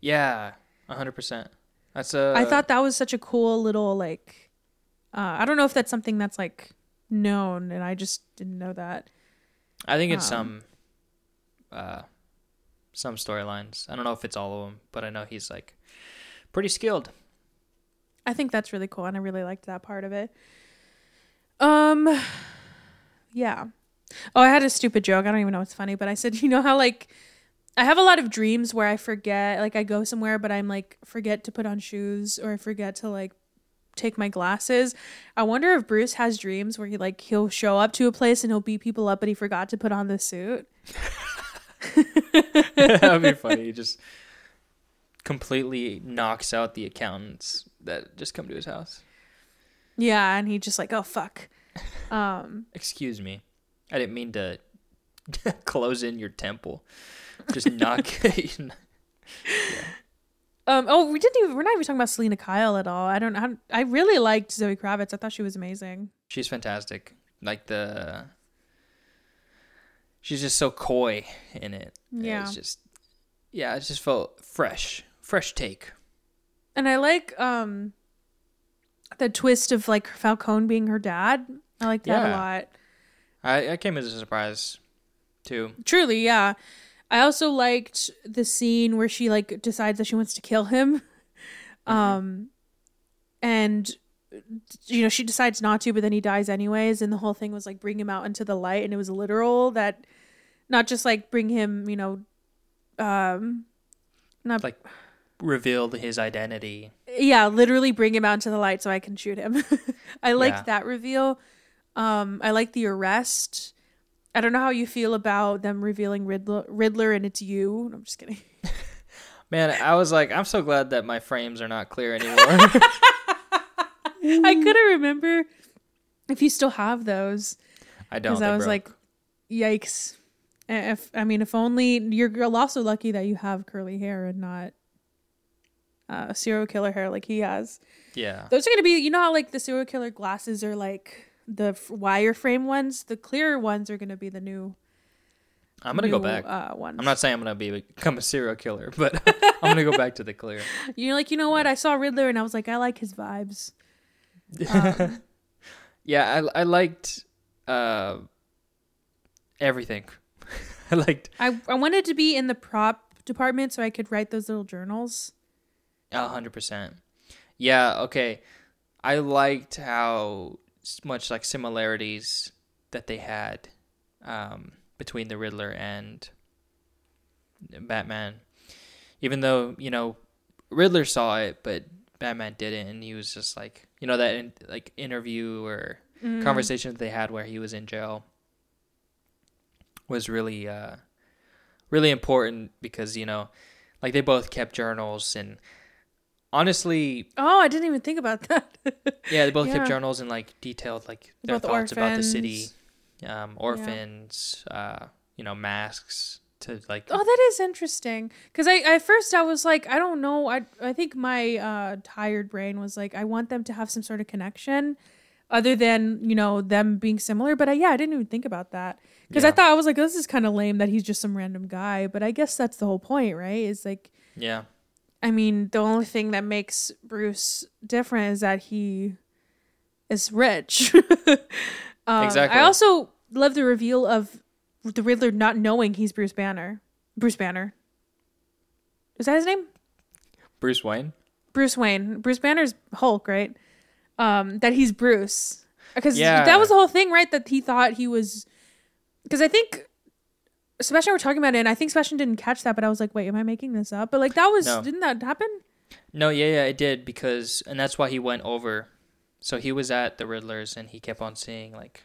yeah, 0.00 0.52
hundred 0.88 1.12
percent. 1.12 1.48
That's 1.94 2.14
a. 2.14 2.34
I 2.36 2.44
thought 2.44 2.68
that 2.68 2.78
was 2.78 2.94
such 2.96 3.12
a 3.12 3.18
cool 3.18 3.62
little 3.62 3.96
like 3.96 4.50
uh 5.12 5.36
I 5.40 5.44
don't 5.44 5.56
know 5.56 5.64
if 5.64 5.74
that's 5.74 5.90
something 5.90 6.18
that's 6.18 6.38
like 6.38 6.70
known 7.10 7.72
and 7.72 7.82
I 7.82 7.94
just 7.94 8.22
didn't 8.36 8.58
know 8.58 8.72
that. 8.72 9.10
I 9.88 9.96
think 9.96 10.12
it's 10.12 10.30
um, 10.30 10.62
some, 11.70 11.78
uh, 11.78 12.02
some 12.92 13.16
storylines. 13.16 13.88
I 13.88 13.96
don't 13.96 14.04
know 14.04 14.12
if 14.12 14.24
it's 14.24 14.36
all 14.36 14.60
of 14.60 14.66
them, 14.70 14.80
but 14.92 15.04
I 15.04 15.10
know 15.10 15.24
he's 15.28 15.50
like 15.50 15.74
pretty 16.52 16.68
skilled. 16.68 17.10
I 18.26 18.34
think 18.34 18.52
that's 18.52 18.72
really 18.72 18.86
cool 18.86 19.06
and 19.06 19.16
I 19.16 19.20
really 19.20 19.42
liked 19.42 19.66
that 19.66 19.82
part 19.82 20.04
of 20.04 20.12
it. 20.12 20.30
Um 21.60 22.20
yeah. 23.32 23.66
Oh, 24.34 24.40
I 24.40 24.48
had 24.48 24.62
a 24.62 24.70
stupid 24.70 25.04
joke. 25.04 25.26
I 25.26 25.30
don't 25.30 25.40
even 25.40 25.52
know 25.52 25.60
what's 25.60 25.74
funny, 25.74 25.94
but 25.94 26.08
I 26.08 26.14
said, 26.14 26.34
you 26.42 26.48
know 26.48 26.62
how 26.62 26.76
like 26.76 27.08
I 27.76 27.84
have 27.84 27.98
a 27.98 28.02
lot 28.02 28.18
of 28.18 28.30
dreams 28.30 28.74
where 28.74 28.88
I 28.88 28.96
forget 28.96 29.60
like 29.60 29.76
I 29.76 29.84
go 29.84 30.04
somewhere 30.04 30.38
but 30.38 30.50
I'm 30.50 30.68
like 30.68 30.98
forget 31.04 31.44
to 31.44 31.52
put 31.52 31.66
on 31.66 31.78
shoes 31.78 32.38
or 32.38 32.52
I 32.52 32.56
forget 32.56 32.96
to 32.96 33.08
like 33.08 33.32
take 33.96 34.18
my 34.18 34.28
glasses. 34.28 34.94
I 35.36 35.42
wonder 35.44 35.72
if 35.74 35.86
Bruce 35.86 36.14
has 36.14 36.38
dreams 36.38 36.78
where 36.78 36.88
he 36.88 36.96
like 36.96 37.20
he'll 37.20 37.48
show 37.48 37.78
up 37.78 37.92
to 37.94 38.06
a 38.06 38.12
place 38.12 38.42
and 38.42 38.50
he'll 38.50 38.60
beat 38.60 38.80
people 38.80 39.08
up 39.08 39.20
but 39.20 39.28
he 39.28 39.34
forgot 39.34 39.68
to 39.70 39.76
put 39.76 39.92
on 39.92 40.08
the 40.08 40.18
suit. 40.18 40.66
That'd 42.74 43.22
be 43.22 43.32
funny. 43.32 43.64
He 43.64 43.72
just 43.72 43.98
completely 45.24 46.00
knocks 46.04 46.52
out 46.52 46.74
the 46.74 46.84
accountants 46.84 47.68
that 47.82 48.16
just 48.16 48.34
come 48.34 48.48
to 48.48 48.54
his 48.54 48.66
house. 48.66 49.02
Yeah, 50.00 50.36
and 50.36 50.48
he 50.48 50.58
just 50.58 50.78
like, 50.78 50.92
"Oh 50.92 51.02
fuck." 51.02 51.48
Um 52.10 52.66
Excuse 52.74 53.20
me, 53.20 53.42
I 53.92 53.98
didn't 53.98 54.14
mean 54.14 54.32
to 54.32 54.58
close 55.64 56.02
in 56.02 56.18
your 56.18 56.28
temple. 56.28 56.82
Just 57.52 57.70
knock. 57.70 58.06
Um. 60.66 60.86
Oh, 60.88 61.10
we 61.10 61.18
didn't 61.18 61.42
even. 61.42 61.56
We're 61.56 61.64
not 61.64 61.72
even 61.72 61.82
talking 61.82 61.96
about 61.96 62.10
Selina 62.10 62.36
Kyle 62.36 62.76
at 62.76 62.86
all. 62.86 63.08
I 63.08 63.18
don't. 63.18 63.34
I, 63.34 63.48
I 63.72 63.82
really 63.82 64.20
liked 64.20 64.52
Zoe 64.52 64.76
Kravitz. 64.76 65.12
I 65.12 65.16
thought 65.16 65.32
she 65.32 65.42
was 65.42 65.56
amazing. 65.56 66.10
She's 66.28 66.46
fantastic. 66.46 67.16
Like 67.42 67.66
the. 67.66 68.26
She's 70.20 70.42
just 70.42 70.56
so 70.56 70.70
coy 70.70 71.24
in 71.54 71.74
it. 71.74 71.98
Yeah. 72.12 72.42
It's 72.42 72.54
just. 72.54 72.78
Yeah, 73.50 73.74
it 73.74 73.80
just 73.80 74.00
felt 74.00 74.44
fresh. 74.44 75.02
Fresh 75.20 75.54
take. 75.54 75.90
And 76.76 76.88
I 76.88 76.96
like 76.96 77.34
um. 77.40 77.94
The 79.18 79.28
twist 79.28 79.72
of 79.72 79.88
like 79.88 80.06
Falcone 80.06 80.66
being 80.66 80.86
her 80.86 80.98
dad. 80.98 81.46
I 81.80 81.86
like 81.86 82.04
that 82.04 82.26
a 82.26 82.30
lot. 82.30 82.68
I, 83.42 83.70
I 83.72 83.76
came 83.76 83.96
as 83.96 84.06
a 84.06 84.18
surprise, 84.18 84.78
too. 85.44 85.72
Truly, 85.84 86.20
yeah. 86.24 86.54
I 87.10 87.20
also 87.20 87.50
liked 87.50 88.10
the 88.24 88.44
scene 88.44 88.96
where 88.96 89.08
she 89.08 89.30
like 89.30 89.60
decides 89.62 89.98
that 89.98 90.06
she 90.06 90.14
wants 90.14 90.34
to 90.34 90.40
kill 90.40 90.64
him. 90.64 91.02
Um. 91.86 92.50
And 93.42 93.90
you 94.86 95.02
know 95.02 95.08
she 95.08 95.24
decides 95.24 95.60
not 95.60 95.80
to 95.80 95.92
but 95.92 96.02
then 96.02 96.12
he 96.12 96.20
dies 96.20 96.48
anyways 96.48 97.02
and 97.02 97.12
the 97.12 97.16
whole 97.16 97.34
thing 97.34 97.50
was 97.50 97.66
like 97.66 97.80
bring 97.80 97.98
him 97.98 98.08
out 98.08 98.24
into 98.24 98.44
the 98.44 98.54
light 98.54 98.84
and 98.84 98.94
it 98.94 98.96
was 98.96 99.10
literal 99.10 99.72
that 99.72 100.04
not 100.68 100.86
just 100.86 101.04
like 101.04 101.30
bring 101.30 101.48
him 101.48 101.88
you 101.88 101.96
know 101.96 102.20
um 102.98 103.64
not 104.44 104.62
Like, 104.62 104.76
revealed 105.40 105.94
his 105.96 106.18
identity. 106.18 106.90
yeah 107.18 107.46
literally 107.48 107.92
bring 107.92 108.14
him 108.14 108.24
out 108.24 108.34
into 108.34 108.50
the 108.50 108.58
light 108.58 108.82
so 108.82 108.90
i 108.90 108.98
can 108.98 109.16
shoot 109.16 109.38
him 109.38 109.62
i 110.22 110.32
liked 110.32 110.58
Yeah. 110.58 110.62
that 110.64 110.84
reveal 110.86 111.38
um 111.96 112.40
i 112.44 112.50
like 112.50 112.72
the 112.72 112.86
arrest 112.86 113.72
i 114.34 114.40
don't 114.40 114.52
know 114.52 114.60
how 114.60 114.70
you 114.70 114.86
feel 114.86 115.14
about 115.14 115.62
them 115.62 115.82
revealing 115.82 116.26
riddler, 116.26 116.64
riddler 116.68 117.12
and 117.12 117.24
it's 117.26 117.40
you 117.42 117.90
i'm 117.92 118.04
just 118.04 118.18
kidding 118.18 118.38
Man, 119.52 119.70
I 119.82 119.96
was 119.96 120.12
like, 120.12 120.30
I'm 120.30 120.44
so 120.44 120.62
glad 120.62 120.90
that 120.90 121.04
my 121.04 121.18
frames 121.18 121.60
are 121.60 121.66
not 121.66 121.88
clear 121.88 122.14
anymore. 122.14 122.36
i 124.22 124.54
couldn't 124.54 124.86
remember 124.92 125.42
if 126.28 126.40
you 126.42 126.48
still 126.50 126.70
have 126.70 127.04
those 127.04 127.56
I 128.12 128.18
don't. 128.20 128.34
because 128.34 128.42
I 128.42 128.54
was 128.54 128.64
broke. 128.66 128.68
like, 128.68 128.90
"Yikes!" 129.50 130.16
If 130.68 131.10
I 131.14 131.24
mean, 131.24 131.42
if 131.42 131.54
only 131.54 131.98
you're 131.98 132.44
also 132.56 132.82
lucky 132.82 133.10
that 133.12 133.22
you 133.26 133.34
have 133.36 133.66
curly 133.66 133.98
hair 133.98 134.26
and 134.26 134.40
not 134.40 134.72
uh, 136.10 136.32
serial 136.34 136.66
killer 136.66 136.92
hair 136.92 137.08
like 137.08 137.24
he 137.24 137.38
has. 137.38 137.80
yeah. 138.14 138.46
Those 138.50 138.66
are 138.66 138.70
gonna 138.70 138.82
be, 138.82 138.98
you 138.98 139.10
know 139.10 139.20
how 139.20 139.32
like 139.32 139.50
the 139.52 139.60
serial 139.60 139.84
killer 139.86 140.10
glasses 140.10 140.62
are 140.64 140.74
like 140.76 141.30
the 141.48 141.68
f- 141.68 141.88
wireframe 141.88 142.64
ones. 142.64 143.04
The 143.04 143.16
clear 143.16 143.58
ones 143.58 143.88
are 143.90 143.96
gonna 143.96 144.16
be 144.16 144.28
the 144.28 144.40
new. 144.40 144.74
I'm 145.82 145.96
gonna 145.96 146.08
go 146.10 146.18
back. 146.18 146.44
Uh, 146.46 146.74
ones. 146.76 146.96
I'm 146.98 147.04
not 147.06 147.18
saying 147.18 147.32
I'm 147.34 147.40
gonna 147.40 147.54
be 147.54 147.70
become 147.70 148.18
a 148.18 148.22
serial 148.22 148.54
killer, 148.56 148.92
but 148.96 149.22
I'm 149.62 149.70
gonna 149.70 149.84
go 149.84 149.96
back 149.96 150.16
to 150.16 150.24
the 150.24 150.34
clear. 150.34 150.60
You're 150.96 151.14
like, 151.14 151.30
you 151.30 151.36
know 151.38 151.48
what? 151.50 151.66
I 151.66 151.74
saw 151.74 151.94
Riddler 151.94 152.28
and 152.28 152.38
I 152.38 152.42
was 152.42 152.52
like, 152.52 152.68
I 152.68 152.76
like 152.76 152.98
his 152.98 153.14
vibes. 153.14 153.72
Um, 154.68 155.22
Yeah, 156.04 156.42
I 156.54 156.60
I 156.60 156.62
liked 156.64 157.24
uh 157.68 158.18
everything. 159.60 160.04
I 160.90 160.96
liked 160.96 161.30
I 161.38 161.58
I 161.68 161.74
wanted 161.74 162.04
to 162.06 162.14
be 162.14 162.34
in 162.36 162.46
the 162.48 162.54
prop 162.54 163.14
department 163.24 163.72
so 163.72 163.82
I 163.82 163.90
could 163.90 164.10
write 164.10 164.30
those 164.30 164.48
little 164.48 164.64
journals. 164.64 165.32
A 166.12 166.28
hundred 166.28 166.52
percent. 166.52 166.96
Yeah. 167.58 168.00
Okay. 168.02 168.40
I 169.02 169.18
liked 169.18 169.76
how 169.76 170.58
much 171.04 171.30
like 171.30 171.44
similarities 171.44 172.52
that 172.90 173.06
they 173.06 173.18
had 173.18 173.68
um, 174.24 174.72
between 174.98 175.28
the 175.28 175.38
Riddler 175.38 175.70
and 175.70 176.28
Batman. 177.80 178.34
Even 179.22 179.40
though 179.40 179.74
you 179.78 179.90
know 179.90 180.16
Riddler 180.70 181.04
saw 181.04 181.38
it, 181.38 181.58
but 181.62 181.84
Batman 182.18 182.54
didn't, 182.58 182.88
and 182.88 183.02
he 183.02 183.14
was 183.14 183.32
just 183.32 183.56
like 183.56 183.86
you 184.00 184.06
know 184.06 184.16
that 184.16 184.34
in, 184.34 184.52
like 184.68 184.92
interview 184.96 185.64
or 185.64 185.98
Mm. 186.22 186.42
conversation 186.42 186.92
that 186.92 186.98
they 186.98 187.08
had 187.08 187.30
where 187.30 187.44
he 187.44 187.58
was 187.58 187.72
in 187.72 187.86
jail 187.86 188.26
was 190.06 190.28
really 190.28 190.68
uh 190.68 190.96
really 191.88 192.10
important 192.10 192.72
because 192.82 193.16
you 193.16 193.24
know 193.24 193.48
like 194.02 194.12
they 194.12 194.20
both 194.20 194.50
kept 194.50 194.74
journals 194.74 195.34
and 195.34 195.56
honestly 196.52 197.28
Oh, 197.36 197.60
I 197.60 197.68
didn't 197.68 197.86
even 197.86 198.00
think 198.00 198.18
about 198.18 198.42
that. 198.48 198.76
yeah 199.30 199.44
they 199.44 199.50
both 199.50 199.68
Yeah. 199.68 199.74
kept 199.74 199.88
journals 199.88 200.20
and 200.20 200.28
like 200.28 200.54
detailed 200.60 201.06
like 201.08 201.32
their 201.44 201.56
About 201.56 201.62
the 201.62 201.68
thoughts 201.68 201.92
about 201.92 202.16
the 202.16 202.22
city 202.22 202.66
um 203.26 203.54
orphans 203.56 204.64
uh 204.70 205.06
you 205.36 205.44
know 205.44 205.54
masks 205.54 206.40
to 206.60 206.80
like 206.88 207.06
Oh, 207.10 207.16
that 207.24 207.38
is 207.48 207.58
interesting. 207.60 208.30
Because 208.52 208.66
I 208.66 208.76
at 208.80 209.00
first 209.02 209.32
I 209.32 209.40
was 209.42 209.64
like, 209.64 209.88
I 209.88 209.98
don't 209.98 210.20
know. 210.20 210.48
I 210.50 210.62
I 210.80 210.92
think 210.92 211.16
my 211.16 211.56
uh, 211.56 211.96
tired 212.04 212.50
brain 212.50 212.78
was 212.80 212.98
like, 212.98 213.14
I 213.14 213.24
want 213.24 213.48
them 213.48 213.64
to 213.64 213.72
have 213.72 213.90
some 213.90 214.02
sort 214.02 214.20
of 214.20 214.26
connection, 214.26 214.98
other 215.50 215.74
than 215.74 216.20
you 216.28 216.34
know 216.34 216.60
them 216.60 216.98
being 216.98 217.18
similar. 217.18 217.56
But 217.56 217.70
I, 217.70 217.72
yeah, 217.72 217.88
I 217.88 217.96
didn't 217.96 218.12
even 218.12 218.26
think 218.26 218.44
about 218.44 218.72
that 218.72 218.98
because 219.28 219.42
I 219.42 219.52
thought 219.52 219.70
I 219.70 219.74
was 219.74 219.86
like, 219.86 219.96
this 219.96 220.14
is 220.14 220.26
kind 220.26 220.44
of 220.44 220.52
lame 220.52 220.76
that 220.76 220.90
he's 220.90 221.02
just 221.02 221.22
some 221.22 221.34
random 221.34 221.66
guy. 221.66 222.06
But 222.06 222.22
I 222.22 222.30
guess 222.30 222.58
that's 222.58 222.76
the 222.76 222.84
whole 222.84 222.98
point, 222.98 223.36
right? 223.36 223.64
Is 223.64 223.86
like, 223.86 224.10
yeah 224.36 224.64
I 225.22 225.30
mean, 225.30 225.68
the 225.70 225.78
only 225.78 226.04
thing 226.06 226.30
that 226.30 226.44
makes 226.44 226.90
Bruce 227.04 227.64
different 227.86 228.32
is 228.32 228.40
that 228.40 228.60
he 228.64 229.16
is 230.08 230.32
rich. 230.32 230.94
um, 232.06 232.24
Exactly. 232.24 232.58
I 232.58 232.62
also 232.62 233.10
love 233.32 233.54
the 233.54 233.64
reveal 233.64 234.06
of 234.06 234.42
the 234.82 235.02
Riddler 235.02 235.30
not 235.30 235.56
knowing 235.56 235.94
he's 235.94 236.12
Bruce 236.12 236.32
Banner. 236.32 236.80
Bruce 237.16 237.36
Banner. 237.36 237.74
Is 239.18 239.26
that 239.26 239.34
his 239.34 239.44
name? 239.44 239.66
Bruce 240.58 240.82
Wayne 240.82 241.12
Bruce 241.52 241.76
Wayne. 241.76 242.20
Bruce 242.20 242.38
Banner's 242.38 242.74
Hulk, 242.94 243.28
right? 243.28 243.54
Um, 244.18 244.58
that 244.60 244.72
he's 244.72 244.92
Bruce. 244.92 245.66
Because 245.94 246.18
Yeah. 246.18 246.44
that 246.44 246.58
was 246.58 246.68
the 246.68 246.74
whole 246.74 246.88
thing, 246.88 247.10
right? 247.10 247.30
That 247.30 247.48
he 247.48 247.60
thought 247.60 247.94
he 247.94 248.06
was. 248.06 248.46
Because 249.22 249.40
I 249.42 249.48
think. 249.48 249.86
Sebastian 250.80 251.12
were 251.12 251.18
talking 251.18 251.38
about 251.38 251.54
it, 251.54 251.58
and 251.58 251.68
I 251.68 251.74
think 251.74 251.90
Sebastian 251.90 252.18
didn't 252.18 252.36
catch 252.36 252.62
that, 252.62 252.74
but 252.74 252.84
I 252.84 252.88
was 252.88 253.00
like, 253.00 253.14
wait, 253.14 253.28
am 253.28 253.36
I 253.36 253.42
making 253.42 253.72
this 253.72 253.92
up? 253.92 254.10
But 254.10 254.20
like, 254.20 254.34
that 254.34 254.46
was. 254.46 254.66
No. 254.66 254.82
Didn't 254.82 255.00
that 255.00 255.22
happen? 255.22 255.48
no 256.12 256.28
yeah 256.28 256.46
yeah 256.46 256.64
it 256.64 256.78
did 256.78 257.04
because 257.04 257.64
and 257.66 257.78
that's 257.78 257.98
why 257.98 258.08
he 258.08 258.18
went 258.18 258.42
over 258.42 258.88
so 259.40 259.58
he 259.58 259.72
was 259.72 259.90
at 259.90 260.18
the 260.18 260.24
riddlers 260.24 260.76
and 260.76 260.90
he 260.90 261.00
kept 261.00 261.20
on 261.20 261.34
seeing 261.34 261.72
like 261.72 262.04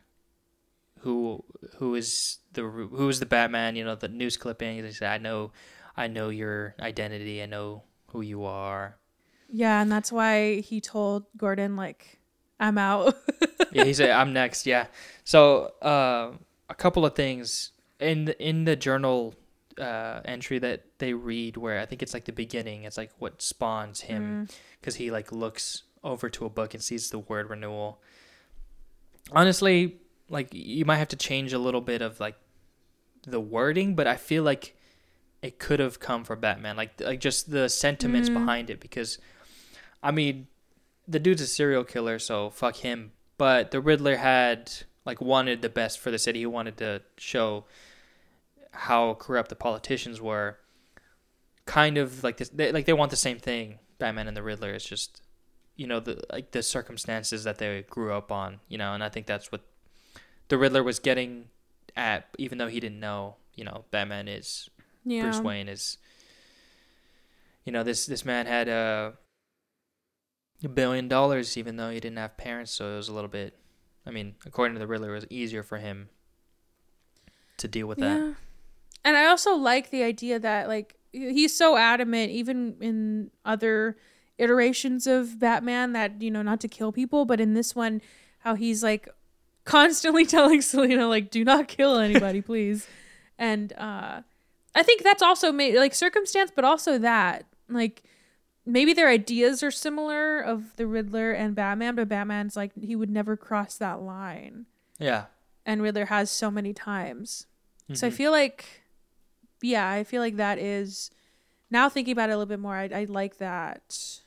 who 1.02 1.44
who 1.78 1.94
is 1.94 2.40
the 2.54 2.64
who 2.64 3.08
is 3.10 3.20
the 3.20 3.26
batman 3.28 3.76
you 3.76 3.84
know 3.86 3.96
the 3.96 4.08
news 4.08 4.38
clippings 4.38 4.84
he 4.84 4.92
said 4.92 5.12
i 5.12 5.18
know 5.20 5.52
i 5.96 6.08
know 6.08 6.30
your 6.30 6.74
identity 6.80 7.44
i 7.44 7.46
know 7.46 7.84
who 8.08 8.22
you 8.22 8.44
are 8.44 8.98
Yeah, 9.52 9.82
and 9.82 9.92
that's 9.92 10.12
why 10.12 10.62
he 10.62 10.82
told 10.82 11.26
Gordon 11.38 11.76
like, 11.76 12.20
"I'm 12.60 12.80
out." 12.80 13.16
yeah 13.72 13.84
he 13.84 13.94
said 13.94 14.10
i'm 14.10 14.34
next 14.34 14.66
yeah 14.66 14.88
so 15.24 15.74
uh, 15.84 16.32
a 16.70 16.76
couple 16.76 17.06
of 17.06 17.14
things 17.14 17.72
in 18.00 18.26
the, 18.26 18.44
in 18.46 18.66
the 18.66 18.76
journal 18.76 19.36
uh, 19.80 20.22
entry 20.26 20.60
that 20.60 20.84
they 21.00 21.14
read 21.14 21.58
where 21.58 21.80
i 21.80 21.86
think 21.86 22.02
it's 22.02 22.14
like 22.14 22.26
the 22.26 22.32
beginning 22.32 22.84
it's 22.84 22.98
like 22.98 23.12
what 23.20 23.42
spawns 23.42 24.02
him 24.02 24.48
because 24.80 24.96
he 24.96 25.12
like 25.12 25.32
looks 25.32 25.84
over 26.04 26.30
to 26.30 26.46
a 26.46 26.50
book 26.50 26.74
and 26.74 26.84
sees 26.84 27.10
the 27.10 27.18
word 27.18 27.50
renewal. 27.50 28.00
Honestly 29.32 29.98
like 30.30 30.50
you 30.54 30.86
might 30.86 30.98
have 30.98 31.08
to 31.10 31.16
change 31.16 31.54
a 31.54 31.60
little 31.60 31.82
bit 31.82 32.02
of 32.02 32.20
like 32.20 32.36
the 33.24 33.40
wording 33.40 33.96
but 33.96 34.08
i 34.08 34.16
feel 34.16 34.44
like 34.44 34.76
it 35.42 35.60
could 35.60 35.80
have 35.80 36.00
come 36.00 36.24
from 36.24 36.40
batman 36.40 36.76
like 36.76 37.00
like 37.02 37.20
just 37.20 37.52
the 37.52 37.70
sentiments 37.70 38.30
behind 38.30 38.70
it 38.70 38.80
because 38.80 39.18
i 40.02 40.12
mean 40.12 40.48
the 41.08 41.20
dude's 41.20 41.42
a 41.42 41.48
serial 41.48 41.84
killer 41.84 42.18
so 42.18 42.50
fuck 42.50 42.78
him 42.78 43.12
but 43.38 43.72
the 43.72 43.80
riddler 43.80 44.16
had 44.16 44.72
like 45.06 45.22
wanted 45.22 45.62
the 45.62 45.70
best 45.70 46.00
for 46.00 46.12
the 46.12 46.20
city 46.20 46.40
he 46.40 46.46
wanted 46.46 46.78
to 46.78 47.02
show 47.18 47.66
how 48.72 49.14
corrupt 49.14 49.50
the 49.50 49.56
politicians 49.56 50.20
were 50.20 50.58
kind 51.66 51.98
of 51.98 52.24
like 52.24 52.38
this 52.38 52.50
they, 52.50 52.72
like 52.72 52.86
they 52.86 52.94
want 52.94 53.12
the 53.12 53.18
same 53.18 53.40
thing 53.40 53.80
batman 53.98 54.28
and 54.28 54.36
the 54.36 54.44
riddler 54.44 54.74
it's 54.74 54.86
just 54.86 55.22
you 55.76 55.88
know 55.88 56.00
the 56.00 56.22
like 56.32 56.52
the 56.52 56.62
circumstances 56.62 57.44
that 57.44 57.58
they 57.58 57.84
grew 57.90 58.14
up 58.14 58.32
on 58.32 58.60
you 58.68 58.78
know 58.78 58.94
and 58.94 59.04
i 59.04 59.10
think 59.10 59.26
that's 59.26 59.52
what 59.52 59.62
the 60.48 60.58
riddler 60.58 60.84
was 60.84 61.00
getting 61.00 61.46
at 61.96 62.28
even 62.38 62.58
though 62.58 62.68
he 62.68 62.80
didn't 62.80 63.00
know 63.00 63.36
you 63.56 63.64
know 63.64 63.86
batman 63.92 64.28
is 64.28 64.70
yeah. 65.06 65.24
bruce 65.24 65.40
wayne 65.40 65.68
is 65.68 65.98
you 67.64 67.72
know 67.72 67.84
this 67.84 68.06
this 68.06 68.26
man 68.26 68.46
had 68.46 68.68
a 68.68 69.14
billion 70.74 71.08
dollars 71.08 71.58
even 71.58 71.78
though 71.78 71.90
he 71.90 72.00
didn't 72.00 72.18
have 72.18 72.38
parents 72.38 72.72
so 72.72 72.94
it 72.94 72.98
was 72.98 73.08
a 73.08 73.14
little 73.14 73.30
bit 73.30 73.56
i 74.06 74.12
mean 74.12 74.36
according 74.46 74.76
to 74.76 74.80
the 74.80 74.88
riddler 74.88 75.12
it 75.12 75.16
was 75.16 75.28
easier 75.30 75.64
for 75.64 75.78
him 75.78 76.10
to 77.58 77.68
deal 77.68 77.88
with 77.88 77.98
that 78.00 78.18
Yeah. 78.18 78.34
And 79.06 79.16
I 79.16 79.28
also 79.28 79.54
like 79.54 79.92
the 79.92 80.02
idea 80.02 80.40
that 80.40 80.68
like 80.68 80.96
he's 81.12 81.56
so 81.56 81.78
adamant 81.78 82.32
even 82.32 82.76
in 82.82 83.30
other 83.46 83.98
iterations 84.40 85.06
of 85.06 85.38
Batman 85.40 85.94
that 85.94 86.22
you 86.24 86.32
know 86.32 86.42
not 86.42 86.60
to 86.62 86.68
kill 86.68 86.92
people, 86.92 87.24
but 87.24 87.40
in 87.40 87.54
this 87.54 87.76
one 87.76 88.02
how 88.40 88.56
he's 88.56 88.84
like 88.84 89.08
constantly 89.64 90.26
telling 90.36 90.62
Selina 90.62 91.08
like 91.08 91.30
do 91.30 91.44
not 91.44 91.68
kill 91.68 92.00
anybody, 92.00 92.42
please. 92.52 92.88
And 93.38 93.74
uh 93.74 94.22
I 94.74 94.82
think 94.84 95.04
that's 95.04 95.22
also 95.22 95.52
made 95.52 95.76
like 95.76 95.94
circumstance 95.94 96.52
but 96.54 96.66
also 96.66 96.98
that 96.98 97.46
like 97.70 98.02
maybe 98.66 98.94
their 98.94 99.10
ideas 99.10 99.62
are 99.64 99.72
similar 99.72 100.40
of 100.40 100.76
the 100.78 100.88
Riddler 100.88 101.32
and 101.32 101.56
Batman, 101.56 101.96
but 101.96 102.08
Batman's 102.10 102.56
like 102.56 102.72
he 102.82 102.96
would 102.96 103.10
never 103.10 103.38
cross 103.38 103.78
that 103.78 104.02
line 104.02 104.66
yeah 105.00 105.26
and 105.66 105.82
Riddler 105.82 106.06
has 106.06 106.30
so 106.30 106.50
many 106.52 106.74
times. 106.74 107.48
So 107.94 108.08
I 108.08 108.10
Mhm. 108.10 108.14
feel 108.14 108.32
like, 108.32 108.84
yeah, 109.62 109.90
I 109.90 110.04
feel 110.04 110.22
like 110.22 110.38
that 110.38 110.58
is 110.60 111.10
now 111.72 111.90
thinking 111.90 112.12
about 112.12 112.30
it 112.30 112.34
a 112.34 112.38
little 112.38 112.46
bit 112.50 112.60
more. 112.60 112.76
I, 112.76 112.90
I 112.94 113.04
like 113.10 113.38
that 113.38 114.20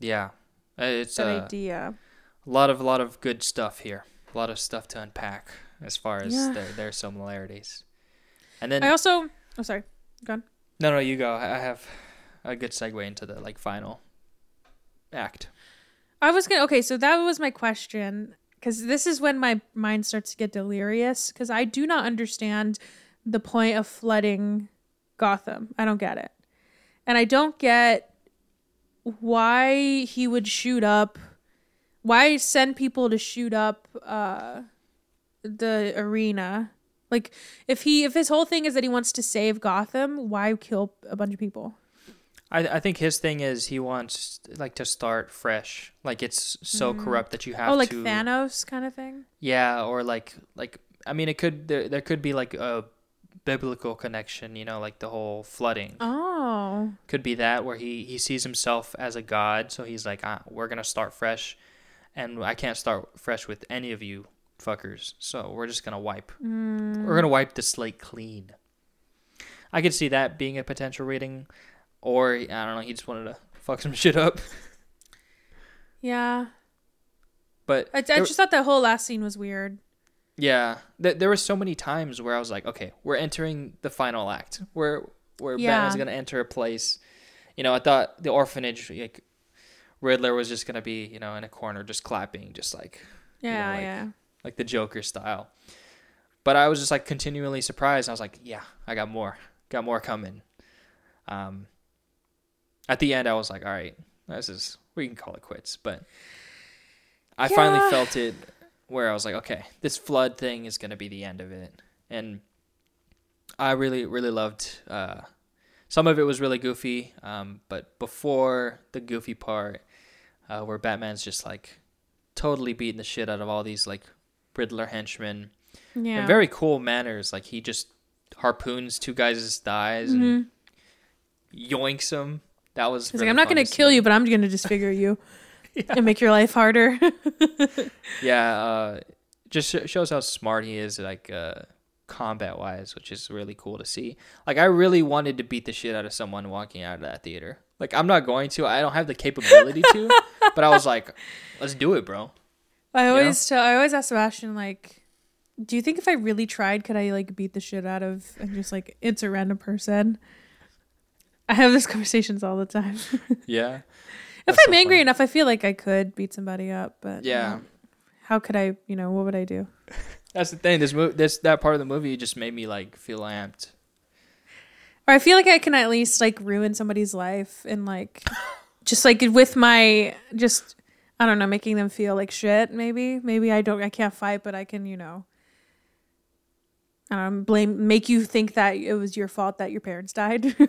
yeah 0.00 0.30
Uh, 0.78 0.84
it's 0.84 1.16
that 1.16 1.26
uh, 1.26 1.44
idea. 1.44 1.94
a 2.46 2.50
lot 2.50 2.68
of 2.70 2.80
a 2.80 2.82
lot 2.84 3.00
of 3.00 3.20
good 3.20 3.42
stuff 3.42 3.80
here 3.80 4.04
a 4.34 4.36
lot 4.38 4.50
of 4.50 4.58
stuff 4.58 4.88
to 4.88 5.00
unpack 5.00 5.48
as 5.82 5.96
far 5.96 6.20
as 6.22 6.32
Yeah. 6.34 6.52
their 6.52 6.72
their 6.72 6.92
similarities 6.92 7.84
and 8.60 8.70
then 8.72 8.82
I 8.82 8.88
also, 8.90 9.28
oh 9.58 9.62
sorry, 9.62 9.82
go 10.24 10.34
on. 10.34 10.42
no 10.80 10.90
no 10.90 10.98
you 10.98 11.16
go 11.16 11.34
I 11.34 11.58
have 11.58 11.86
a 12.44 12.54
good 12.54 12.72
segue 12.72 13.04
into 13.06 13.26
the 13.26 13.40
like 13.40 13.58
final 13.58 14.00
act 15.12 15.48
I 16.24 16.30
was 16.30 16.48
gonna 16.48 16.62
okay, 16.64 16.80
so 16.80 16.96
that 16.96 17.18
was 17.18 17.38
my 17.38 17.50
question 17.50 18.34
because 18.54 18.86
this 18.86 19.06
is 19.06 19.20
when 19.20 19.38
my 19.38 19.60
mind 19.74 20.06
starts 20.06 20.30
to 20.30 20.38
get 20.38 20.52
delirious 20.52 21.30
because 21.30 21.50
I 21.50 21.64
do 21.64 21.86
not 21.86 22.06
understand 22.06 22.78
the 23.26 23.40
point 23.40 23.76
of 23.76 23.86
flooding 23.86 24.70
Gotham. 25.18 25.74
I 25.76 25.84
don't 25.84 25.98
get 25.98 26.16
it, 26.16 26.32
and 27.06 27.18
I 27.18 27.24
don't 27.24 27.58
get 27.58 28.14
why 29.02 30.04
he 30.04 30.26
would 30.26 30.48
shoot 30.48 30.82
up. 30.82 31.18
Why 32.00 32.38
send 32.38 32.76
people 32.76 33.10
to 33.10 33.18
shoot 33.18 33.52
up 33.52 33.86
uh, 34.02 34.62
the 35.42 35.92
arena? 35.94 36.70
Like 37.10 37.32
if 37.68 37.82
he 37.82 38.04
if 38.04 38.14
his 38.14 38.28
whole 38.28 38.46
thing 38.46 38.64
is 38.64 38.72
that 38.72 38.82
he 38.82 38.88
wants 38.88 39.12
to 39.12 39.22
save 39.22 39.60
Gotham, 39.60 40.30
why 40.30 40.54
kill 40.54 40.94
a 41.06 41.16
bunch 41.16 41.34
of 41.34 41.38
people? 41.38 41.76
I, 42.50 42.60
I 42.60 42.80
think 42.80 42.98
his 42.98 43.18
thing 43.18 43.40
is 43.40 43.66
he 43.66 43.78
wants 43.78 44.40
like 44.56 44.74
to 44.76 44.84
start 44.84 45.30
fresh 45.30 45.92
like 46.04 46.22
it's 46.22 46.56
so 46.62 46.94
corrupt 46.94 47.32
that 47.32 47.46
you 47.46 47.54
have 47.54 47.68
to 47.68 47.72
oh, 47.72 47.76
like 47.76 47.90
to 47.90 48.04
Thanos 48.04 48.66
kind 48.66 48.84
of 48.84 48.94
thing. 48.94 49.24
Yeah, 49.40 49.84
or 49.84 50.02
like 50.02 50.34
like 50.54 50.78
I 51.06 51.12
mean 51.12 51.28
it 51.28 51.38
could 51.38 51.68
there 51.68 51.88
there 51.88 52.00
could 52.00 52.22
be 52.22 52.32
like 52.32 52.54
a 52.54 52.84
biblical 53.44 53.94
connection, 53.94 54.56
you 54.56 54.64
know, 54.64 54.80
like 54.80 54.98
the 55.00 55.08
whole 55.08 55.42
flooding. 55.42 55.96
Oh, 56.00 56.92
Could 57.08 57.22
be 57.22 57.34
that 57.34 57.64
where 57.64 57.76
he 57.76 58.04
he 58.04 58.18
sees 58.18 58.42
himself 58.42 58.94
as 58.98 59.16
a 59.16 59.22
god, 59.22 59.72
so 59.72 59.84
he's 59.84 60.06
like, 60.06 60.20
ah, 60.24 60.42
we're 60.48 60.68
going 60.68 60.78
to 60.78 60.84
start 60.84 61.12
fresh 61.12 61.56
and 62.16 62.42
I 62.42 62.54
can't 62.54 62.76
start 62.76 63.08
fresh 63.18 63.48
with 63.48 63.64
any 63.68 63.92
of 63.92 64.02
you 64.02 64.26
fuckers. 64.58 65.14
So 65.18 65.50
we're 65.50 65.66
just 65.66 65.84
going 65.84 65.92
to 65.94 65.98
wipe. 65.98 66.32
We're 66.40 67.04
going 67.04 67.22
to 67.22 67.28
wipe 67.28 67.54
the 67.54 67.62
slate 67.62 67.98
clean. 67.98 68.52
I 69.72 69.82
could 69.82 69.94
see 69.94 70.08
that 70.08 70.38
being 70.38 70.56
a 70.56 70.64
potential 70.64 71.04
reading 71.04 71.46
or 72.04 72.34
I 72.34 72.44
don't 72.46 72.76
know, 72.76 72.80
he 72.80 72.92
just 72.92 73.08
wanted 73.08 73.24
to 73.24 73.36
fuck 73.54 73.80
some 73.82 73.92
shit 73.92 74.16
up. 74.16 74.38
yeah. 76.00 76.46
But 77.66 77.88
I, 77.94 77.98
I 77.98 78.00
there- 78.02 78.18
just 78.18 78.36
thought 78.36 78.50
that 78.50 78.64
whole 78.64 78.80
last 78.82 79.06
scene 79.06 79.22
was 79.22 79.36
weird. 79.38 79.78
Yeah, 80.36 80.78
th- 81.00 81.18
there 81.18 81.28
were 81.28 81.36
so 81.36 81.54
many 81.54 81.74
times 81.76 82.20
where 82.20 82.34
I 82.34 82.38
was 82.40 82.50
like, 82.50 82.66
okay, 82.66 82.92
we're 83.04 83.14
entering 83.16 83.74
the 83.82 83.90
final 83.90 84.30
act. 84.30 84.62
We're 84.74 85.02
where 85.38 85.56
Yeah. 85.56 85.76
Batman's 85.76 85.96
gonna 85.96 86.10
enter 86.12 86.40
a 86.40 86.44
place. 86.44 86.98
You 87.56 87.62
know, 87.64 87.72
I 87.72 87.78
thought 87.78 88.22
the 88.22 88.30
orphanage, 88.30 88.90
like 88.90 89.20
Riddler, 90.00 90.34
was 90.34 90.48
just 90.48 90.66
gonna 90.66 90.82
be, 90.82 91.04
you 91.06 91.20
know, 91.20 91.36
in 91.36 91.44
a 91.44 91.48
corner 91.48 91.82
just 91.84 92.02
clapping, 92.02 92.52
just 92.52 92.74
like 92.74 93.00
Yeah, 93.40 93.70
like- 93.72 93.80
yeah. 93.82 94.08
like 94.42 94.56
the 94.56 94.64
Joker 94.64 95.02
style. 95.02 95.48
But 96.42 96.56
I 96.56 96.68
was 96.68 96.80
just 96.80 96.90
like 96.90 97.06
continually 97.06 97.60
surprised. 97.62 98.08
I 98.08 98.12
was 98.12 98.20
like, 98.20 98.38
yeah, 98.42 98.62
I 98.86 98.94
got 98.96 99.08
more, 99.08 99.38
got 99.70 99.84
more 99.84 100.00
coming. 100.00 100.42
Um, 101.28 101.68
at 102.88 102.98
the 102.98 103.14
end, 103.14 103.28
I 103.28 103.34
was 103.34 103.50
like, 103.50 103.64
all 103.64 103.72
right, 103.72 103.96
this 104.28 104.48
is 104.48 104.78
we 104.94 105.06
can 105.06 105.16
call 105.16 105.34
it 105.34 105.42
quits. 105.42 105.76
But 105.76 106.02
I 107.36 107.48
finally 107.48 107.90
felt 107.90 108.16
it 108.16 108.34
where 108.86 109.10
I 109.10 109.12
was 109.12 109.24
like, 109.24 109.34
okay, 109.36 109.64
this 109.80 109.96
flood 109.96 110.36
thing 110.38 110.66
is 110.66 110.78
gonna 110.78 110.96
be 110.96 111.08
the 111.08 111.24
end 111.24 111.40
of 111.40 111.50
it, 111.52 111.80
and 112.10 112.40
I 113.58 113.72
really, 113.72 114.04
really 114.06 114.30
loved. 114.30 114.78
Uh, 114.88 115.22
some 115.88 116.06
of 116.06 116.18
it 116.18 116.22
was 116.24 116.40
really 116.40 116.58
goofy, 116.58 117.12
um, 117.22 117.60
but 117.68 117.98
before 117.98 118.80
the 118.92 119.00
goofy 119.00 119.34
part, 119.34 119.82
uh, 120.48 120.62
where 120.62 120.78
Batman's 120.78 121.22
just 121.22 121.46
like 121.46 121.78
totally 122.34 122.72
beating 122.72 122.98
the 122.98 123.04
shit 123.04 123.28
out 123.28 123.40
of 123.40 123.48
all 123.48 123.62
these 123.62 123.86
like 123.86 124.02
Riddler 124.56 124.86
henchmen 124.86 125.50
Yeah. 125.94 126.20
in 126.22 126.26
very 126.26 126.48
cool 126.48 126.80
manners. 126.80 127.32
Like 127.32 127.44
he 127.44 127.60
just 127.60 127.88
harpoons 128.36 128.98
two 128.98 129.14
guys' 129.14 129.58
thighs 129.58 130.10
Mhm. 130.12 130.16
and 130.22 130.46
yoinks 131.54 132.10
them. 132.10 132.40
That 132.74 132.90
was. 132.90 133.12
Really 133.12 133.26
like, 133.26 133.30
I'm 133.30 133.36
not 133.36 133.48
gonna 133.48 133.64
to 133.64 133.70
kill 133.70 133.90
you, 133.90 134.02
but 134.02 134.12
I'm 134.12 134.24
gonna 134.24 134.48
disfigure 134.48 134.90
you 134.90 135.18
and 135.88 136.04
make 136.04 136.20
your 136.20 136.30
life 136.30 136.54
harder. 136.54 136.98
Yeah, 138.22 138.64
uh, 138.64 139.00
just 139.50 139.88
shows 139.88 140.10
how 140.10 140.20
smart 140.20 140.64
he 140.64 140.76
is, 140.76 140.98
like 140.98 141.30
uh, 141.30 141.54
combat 142.06 142.58
wise, 142.58 142.94
which 142.94 143.10
is 143.10 143.30
really 143.30 143.54
cool 143.54 143.78
to 143.78 143.84
see. 143.84 144.16
Like 144.46 144.58
I 144.58 144.64
really 144.64 145.02
wanted 145.02 145.38
to 145.38 145.44
beat 145.44 145.64
the 145.64 145.72
shit 145.72 145.94
out 145.94 146.04
of 146.04 146.12
someone 146.12 146.50
walking 146.50 146.82
out 146.82 146.96
of 146.96 147.00
that 147.00 147.22
theater. 147.22 147.58
Like 147.78 147.94
I'm 147.94 148.06
not 148.06 148.26
going 148.26 148.50
to. 148.50 148.66
I 148.66 148.80
don't 148.80 148.92
have 148.92 149.06
the 149.06 149.14
capability 149.14 149.82
to, 149.92 150.08
but 150.54 150.64
I 150.64 150.68
was 150.68 150.86
like, 150.86 151.14
let's 151.60 151.74
do 151.74 151.94
it, 151.94 152.06
bro. 152.06 152.30
I 152.92 153.04
know? 153.04 153.16
always 153.16 153.44
tell, 153.46 153.62
I 153.62 153.74
always 153.74 153.92
ask 153.92 154.08
Sebastian 154.08 154.54
like, 154.54 155.02
do 155.64 155.76
you 155.76 155.82
think 155.82 155.98
if 155.98 156.08
I 156.08 156.12
really 156.12 156.46
tried, 156.46 156.84
could 156.84 156.96
I 156.96 157.10
like 157.10 157.34
beat 157.34 157.52
the 157.52 157.60
shit 157.60 157.84
out 157.84 158.02
of 158.02 158.36
and 158.38 158.54
just 158.54 158.72
like 158.72 158.96
it's 159.00 159.22
a 159.22 159.30
random 159.30 159.58
person? 159.58 160.18
I 161.48 161.54
have 161.54 161.72
these 161.72 161.86
conversations 161.86 162.42
all 162.42 162.56
the 162.56 162.66
time. 162.66 162.96
Yeah. 163.46 163.80
if 164.46 164.56
I'm 164.58 164.72
so 164.72 164.72
angry 164.72 164.96
funny. 164.96 165.00
enough, 165.02 165.20
I 165.20 165.26
feel 165.26 165.46
like 165.46 165.64
I 165.64 165.72
could 165.72 166.14
beat 166.14 166.32
somebody 166.34 166.70
up, 166.70 166.96
but 167.00 167.24
Yeah. 167.24 167.60
how 168.24 168.38
could 168.38 168.56
I? 168.56 168.76
You 168.86 168.96
know, 168.96 169.10
what 169.10 169.24
would 169.26 169.34
I 169.34 169.44
do? 169.44 169.66
That's 170.34 170.50
the 170.50 170.56
thing. 170.56 170.80
This 170.80 170.92
mo- 170.92 171.12
this 171.12 171.38
that 171.38 171.60
part 171.60 171.74
of 171.74 171.78
the 171.78 171.84
movie 171.84 172.16
just 172.16 172.36
made 172.36 172.52
me 172.54 172.66
like 172.66 172.96
feel 172.96 173.20
amped. 173.20 173.70
Or 175.06 175.14
I 175.14 175.18
feel 175.18 175.36
like 175.36 175.46
I 175.46 175.58
can 175.58 175.74
at 175.74 175.90
least 175.90 176.20
like 176.20 176.38
ruin 176.40 176.74
somebody's 176.74 177.12
life 177.14 177.64
and 177.68 177.84
like 177.86 178.22
just 178.84 179.04
like 179.04 179.20
with 179.20 179.54
my 179.54 180.14
just 180.34 180.76
I 181.20 181.26
don't 181.26 181.38
know, 181.38 181.46
making 181.46 181.76
them 181.76 181.88
feel 181.88 182.14
like 182.16 182.30
shit 182.30 182.72
maybe. 182.72 183.20
Maybe 183.20 183.52
I 183.52 183.62
don't 183.62 183.82
I 183.82 183.90
can't 183.90 184.14
fight, 184.14 184.42
but 184.42 184.54
I 184.54 184.64
can, 184.64 184.86
you 184.86 184.96
know, 184.96 185.24
I 187.20 187.28
blame 187.30 187.86
make 187.86 188.08
you 188.08 188.24
think 188.24 188.54
that 188.54 188.76
it 188.76 188.94
was 188.94 189.16
your 189.16 189.28
fault 189.28 189.58
that 189.58 189.70
your 189.72 189.80
parents 189.80 190.12
died. 190.12 190.56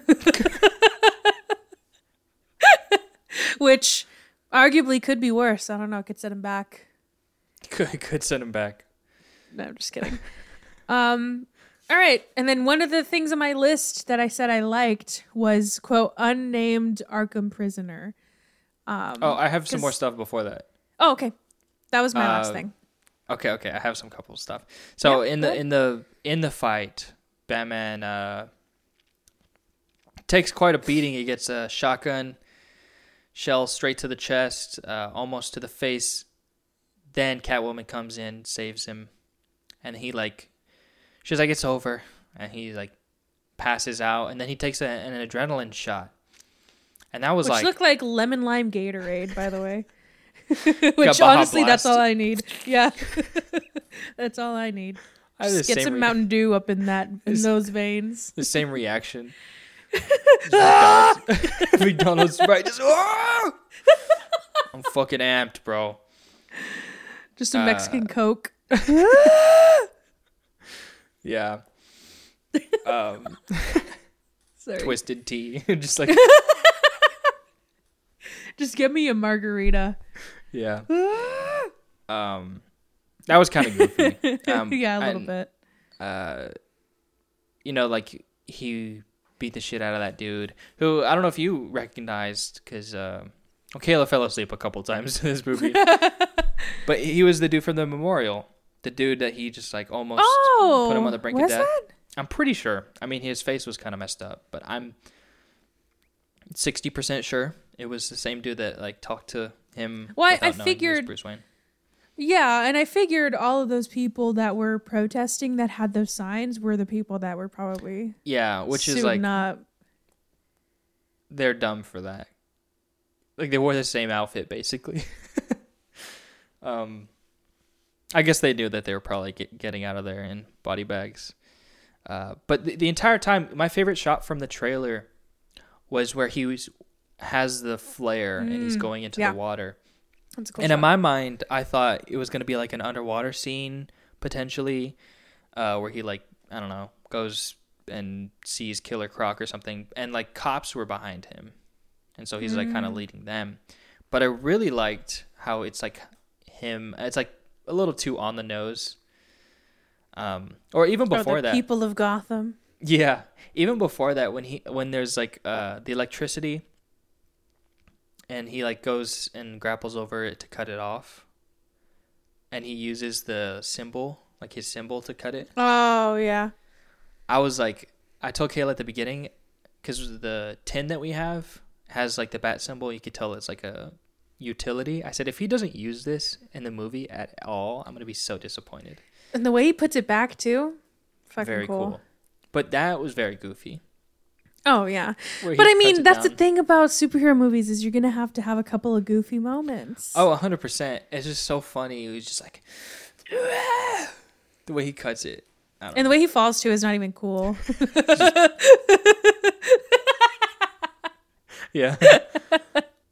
Which 3.57 4.05
arguably 4.53 5.01
could 5.01 5.19
be 5.19 5.31
worse. 5.31 5.69
I 5.69 5.77
don't 5.77 5.89
know, 5.89 5.99
it 5.99 6.05
could 6.05 6.19
set 6.19 6.31
him 6.31 6.41
back. 6.41 6.87
Could 7.71 7.99
could 7.99 8.23
send 8.23 8.43
him 8.43 8.51
back. 8.51 8.85
No, 9.51 9.63
I'm 9.63 9.75
just 9.75 9.91
kidding. 9.91 10.19
um, 10.87 11.47
all 11.89 11.97
right, 11.97 12.23
and 12.37 12.47
then 12.47 12.63
one 12.63 12.81
of 12.81 12.91
the 12.91 13.03
things 13.03 13.31
on 13.31 13.39
my 13.39 13.53
list 13.53 14.05
that 14.07 14.19
I 14.19 14.27
said 14.27 14.51
I 14.51 14.59
liked 14.59 15.23
was 15.33 15.79
quote 15.79 16.13
unnamed 16.17 17.01
Arkham 17.11 17.49
prisoner. 17.49 18.13
Um, 18.85 19.15
Oh, 19.21 19.33
I 19.33 19.47
have 19.47 19.67
some 19.67 19.81
more 19.81 19.91
stuff 19.91 20.15
before 20.15 20.43
that. 20.43 20.67
oh, 20.99 21.13
okay, 21.13 21.31
that 21.91 22.01
was 22.01 22.13
my 22.13 22.27
last 22.27 22.49
Uh, 22.49 22.53
thing. 22.53 22.73
Okay, 23.29 23.49
okay, 23.51 23.71
I 23.71 23.79
have 23.79 23.97
some 23.97 24.09
couple 24.09 24.33
of 24.33 24.39
stuff. 24.39 24.63
So 24.95 25.21
Yeah, 25.23 25.33
in 25.33 25.41
the 25.41 25.47
ahead. 25.47 25.59
in 25.59 25.69
the 25.69 26.05
in 26.23 26.41
the 26.41 26.51
fight, 26.51 27.13
Batman 27.47 28.03
uh 28.03 28.47
takes 30.27 30.51
quite 30.51 30.75
a 30.75 30.79
beating. 30.79 31.13
He 31.13 31.23
gets 31.23 31.49
a 31.49 31.67
shotgun 31.69 32.37
shell 33.33 33.67
straight 33.67 33.97
to 33.99 34.07
the 34.07 34.15
chest, 34.15 34.79
uh, 34.87 35.11
almost 35.13 35.53
to 35.55 35.59
the 35.59 35.67
face. 35.67 36.25
Then 37.13 37.39
Catwoman 37.39 37.87
comes 37.87 38.17
in, 38.17 38.45
saves 38.45 38.85
him, 38.85 39.09
and 39.83 39.97
he 39.97 40.11
like 40.11 40.49
she's 41.23 41.39
like 41.39 41.49
it's 41.49 41.65
over, 41.65 42.03
and 42.35 42.51
he 42.51 42.73
like 42.73 42.91
passes 43.57 44.01
out, 44.01 44.27
and 44.27 44.39
then 44.39 44.47
he 44.49 44.55
takes 44.55 44.81
a, 44.81 44.87
an 44.87 45.27
adrenaline 45.27 45.73
shot, 45.73 46.11
and 47.13 47.23
that 47.23 47.31
was 47.35 47.47
Which 47.47 47.53
like 47.53 47.63
looked 47.63 47.81
like 47.81 48.01
lemon 48.01 48.41
lime 48.43 48.69
Gatorade, 48.71 49.33
by 49.33 49.49
the 49.49 49.61
way. 49.61 49.85
Which 50.95 51.21
honestly, 51.21 51.63
that's 51.63 51.85
all 51.85 51.97
I 51.97 52.13
need. 52.13 52.43
Yeah, 52.65 52.91
that's 54.17 54.37
all 54.39 54.55
I 54.55 54.71
need. 54.71 54.97
I 55.39 55.49
Just 55.49 55.67
get 55.67 55.81
some 55.83 55.95
re- 55.95 55.99
Mountain 55.99 56.27
Dew 56.27 56.53
up 56.53 56.69
in 56.69 56.85
that 56.85 57.09
in 57.25 57.41
those 57.41 57.69
veins. 57.69 58.31
the 58.35 58.43
same 58.43 58.69
reaction. 58.71 59.33
McDonald's, 60.51 61.79
McDonald's 61.79 62.37
Sprite. 62.37 62.65
Just, 62.65 62.81
"Ah!" 62.83 63.51
I'm 64.73 64.83
fucking 64.83 65.19
amped, 65.19 65.63
bro. 65.63 65.97
Just 67.37 67.55
a 67.55 67.59
Uh, 67.59 67.65
Mexican 67.65 68.07
Coke. 68.07 68.51
Yeah. 71.23 71.61
Um, 72.85 73.25
Sorry. 74.57 74.79
twisted 74.79 75.25
tea, 75.25 75.63
just 75.67 75.97
like 75.99 76.09
Just 78.57 78.75
give 78.75 78.91
me 78.91 79.07
a 79.09 79.13
margarita. 79.13 79.97
Yeah. 80.51 80.81
Um, 82.07 82.61
that 83.27 83.37
was 83.37 83.49
kind 83.49 83.67
of 83.67 83.77
goofy. 83.77 84.39
Um, 84.51 84.71
yeah, 84.71 84.97
a 84.97 84.99
little 84.99 85.15
and, 85.17 85.27
bit. 85.27 85.51
Uh, 85.99 86.49
you 87.63 87.73
know, 87.73 87.87
like 87.87 88.25
he 88.45 89.01
beat 89.39 89.53
the 89.53 89.59
shit 89.59 89.81
out 89.81 89.93
of 89.93 89.99
that 89.99 90.17
dude 90.17 90.53
who 90.77 91.03
I 91.03 91.13
don't 91.13 91.21
know 91.21 91.27
if 91.27 91.39
you 91.39 91.67
recognized 91.67 92.61
because 92.63 92.93
uh, 92.93 93.23
well, 93.73 93.81
Kayla 93.81 94.07
fell 94.07 94.23
asleep 94.23 94.51
a 94.51 94.57
couple 94.57 94.83
times 94.83 95.21
in 95.23 95.29
this 95.29 95.45
movie, 95.45 95.73
but 96.85 96.99
he 96.99 97.23
was 97.23 97.39
the 97.39 97.49
dude 97.49 97.63
from 97.63 97.75
the 97.75 97.85
memorial, 97.85 98.47
the 98.83 98.91
dude 98.91 99.19
that 99.19 99.33
he 99.33 99.49
just 99.49 99.73
like 99.73 99.91
almost 99.91 100.21
Oh, 100.23 100.85
put 100.89 100.97
him 100.97 101.05
on 101.05 101.11
the 101.11 101.17
brink 101.17 101.39
of 101.41 101.49
death. 101.49 101.61
that? 101.61 101.93
I'm 102.17 102.27
pretty 102.27 102.53
sure. 102.53 102.87
I 103.01 103.07
mean, 103.07 103.21
his 103.21 103.41
face 103.41 103.65
was 103.65 103.77
kind 103.77 103.93
of 103.93 103.99
messed 103.99 104.21
up, 104.21 104.45
but 104.51 104.61
I'm 104.65 104.95
sixty 106.53 106.89
percent 106.89 107.25
sure 107.25 107.55
it 107.77 107.85
was 107.87 108.09
the 108.09 108.15
same 108.15 108.41
dude 108.41 108.57
that 108.57 108.79
like 108.81 109.01
talked 109.01 109.29
to 109.31 109.51
him. 109.75 110.11
Well, 110.15 110.27
I- 110.31 110.35
I 110.35 110.37
knowing 110.39 110.53
he 110.53 110.57
was 110.59 110.63
figured- 110.65 111.05
Bruce 111.05 111.23
Wayne. 111.23 111.39
Yeah, 112.17 112.65
and 112.65 112.77
I 112.77 112.85
figured 112.85 113.35
all 113.35 113.61
of 113.61 113.67
those 113.67 113.89
people 113.89 114.31
that 114.33 114.55
were 114.55 114.79
protesting 114.79 115.57
that 115.57 115.71
had 115.71 115.93
those 115.93 116.13
signs 116.13 116.61
were 116.61 116.77
the 116.77 116.85
people 116.85 117.19
that 117.19 117.35
were 117.35 117.49
probably 117.49 118.13
Yeah, 118.23 118.63
which 118.63 118.87
is 118.87 119.03
like 119.03 119.21
up. 119.21 119.59
they're 121.29 121.53
dumb 121.53 121.83
for 121.83 121.99
that. 122.01 122.29
Like 123.37 123.51
they 123.51 123.57
wore 123.57 123.73
the 123.73 123.83
same 123.83 124.11
outfit 124.11 124.47
basically. 124.47 125.03
um, 126.63 127.09
I 128.13 128.21
guess 128.21 128.39
they 128.39 128.53
knew 128.53 128.69
that 128.69 128.85
they 128.85 128.93
were 128.93 128.99
probably 129.01 129.33
get, 129.33 129.57
getting 129.57 129.83
out 129.83 129.97
of 129.97 130.05
there 130.05 130.23
in 130.23 130.45
body 130.63 130.83
bags. 130.83 131.33
Uh, 132.05 132.35
but 132.47 132.63
the, 132.65 132.75
the 132.75 132.87
entire 132.87 133.17
time, 133.17 133.49
my 133.55 133.67
favorite 133.67 133.97
shot 133.97 134.25
from 134.25 134.39
the 134.39 134.47
trailer 134.47 135.07
was 135.89 136.15
where 136.15 136.27
he 136.27 136.45
was 136.45 136.69
has 137.19 137.61
the 137.61 137.77
flare 137.77 138.39
and 138.39 138.61
he's 138.61 138.75
Mm, 138.77 138.79
going 138.81 139.03
into 139.03 139.21
yeah. 139.21 139.31
the 139.31 139.37
water. 139.37 139.77
That's 140.35 140.51
cool 140.51 140.63
and 140.63 140.71
in 140.73 140.79
my 140.81 140.95
mind, 140.97 141.43
I 141.49 141.63
thought 141.63 142.03
it 142.07 142.17
was 142.17 142.29
gonna 142.29 142.45
be 142.45 142.57
like 142.57 142.73
an 142.73 142.81
underwater 142.81 143.31
scene 143.33 143.89
potentially, 144.19 144.97
uh, 145.55 145.77
where 145.79 145.89
he 145.91 146.01
like 146.01 146.23
I 146.51 146.59
don't 146.59 146.69
know 146.69 146.91
goes 147.09 147.55
and 147.87 148.31
sees 148.43 148.79
Killer 148.79 149.07
Croc 149.07 149.39
or 149.39 149.45
something, 149.45 149.87
and 149.95 150.11
like 150.11 150.33
cops 150.33 150.75
were 150.75 150.85
behind 150.85 151.25
him, 151.25 151.53
and 152.17 152.27
so 152.27 152.39
he's 152.39 152.55
like 152.55 152.71
kind 152.71 152.85
of 152.85 152.91
Mm. 152.93 152.95
leading 152.95 153.25
them. 153.25 153.59
But 154.11 154.21
I 154.23 154.25
really 154.25 154.69
liked 154.69 155.25
how 155.37 155.61
it's 155.63 155.81
like 155.81 156.01
him. 156.45 156.95
It's 156.97 157.15
like 157.17 157.31
a 157.67 157.73
little 157.73 157.93
too 157.93 158.17
on 158.17 158.35
the 158.35 158.43
nose. 158.43 158.97
Um, 160.17 160.55
or 160.73 160.85
even 160.87 161.07
Or 161.11 161.17
before 161.17 161.35
the 161.37 161.49
that, 161.49 161.53
people 161.53 161.83
of 161.83 161.93
Gotham. 161.95 162.55
yeah, 162.79 163.21
even 163.53 163.77
before 163.77 164.13
that, 164.13 164.33
when 164.33 164.43
he 164.45 164.61
when 164.67 164.91
there's 164.91 165.17
like 165.17 165.39
uh 165.45 165.79
the 165.83 165.91
electricity, 165.91 166.61
and 168.29 168.49
he 168.49 168.63
like 168.63 168.81
goes 168.81 169.29
and 169.33 169.59
grapples 169.59 169.95
over 169.95 170.23
it 170.23 170.39
to 170.41 170.47
cut 170.47 170.69
it 170.69 170.79
off, 170.79 171.25
and 172.51 172.65
he 172.65 172.73
uses 172.73 173.23
the 173.23 173.61
symbol 173.61 174.25
like 174.41 174.53
his 174.53 174.67
symbol 174.67 175.01
to 175.01 175.13
cut 175.13 175.35
it. 175.35 175.49
Oh 175.57 176.15
yeah. 176.15 176.51
I 177.27 177.39
was 177.39 177.57
like, 177.57 177.89
I 178.21 178.31
told 178.31 178.51
Kayla 178.51 178.71
at 178.71 178.77
the 178.77 178.83
beginning, 178.83 179.29
because 179.81 180.19
the 180.19 180.57
tin 180.65 180.87
that 180.87 180.99
we 181.01 181.11
have 181.11 181.61
has 181.89 182.17
like 182.17 182.31
the 182.31 182.39
bat 182.39 182.61
symbol. 182.61 182.91
You 182.91 182.99
could 182.99 183.13
tell 183.13 183.33
it's 183.33 183.49
like 183.49 183.63
a 183.63 183.93
utility. 184.37 185.03
I 185.03 185.11
said 185.11 185.27
if 185.27 185.39
he 185.39 185.47
doesn't 185.47 185.75
use 185.75 186.03
this 186.03 186.37
in 186.53 186.63
the 186.63 186.71
movie 186.71 187.09
at 187.09 187.33
all, 187.45 187.83
I'm 187.85 187.93
gonna 187.93 188.05
be 188.05 188.13
so 188.13 188.37
disappointed. 188.37 189.01
And 189.33 189.45
the 189.45 189.51
way 189.51 189.63
he 189.65 189.73
puts 189.73 189.95
it 189.95 190.07
back 190.07 190.37
too. 190.37 190.75
Fucking 191.29 191.45
very 191.45 191.67
cool. 191.67 191.77
cool. 191.77 192.01
But 192.51 192.71
that 192.71 192.99
was 192.99 193.13
very 193.13 193.35
goofy. 193.35 193.81
Oh 194.65 194.85
yeah. 194.85 195.13
But 195.43 195.59
I 195.67 195.73
mean, 195.75 196.01
that's 196.03 196.23
the 196.27 196.35
thing 196.35 196.57
about 196.57 196.89
superhero 196.89 197.37
movies 197.37 197.69
is 197.69 197.83
you're 197.83 197.91
gonna 197.91 198.09
have 198.09 198.33
to 198.33 198.41
have 198.41 198.57
a 198.57 198.63
couple 198.63 198.95
of 198.95 199.05
goofy 199.05 199.37
moments. 199.39 200.11
Oh, 200.15 200.35
100%. 200.41 201.01
It's 201.11 201.25
just 201.27 201.43
so 201.43 201.61
funny. 201.61 202.05
It 202.05 202.09
was 202.09 202.25
just 202.25 202.41
like 202.41 202.63
the 204.65 204.73
way 204.73 204.85
he 204.85 204.93
cuts 204.93 205.25
it. 205.25 205.45
And 205.81 206.03
the 206.05 206.09
way 206.09 206.17
he 206.19 206.25
falls 206.25 206.61
too 206.61 206.71
is 206.71 206.81
not 206.81 206.95
even 206.95 207.11
cool. 207.13 207.55
Yeah. 211.73 211.97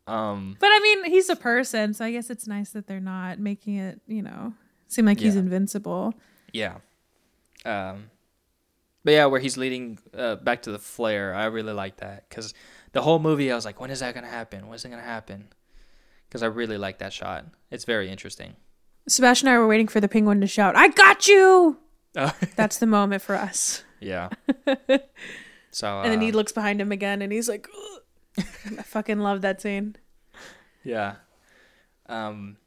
um 0.08 0.56
But 0.60 0.68
I 0.68 0.80
mean, 0.82 1.04
he's 1.12 1.30
a 1.30 1.36
person, 1.36 1.94
so 1.94 2.06
I 2.06 2.12
guess 2.12 2.30
it's 2.30 2.48
nice 2.48 2.70
that 2.72 2.88
they're 2.88 3.02
not 3.02 3.38
making 3.38 3.76
it, 3.76 4.00
you 4.08 4.22
know, 4.22 4.54
seem 4.88 5.06
like 5.06 5.20
he's 5.20 5.36
invincible. 5.36 6.14
yeah. 6.54 6.78
Um 7.66 8.10
but 9.04 9.12
yeah, 9.12 9.26
where 9.26 9.40
he's 9.40 9.58
leading 9.58 10.00
uh, 10.18 10.36
back 10.36 10.62
to 10.64 10.72
the 10.72 10.80
flare, 10.80 11.34
I 11.36 11.46
really 11.46 11.74
like 11.74 11.98
that 11.98 12.30
cuz 12.30 12.54
the 12.92 13.02
whole 13.02 13.20
movie 13.20 13.52
I 13.52 13.56
was 13.56 13.66
like 13.66 13.80
when 13.80 13.90
is 13.92 14.00
that 14.02 14.14
going 14.14 14.24
to 14.26 14.30
happen? 14.30 14.68
When's 14.68 14.86
it 14.86 14.90
going 14.90 15.02
to 15.02 15.08
happen? 15.08 15.50
Cuz 16.30 16.44
I 16.44 16.48
really 16.48 16.78
like 16.78 16.98
that 17.00 17.14
shot. 17.14 17.46
It's 17.72 17.86
very 17.86 18.10
interesting. 18.10 18.56
Sebastian 19.08 19.48
and 19.50 19.56
I 19.56 19.60
were 19.60 19.68
waiting 19.68 19.88
for 19.88 20.00
the 20.00 20.08
penguin 20.08 20.40
to 20.42 20.48
shout, 20.48 20.76
"I 20.76 20.88
got 20.88 21.28
you!" 21.28 21.78
Uh, 22.16 22.32
That's 22.56 22.78
the 22.78 22.86
moment 22.88 23.22
for 23.22 23.36
us. 23.36 23.84
yeah. 24.00 24.30
So 25.72 25.88
uh, 25.88 26.04
And 26.04 26.12
then 26.14 26.22
he 26.22 26.32
looks 26.32 26.52
behind 26.52 26.80
him 26.80 26.92
again, 26.92 27.22
and 27.24 27.34
he's 27.34 27.50
like, 27.50 27.68
"Ugh." 27.76 28.02
"I 28.78 28.84
fucking 28.84 29.20
love 29.20 29.42
that 29.42 29.60
scene." 29.60 29.96
Yeah. 30.84 31.16
Um. 32.08 32.58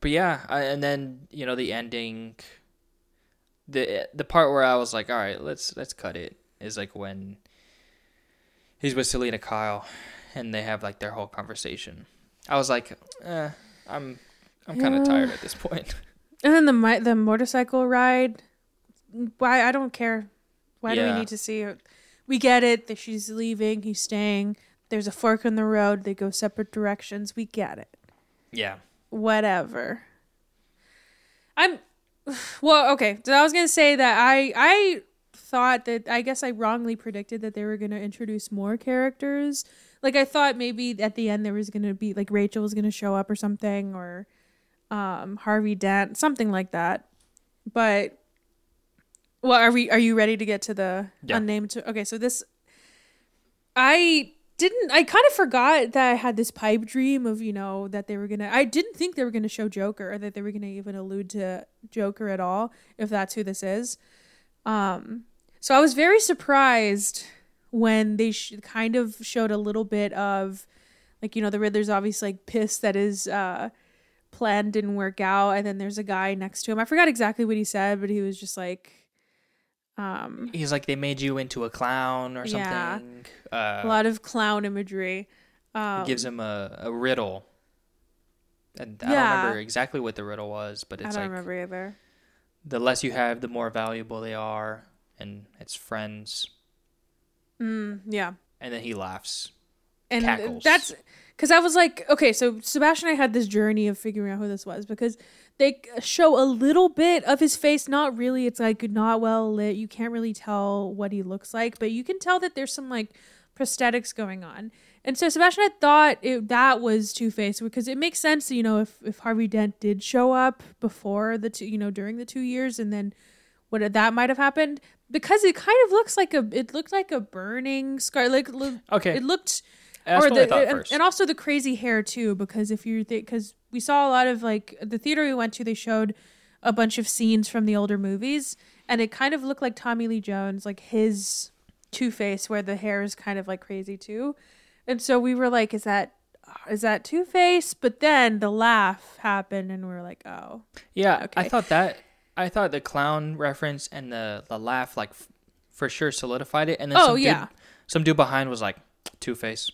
But 0.00 0.10
yeah, 0.10 0.46
I, 0.48 0.62
and 0.62 0.82
then 0.82 1.28
you 1.30 1.44
know 1.46 1.54
the 1.54 1.72
ending. 1.74 2.36
The 3.68 4.08
the 4.14 4.24
part 4.24 4.50
where 4.50 4.62
I 4.62 4.74
was 4.76 4.92
like, 4.92 5.08
all 5.10 5.16
right, 5.16 5.40
let's 5.40 5.76
let's 5.76 5.92
cut 5.92 6.16
it 6.16 6.36
is 6.60 6.76
like 6.76 6.94
when 6.94 7.36
he's 8.78 8.94
with 8.94 9.06
Selina 9.06 9.38
Kyle, 9.38 9.86
and 10.34 10.52
they 10.54 10.62
have 10.62 10.82
like 10.82 10.98
their 10.98 11.12
whole 11.12 11.26
conversation. 11.26 12.06
I 12.48 12.56
was 12.56 12.68
like, 12.68 12.92
eh, 13.22 13.50
I'm 13.88 14.18
I'm 14.68 14.76
kind 14.76 14.94
of 14.94 15.00
Yeah. 15.00 15.12
tired 15.12 15.30
at 15.30 15.40
this 15.40 15.54
point. 15.54 15.94
And 16.42 16.52
then 16.52 16.66
the 16.66 17.00
the 17.02 17.14
motorcycle 17.14 17.86
ride. 17.86 18.42
Why 19.38 19.66
I 19.66 19.72
don't 19.72 19.94
care. 19.94 20.28
Why 20.80 20.94
do 20.94 21.02
we 21.02 21.12
need 21.12 21.28
to 21.28 21.38
see 21.38 21.62
it? 21.62 21.80
We 22.26 22.38
get 22.38 22.62
it 22.62 22.86
that 22.88 22.98
she's 22.98 23.30
leaving, 23.30 23.80
he's 23.80 24.02
staying. 24.02 24.58
There's 24.90 25.06
a 25.06 25.12
fork 25.12 25.46
in 25.46 25.54
the 25.56 25.64
road. 25.64 26.04
They 26.04 26.12
go 26.12 26.28
separate 26.30 26.70
directions. 26.70 27.34
We 27.34 27.46
get 27.46 27.78
it. 27.78 27.96
yeah. 28.52 28.76
Whatever. 29.08 30.02
I'm 31.56 31.78
well, 32.62 32.92
okay. 32.94 33.18
So 33.24 33.32
I 33.32 33.42
was 33.42 33.52
gonna 33.52 33.68
say 33.68 33.96
that 33.96 34.18
I 34.18 34.52
I 34.56 35.02
thought 35.32 35.84
that 35.84 36.08
I 36.08 36.22
guess 36.22 36.42
I 36.42 36.50
wrongly 36.50 36.96
predicted 36.96 37.40
that 37.42 37.54
they 37.54 37.64
were 37.64 37.76
gonna 37.76 37.98
introduce 37.98 38.50
more 38.50 38.76
characters. 38.76 39.64
Like 40.02 40.16
I 40.16 40.24
thought 40.24 40.56
maybe 40.56 41.00
at 41.02 41.14
the 41.14 41.28
end 41.28 41.44
there 41.44 41.52
was 41.52 41.70
gonna 41.70 41.94
be 41.94 42.14
like 42.14 42.30
Rachel 42.30 42.62
was 42.62 42.74
gonna 42.74 42.90
show 42.90 43.14
up 43.14 43.30
or 43.30 43.36
something 43.36 43.94
or 43.94 44.26
um 44.90 45.36
Harvey 45.36 45.74
Dent, 45.74 46.16
something 46.16 46.50
like 46.50 46.70
that. 46.72 47.06
But 47.72 48.18
well, 49.42 49.60
are 49.60 49.70
we 49.72 49.90
are 49.90 49.98
you 49.98 50.14
ready 50.14 50.36
to 50.36 50.44
get 50.44 50.62
to 50.62 50.74
the 50.74 51.08
Yeah. 51.22 51.36
unnamed 51.38 51.76
okay, 51.86 52.04
so 52.04 52.18
this 52.18 52.42
I 53.76 54.32
didn't 54.56 54.90
I 54.92 55.02
kind 55.02 55.24
of 55.26 55.32
forgot 55.32 55.92
that 55.92 56.10
I 56.12 56.14
had 56.14 56.36
this 56.36 56.50
pipe 56.50 56.84
dream 56.84 57.26
of, 57.26 57.40
you 57.40 57.52
know, 57.52 57.88
that 57.88 58.06
they 58.06 58.16
were 58.16 58.28
to 58.28 58.54
I 58.54 58.64
didn't 58.64 58.96
think 58.96 59.16
they 59.16 59.24
were 59.24 59.30
to 59.30 59.48
show 59.48 59.68
Joker 59.68 60.12
or 60.12 60.18
that 60.18 60.34
they 60.34 60.42
were 60.42 60.52
to 60.52 60.64
even 60.64 60.94
allude 60.94 61.30
to 61.30 61.66
Joker 61.90 62.28
at 62.28 62.40
all 62.40 62.72
if 62.96 63.08
that's 63.08 63.34
who 63.34 63.42
this 63.42 63.62
is. 63.62 63.98
Um 64.64 65.24
so 65.60 65.74
I 65.74 65.80
was 65.80 65.94
very 65.94 66.20
surprised 66.20 67.24
when 67.70 68.16
they 68.16 68.30
sh- 68.30 68.54
kind 68.62 68.94
of 68.94 69.16
showed 69.22 69.50
a 69.50 69.56
little 69.58 69.84
bit 69.84 70.12
of 70.12 70.66
like 71.20 71.34
you 71.34 71.42
know 71.42 71.50
the 71.50 71.60
Riddler's 71.60 71.90
obviously 71.90 72.28
like 72.28 72.46
pissed 72.46 72.82
that 72.82 72.94
his 72.94 73.26
uh 73.26 73.70
plan 74.30 74.70
didn't 74.70 74.96
work 74.96 75.20
out 75.20 75.52
and 75.52 75.66
then 75.66 75.78
there's 75.78 75.98
a 75.98 76.02
guy 76.02 76.34
next 76.34 76.64
to 76.64 76.72
him. 76.72 76.78
I 76.78 76.84
forgot 76.84 77.08
exactly 77.08 77.44
what 77.44 77.56
he 77.56 77.64
said, 77.64 78.00
but 78.00 78.10
he 78.10 78.20
was 78.20 78.38
just 78.38 78.56
like 78.56 79.03
um 79.96 80.50
He's 80.52 80.72
like 80.72 80.86
they 80.86 80.96
made 80.96 81.20
you 81.20 81.38
into 81.38 81.64
a 81.64 81.70
clown 81.70 82.36
or 82.36 82.46
Yeah. 82.46 82.98
something. 82.98 83.26
Uh, 83.52 83.82
a 83.84 83.86
lot 83.86 84.06
of 84.06 84.22
clown 84.22 84.64
imagery. 84.64 85.28
Um, 85.74 86.04
gives 86.04 86.24
him 86.24 86.40
a, 86.40 86.76
a 86.82 86.92
riddle. 86.92 87.46
And 88.78 89.00
I 89.04 89.10
Yeah. 89.12 89.14
don't 89.22 89.30
remember 89.40 89.58
exactly 89.58 90.00
what 90.00 90.14
the 90.16 90.24
riddle 90.24 90.50
was, 90.50 90.84
but 90.84 91.00
I 91.00 91.04
it's 91.04 91.14
don't 91.14 91.22
like 91.24 91.30
remember 91.30 91.62
either. 91.62 91.96
the 92.64 92.78
less 92.80 93.04
you 93.04 93.12
have, 93.12 93.40
the 93.40 93.48
more 93.48 93.70
valuable 93.70 94.20
they 94.20 94.34
are, 94.34 94.84
and 95.18 95.46
it's 95.60 95.74
friends. 95.76 96.48
Mm, 97.60 98.00
yeah. 98.06 98.32
And 98.60 98.72
then 98.74 98.82
he 98.82 98.94
laughs. 98.94 99.52
and 100.10 100.24
cackles. 100.24 100.62
that's 100.64 100.92
because 101.36 101.50
I 101.50 101.58
was 101.60 101.74
like, 101.74 102.04
okay, 102.08 102.32
so 102.32 102.58
Sebastian 102.60 103.08
and 103.08 103.16
I 103.18 103.20
had 103.20 103.32
this 103.32 103.46
journey 103.46 103.88
of 103.88 103.98
figuring 103.98 104.32
out 104.32 104.38
who 104.38 104.48
this 104.48 104.64
was 104.66 104.86
because 104.86 105.16
they 105.58 105.80
show 106.00 106.40
a 106.40 106.44
little 106.44 106.88
bit 106.88 107.24
of 107.24 107.40
his 107.40 107.56
face. 107.56 107.88
Not 107.88 108.16
really. 108.16 108.46
It's 108.46 108.60
like 108.60 108.82
not 108.90 109.20
well 109.20 109.52
lit. 109.52 109.76
You 109.76 109.88
can't 109.88 110.12
really 110.12 110.32
tell 110.34 110.92
what 110.92 111.12
he 111.12 111.22
looks 111.22 111.54
like, 111.54 111.78
but 111.78 111.90
you 111.90 112.02
can 112.04 112.18
tell 112.18 112.40
that 112.40 112.54
there's 112.54 112.72
some 112.72 112.88
like 112.88 113.10
prosthetics 113.58 114.14
going 114.14 114.42
on. 114.42 114.72
And 115.04 115.18
so 115.18 115.28
Sebastian 115.28 115.64
had 115.64 115.80
thought 115.80 116.18
it, 116.22 116.48
that 116.48 116.80
was 116.80 117.12
Two 117.12 117.30
Face 117.30 117.60
because 117.60 117.88
it 117.88 117.98
makes 117.98 118.18
sense, 118.18 118.50
you 118.50 118.62
know, 118.62 118.80
if 118.80 118.98
if 119.04 119.18
Harvey 119.20 119.46
Dent 119.46 119.78
did 119.78 120.02
show 120.02 120.32
up 120.32 120.62
before 120.80 121.36
the 121.38 121.50
two, 121.50 121.66
you 121.66 121.78
know, 121.78 121.90
during 121.90 122.16
the 122.16 122.24
two 122.24 122.40
years, 122.40 122.78
and 122.78 122.92
then 122.92 123.12
what 123.68 123.92
that 123.92 124.14
might 124.14 124.30
have 124.30 124.38
happened 124.38 124.80
because 125.10 125.44
it 125.44 125.54
kind 125.54 125.76
of 125.84 125.90
looks 125.92 126.16
like 126.16 126.32
a 126.32 126.48
it 126.52 126.72
looked 126.72 126.92
like 126.92 127.12
a 127.12 127.20
burning 127.20 128.00
scar 128.00 128.28
like 128.28 128.48
look, 128.48 128.74
Okay. 128.90 129.16
it 129.16 129.22
looked 129.22 129.62
That's 130.04 130.24
or 130.24 130.30
the, 130.30 130.42
I 130.42 130.46
thought 130.46 130.62
and, 130.62 130.70
first. 130.70 130.92
and 130.92 131.02
also 131.02 131.26
the 131.26 131.34
crazy 131.34 131.74
hair 131.74 132.02
too 132.02 132.34
because 132.34 132.70
if 132.70 132.86
you 132.86 133.04
because 133.04 133.54
we 133.74 133.80
saw 133.80 134.08
a 134.08 134.10
lot 134.10 134.26
of 134.26 134.42
like 134.42 134.74
the 134.80 134.96
theater 134.98 135.24
we 135.24 135.34
went 135.34 135.52
to 135.52 135.64
they 135.64 135.74
showed 135.74 136.14
a 136.62 136.72
bunch 136.72 136.96
of 136.96 137.06
scenes 137.06 137.46
from 137.48 137.66
the 137.66 137.76
older 137.76 137.98
movies 137.98 138.56
and 138.88 139.00
it 139.02 139.10
kind 139.10 139.34
of 139.34 139.42
looked 139.44 139.60
like 139.60 139.76
tommy 139.76 140.08
lee 140.08 140.20
jones 140.20 140.64
like 140.64 140.80
his 140.80 141.50
two 141.90 142.10
face 142.10 142.48
where 142.48 142.62
the 142.62 142.76
hair 142.76 143.02
is 143.02 143.14
kind 143.14 143.38
of 143.38 143.46
like 143.46 143.60
crazy 143.60 143.96
too 143.98 144.34
and 144.86 145.02
so 145.02 145.18
we 145.18 145.34
were 145.34 145.50
like 145.50 145.74
is 145.74 145.84
that 145.84 146.14
is 146.70 146.80
that 146.80 147.04
two 147.04 147.24
face 147.24 147.74
but 147.74 148.00
then 148.00 148.38
the 148.38 148.50
laugh 148.50 149.18
happened 149.20 149.70
and 149.70 149.86
we 149.86 149.92
are 149.92 150.02
like 150.02 150.22
oh 150.24 150.62
yeah, 150.94 151.26
I 151.36 151.48
thought 151.48 151.68
that. 151.68 151.98
I 152.36 152.48
thought 152.48 152.72
the 152.72 152.80
clown 152.80 153.36
reference 153.36 153.86
and 153.92 154.10
the, 154.12 154.42
the 154.48 154.58
laugh, 154.58 154.96
like, 154.96 155.10
f- 155.10 155.28
for 155.70 155.88
sure 155.88 156.10
solidified 156.10 156.68
it. 156.68 156.80
And 156.80 156.90
then 156.90 156.98
Oh, 157.00 157.06
some 157.14 157.18
yeah. 157.18 157.40
dude, 157.46 157.48
some 157.86 158.02
dude 158.02 158.16
behind 158.16 158.50
was 158.50 158.60
like, 158.60 158.76
Two 159.20 159.36
Face. 159.36 159.70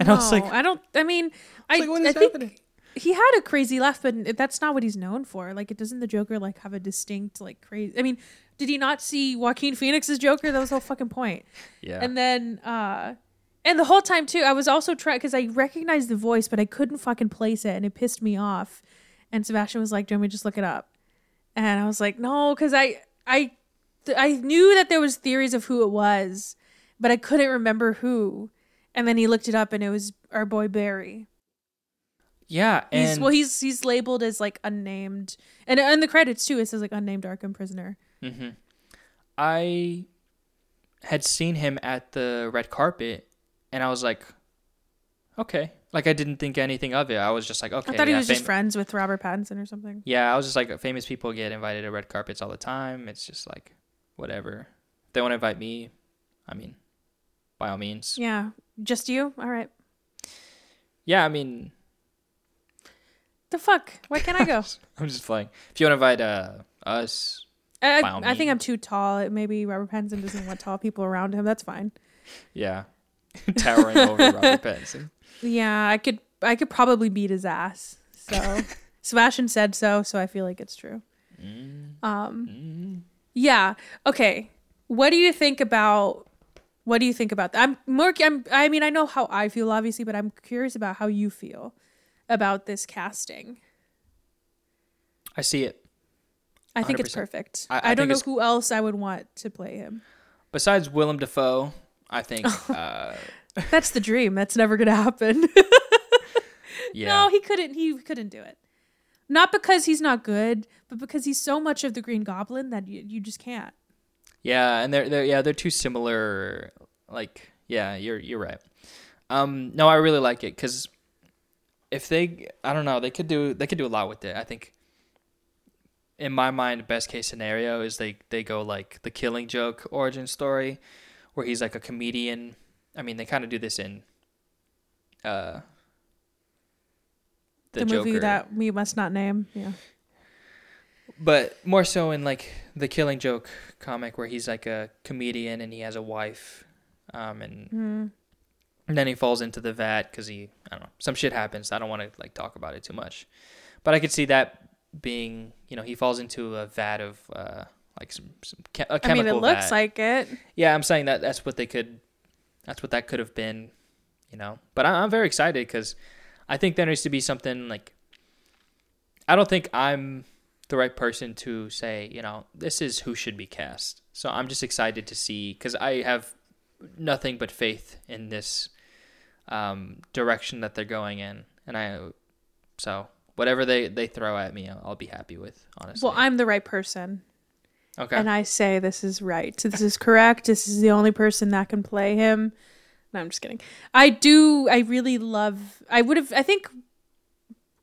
And 0.00 0.08
I 0.08 0.14
was 0.14 0.32
no, 0.32 0.38
like, 0.38 0.50
i 0.52 0.62
don't 0.62 0.80
i 0.94 1.02
mean 1.04 1.30
i, 1.68 1.78
like, 1.80 1.88
I 1.90 1.92
is 1.92 2.14
think 2.14 2.32
happening? 2.32 2.56
He 2.94 3.12
had 3.12 3.30
a 3.38 3.42
crazy 3.42 3.80
laugh, 3.80 4.00
but 4.02 4.36
that's 4.36 4.60
not 4.60 4.74
what 4.74 4.82
he's 4.82 4.96
known 4.96 5.24
for. 5.24 5.54
Like, 5.54 5.70
it 5.70 5.76
doesn't 5.76 6.00
the 6.00 6.06
Joker 6.06 6.38
like 6.38 6.58
have 6.58 6.72
a 6.72 6.80
distinct 6.80 7.40
like 7.40 7.60
crazy? 7.60 7.98
I 7.98 8.02
mean, 8.02 8.18
did 8.58 8.68
he 8.68 8.78
not 8.78 9.00
see 9.00 9.34
Joaquin 9.36 9.74
Phoenix's 9.74 10.18
Joker? 10.18 10.52
That 10.52 10.58
was 10.58 10.68
the 10.70 10.76
whole 10.76 10.80
fucking 10.80 11.08
point. 11.08 11.44
Yeah. 11.80 11.98
And 12.02 12.16
then, 12.16 12.58
uh, 12.60 13.14
and 13.64 13.78
the 13.78 13.84
whole 13.84 14.02
time 14.02 14.26
too, 14.26 14.40
I 14.40 14.52
was 14.52 14.68
also 14.68 14.94
trying 14.94 15.16
because 15.18 15.34
I 15.34 15.48
recognized 15.52 16.08
the 16.08 16.16
voice, 16.16 16.48
but 16.48 16.60
I 16.60 16.64
couldn't 16.64 16.98
fucking 16.98 17.28
place 17.28 17.64
it, 17.64 17.76
and 17.76 17.84
it 17.84 17.94
pissed 17.94 18.22
me 18.22 18.36
off. 18.36 18.82
And 19.30 19.46
Sebastian 19.46 19.80
was 19.80 19.92
like, 19.92 20.06
"Do 20.06 20.14
you 20.14 20.16
want 20.18 20.22
me 20.22 20.28
to 20.28 20.32
just 20.32 20.44
look 20.44 20.58
it 20.58 20.64
up?" 20.64 20.88
And 21.56 21.80
I 21.80 21.86
was 21.86 22.00
like, 22.00 22.18
"No," 22.18 22.54
because 22.54 22.74
I 22.74 23.02
I 23.26 23.52
I 24.16 24.32
knew 24.32 24.74
that 24.74 24.88
there 24.88 25.00
was 25.00 25.16
theories 25.16 25.54
of 25.54 25.66
who 25.66 25.82
it 25.82 25.90
was, 25.90 26.56
but 26.98 27.10
I 27.10 27.16
couldn't 27.16 27.48
remember 27.48 27.94
who. 27.94 28.50
And 28.94 29.08
then 29.08 29.16
he 29.16 29.26
looked 29.26 29.48
it 29.48 29.54
up, 29.54 29.72
and 29.72 29.82
it 29.82 29.90
was 29.90 30.12
our 30.30 30.44
boy 30.44 30.68
Barry. 30.68 31.28
Yeah. 32.52 32.84
And 32.92 33.08
He's 33.08 33.18
well, 33.18 33.30
he's 33.30 33.60
he's 33.60 33.84
labeled 33.84 34.22
as 34.22 34.38
like 34.38 34.60
unnamed, 34.62 35.36
and 35.66 35.80
in 35.80 36.00
the 36.00 36.08
credits 36.08 36.44
too, 36.44 36.58
it 36.58 36.66
says 36.66 36.82
like 36.82 36.92
unnamed 36.92 37.24
Arkham 37.24 37.54
prisoner. 37.54 37.96
hmm 38.22 38.50
I 39.38 40.04
had 41.02 41.24
seen 41.24 41.54
him 41.54 41.78
at 41.82 42.12
the 42.12 42.50
red 42.52 42.68
carpet, 42.68 43.26
and 43.72 43.82
I 43.82 43.88
was 43.88 44.04
like, 44.04 44.22
okay. 45.38 45.72
Like 45.92 46.06
I 46.06 46.12
didn't 46.12 46.36
think 46.36 46.58
anything 46.58 46.92
of 46.94 47.10
it. 47.10 47.16
I 47.16 47.30
was 47.30 47.46
just 47.46 47.62
like, 47.62 47.72
okay. 47.72 47.92
I 47.92 47.96
thought 47.96 48.06
he 48.06 48.12
yeah, 48.12 48.18
was 48.18 48.28
just 48.28 48.44
friends 48.44 48.76
with 48.76 48.92
Robert 48.92 49.22
Pattinson 49.22 49.60
or 49.60 49.66
something. 49.66 50.02
Yeah, 50.04 50.32
I 50.32 50.36
was 50.36 50.44
just 50.46 50.56
like, 50.56 50.78
famous 50.78 51.06
people 51.06 51.32
get 51.32 51.52
invited 51.52 51.82
to 51.82 51.90
red 51.90 52.08
carpets 52.08 52.42
all 52.42 52.48
the 52.50 52.56
time. 52.58 53.08
It's 53.08 53.26
just 53.26 53.46
like, 53.46 53.74
whatever. 54.16 54.68
If 55.06 55.14
they 55.14 55.22
want 55.22 55.32
to 55.32 55.34
invite 55.34 55.58
me, 55.58 55.90
I 56.46 56.54
mean, 56.54 56.76
by 57.58 57.70
all 57.70 57.78
means. 57.78 58.16
Yeah, 58.18 58.50
just 58.82 59.08
you. 59.08 59.32
All 59.38 59.48
right. 59.48 59.70
Yeah, 61.04 61.24
I 61.24 61.28
mean, 61.28 61.72
The 63.52 63.58
fuck? 63.58 63.92
Why 64.08 64.18
can't 64.18 64.40
I 64.40 64.44
go? 64.44 64.64
I'm 64.98 65.08
just 65.08 65.24
playing. 65.26 65.48
If 65.72 65.80
you 65.80 65.86
want 65.86 65.90
to 65.90 65.94
invite 65.94 66.20
uh, 66.22 66.52
us, 66.88 67.44
I, 67.82 68.00
I, 68.00 68.30
I 68.30 68.34
think 68.34 68.50
I'm 68.50 68.58
too 68.58 68.76
tall. 68.78 69.28
Maybe 69.28 69.66
Robert 69.66 69.90
Pattinson 69.90 70.22
doesn't 70.22 70.46
want 70.46 70.58
tall 70.58 70.78
people 70.78 71.04
around 71.04 71.34
him. 71.34 71.44
That's 71.44 71.62
fine. 71.62 71.92
yeah, 72.54 72.84
towering 73.58 73.98
over 73.98 74.16
Robert 74.30 74.62
Pattinson. 74.62 75.10
Yeah, 75.42 75.86
I 75.88 75.98
could. 75.98 76.18
I 76.40 76.56
could 76.56 76.70
probably 76.70 77.08
beat 77.10 77.30
his 77.30 77.44
ass. 77.44 77.98
So 78.12 78.60
Sebastian 79.02 79.48
said 79.48 79.74
so, 79.74 80.02
so 80.02 80.18
I 80.18 80.26
feel 80.26 80.44
like 80.44 80.60
it's 80.60 80.74
true. 80.74 81.02
Mm, 81.40 81.94
Um. 82.02 82.48
mm. 82.50 83.00
Yeah. 83.34 83.74
Okay. 84.06 84.50
What 84.86 85.10
do 85.10 85.16
you 85.16 85.32
think 85.32 85.60
about 85.60 86.26
What 86.84 86.98
do 86.98 87.06
you 87.06 87.12
think 87.12 87.32
about 87.32 87.52
that? 87.52 87.62
I'm 87.62 87.76
more. 87.86 88.14
I'm. 88.22 88.44
I 88.50 88.68
mean, 88.70 88.82
I 88.82 88.90
know 88.90 89.04
how 89.06 89.28
I 89.30 89.48
feel, 89.50 89.70
obviously, 89.70 90.04
but 90.04 90.16
I'm 90.16 90.32
curious 90.42 90.74
about 90.74 90.96
how 90.96 91.06
you 91.06 91.28
feel 91.30 91.74
about 92.28 92.66
this 92.66 92.86
casting. 92.86 93.58
I 95.36 95.40
see 95.42 95.64
it. 95.64 95.84
I 96.74 96.82
think 96.82 97.00
it's 97.00 97.14
perfect. 97.14 97.66
I- 97.68 97.78
I, 97.78 97.90
I 97.90 97.94
don't 97.94 98.08
know 98.08 98.18
who 98.24 98.40
else 98.40 98.70
I 98.72 98.80
would 98.80 98.94
want 98.94 99.26
to 99.36 99.50
play 99.50 99.76
him. 99.76 100.02
Besides 100.52 100.88
Willem 100.90 101.18
Dafoe, 101.18 101.72
I 102.10 102.22
think. 102.22 102.46
uh, 102.70 103.14
That's 103.70 103.90
the 103.90 104.00
dream. 104.00 104.34
That's 104.34 104.56
never 104.56 104.76
gonna 104.76 104.94
happen. 104.94 105.48
yeah. 106.94 107.08
No, 107.08 107.28
he 107.28 107.40
couldn't. 107.40 107.74
He 107.74 107.96
couldn't 107.98 108.28
do 108.28 108.40
it. 108.42 108.58
Not 109.28 109.52
because 109.52 109.86
he's 109.86 110.00
not 110.00 110.24
good, 110.24 110.66
but 110.88 110.98
because 110.98 111.24
he's 111.24 111.40
so 111.40 111.58
much 111.58 111.84
of 111.84 111.94
the 111.94 112.02
Green 112.02 112.22
Goblin 112.22 112.70
that 112.70 112.86
you, 112.86 113.02
you 113.06 113.20
just 113.20 113.38
can't. 113.38 113.72
Yeah, 114.42 114.80
and 114.80 114.92
they're 114.92 115.08
they're 115.08 115.24
yeah 115.24 115.40
they're 115.42 115.52
too 115.54 115.70
similar. 115.70 116.72
Like 117.08 117.50
yeah, 117.66 117.96
you're 117.96 118.18
you're 118.18 118.38
right. 118.38 118.60
Um, 119.30 119.72
no, 119.74 119.88
I 119.88 119.94
really 119.94 120.18
like 120.18 120.44
it 120.44 120.54
because 120.54 120.88
if 121.92 122.08
they, 122.08 122.48
I 122.64 122.72
don't 122.72 122.84
know, 122.86 122.98
they 123.00 123.10
could 123.10 123.28
do 123.28 123.54
they 123.54 123.66
could 123.66 123.78
do 123.78 123.86
a 123.86 123.88
lot 123.88 124.08
with 124.08 124.24
it. 124.24 124.34
I 124.36 124.44
think. 124.44 124.72
In 126.18 126.32
my 126.32 126.50
mind, 126.52 126.86
best 126.86 127.08
case 127.08 127.26
scenario 127.26 127.80
is 127.80 127.96
they 127.96 128.16
they 128.30 128.42
go 128.44 128.62
like 128.62 129.00
the 129.02 129.10
Killing 129.10 129.48
Joke 129.48 129.86
origin 129.90 130.26
story, 130.26 130.78
where 131.34 131.44
he's 131.44 131.60
like 131.60 131.74
a 131.74 131.80
comedian. 131.80 132.54
I 132.96 133.02
mean, 133.02 133.16
they 133.16 133.24
kind 133.24 133.42
of 133.44 133.50
do 133.50 133.58
this 133.58 133.78
in. 133.78 134.02
Uh. 135.24 135.60
The, 137.72 137.86
movie 137.86 138.18
that 138.18 138.52
we 138.54 138.70
must 138.70 138.98
not 138.98 139.12
name. 139.12 139.46
Yeah. 139.54 139.72
but 141.18 141.56
more 141.64 141.84
so 141.84 142.10
in 142.10 142.22
like 142.22 142.52
the 142.76 142.86
Killing 142.86 143.18
Joke 143.18 143.48
comic 143.78 144.18
where 144.18 144.26
he's 144.26 144.46
like 144.46 144.66
a 144.66 144.90
comedian 145.04 145.62
and 145.62 145.72
he 145.72 145.80
has 145.80 145.96
a 145.96 146.02
wife, 146.02 146.64
um, 147.14 147.40
and, 147.40 147.70
Mm. 147.70 148.10
And 148.92 148.98
then 148.98 149.06
he 149.06 149.14
falls 149.14 149.40
into 149.40 149.58
the 149.58 149.72
vat 149.72 150.10
because 150.10 150.26
he 150.26 150.50
I 150.66 150.74
don't 150.74 150.80
know 150.80 150.90
some 150.98 151.14
shit 151.14 151.32
happens. 151.32 151.72
I 151.72 151.78
don't 151.78 151.88
want 151.88 152.02
to 152.02 152.10
like 152.18 152.34
talk 152.34 152.56
about 152.56 152.74
it 152.74 152.82
too 152.82 152.92
much, 152.92 153.26
but 153.84 153.94
I 153.94 154.00
could 154.00 154.12
see 154.12 154.26
that 154.26 154.68
being 155.00 155.54
you 155.68 155.76
know 155.78 155.82
he 155.82 155.94
falls 155.94 156.18
into 156.18 156.56
a 156.56 156.66
vat 156.66 157.00
of 157.00 157.18
uh 157.32 157.64
like 157.98 158.12
some 158.12 158.28
some 158.44 158.60
a 158.80 158.92
I 158.92 158.98
chemical 158.98 159.24
mean, 159.24 159.26
it 159.26 159.40
looks 159.40 159.70
vat. 159.70 159.70
like 159.70 159.98
it. 159.98 160.28
yeah. 160.56 160.74
I'm 160.74 160.82
saying 160.82 161.06
that 161.06 161.22
that's 161.22 161.46
what 161.46 161.56
they 161.56 161.64
could, 161.64 162.00
that's 162.66 162.82
what 162.82 162.90
that 162.90 163.06
could 163.06 163.18
have 163.18 163.34
been, 163.34 163.70
you 164.30 164.36
know. 164.36 164.58
But 164.74 164.84
I, 164.84 165.02
I'm 165.02 165.10
very 165.10 165.26
excited 165.26 165.66
because 165.66 165.94
I 166.50 166.58
think 166.58 166.76
there 166.76 166.84
needs 166.84 167.02
to 167.02 167.10
be 167.10 167.20
something 167.20 167.68
like. 167.68 167.94
I 169.26 169.36
don't 169.36 169.48
think 169.48 169.70
I'm 169.72 170.24
the 170.68 170.76
right 170.76 170.94
person 170.94 171.34
to 171.34 171.70
say, 171.70 172.10
you 172.12 172.20
know, 172.20 172.44
this 172.54 172.82
is 172.82 173.00
who 173.00 173.14
should 173.14 173.38
be 173.38 173.46
cast. 173.46 174.02
So 174.12 174.28
I'm 174.28 174.48
just 174.48 174.62
excited 174.62 175.06
to 175.06 175.14
see 175.14 175.54
because 175.54 175.74
I 175.76 176.02
have 176.02 176.34
nothing 176.98 177.38
but 177.38 177.50
faith 177.50 177.96
in 178.08 178.28
this 178.28 178.68
um, 179.48 179.98
direction 180.12 180.60
that 180.60 180.74
they're 180.74 180.84
going 180.84 181.18
in, 181.18 181.44
and 181.66 181.76
I 181.76 181.98
so 182.78 183.08
whatever 183.36 183.64
they 183.64 183.88
they 183.88 184.06
throw 184.06 184.36
at 184.38 184.54
me, 184.54 184.68
I'll, 184.68 184.80
I'll 184.84 184.96
be 184.96 185.06
happy 185.06 185.36
with. 185.36 185.64
Honestly, 185.78 186.06
Well, 186.06 186.14
I'm 186.16 186.36
the 186.36 186.46
right 186.46 186.64
person. 186.64 187.22
okay. 187.98 188.16
And 188.16 188.30
I 188.30 188.42
say 188.42 188.78
this 188.78 189.04
is 189.04 189.22
right. 189.22 189.56
This 189.56 189.80
is 189.80 189.96
correct. 189.96 190.46
This 190.46 190.68
is 190.68 190.80
the 190.80 190.90
only 190.90 191.12
person 191.12 191.50
that 191.50 191.68
can 191.68 191.82
play 191.82 192.16
him. 192.16 192.52
No, 193.12 193.20
I'm 193.20 193.28
just 193.28 193.42
kidding. 193.42 193.60
I 193.92 194.10
do. 194.10 194.68
I 194.68 194.78
really 194.78 195.18
love. 195.18 195.82
I 195.90 196.02
would 196.02 196.16
have. 196.16 196.32
I 196.32 196.42
think. 196.42 196.68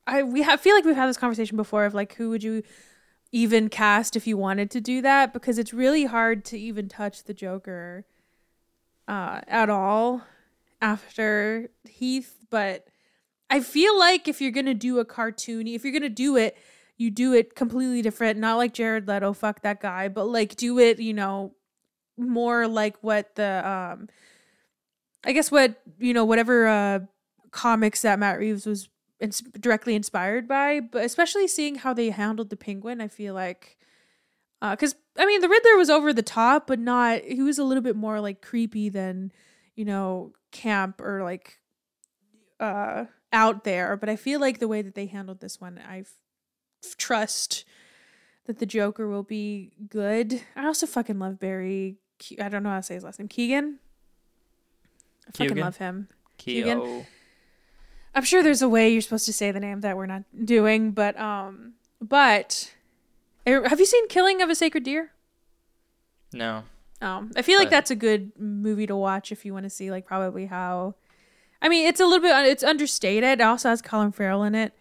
I 0.06 0.22
we 0.24 0.42
have, 0.42 0.60
feel 0.60 0.74
like 0.74 0.84
we've 0.84 0.96
had 0.96 1.08
this 1.08 1.16
conversation 1.16 1.56
before 1.56 1.84
of 1.84 1.94
like 1.94 2.14
who 2.14 2.30
would 2.30 2.42
you 2.42 2.62
even 3.32 3.68
cast 3.68 4.16
if 4.16 4.26
you 4.26 4.36
wanted 4.36 4.68
to 4.72 4.80
do 4.80 5.00
that 5.02 5.32
because 5.32 5.56
it's 5.56 5.72
really 5.72 6.04
hard 6.06 6.44
to 6.46 6.58
even 6.58 6.88
touch 6.88 7.22
the 7.24 7.34
Joker 7.34 8.04
uh, 9.06 9.40
at 9.46 9.70
all 9.70 10.22
after 10.80 11.70
Heath. 11.88 12.36
But 12.50 12.86
I 13.48 13.60
feel 13.60 13.98
like 13.98 14.28
if 14.28 14.40
you're 14.40 14.50
gonna 14.50 14.74
do 14.74 14.98
a 14.98 15.04
cartoony, 15.04 15.74
if 15.74 15.84
you're 15.84 15.92
gonna 15.92 16.08
do 16.08 16.36
it, 16.36 16.56
you 16.96 17.10
do 17.10 17.32
it 17.32 17.54
completely 17.54 18.02
different. 18.02 18.38
Not 18.38 18.56
like 18.56 18.74
Jared 18.74 19.08
Leto, 19.08 19.32
fuck 19.32 19.62
that 19.62 19.80
guy, 19.80 20.08
but 20.08 20.26
like 20.26 20.56
do 20.56 20.78
it, 20.78 20.98
you 20.98 21.14
know, 21.14 21.54
more 22.18 22.68
like 22.68 22.96
what 23.00 23.34
the 23.36 23.68
um, 23.68 24.08
I 25.24 25.32
guess 25.32 25.50
what 25.50 25.80
you 25.98 26.12
know, 26.14 26.24
whatever 26.24 26.66
uh 26.66 27.00
comics 27.50 28.02
that 28.02 28.18
Matt 28.18 28.38
Reeves 28.38 28.66
was 28.66 28.88
ins- 29.20 29.40
directly 29.40 29.94
inspired 29.94 30.46
by. 30.48 30.80
But 30.80 31.04
especially 31.04 31.48
seeing 31.48 31.76
how 31.76 31.92
they 31.94 32.10
handled 32.10 32.50
the 32.50 32.56
Penguin, 32.56 33.00
I 33.00 33.08
feel 33.08 33.34
like. 33.34 33.76
Because 34.60 34.94
I 35.18 35.24
mean, 35.26 35.40
the 35.40 35.48
Riddler 35.48 35.76
was 35.76 35.90
over 35.90 36.12
the 36.12 36.22
top, 36.22 36.66
but 36.66 36.78
not. 36.78 37.22
He 37.22 37.42
was 37.42 37.58
a 37.58 37.64
little 37.64 37.82
bit 37.82 37.96
more 37.96 38.20
like 38.20 38.42
creepy 38.42 38.88
than, 38.88 39.32
you 39.80 39.86
know, 39.86 40.34
camp 40.50 41.00
or 41.00 41.22
like 41.24 41.58
uh 42.58 43.06
out 43.32 43.64
there 43.64 43.96
but 43.96 44.08
i 44.08 44.16
feel 44.16 44.40
like 44.40 44.58
the 44.58 44.68
way 44.68 44.82
that 44.82 44.94
they 44.94 45.06
handled 45.06 45.40
this 45.40 45.60
one 45.60 45.80
I 45.88 46.04
trust 46.98 47.64
that 48.46 48.58
the 48.58 48.66
joker 48.66 49.08
will 49.08 49.22
be 49.22 49.70
good 49.88 50.42
i 50.56 50.66
also 50.66 50.86
fucking 50.86 51.18
love 51.18 51.38
barry 51.38 51.96
Ke- 52.18 52.40
i 52.40 52.48
don't 52.48 52.62
know 52.64 52.70
how 52.70 52.76
to 52.78 52.82
say 52.82 52.94
his 52.94 53.04
last 53.04 53.18
name 53.20 53.28
keegan 53.28 53.78
i 55.28 55.30
fucking 55.30 55.56
love 55.56 55.76
him 55.76 56.08
Keogh. 56.36 56.64
Keegan? 56.64 57.06
i'm 58.14 58.24
sure 58.24 58.42
there's 58.42 58.60
a 58.60 58.68
way 58.68 58.92
you're 58.92 59.00
supposed 59.00 59.26
to 59.26 59.32
say 59.32 59.52
the 59.52 59.60
name 59.60 59.80
that 59.82 59.96
we're 59.96 60.06
not 60.06 60.24
doing 60.44 60.90
but 60.90 61.18
um 61.18 61.74
but 62.02 62.74
er, 63.48 63.68
have 63.68 63.78
you 63.78 63.86
seen 63.86 64.08
killing 64.08 64.42
of 64.42 64.50
a 64.50 64.54
sacred 64.54 64.82
deer 64.84 65.12
No. 66.32 66.64
Um, 67.00 67.30
I 67.34 67.42
feel 67.42 67.58
like 67.58 67.70
that's 67.70 67.90
a 67.90 67.96
good 67.96 68.32
movie 68.38 68.86
to 68.86 68.96
watch 68.96 69.32
if 69.32 69.44
you 69.44 69.52
want 69.54 69.64
to 69.64 69.70
see 69.70 69.90
like 69.90 70.06
probably 70.06 70.46
how. 70.46 70.94
I 71.62 71.68
mean, 71.68 71.86
it's 71.86 72.00
a 72.00 72.04
little 72.04 72.20
bit 72.20 72.32
it's 72.46 72.64
understated. 72.64 73.40
It 73.40 73.42
also 73.42 73.70
has 73.70 73.82
Colin 73.82 74.12
Farrell 74.12 74.44
in 74.44 74.54
it. 74.54 74.74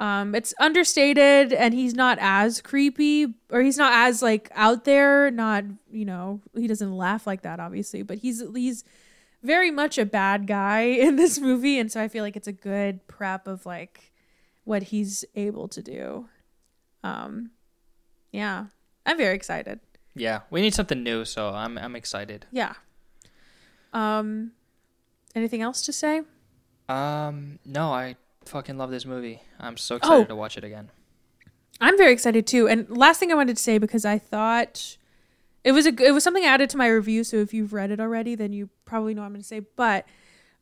Um, 0.00 0.34
it's 0.34 0.54
understated 0.60 1.52
and 1.52 1.74
he's 1.74 1.92
not 1.92 2.18
as 2.20 2.60
creepy 2.60 3.34
or 3.50 3.62
he's 3.62 3.76
not 3.76 3.92
as 3.92 4.22
like 4.22 4.50
out 4.54 4.84
there. 4.84 5.30
Not 5.30 5.64
you 5.90 6.04
know 6.04 6.40
he 6.56 6.66
doesn't 6.66 6.96
laugh 6.96 7.26
like 7.26 7.42
that 7.42 7.60
obviously, 7.60 8.02
but 8.02 8.18
he's 8.18 8.42
he's 8.54 8.84
very 9.42 9.70
much 9.70 9.98
a 9.98 10.06
bad 10.06 10.46
guy 10.46 10.80
in 10.82 11.16
this 11.16 11.38
movie, 11.38 11.78
and 11.78 11.92
so 11.92 12.00
I 12.00 12.08
feel 12.08 12.24
like 12.24 12.36
it's 12.36 12.48
a 12.48 12.52
good 12.52 13.06
prep 13.08 13.46
of 13.46 13.66
like 13.66 14.12
what 14.64 14.84
he's 14.84 15.24
able 15.34 15.68
to 15.68 15.82
do. 15.82 16.28
Um, 17.02 17.50
yeah, 18.32 18.66
I'm 19.04 19.16
very 19.16 19.34
excited. 19.34 19.80
Yeah, 20.18 20.40
we 20.50 20.60
need 20.60 20.74
something 20.74 21.02
new, 21.02 21.24
so 21.24 21.50
I'm 21.50 21.78
I'm 21.78 21.96
excited. 21.96 22.46
Yeah. 22.50 22.74
Um 23.92 24.52
anything 25.34 25.62
else 25.62 25.82
to 25.82 25.92
say? 25.92 26.22
Um, 26.88 27.58
no, 27.66 27.92
I 27.92 28.16
fucking 28.46 28.78
love 28.78 28.90
this 28.90 29.04
movie. 29.04 29.42
I'm 29.60 29.76
so 29.76 29.96
excited 29.96 30.22
Oh. 30.22 30.24
to 30.24 30.34
watch 30.36 30.56
it 30.56 30.64
again. 30.64 30.90
I'm 31.80 31.96
very 31.98 32.12
excited 32.12 32.46
too. 32.46 32.66
And 32.66 32.88
last 32.88 33.20
thing 33.20 33.30
I 33.30 33.34
wanted 33.34 33.56
to 33.56 33.62
say 33.62 33.78
because 33.78 34.04
I 34.04 34.18
thought 34.18 34.96
it 35.64 35.72
was 35.72 35.86
a 35.86 35.90
it 36.02 36.12
was 36.12 36.24
something 36.24 36.44
I 36.44 36.48
added 36.48 36.70
to 36.70 36.76
my 36.76 36.88
review, 36.88 37.24
so 37.24 37.36
if 37.36 37.52
you've 37.54 37.72
read 37.72 37.90
it 37.90 38.00
already, 38.00 38.34
then 38.34 38.52
you 38.52 38.70
probably 38.84 39.14
know 39.14 39.20
what 39.22 39.26
I'm 39.26 39.32
going 39.32 39.42
to 39.42 39.46
say, 39.46 39.60
but 39.76 40.06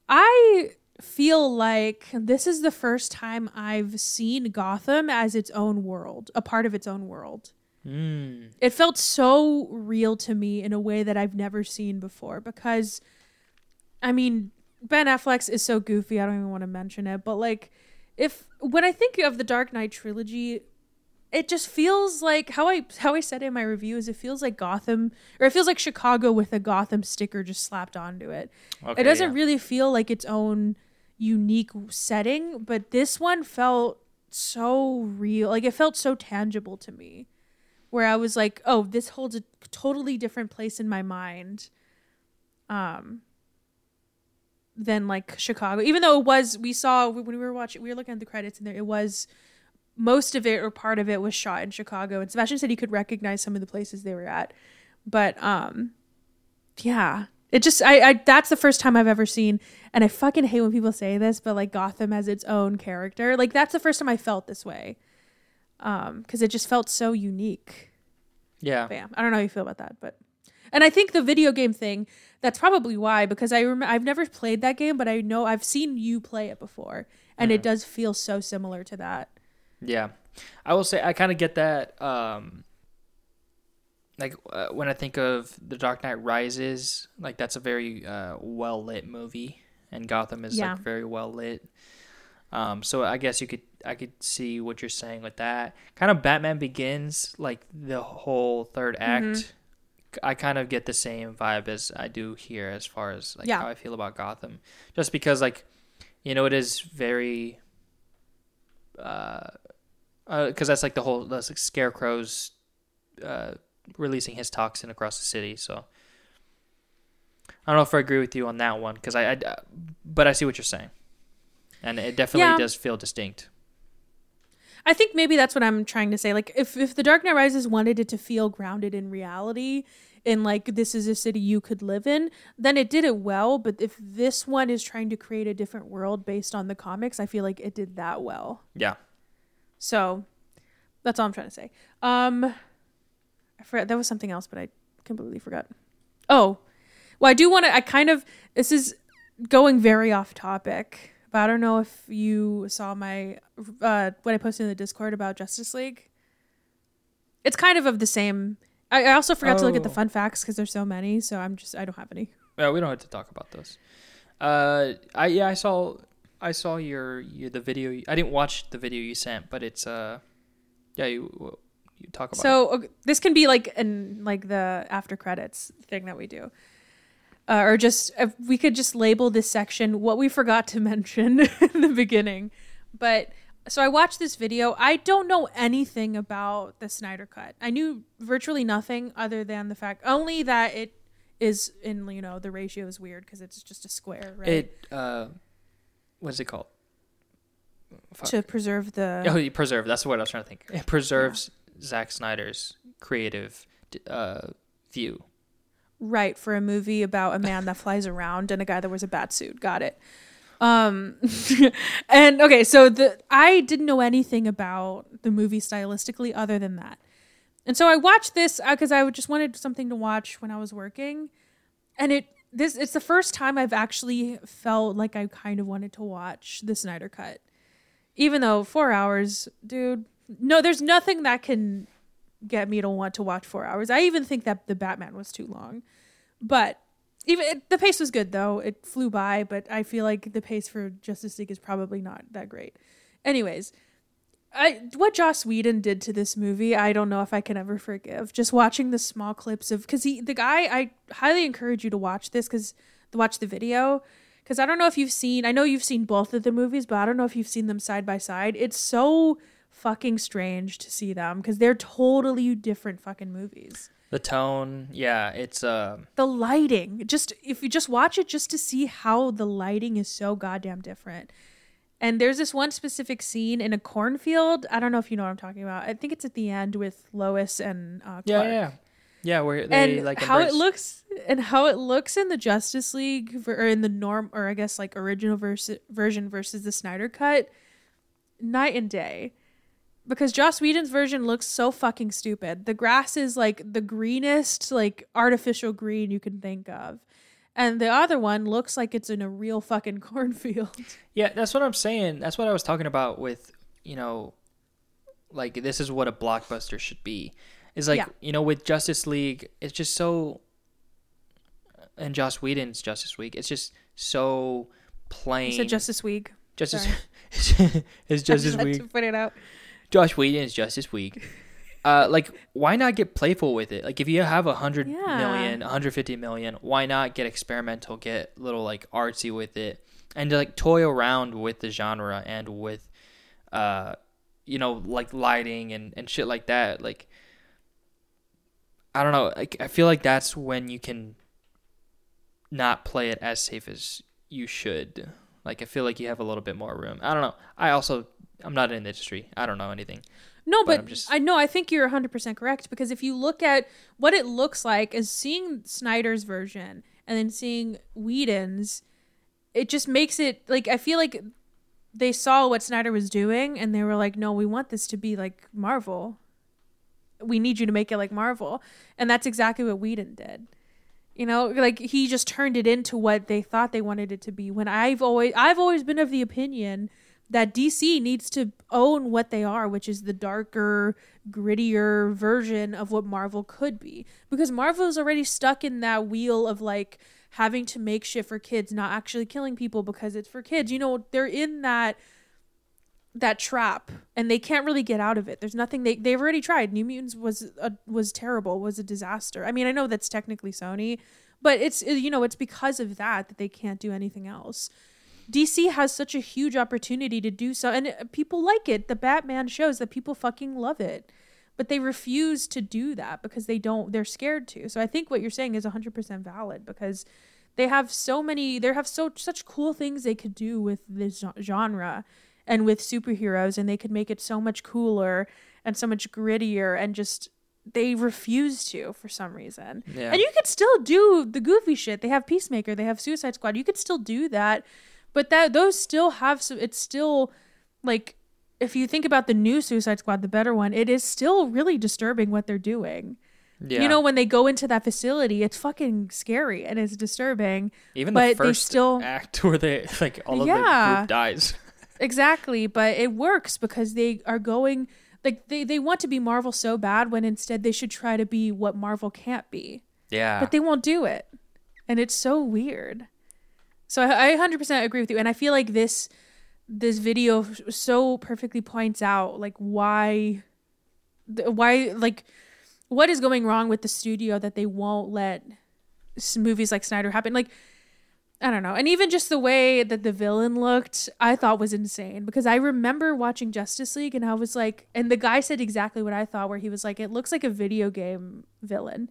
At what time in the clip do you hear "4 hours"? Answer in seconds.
228.64-229.48, 233.47-233.91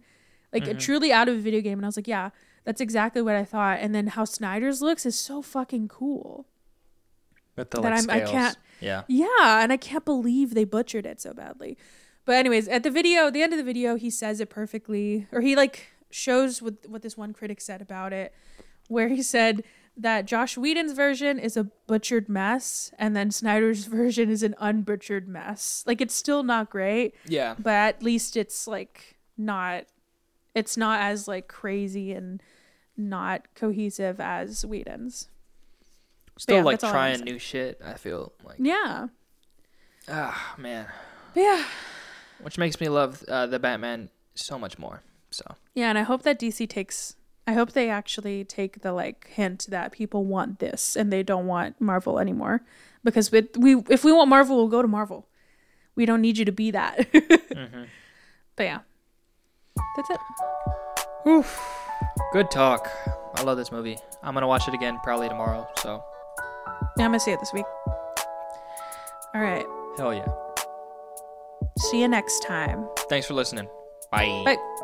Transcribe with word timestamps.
like 0.52 0.64
mm-hmm. 0.64 0.78
truly 0.78 1.12
out 1.12 1.28
of 1.28 1.34
a 1.34 1.40
video 1.40 1.60
game. 1.60 1.78
And 1.78 1.84
I 1.84 1.88
was 1.88 1.96
like, 1.96 2.06
yeah, 2.06 2.30
that's 2.66 2.80
exactly 2.82 3.22
what 3.22 3.34
I 3.36 3.44
thought. 3.44 3.78
And 3.80 3.94
then 3.94 4.08
how 4.08 4.24
Snyder's 4.26 4.82
looks 4.82 5.06
is 5.06 5.18
so 5.18 5.40
fucking 5.40 5.88
cool. 5.88 6.46
With 7.56 7.70
the 7.70 7.80
that 7.80 7.90
like, 7.90 7.94
I 7.94 8.00
scales. 8.18 8.30
can't- 8.30 8.58
Yeah. 8.80 9.02
Yeah, 9.08 9.62
and 9.62 9.72
I 9.72 9.78
can't 9.78 10.04
believe 10.04 10.52
they 10.52 10.64
butchered 10.64 11.06
it 11.06 11.18
so 11.22 11.32
badly. 11.32 11.78
But 12.26 12.34
anyways, 12.34 12.68
at 12.68 12.82
the 12.82 12.90
video, 12.90 13.30
the 13.30 13.40
end 13.42 13.54
of 13.54 13.56
the 13.56 13.64
video, 13.64 13.94
he 13.96 14.10
says 14.10 14.40
it 14.40 14.50
perfectly, 14.50 15.26
or 15.32 15.40
he 15.40 15.56
like 15.56 15.86
shows 16.10 16.60
what 16.60 16.74
what 16.88 17.00
this 17.02 17.16
one 17.16 17.32
critic 17.32 17.60
said 17.62 17.80
about 17.80 18.12
it, 18.12 18.34
where 18.88 19.08
he 19.08 19.22
said 19.22 19.62
that 19.96 20.26
Josh 20.26 20.58
Whedon's 20.58 20.92
version 20.92 21.38
is 21.38 21.56
a 21.56 21.64
butchered 21.86 22.28
mess, 22.28 22.92
and 22.98 23.16
then 23.16 23.30
Snyder's 23.30 23.86
version 24.00 24.28
is 24.28 24.42
an 24.42 24.54
unbutchered 24.60 25.26
mess. 25.28 25.82
Like 25.86 26.00
it's 26.02 26.14
still 26.14 26.42
not 26.42 26.68
great, 26.68 27.14
Yeah. 27.26 27.54
but 27.58 27.72
at 27.72 28.02
least 28.02 28.36
it's 28.36 28.66
like 28.66 29.16
not, 29.38 29.84
it's 30.54 30.76
not 30.76 31.00
as 31.00 31.26
like 31.26 31.48
crazy 31.48 32.12
and 32.12 32.42
not 32.96 33.42
cohesive 33.54 34.20
as 34.20 34.64
Whedon's. 34.64 35.28
Still 36.38 36.56
yeah, 36.56 36.62
like 36.62 36.80
that's 36.80 36.84
all 36.84 36.90
I 36.90 36.92
wanna 36.92 37.14
trying 37.16 37.24
new 37.24 37.38
shit. 37.38 37.80
I 37.84 37.94
feel 37.94 38.32
like 38.44 38.56
Yeah, 38.58 39.08
ah 40.08 40.54
man, 40.58 40.86
but 41.34 41.40
yeah. 41.40 41.64
which 42.42 42.58
makes 42.58 42.80
me 42.80 42.88
love 42.88 43.22
uh, 43.28 43.46
the 43.46 43.58
Batman 43.58 44.10
so 44.34 44.58
much 44.58 44.78
more. 44.78 45.02
So 45.30 45.54
Yeah, 45.74 45.88
and 45.88 45.98
I 45.98 46.02
hope 46.02 46.22
that 46.22 46.38
DC 46.38 46.68
takes 46.68 47.16
I 47.46 47.52
hope 47.52 47.72
they 47.72 47.88
actually 47.88 48.44
take 48.44 48.82
the 48.82 48.92
like 48.92 49.28
hint 49.28 49.66
that 49.70 49.92
people 49.92 50.24
want 50.24 50.58
this 50.58 50.96
and 50.96 51.12
they 51.12 51.22
don't 51.22 51.46
want 51.46 51.80
Marvel 51.80 52.18
anymore. 52.18 52.62
Because 53.02 53.32
with 53.32 53.56
we 53.56 53.76
if 53.88 54.04
we 54.04 54.12
want 54.12 54.28
Marvel, 54.28 54.56
we'll 54.56 54.68
go 54.68 54.82
to 54.82 54.88
Marvel. 54.88 55.28
We 55.94 56.04
don't 56.04 56.20
need 56.20 56.36
you 56.36 56.44
to 56.44 56.52
be 56.52 56.70
that. 56.72 57.06
But 58.56 58.64
yeah. 58.64 58.80
That's 59.96 60.10
it. 60.10 61.46
Good 62.32 62.50
talk. 62.50 62.88
I 63.36 63.42
love 63.42 63.56
this 63.56 63.70
movie. 63.72 63.98
I'm 64.22 64.34
gonna 64.34 64.46
watch 64.48 64.66
it 64.68 64.74
again 64.74 64.98
probably 65.02 65.28
tomorrow. 65.28 65.66
So 65.82 66.02
Yeah, 66.98 67.04
I'm 67.04 67.10
gonna 67.10 67.20
see 67.20 67.32
it 67.32 67.40
this 67.40 67.52
week. 67.52 67.66
All 69.34 69.40
right. 69.42 69.66
hell 69.98 70.14
yeah. 70.14 70.26
See 71.78 72.00
you 72.00 72.08
next 72.08 72.40
time. 72.40 72.88
Thanks 73.08 73.26
for 73.26 73.34
listening. 73.34 73.68
Bye. 74.10 74.42
Bye. 74.44 74.75